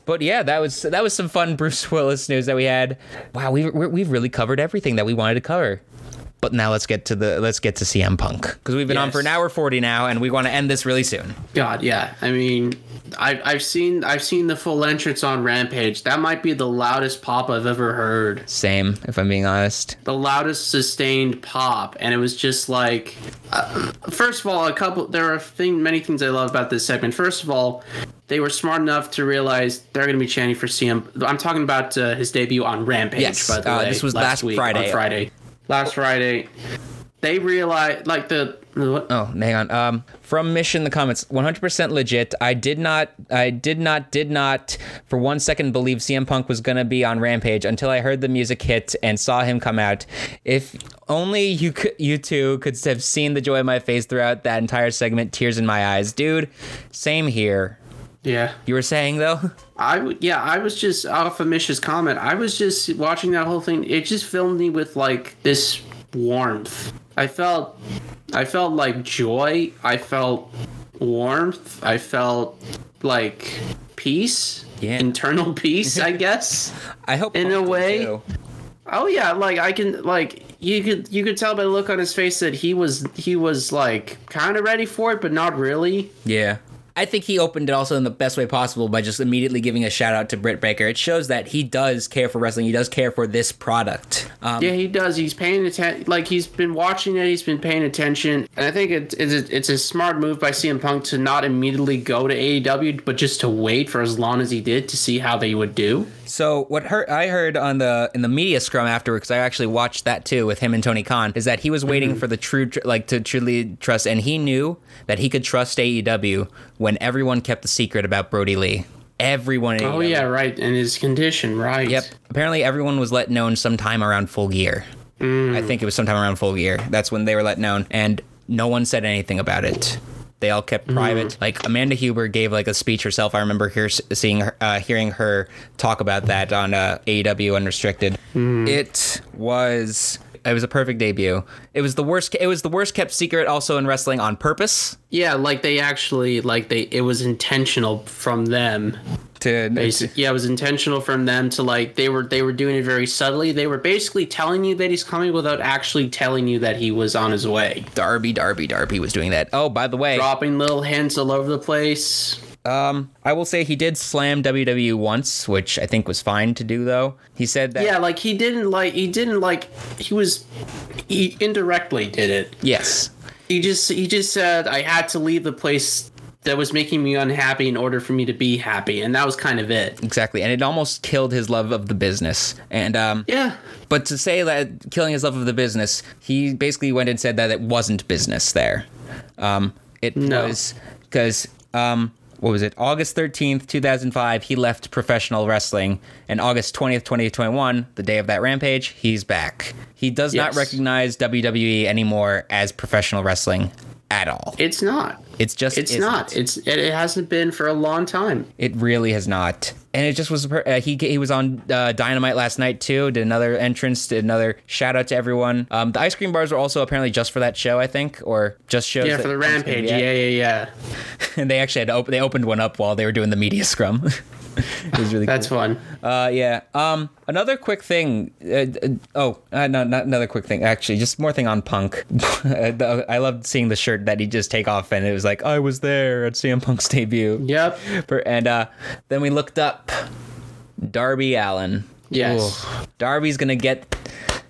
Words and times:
But 0.06 0.22
yeah, 0.22 0.42
that 0.44 0.60
was 0.60 0.82
that 0.82 1.04
was 1.04 1.14
some 1.14 1.30
fun 1.30 1.56
Bruce 1.58 1.92
Willis 1.92 2.28
news 2.28 2.48
that 2.48 2.56
we 2.56 2.64
had. 2.64 2.98
Wow, 3.36 3.52
we 3.52 3.70
we 3.70 3.86
we've 3.86 4.10
really 4.10 4.30
covered 4.30 4.60
everything 4.60 4.96
that 4.96 5.06
we 5.06 5.14
wanted 5.14 5.36
to 5.36 5.42
cover. 5.42 5.82
But 6.42 6.54
now 6.54 6.72
let's 6.72 6.86
get 6.86 7.06
to 7.06 7.16
the 7.16 7.40
let's 7.40 7.60
get 7.60 7.76
to 7.78 7.86
CM 7.86 8.18
Punk 8.18 8.44
because 8.44 8.76
we've 8.76 8.88
been 8.88 8.98
on 8.98 9.12
for 9.12 9.20
an 9.20 9.28
hour 9.28 9.50
forty 9.50 9.80
now, 9.80 10.08
and 10.08 10.22
we 10.22 10.30
want 10.32 10.48
to 10.48 10.52
end 10.52 10.70
this 10.70 10.86
really 10.86 11.04
soon. 11.04 11.36
God, 11.54 11.82
yeah. 11.82 12.14
I 12.22 12.32
mean, 12.32 12.74
I, 13.18 13.42
I've 13.44 13.64
seen 13.64 14.04
I've 14.04 14.24
seen 14.24 14.48
the 14.48 14.56
full 14.56 14.86
entrance 14.86 15.24
on 15.24 15.44
Rampage. 15.44 16.04
That 16.04 16.20
might 16.20 16.44
be 16.44 16.54
the 16.54 16.68
loudest 16.68 17.22
pop 17.22 17.50
I've 17.50 17.66
ever 17.66 17.94
heard. 17.94 18.50
Same, 18.50 18.98
if 19.04 19.18
I'm 19.18 19.30
being 19.30 19.46
honest. 19.46 19.98
The 20.04 20.14
loudest 20.14 20.70
sustained 20.70 21.42
pop, 21.42 21.96
and 22.00 22.14
it 22.14 22.18
was 22.18 22.36
just 22.36 22.70
like, 22.70 23.16
uh, 23.52 23.92
first 24.10 24.42
of 24.42 24.48
all, 24.48 24.68
a 24.68 24.74
couple. 24.74 25.08
There 25.08 25.34
are 25.34 25.40
thing, 25.40 25.82
many 25.82 26.00
things 26.00 26.22
I 26.22 26.30
love 26.30 26.50
about 26.50 26.70
this 26.70 26.86
segment. 26.86 27.14
First 27.14 27.44
of 27.44 27.50
all, 27.50 27.84
they 28.28 28.40
were 28.40 28.50
smart 28.50 28.82
enough 28.82 29.12
to 29.12 29.26
realize 29.26 29.80
they're 29.94 30.06
going 30.06 30.18
to 30.18 30.20
be 30.20 30.28
chanting 30.28 30.56
for 30.56 30.68
CM. 30.68 31.04
I'm 31.24 31.38
talking 31.38 31.64
about 31.64 31.98
uh, 31.98 32.16
his 32.16 32.32
debut 32.32 32.64
on 32.64 32.86
Rampage. 32.86 33.22
Yes, 33.22 33.48
by 33.48 33.62
the 33.62 33.72
uh, 33.72 33.78
way, 33.80 33.90
this 33.90 34.04
was 34.04 34.14
last 34.14 34.44
week, 34.44 34.56
Friday. 34.56 34.92
Friday, 34.92 35.32
last 35.70 35.96
Friday, 35.96 36.50
they 37.22 37.40
realized 37.40 38.08
like 38.08 38.28
the. 38.28 38.58
Oh, 38.76 39.26
hang 39.26 39.56
on. 39.56 39.72
Um, 39.72 40.04
from 40.22 40.54
Mission, 40.54 40.84
the 40.84 40.90
comments, 40.90 41.26
100% 41.26 41.92
legit. 41.92 42.34
I 42.40 42.54
did 42.54 42.80
not, 42.80 43.12
I 43.30 43.50
did 43.50 43.80
not, 43.80 44.12
did 44.12 44.32
not 44.32 44.78
for 45.06 45.18
one 45.18 45.40
second 45.40 45.74
believe 45.74 45.98
CM 45.98 46.26
Punk 46.26 46.48
was 46.48 46.62
gonna 46.62 46.86
be 46.86 47.04
on 47.04 47.20
Rampage 47.20 47.66
until 47.66 47.90
I 47.90 48.00
heard 48.00 48.22
the 48.22 48.30
music 48.30 48.62
hit 48.62 48.96
and 49.04 49.20
saw 49.20 49.44
him 49.44 49.60
come 49.60 49.80
out. 49.80 50.06
If 50.46 50.78
only 51.10 51.48
you 51.48 51.74
could, 51.74 51.96
you 51.98 52.18
two 52.18 52.60
could 52.60 52.78
have 52.86 53.04
seen 53.04 53.34
the 53.34 53.42
joy 53.42 53.60
in 53.60 53.66
my 53.66 53.80
face 53.80 54.06
throughout 54.06 54.44
that 54.44 54.60
entire 54.60 54.92
segment, 54.92 55.34
tears 55.34 55.58
in 55.58 55.66
my 55.66 55.86
eyes, 55.86 56.14
dude. 56.14 56.50
Same 56.92 57.28
here. 57.28 57.79
Yeah. 58.24 58.54
You 58.66 58.74
were 58.74 58.82
saying 58.82 59.18
though? 59.18 59.40
I 59.78 60.16
yeah, 60.20 60.42
I 60.42 60.58
was 60.58 60.80
just 60.80 61.06
off 61.06 61.40
of 61.40 61.48
Mish's 61.48 61.80
comment. 61.80 62.20
I 62.20 62.36
was 62.36 62.58
just 62.58 62.94
watching 62.96 63.32
that 63.32 63.48
whole 63.48 63.62
thing. 63.62 63.84
It 63.86 64.06
just 64.06 64.26
filled 64.26 64.58
me 64.58 64.70
with 64.70 64.96
like 64.96 65.42
this 65.44 65.82
warmth. 66.14 66.92
I 67.16 67.28
felt, 67.28 67.80
I 68.34 68.46
felt 68.46 68.74
like 68.74 69.04
joy. 69.04 69.72
I 69.84 69.98
felt 69.98 70.54
warmth. 71.00 71.84
I 71.84 71.98
felt 71.98 72.62
like 73.04 73.60
peace. 73.96 74.66
Yeah. 74.82 75.00
Internal 75.00 75.54
peace, 75.66 76.00
I 76.00 76.12
guess. 76.12 76.74
I 77.06 77.16
hope 77.18 77.36
In 77.36 77.52
a 77.52 77.62
way- 77.62 78.00
too. 78.06 78.22
Oh 78.92 79.06
yeah, 79.06 79.34
like 79.34 79.60
I 79.60 79.72
can 79.72 80.02
like 80.02 80.44
you 80.60 80.84
could 80.84 81.10
you 81.14 81.24
could 81.24 81.38
tell 81.38 81.54
by 81.54 81.62
the 81.64 81.70
look 81.70 81.90
on 81.92 82.00
his 82.00 82.12
face 82.14 82.40
that 82.40 82.56
he 82.56 82.74
was 82.74 83.06
he 83.16 83.36
was 83.36 83.72
like 83.72 84.18
kind 84.26 84.58
of 84.58 84.64
ready 84.64 84.86
for 84.88 85.12
it, 85.12 85.22
but 85.22 85.32
not 85.32 85.56
really. 85.56 86.12
Yeah. 86.26 86.58
I 87.00 87.06
think 87.06 87.24
he 87.24 87.40
opened 87.40 87.70
it 87.70 87.72
also 87.72 87.96
in 87.96 88.04
the 88.04 88.10
best 88.10 88.36
way 88.36 88.46
possible 88.46 88.90
by 88.90 89.02
just 89.02 89.22
immediately 89.22 89.62
giving 89.62 89.86
a 89.86 89.90
shout 89.90 90.14
out 90.14 90.28
to 90.30 90.38
Britt 90.38 90.60
Baker. 90.60 90.86
It 90.86 90.98
shows 90.98 91.30
that 91.30 91.48
he 91.48 91.64
does 91.64 92.10
care 92.10 92.28
for 92.28 92.40
wrestling. 92.40 92.66
He 92.66 92.74
does 92.74 92.90
care 92.90 93.10
for 93.10 93.26
this 93.26 93.54
product. 93.54 94.30
Um, 94.42 94.62
Yeah, 94.62 94.72
he 94.72 94.86
does. 94.86 95.16
He's 95.16 95.34
paying 95.34 95.66
attention. 95.66 96.04
Like 96.08 96.28
he's 96.28 96.46
been 96.46 96.74
watching 96.74 97.16
it. 97.16 97.26
He's 97.26 97.42
been 97.42 97.58
paying 97.58 97.84
attention, 97.84 98.50
and 98.58 98.66
I 98.66 98.72
think 98.72 98.92
it, 98.92 99.14
it's 99.18 99.32
a, 99.32 99.56
it's 99.56 99.70
a 99.70 99.78
smart 99.78 100.20
move 100.20 100.42
by 100.42 100.52
CM 100.52 100.82
Punk 100.82 101.06
to 101.06 101.18
not 101.18 101.46
immediately 101.46 101.98
go 101.98 102.28
to 102.28 102.36
AEW, 102.36 103.06
but 103.06 103.16
just 103.16 103.40
to 103.40 103.50
wait 103.50 103.90
for 103.90 104.02
as 104.02 104.20
long 104.20 104.42
as 104.42 104.52
he 104.52 104.60
did 104.60 104.90
to 104.90 104.98
see 104.98 105.20
how 105.20 105.38
they 105.38 105.56
would 105.56 105.76
do. 105.76 106.06
So 106.30 106.66
what 106.66 106.84
hurt, 106.84 107.10
I 107.10 107.28
heard 107.28 107.58
on 107.58 107.80
the 107.80 108.12
in 108.14 108.22
the 108.22 108.28
media 108.28 108.60
scrum 108.60 108.86
afterwards, 108.88 109.22
because 109.24 109.32
I 109.32 109.38
actually 109.40 109.68
watched 109.68 110.06
that 110.06 110.26
too 110.26 110.46
with 110.46 110.60
him 110.60 110.74
and 110.74 110.84
Tony 110.84 111.04
Khan, 111.04 111.34
is 111.36 111.46
that 111.46 111.60
he 111.60 111.70
was 111.70 111.84
waiting 111.84 112.12
Mm-hmm. 112.12 112.20
for 112.20 112.28
the 112.28 112.38
true 112.38 112.68
tr- 112.68 112.80
like 112.86 113.08
to 113.08 113.20
truly 113.20 113.76
trust, 113.80 114.06
and 114.08 114.22
he 114.22 114.38
knew 114.38 114.78
that 115.08 115.20
he 115.20 115.28
could 115.30 115.44
trust 115.44 115.78
AEW 115.78 116.50
when 116.78 116.98
everyone 117.02 117.42
kept 117.42 117.64
the 117.64 117.68
secret 117.68 118.06
about 118.06 118.30
Brodie 118.32 118.56
Lee. 118.56 118.86
Everyone. 119.20 119.82
Oh 119.84 120.00
yeah, 120.00 120.22
right. 120.24 120.58
And 120.58 120.76
his 120.76 120.98
condition, 120.98 121.58
right? 121.58 121.90
Yep. 121.90 122.06
Apparently, 122.30 122.64
everyone 122.64 123.00
was 123.00 123.12
let 123.12 123.30
known 123.30 123.56
sometime 123.56 124.02
around 124.04 124.30
full 124.30 124.48
gear. 124.48 124.86
Mm. 125.20 125.56
I 125.56 125.62
think 125.62 125.82
it 125.82 125.86
was 125.86 125.96
sometime 125.96 126.16
around 126.16 126.38
full 126.38 126.56
gear. 126.56 126.78
That's 126.90 127.12
when 127.12 127.26
they 127.26 127.36
were 127.36 127.44
let 127.44 127.58
known, 127.60 127.86
and 127.92 128.22
no 128.48 128.68
one 128.68 128.86
said 128.86 129.04
anything 129.04 129.40
about 129.40 129.66
it. 129.66 130.00
They 130.40 130.52
all 130.52 130.62
kept 130.62 130.88
private. 130.88 131.38
Like 131.42 131.66
Amanda 131.66 131.96
Huber 131.96 132.28
gave 132.28 132.52
like 132.52 132.68
a 132.68 132.74
speech 132.74 133.04
herself. 133.04 133.36
I 133.36 133.40
remember 133.40 133.68
hear, 133.68 133.90
seeing 133.90 134.40
her, 134.42 134.56
uh, 134.62 134.80
hearing 134.80 135.12
her 135.12 135.50
talk 135.78 136.00
about 136.00 136.28
that 136.28 136.54
on 136.54 136.74
uh, 136.74 137.00
AEW 137.08 137.56
Unrestricted. 137.58 138.18
It 138.34 139.22
was 139.34 140.20
it 140.46 140.54
was 140.54 140.64
a 140.64 140.68
perfect 140.68 141.00
debut. 141.00 141.44
It 141.74 141.82
was 141.82 141.96
the 141.96 142.04
worst. 142.04 142.36
It 142.40 142.48
was 142.48 142.62
the 142.62 142.70
worst 142.70 142.94
kept 142.94 143.12
secret 143.12 143.48
also 143.48 143.78
in 143.78 143.88
wrestling 143.88 144.20
on 144.20 144.38
purpose. 144.38 144.98
Yeah, 145.10 145.34
like 145.34 145.62
they 145.62 145.80
actually 145.80 146.42
like 146.42 146.70
they 146.70 146.82
it 146.84 147.02
was 147.02 147.22
intentional 147.22 148.00
from 148.06 148.48
them. 148.48 148.98
To 149.42 149.70
Basic, 149.70 150.18
yeah, 150.18 150.32
it 150.32 150.34
was 150.34 150.44
intentional 150.44 151.00
from 151.00 151.24
them 151.24 151.50
to 151.52 151.64
like 151.64 151.96
they 151.96 152.10
were 152.10 152.24
they 152.24 152.42
were 152.42 152.52
doing 152.52 152.76
it 152.76 152.84
very 152.84 153.08
subtly. 153.08 153.54
They 153.54 153.68
were 153.68 153.78
basically 153.78 154.26
telling 154.26 154.66
you 154.66 154.76
that 154.76 154.90
he's 154.90 155.04
coming 155.06 155.32
without 155.32 155.62
actually 155.62 156.10
telling 156.10 156.46
you 156.48 156.60
that 156.60 156.76
he 156.76 156.92
was 156.92 157.16
on 157.16 157.32
his 157.32 157.48
way. 157.48 157.86
Darby, 157.96 158.34
Darby, 158.34 158.68
Darby 158.68 159.00
was 159.00 159.14
doing 159.14 159.32
that. 159.32 159.48
Oh, 159.54 159.70
by 159.70 159.88
the 159.88 159.96
way, 159.96 160.18
Dropping 160.18 160.58
little 160.58 160.82
hints 160.82 161.18
all 161.18 161.32
over 161.32 161.50
the 161.50 161.58
place. 161.58 162.38
Um, 162.66 163.10
I 163.24 163.34
will 163.34 163.46
say 163.46 163.64
he 163.64 163.76
did 163.76 163.98
slam 163.98 164.44
WWE 164.44 164.94
once, 164.96 165.48
which 165.48 165.80
I 165.80 165.86
think 165.86 166.08
was 166.08 166.22
fine 166.22 166.54
to 166.56 166.64
do 166.64 166.84
though. 166.86 167.16
He 167.36 167.46
said 167.46 167.74
that 167.74 167.84
Yeah, 167.84 167.98
like 167.98 168.20
he 168.20 168.38
didn't 168.38 168.70
like 168.70 168.94
he 168.94 169.08
didn't 169.08 169.40
like 169.40 169.70
he 170.00 170.14
was 170.14 170.46
he 171.08 171.38
indirectly 171.40 172.08
did 172.08 172.30
it. 172.30 172.56
yes. 172.62 173.10
He 173.48 173.62
just 173.62 173.90
he 173.92 174.08
just 174.08 174.34
said 174.34 174.68
I 174.68 174.82
had 174.82 175.08
to 175.10 175.20
leave 175.20 175.44
the 175.44 175.54
place 175.54 176.12
that 176.44 176.58
was 176.58 176.72
making 176.72 177.04
me 177.04 177.16
unhappy 177.16 177.68
in 177.68 177.76
order 177.76 178.00
for 178.00 178.14
me 178.14 178.26
to 178.26 178.32
be 178.34 178.56
happy, 178.58 179.02
and 179.02 179.14
that 179.16 179.26
was 179.26 179.36
kind 179.36 179.60
of 179.60 179.70
it. 179.72 180.02
Exactly, 180.04 180.42
and 180.42 180.52
it 180.54 180.62
almost 180.62 181.02
killed 181.02 181.32
his 181.34 181.50
love 181.50 181.72
of 181.74 181.88
the 181.88 181.94
business. 181.96 182.56
And 182.70 182.96
um, 182.96 183.26
Yeah. 183.28 183.56
but 183.90 184.06
to 184.06 184.18
say 184.18 184.44
that 184.44 184.90
killing 184.92 185.12
his 185.14 185.24
love 185.24 185.36
of 185.36 185.46
the 185.46 185.54
business, 185.54 186.02
he 186.20 186.54
basically 186.54 186.92
went 186.92 187.10
and 187.10 187.20
said 187.20 187.38
that 187.38 187.52
it 187.52 187.60
wasn't 187.62 188.08
business 188.08 188.52
there. 188.54 188.86
Um, 189.38 189.74
it 190.02 190.16
No. 190.16 190.48
was 190.48 190.74
because 191.02 191.48
um, 191.74 192.14
what 192.40 192.52
was 192.52 192.62
it? 192.62 192.74
August 192.78 193.16
thirteenth, 193.16 193.68
two 193.68 193.82
thousand 193.82 194.12
five. 194.12 194.44
He 194.44 194.56
left 194.56 194.92
professional 194.92 195.48
wrestling, 195.48 196.00
and 196.28 196.40
August 196.42 196.74
twentieth, 196.76 197.04
twenty 197.04 197.30
twenty 197.30 197.54
one, 197.56 197.88
the 197.96 198.04
day 198.04 198.18
of 198.18 198.28
that 198.28 198.42
rampage, 198.42 198.88
he's 198.90 199.24
back. 199.24 199.74
He 199.96 200.10
does 200.10 200.34
not 200.34 200.56
recognize 200.56 201.18
WWE 201.18 201.86
anymore 201.86 202.46
as 202.50 202.72
professional 202.72 203.24
wrestling 203.24 203.72
at 204.12 204.28
all. 204.28 204.56
It's 204.58 204.82
not. 204.82 205.22
It's 205.38 205.54
just 205.56 205.78
It's 205.78 205.92
isn't. 205.92 206.02
not. 206.02 206.36
It's 206.36 206.58
it, 206.58 206.68
it 206.80 206.94
hasn't 206.94 207.30
been 207.30 207.52
for 207.52 207.68
a 207.68 207.74
long 207.74 208.06
time. 208.06 208.52
It 208.58 208.76
really 208.76 209.14
has 209.14 209.28
not, 209.28 209.74
and 209.94 210.06
it 210.06 210.14
just 210.14 210.30
was 210.30 210.52
uh, 210.52 210.80
he 210.84 210.98
he 211.00 211.18
was 211.18 211.32
on 211.32 211.64
uh, 211.70 211.92
Dynamite 211.94 212.36
last 212.36 212.60
night 212.60 212.80
too. 212.80 213.12
Did 213.12 213.22
another 213.22 213.58
entrance. 213.58 214.08
Did 214.08 214.24
another 214.24 214.58
shout 214.66 214.96
out 214.96 215.08
to 215.08 215.16
everyone. 215.16 215.68
Um, 215.72 215.92
the 215.92 216.00
ice 216.00 216.16
cream 216.16 216.32
bars 216.32 216.52
were 216.52 216.58
also 216.58 216.82
apparently 216.82 217.12
just 217.12 217.32
for 217.32 217.40
that 217.40 217.58
show, 217.58 217.80
I 217.80 217.88
think, 217.88 218.22
or 218.24 218.58
just 218.68 218.88
shows. 218.88 219.08
Yeah, 219.08 219.18
for 219.18 219.28
the 219.28 219.38
rampage. 219.38 219.90
Yeah, 219.90 219.98
yeah, 219.98 220.12
yeah. 220.12 220.70
and 221.38 221.50
they 221.50 221.60
actually 221.60 221.80
had 221.80 221.90
open. 221.90 222.12
They 222.12 222.22
opened 222.22 222.46
one 222.46 222.60
up 222.60 222.78
while 222.78 222.96
they 222.96 223.06
were 223.06 223.12
doing 223.12 223.30
the 223.30 223.36
media 223.36 223.64
scrum. 223.64 224.08
it 224.58 224.98
was 224.98 225.14
really 225.14 225.26
That's 225.26 225.48
fun. 225.48 225.80
Uh, 226.02 226.30
yeah. 226.32 226.62
Um, 226.74 227.10
another 227.28 227.58
quick 227.58 227.84
thing. 227.84 228.32
Uh, 228.44 228.66
uh, 228.86 228.90
oh, 229.16 229.40
uh, 229.52 229.68
no, 229.68 229.84
not 229.84 230.06
another 230.06 230.28
quick 230.28 230.46
thing. 230.46 230.64
Actually, 230.64 230.98
just 230.98 231.20
more 231.20 231.32
thing 231.32 231.48
on 231.48 231.62
Punk. 231.62 232.06
I 232.44 233.18
loved 233.20 233.46
seeing 233.46 233.70
the 233.70 233.76
shirt 233.76 234.06
that 234.06 234.20
he 234.20 234.28
just 234.28 234.52
take 234.52 234.68
off, 234.68 234.92
and 234.92 235.06
it 235.06 235.12
was 235.12 235.26
like 235.26 235.44
I 235.44 235.60
was 235.60 235.80
there 235.80 236.26
at 236.26 236.34
CM 236.34 236.62
Punk's 236.62 236.88
debut. 236.88 237.40
Yep. 237.46 237.80
And 238.26 238.48
uh, 238.48 238.68
then 239.10 239.22
we 239.22 239.30
looked 239.30 239.60
up 239.60 239.92
Darby 240.92 241.36
Allin. 241.36 241.84
Yes. 242.10 242.66
Ooh. 242.66 242.88
Darby's 242.98 243.38
gonna 243.38 243.56
get 243.56 243.96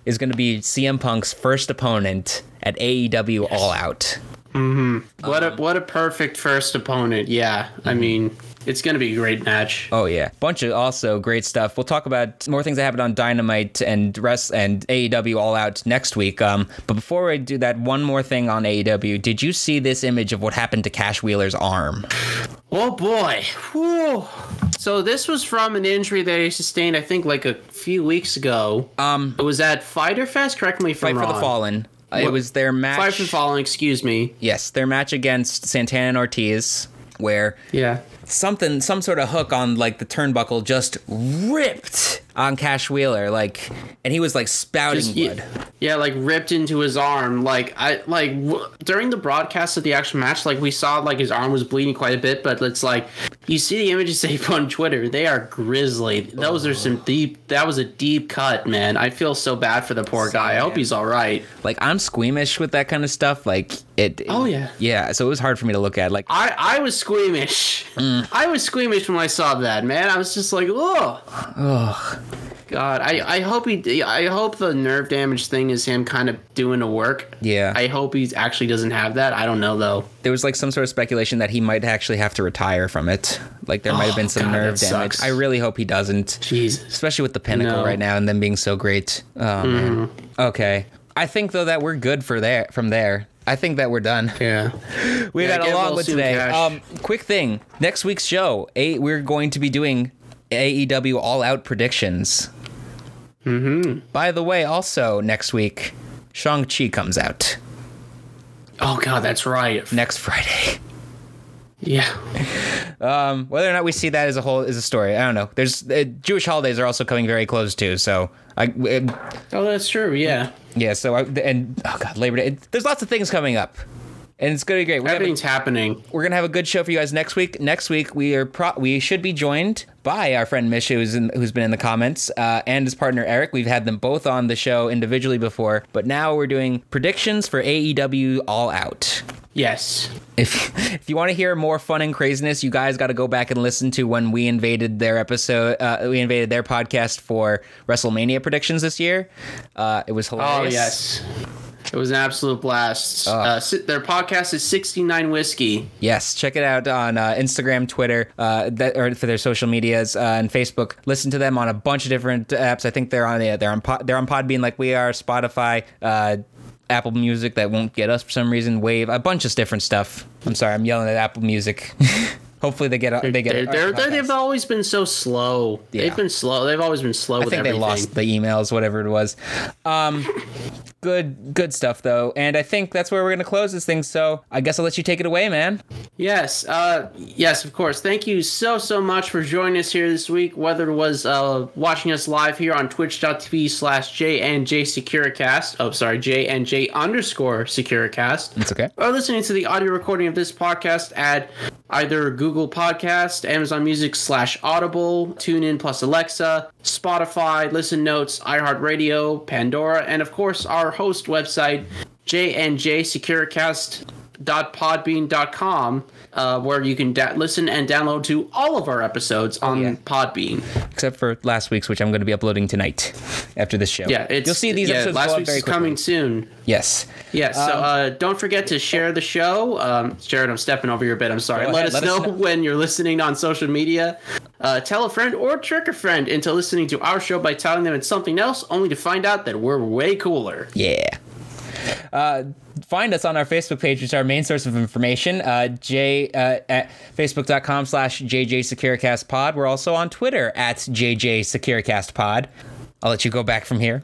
is 0.06 0.18
gonna 0.18 0.34
be 0.34 0.58
CM 0.60 1.00
Punk's 1.00 1.32
first 1.32 1.70
opponent 1.70 2.42
at 2.62 2.76
AEW 2.78 3.50
All 3.50 3.70
Out. 3.70 4.18
Mm-hmm. 4.54 5.28
What 5.28 5.44
a 5.44 5.50
what 5.56 5.76
a 5.76 5.80
perfect 5.80 6.36
first 6.36 6.74
opponent. 6.74 7.28
Yeah. 7.28 7.68
I 7.84 7.94
mean, 7.94 8.36
it's 8.66 8.82
gonna 8.82 8.98
be 8.98 9.12
a 9.12 9.16
great 9.16 9.44
match. 9.44 9.88
Oh 9.92 10.04
yeah, 10.04 10.30
bunch 10.40 10.62
of 10.62 10.72
also 10.72 11.18
great 11.18 11.44
stuff. 11.44 11.76
We'll 11.76 11.84
talk 11.84 12.06
about 12.06 12.46
more 12.48 12.62
things 12.62 12.76
that 12.76 12.82
happened 12.84 13.00
on 13.00 13.14
Dynamite 13.14 13.80
and 13.80 14.16
rest 14.18 14.52
and 14.52 14.86
AEW 14.88 15.38
All 15.38 15.54
Out 15.54 15.84
next 15.86 16.16
week. 16.16 16.40
Um, 16.42 16.68
but 16.86 16.94
before 16.94 17.30
I 17.30 17.36
do 17.36 17.58
that, 17.58 17.78
one 17.78 18.02
more 18.02 18.22
thing 18.22 18.48
on 18.50 18.64
AEW. 18.64 19.20
Did 19.22 19.42
you 19.42 19.52
see 19.52 19.78
this 19.78 20.04
image 20.04 20.32
of 20.32 20.42
what 20.42 20.54
happened 20.54 20.84
to 20.84 20.90
Cash 20.90 21.22
Wheeler's 21.22 21.54
arm? 21.54 22.06
Oh 22.72 22.92
boy. 22.92 23.42
Whew. 23.72 24.26
So 24.78 25.02
this 25.02 25.28
was 25.28 25.44
from 25.44 25.76
an 25.76 25.84
injury 25.84 26.22
that 26.22 26.38
he 26.40 26.48
sustained, 26.50 26.96
I 26.96 27.00
think, 27.02 27.24
like 27.24 27.44
a 27.44 27.54
few 27.54 28.02
weeks 28.04 28.36
ago. 28.36 28.88
Um, 28.96 29.34
It 29.38 29.42
was 29.42 29.60
at 29.60 29.82
Fyter 29.82 30.24
Fest. 30.26 30.58
Correct 30.58 30.80
me 30.82 30.92
if 30.92 31.00
Fight 31.00 31.10
I'm 31.10 31.20
for 31.20 31.26
the 31.26 31.40
Fallen. 31.40 31.86
Uh, 32.12 32.18
it 32.18 32.32
was 32.32 32.52
their 32.52 32.72
match. 32.72 32.96
Fight 32.98 33.14
for 33.14 33.22
the 33.22 33.28
Fallen. 33.28 33.58
Excuse 33.60 34.02
me. 34.02 34.34
Yes, 34.40 34.70
their 34.70 34.86
match 34.86 35.12
against 35.12 35.66
Santana 35.66 36.08
and 36.08 36.16
Ortiz, 36.16 36.88
where 37.18 37.56
Yeah. 37.72 37.98
Something 38.30 38.80
some 38.80 39.02
sort 39.02 39.18
of 39.18 39.30
hook 39.30 39.52
on 39.52 39.76
like 39.76 39.98
the 39.98 40.06
turnbuckle 40.06 40.62
just 40.64 40.98
ripped 41.08 42.22
on 42.36 42.56
Cash 42.56 42.88
Wheeler, 42.90 43.30
like, 43.30 43.68
and 44.04 44.12
he 44.12 44.20
was 44.20 44.34
like 44.34 44.48
spouting 44.48 45.00
Just- 45.02 45.14
blood. 45.14 45.68
yeah, 45.80 45.96
like 45.96 46.14
ripped 46.16 46.52
into 46.52 46.78
his 46.78 46.96
arm. 46.96 47.42
Like 47.42 47.74
I 47.76 48.00
like 48.06 48.30
w- 48.32 48.66
during 48.84 49.10
the 49.10 49.16
broadcast 49.16 49.76
of 49.76 49.82
the 49.84 49.92
actual 49.94 50.20
match, 50.20 50.46
like 50.46 50.60
we 50.60 50.70
saw 50.70 50.98
like 51.00 51.18
his 51.18 51.30
arm 51.30 51.52
was 51.52 51.64
bleeding 51.64 51.94
quite 51.94 52.14
a 52.14 52.20
bit, 52.20 52.42
but 52.42 52.60
it's 52.62 52.82
like 52.82 53.08
you 53.46 53.58
see 53.58 53.78
the 53.78 53.90
images 53.90 54.20
they 54.20 54.38
put 54.38 54.54
on 54.54 54.68
Twitter. 54.68 55.08
They 55.08 55.26
are 55.26 55.40
grisly. 55.50 56.20
Those 56.20 56.66
are 56.66 56.74
some 56.74 56.96
deep. 56.98 57.46
That 57.48 57.66
was 57.66 57.78
a 57.78 57.84
deep 57.84 58.28
cut, 58.28 58.66
man. 58.66 58.96
I 58.96 59.10
feel 59.10 59.34
so 59.34 59.56
bad 59.56 59.80
for 59.84 59.94
the 59.94 60.04
poor 60.04 60.30
guy. 60.30 60.52
I 60.56 60.58
hope 60.60 60.76
he's 60.76 60.92
all 60.92 61.06
right. 61.06 61.44
Like 61.64 61.78
I'm 61.80 61.98
squeamish 61.98 62.58
with 62.60 62.72
that 62.72 62.88
kind 62.88 63.04
of 63.04 63.10
stuff. 63.10 63.46
Like 63.46 63.72
it. 63.96 64.22
Oh, 64.28 64.44
yeah. 64.44 64.70
Yeah. 64.78 65.12
So 65.12 65.26
it 65.26 65.28
was 65.28 65.38
hard 65.40 65.58
for 65.58 65.66
me 65.66 65.72
to 65.74 65.78
look 65.78 65.98
at. 65.98 66.10
Like 66.12 66.26
I 66.28 66.54
I 66.56 66.78
was 66.78 66.96
squeamish. 66.96 67.84
Mm. 67.96 68.28
I 68.32 68.46
was 68.46 68.62
squeamish 68.62 69.08
when 69.08 69.18
I 69.18 69.26
saw 69.26 69.56
that, 69.56 69.84
man. 69.84 70.08
I 70.10 70.16
was 70.16 70.32
just 70.34 70.52
like, 70.52 70.68
oh. 70.70 72.19
God, 72.68 73.00
I, 73.00 73.20
I 73.36 73.40
hope 73.40 73.66
he 73.66 74.00
I 74.00 74.26
hope 74.26 74.58
the 74.58 74.72
nerve 74.72 75.08
damage 75.08 75.48
thing 75.48 75.70
is 75.70 75.84
him 75.84 76.04
kind 76.04 76.28
of 76.28 76.36
doing 76.54 76.78
the 76.78 76.86
work. 76.86 77.36
Yeah. 77.40 77.72
I 77.74 77.88
hope 77.88 78.14
he 78.14 78.32
actually 78.36 78.68
doesn't 78.68 78.92
have 78.92 79.14
that. 79.14 79.32
I 79.32 79.44
don't 79.44 79.58
know 79.58 79.76
though. 79.76 80.04
there 80.22 80.30
was 80.30 80.44
like 80.44 80.54
some 80.54 80.70
sort 80.70 80.84
of 80.84 80.88
speculation 80.88 81.40
that 81.40 81.50
he 81.50 81.60
might 81.60 81.82
actually 81.82 82.18
have 82.18 82.32
to 82.34 82.44
retire 82.44 82.86
from 82.88 83.08
it. 83.08 83.40
Like 83.66 83.82
there 83.82 83.92
might 83.92 84.04
have 84.06 84.14
been 84.16 84.26
Oh, 84.26 84.28
some 84.28 84.42
God, 84.44 84.52
nerve 84.52 84.78
damage. 84.78 84.78
sucks. 85.16 85.22
I 85.22 85.28
really 85.28 85.58
hope 85.58 85.76
he 85.78 85.84
doesn't. 85.84 86.38
Jesus. 86.42 86.86
Especially 86.86 87.24
with 87.24 87.32
the 87.32 87.40
pinnacle 87.40 87.78
No. 87.78 87.84
right 87.84 87.98
now 87.98 88.16
and 88.16 88.28
them 88.28 88.38
being 88.38 88.56
so 88.56 88.76
great. 88.76 89.24
Oh 89.36 89.64
man. 89.66 90.06
Mm-hmm. 90.06 90.40
Okay. 90.40 90.86
I 91.16 91.26
think 91.26 91.50
though 91.50 91.64
that 91.64 91.82
we're 91.82 91.96
good 91.96 92.24
for 92.24 92.40
there 92.40 92.68
from 92.70 92.90
there. 92.90 93.26
I 93.48 93.56
think 93.56 93.78
that 93.78 93.90
we're 93.90 93.98
done. 93.98 94.30
Yeah. 94.40 94.70
We've 95.32 95.48
Yeah, 95.48 95.54
had 95.64 95.72
a 95.72 95.74
long 95.74 95.94
one 95.96 96.04
today. 96.04 96.38
Um, 96.38 96.80
quick 97.02 97.22
thing. 97.22 97.60
Next 97.80 98.04
week's 98.04 98.24
show, 98.24 98.68
a, 98.76 98.98
we're 99.00 99.22
going 99.22 99.50
to 99.50 99.58
be 99.58 99.70
doing 99.70 100.12
AEW 100.50 101.16
All 101.20 101.42
Out 101.42 101.64
predictions. 101.64 102.50
Mm-hmm. 103.44 104.00
By 104.12 104.32
the 104.32 104.42
way, 104.42 104.64
also 104.64 105.20
next 105.20 105.52
week, 105.52 105.94
Shang 106.32 106.64
Chi 106.66 106.88
comes 106.88 107.16
out 107.18 107.56
Oh 108.80 108.98
God, 109.02 109.20
that's 109.20 109.44
right. 109.46 109.90
next 109.92 110.18
Friday. 110.18 110.78
Yeah. 111.82 112.04
Whether 112.98 113.70
or 113.70 113.72
not 113.72 113.84
we 113.84 113.92
see 113.92 114.10
that 114.10 114.28
as 114.28 114.36
a 114.36 114.42
whole 114.42 114.60
is 114.60 114.76
a 114.76 114.82
story. 114.82 115.16
I 115.16 115.24
don't 115.24 115.34
know. 115.34 115.48
There's 115.54 115.88
uh, 115.90 116.04
Jewish 116.20 116.44
holidays 116.44 116.78
are 116.78 116.84
also 116.84 117.06
coming 117.06 117.26
very 117.26 117.46
close 117.46 117.74
too. 117.74 117.96
So 117.96 118.30
I, 118.58 118.66
uh, 118.66 119.16
Oh, 119.54 119.64
that's 119.64 119.88
true. 119.88 120.12
Yeah. 120.12 120.50
yeah. 120.76 120.92
So 120.92 121.14
I, 121.14 121.22
and 121.22 121.80
oh 121.86 121.96
god, 121.98 122.18
Labor 122.18 122.36
Day. 122.36 122.46
It, 122.48 122.70
there's 122.70 122.84
lots 122.84 123.00
of 123.00 123.08
things 123.08 123.30
coming 123.30 123.56
up, 123.56 123.78
and 124.40 124.52
it's 124.52 124.64
gonna 124.64 124.80
be 124.80 124.84
great. 124.84 125.00
We're 125.00 125.06
gonna 125.06 125.14
Everything's 125.16 125.40
happening. 125.42 126.02
we're 126.10 126.22
gonna 126.22 126.34
have 126.36 126.44
a 126.44 126.48
good 126.48 126.66
show 126.66 126.82
for 126.82 126.90
you 126.90 126.98
guys 126.98 127.12
next 127.12 127.36
week. 127.36 127.60
Next 127.60 127.88
week 127.90 128.14
we 128.14 128.34
are 128.34 128.46
pro- 128.46 128.72
we 128.76 128.98
should 129.00 129.22
be 129.22 129.32
joined 129.32 129.84
by 130.02 130.34
our 130.34 130.46
friend 130.46 130.70
Mish, 130.70 130.88
who's 130.88 131.14
in, 131.14 131.30
who's 131.34 131.52
been 131.52 131.64
in 131.64 131.70
the 131.70 131.76
comments, 131.76 132.30
uh, 132.36 132.62
and 132.66 132.86
his 132.86 132.94
partner 132.94 133.24
Eric. 133.24 133.52
We've 133.52 133.66
had 133.66 133.84
them 133.84 133.98
both 133.98 134.26
on 134.26 134.46
the 134.46 134.56
show 134.56 134.88
individually 134.88 135.38
before, 135.38 135.84
but 135.92 136.06
now 136.06 136.34
we're 136.34 136.46
doing 136.46 136.80
predictions 136.90 137.46
for 137.46 137.62
AEW 137.62 138.40
All 138.48 138.70
Out. 138.70 139.22
Yes. 139.52 140.08
If 140.36 140.72
if 140.94 141.10
you 141.10 141.16
want 141.16 141.28
to 141.30 141.34
hear 141.34 141.54
more 141.54 141.78
fun 141.78 142.00
and 142.02 142.14
craziness, 142.14 142.64
you 142.64 142.70
guys 142.70 142.96
got 142.96 143.08
to 143.08 143.14
go 143.14 143.28
back 143.28 143.50
and 143.50 143.60
listen 143.62 143.90
to 143.92 144.04
when 144.04 144.30
we 144.30 144.46
invaded 144.46 144.98
their 145.00 145.18
episode. 145.18 145.76
Uh, 145.80 145.98
we 146.08 146.20
invaded 146.20 146.48
their 146.50 146.62
podcast 146.62 147.20
for 147.20 147.60
WrestleMania 147.88 148.42
predictions 148.42 148.80
this 148.80 148.98
year. 149.00 149.28
Uh, 149.76 150.02
it 150.06 150.12
was 150.12 150.28
hilarious. 150.28 150.72
Oh 150.72 150.72
yes. 150.72 151.59
It 151.92 151.96
was 151.96 152.10
an 152.10 152.16
absolute 152.16 152.60
blast. 152.60 153.26
Uh, 153.26 153.58
si- 153.58 153.78
their 153.78 154.00
podcast 154.00 154.54
is 154.54 154.62
69 154.62 155.30
Whiskey. 155.30 155.90
Yes, 155.98 156.34
check 156.34 156.54
it 156.54 156.62
out 156.62 156.86
on 156.86 157.18
uh, 157.18 157.34
Instagram, 157.36 157.88
Twitter, 157.88 158.28
uh, 158.38 158.70
that, 158.74 158.96
or 158.96 159.12
for 159.14 159.26
their 159.26 159.38
social 159.38 159.68
medias 159.68 160.14
uh, 160.14 160.20
and 160.20 160.50
Facebook. 160.50 160.94
Listen 161.06 161.30
to 161.32 161.38
them 161.38 161.58
on 161.58 161.68
a 161.68 161.74
bunch 161.74 162.04
of 162.04 162.10
different 162.10 162.48
apps. 162.48 162.84
I 162.84 162.90
think 162.90 163.10
they're 163.10 163.26
on 163.26 163.42
yeah, 163.42 163.56
they're 163.56 163.72
on 163.72 163.80
Pod, 163.80 164.06
they're 164.06 164.16
on 164.16 164.26
Podbean 164.26 164.60
like 164.60 164.78
we 164.78 164.94
are, 164.94 165.10
Spotify, 165.10 165.82
uh, 166.00 166.36
Apple 166.88 167.12
Music 167.12 167.54
that 167.56 167.70
won't 167.70 167.92
get 167.92 168.10
us 168.10 168.22
for 168.22 168.30
some 168.30 168.50
reason, 168.50 168.80
Wave, 168.80 169.08
a 169.08 169.18
bunch 169.18 169.44
of 169.44 169.54
different 169.54 169.82
stuff. 169.82 170.26
I'm 170.46 170.54
sorry, 170.54 170.74
I'm 170.74 170.84
yelling 170.84 171.08
at 171.08 171.16
Apple 171.16 171.42
Music. 171.42 171.94
Hopefully 172.60 172.90
they 172.90 172.98
get 172.98 173.22
they 173.22 173.42
get 173.42 173.54
They're, 173.54 173.64
they're, 173.64 173.92
they're, 173.92 174.10
they've 174.10 174.30
always 174.30 174.66
been 174.66 174.84
so 174.84 175.06
slow. 175.06 175.80
Yeah. 175.92 176.02
They've 176.02 176.16
been 176.16 176.28
slow. 176.28 176.66
They've 176.66 176.80
always 176.80 177.00
been 177.00 177.14
slow 177.14 177.40
I 177.40 177.46
think 177.46 177.64
they 177.64 177.72
lost 177.72 178.14
the 178.14 178.20
emails, 178.20 178.70
whatever 178.70 179.00
it 179.00 179.08
was. 179.08 179.34
Um, 179.86 180.26
good, 181.00 181.54
good 181.54 181.74
stuff 181.74 182.02
though, 182.02 182.32
and 182.36 182.56
I 182.56 182.62
think 182.62 182.92
that's 182.92 183.10
where 183.10 183.22
we're 183.24 183.30
gonna 183.30 183.44
close 183.44 183.72
this 183.72 183.84
thing. 183.84 184.02
So 184.02 184.44
I 184.50 184.60
guess 184.60 184.78
I'll 184.78 184.84
let 184.84 184.96
you 184.96 185.04
take 185.04 185.20
it 185.20 185.26
away, 185.26 185.48
man. 185.48 185.82
Yes, 186.16 186.66
uh, 186.66 187.10
yes, 187.16 187.64
of 187.64 187.72
course. 187.72 188.00
Thank 188.00 188.26
you 188.26 188.42
so, 188.42 188.78
so 188.78 189.00
much 189.00 189.30
for 189.30 189.42
joining 189.42 189.78
us 189.78 189.90
here 189.90 190.08
this 190.08 190.30
week, 190.30 190.56
whether 190.56 190.90
it 190.90 190.94
was 190.94 191.26
uh, 191.26 191.66
watching 191.74 192.12
us 192.12 192.28
live 192.28 192.58
here 192.58 192.72
on 192.72 192.88
twitch.tv 192.88 193.70
slash 193.70 194.12
j 194.12 194.40
and 194.40 194.60
JNJ 194.60 194.82
Securicast. 194.82 195.76
Oh, 195.80 195.90
sorry, 195.90 196.18
JNJ 196.18 196.92
underscore 196.92 197.64
Securicast. 197.64 198.56
It's 198.60 198.72
okay. 198.72 198.88
Or 198.96 199.10
listening 199.10 199.42
to 199.44 199.52
the 199.52 199.66
audio 199.66 199.92
recording 199.92 200.26
of 200.26 200.34
this 200.34 200.52
podcast 200.52 201.16
at 201.16 201.50
either 201.90 202.30
Google 202.30 202.68
Podcast, 202.68 203.48
Amazon 203.48 203.84
Music 203.84 204.14
slash 204.14 204.58
Audible, 204.62 205.28
TuneIn 205.34 205.78
plus 205.78 206.02
Alexa, 206.02 206.70
Spotify, 206.82 207.70
Listen 207.72 208.04
Notes, 208.04 208.38
iHeartRadio, 208.40 209.46
Pandora, 209.46 210.02
and 210.04 210.22
of 210.22 210.32
course 210.32 210.66
our 210.66 210.89
host 210.90 211.26
website, 211.26 211.86
jnjsecuricast.podbean.com, 214.44 216.04
uh, 216.32 216.60
where 216.60 216.82
you 216.82 216.96
can 216.96 217.12
da- 217.12 217.32
listen 217.34 217.68
and 217.68 217.88
download 217.88 218.22
to 218.24 218.48
all 218.52 218.76
of 218.76 218.88
our 218.88 219.02
episodes 219.02 219.58
on 219.58 219.82
yeah. 219.82 219.94
Podbean. 220.04 220.62
Except 220.90 221.16
for 221.16 221.38
last 221.42 221.70
week's, 221.70 221.88
which 221.88 222.00
I'm 222.00 222.10
going 222.10 222.20
to 222.20 222.26
be 222.26 222.32
uploading 222.32 222.66
tonight 222.66 223.12
after 223.56 223.76
this 223.76 223.90
show. 223.90 224.04
Yeah, 224.08 224.26
it's, 224.30 224.46
you'll 224.46 224.54
see 224.54 224.72
these 224.72 224.88
yeah, 224.88 224.96
episodes 224.96 225.16
last 225.16 225.36
week's 225.36 225.48
very 225.48 225.62
quickly. 225.62 225.72
coming 225.72 225.96
soon. 225.96 226.50
Yes. 226.66 227.06
Yeah, 227.32 227.52
so 227.52 227.60
uh, 227.60 228.10
don't 228.10 228.38
forget 228.38 228.66
to 228.68 228.78
share 228.78 229.12
the 229.12 229.20
show. 229.20 229.78
Um, 229.80 230.16
Jared, 230.20 230.50
I'm 230.50 230.56
stepping 230.56 230.90
over 230.90 231.04
your 231.04 231.16
bit. 231.16 231.30
I'm 231.30 231.40
sorry. 231.40 231.66
Let, 231.66 231.74
ahead, 231.74 231.86
us, 231.86 231.94
let 231.94 232.04
us 232.04 232.08
know 232.08 232.24
know. 232.24 232.32
when 232.38 232.62
you're 232.62 232.76
listening 232.76 233.20
on 233.20 233.36
social 233.36 233.68
media. 233.68 234.18
Uh, 234.60 234.78
tell 234.78 235.04
a 235.04 235.10
friend 235.10 235.34
or 235.34 235.56
trick 235.56 235.88
a 235.88 235.92
friend 235.92 236.28
into 236.28 236.52
listening 236.52 236.86
to 236.86 237.00
our 237.00 237.18
show 237.18 237.38
by 237.38 237.54
telling 237.54 237.82
them 237.82 237.94
it's 237.94 238.06
something 238.06 238.38
else, 238.38 238.62
only 238.68 238.88
to 238.90 238.96
find 238.96 239.24
out 239.24 239.46
that 239.46 239.58
we're 239.58 239.82
way 239.82 240.14
cooler. 240.14 240.68
Yeah. 240.74 241.08
Uh, 242.12 242.44
find 242.86 243.14
us 243.14 243.24
on 243.24 243.36
our 243.36 243.44
Facebook 243.44 243.80
page, 243.80 243.98
which 243.98 244.04
is 244.04 244.14
our 244.14 244.24
main 244.24 244.44
source 244.44 244.66
of 244.66 244.76
information. 244.76 245.40
Uh, 245.40 245.68
J 245.68 246.28
uh, 246.28 246.60
at 246.68 246.90
facebook.com 247.16 247.86
slash 247.86 248.20
JJ 248.20 248.60
Securicast 248.60 249.28
Pod. 249.28 249.56
We're 249.56 249.66
also 249.66 249.94
on 249.94 250.10
Twitter 250.10 250.52
at 250.54 250.76
JJ 250.76 251.40
Securicast 251.40 252.14
Pod. 252.14 252.48
I'll 253.02 253.10
let 253.10 253.24
you 253.24 253.30
go 253.30 253.42
back 253.42 253.64
from 253.64 253.80
here. 253.80 254.02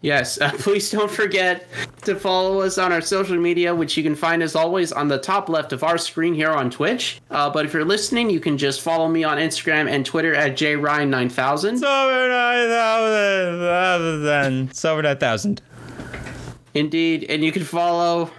Yes, 0.00 0.40
uh, 0.40 0.50
please 0.58 0.90
don't 0.90 1.10
forget 1.10 1.66
to 2.02 2.14
follow 2.14 2.62
us 2.62 2.78
on 2.78 2.90
our 2.90 3.02
social 3.02 3.36
media, 3.36 3.74
which 3.74 3.98
you 3.98 4.02
can 4.02 4.14
find 4.14 4.42
as 4.42 4.56
always 4.56 4.92
on 4.92 5.08
the 5.08 5.18
top 5.18 5.50
left 5.50 5.74
of 5.74 5.84
our 5.84 5.98
screen 5.98 6.32
here 6.32 6.50
on 6.50 6.70
Twitch. 6.70 7.20
Uh, 7.30 7.50
but 7.50 7.66
if 7.66 7.74
you're 7.74 7.84
listening, 7.84 8.30
you 8.30 8.40
can 8.40 8.56
just 8.56 8.80
follow 8.80 9.08
me 9.08 9.24
on 9.24 9.36
Instagram 9.36 9.90
and 9.90 10.06
Twitter 10.06 10.34
at 10.34 10.52
jryan9000. 10.52 11.84
Over 11.84 12.28
9,000. 12.28 14.70
It's 14.70 14.84
over 14.84 15.02
9,000. 15.02 15.60
Indeed, 16.74 17.26
and 17.28 17.44
you 17.44 17.52
can 17.52 17.64
follow 17.64 18.30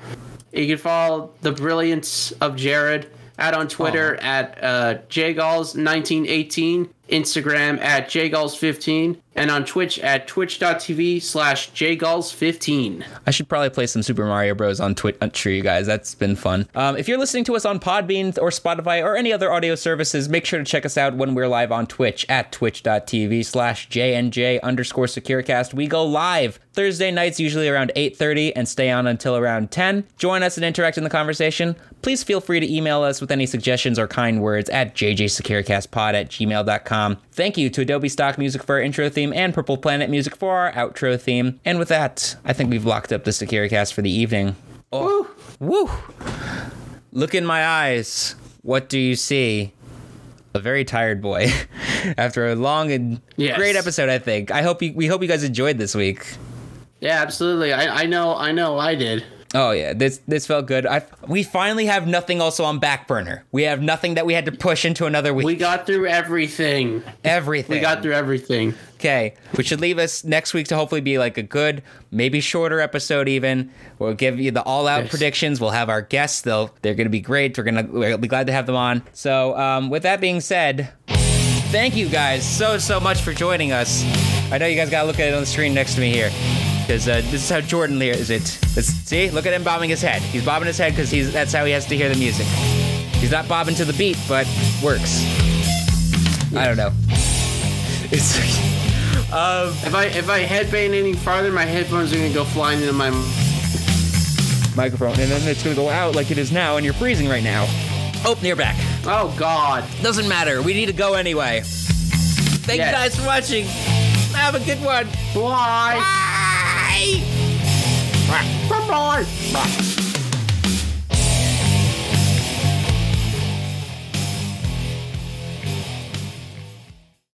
you 0.51 0.67
can 0.67 0.77
follow 0.77 1.31
the 1.41 1.51
brilliance 1.51 2.31
of 2.33 2.55
Jared. 2.55 3.09
Out 3.37 3.53
on 3.53 3.67
Twitter 3.67 4.15
at 4.15 4.63
uh, 4.63 4.95
jgalls1918, 5.09 6.89
Instagram 7.09 7.79
at 7.81 8.07
jgalls15, 8.07 9.17
and 9.35 9.51
on 9.51 9.65
Twitch 9.65 9.99
at 9.99 10.27
twitch.tv 10.27 11.21
slash 11.21 11.71
jgalls15. 11.71 13.05
I 13.27 13.31
should 13.31 13.49
probably 13.49 13.69
play 13.69 13.85
some 13.85 14.01
Super 14.01 14.25
Mario 14.25 14.55
Bros. 14.55 14.79
on 14.79 14.95
Twitch 14.95 15.17
for 15.41 15.49
you 15.49 15.61
guys. 15.61 15.85
That's 15.85 16.15
been 16.15 16.35
fun. 16.35 16.67
Um, 16.73 16.95
if 16.97 17.07
you're 17.07 17.17
listening 17.17 17.43
to 17.45 17.55
us 17.55 17.65
on 17.65 17.79
Podbean 17.79 18.37
or 18.41 18.49
Spotify 18.49 19.03
or 19.03 19.15
any 19.15 19.33
other 19.33 19.51
audio 19.51 19.75
services, 19.75 20.29
make 20.29 20.45
sure 20.45 20.59
to 20.59 20.65
check 20.65 20.85
us 20.85 20.97
out 20.97 21.15
when 21.15 21.35
we're 21.35 21.47
live 21.47 21.71
on 21.71 21.85
Twitch 21.85 22.25
at 22.29 22.51
twitch.tv 22.51 23.45
slash 23.45 23.89
JNJ 23.89 24.61
underscore 24.61 25.05
Securicast. 25.05 25.73
We 25.73 25.87
go 25.87 26.05
live 26.05 26.59
Thursday 26.73 27.11
nights, 27.11 27.39
usually 27.39 27.69
around 27.69 27.91
8.30 27.95 28.53
and 28.55 28.67
stay 28.67 28.89
on 28.89 29.07
until 29.07 29.37
around 29.37 29.71
10. 29.71 30.05
Join 30.17 30.43
us 30.43 30.57
and 30.57 30.65
interact 30.65 30.97
in 30.97 31.03
the 31.03 31.09
conversation. 31.09 31.75
Please 32.01 32.23
feel 32.23 32.41
free 32.41 32.59
to 32.59 32.73
email 32.73 33.01
us 33.01 33.21
with 33.21 33.31
any 33.31 33.45
suggestions 33.45 33.97
or 33.97 34.07
kind 34.07 34.41
words 34.41 34.69
at 34.69 34.95
jjsecuricastpod 34.95 36.13
at 36.13 36.29
gmail.com. 36.29 36.94
Thank 37.31 37.57
you 37.57 37.69
to 37.71 37.81
Adobe 37.81 38.09
Stock 38.09 38.37
Music 38.37 38.63
for 38.63 38.75
our 38.75 38.81
intro 38.81 39.09
theme 39.09 39.33
and 39.33 39.53
Purple 39.53 39.77
Planet 39.77 40.09
Music 40.09 40.35
for 40.35 40.55
our 40.57 40.71
outro 40.73 41.19
theme. 41.19 41.59
And 41.65 41.79
with 41.79 41.89
that, 41.89 42.35
I 42.45 42.53
think 42.53 42.69
we've 42.69 42.85
locked 42.85 43.11
up 43.11 43.23
the 43.23 43.31
Securicast 43.31 43.93
for 43.93 44.01
the 44.01 44.11
evening. 44.11 44.55
Oh, 44.93 45.29
woo! 45.59 45.89
Look 47.11 47.33
in 47.35 47.45
my 47.45 47.65
eyes. 47.65 48.35
What 48.61 48.89
do 48.89 48.99
you 48.99 49.15
see? 49.15 49.73
A 50.53 50.59
very 50.59 50.85
tired 50.85 51.21
boy. 51.21 51.51
After 52.17 52.47
a 52.47 52.55
long 52.55 52.91
and 52.91 53.21
Yes. 53.35 53.57
great 53.57 53.75
episode, 53.75 54.09
I 54.09 54.19
think. 54.19 54.51
I 54.51 54.61
hope 54.61 54.81
you, 54.81 54.93
we 54.93 55.07
hope 55.07 55.21
you 55.21 55.27
guys 55.27 55.43
enjoyed 55.43 55.77
this 55.77 55.95
week. 55.95 56.25
Yeah, 57.01 57.21
absolutely. 57.21 57.73
I, 57.73 58.03
I 58.03 58.05
know, 58.05 58.35
I 58.35 58.51
know 58.53 58.77
I 58.79 58.95
did. 58.95 59.23
Oh 59.57 59.71
yeah, 59.71 59.93
this 59.93 60.19
this 60.27 60.45
felt 60.45 60.65
good. 60.65 60.85
I 60.85 61.01
we 61.27 61.41
finally 61.41 61.85
have 61.85 62.07
nothing 62.07 62.41
also 62.41 62.65
on 62.65 62.79
back 62.79 63.07
burner. 63.07 63.45
We 63.53 63.63
have 63.63 63.81
nothing 63.81 64.15
that 64.15 64.25
we 64.25 64.33
had 64.33 64.45
to 64.47 64.51
push 64.51 64.83
into 64.83 65.05
another 65.05 65.33
week. 65.33 65.45
We 65.45 65.55
got 65.55 65.85
through 65.85 66.07
everything. 66.07 67.01
Everything. 67.23 67.75
We 67.75 67.79
got 67.79 68.01
through 68.03 68.11
everything. 68.13 68.73
Okay, 68.95 69.35
which 69.55 69.67
should 69.67 69.79
leave 69.79 69.97
us 69.97 70.23
next 70.25 70.53
week 70.53 70.67
to 70.67 70.75
hopefully 70.75 70.99
be 71.01 71.17
like 71.17 71.37
a 71.37 71.43
good, 71.43 71.83
maybe 72.11 72.41
shorter 72.41 72.81
episode. 72.81 73.29
Even 73.29 73.71
we'll 73.97 74.13
give 74.13 74.39
you 74.39 74.51
the 74.51 74.61
all-out 74.63 75.03
Yes. 75.03 75.09
predictions. 75.09 75.61
We'll 75.61 75.69
have 75.71 75.89
our 75.89 76.01
guests. 76.01 76.41
They'll 76.41 76.75
they're 76.81 76.95
gonna 76.95 77.09
be 77.09 77.21
great. 77.21 77.57
We're 77.57 77.63
gonna 77.63 77.87
we'll 77.89 78.17
be 78.17 78.27
glad 78.27 78.47
to 78.47 78.53
have 78.53 78.65
them 78.65 78.75
on. 78.75 79.03
So 79.13 79.57
um, 79.57 79.89
with 79.89 80.03
that 80.03 80.19
being 80.19 80.41
said, 80.41 80.91
thank 81.07 81.95
you 81.95 82.09
guys 82.09 82.45
so 82.45 82.77
so 82.77 82.99
much 82.99 83.21
for 83.21 83.33
joining 83.33 83.71
us. 83.71 84.03
I 84.51 84.57
know 84.57 84.65
you 84.65 84.75
guys 84.75 84.89
gotta 84.89 85.07
look 85.07 85.19
at 85.19 85.29
it 85.29 85.33
on 85.33 85.39
the 85.41 85.45
screen 85.47 85.73
next 85.73 85.95
to 85.95 86.01
me 86.01 86.11
here. 86.11 86.29
Because 86.85 87.07
uh, 87.07 87.15
this 87.31 87.43
is 87.43 87.49
how 87.49 87.61
Jordan 87.61 87.99
here 87.99 88.13
is 88.13 88.29
it. 88.29 88.59
Let's 88.75 88.87
see, 88.89 89.31
look 89.31 89.45
at 89.47 89.53
him 89.53 89.63
bobbing 89.63 89.89
his 89.89 90.01
head. 90.01 90.21
He's 90.21 90.45
bobbing 90.45 90.67
his 90.67 90.77
head 90.77 90.91
because 90.91 91.09
he's 91.09 91.33
that's 91.33 91.51
how 91.51 91.65
he 91.65 91.71
has 91.71 91.85
to 91.87 91.95
hear 91.97 92.09
the 92.09 92.15
music. 92.15 92.45
He's 93.19 93.31
not 93.31 93.47
bobbing 93.47 93.73
to 93.75 93.85
the 93.85 93.93
beat, 93.93 94.17
but 94.27 94.45
works. 94.83 95.23
I 96.55 96.65
don't 96.67 96.77
know. 96.77 96.91
It's 98.11 98.37
um, 99.33 99.69
If 99.83 99.95
I 99.95 100.05
if 100.05 100.29
I 100.29 100.43
headbang 100.43 100.93
any 100.93 101.13
farther, 101.13 101.51
my 101.51 101.65
headphones 101.65 102.13
are 102.13 102.17
gonna 102.17 102.31
go 102.31 102.43
flying 102.43 102.79
into 102.81 102.93
my. 102.93 103.09
microphone, 104.77 105.19
and 105.19 105.31
then 105.31 105.41
it's 105.47 105.63
gonna 105.63 105.75
go 105.75 105.89
out 105.89 106.13
like 106.15 106.29
it 106.29 106.37
is 106.37 106.51
now, 106.51 106.77
and 106.77 106.85
you're 106.85 106.93
freezing 106.93 107.27
right 107.27 107.43
now. 107.43 107.65
Oh, 108.23 108.37
you're 108.43 108.55
back. 108.55 108.75
Oh 109.05 109.33
God. 109.39 109.83
Doesn't 110.03 110.27
matter. 110.27 110.61
We 110.61 110.73
need 110.75 110.85
to 110.85 110.93
go 110.93 111.15
anyway. 111.15 111.61
Thank 111.63 112.77
Yes. 112.77 112.91
you 112.91 112.95
guys 112.95 113.15
for 113.19 113.25
watching. 113.25 113.65
Have 114.35 114.53
a 114.53 114.59
good 114.59 114.81
one. 114.83 115.07
Bye. 116.95 117.21
Bye. 118.69 119.25
Bye. 119.51 120.04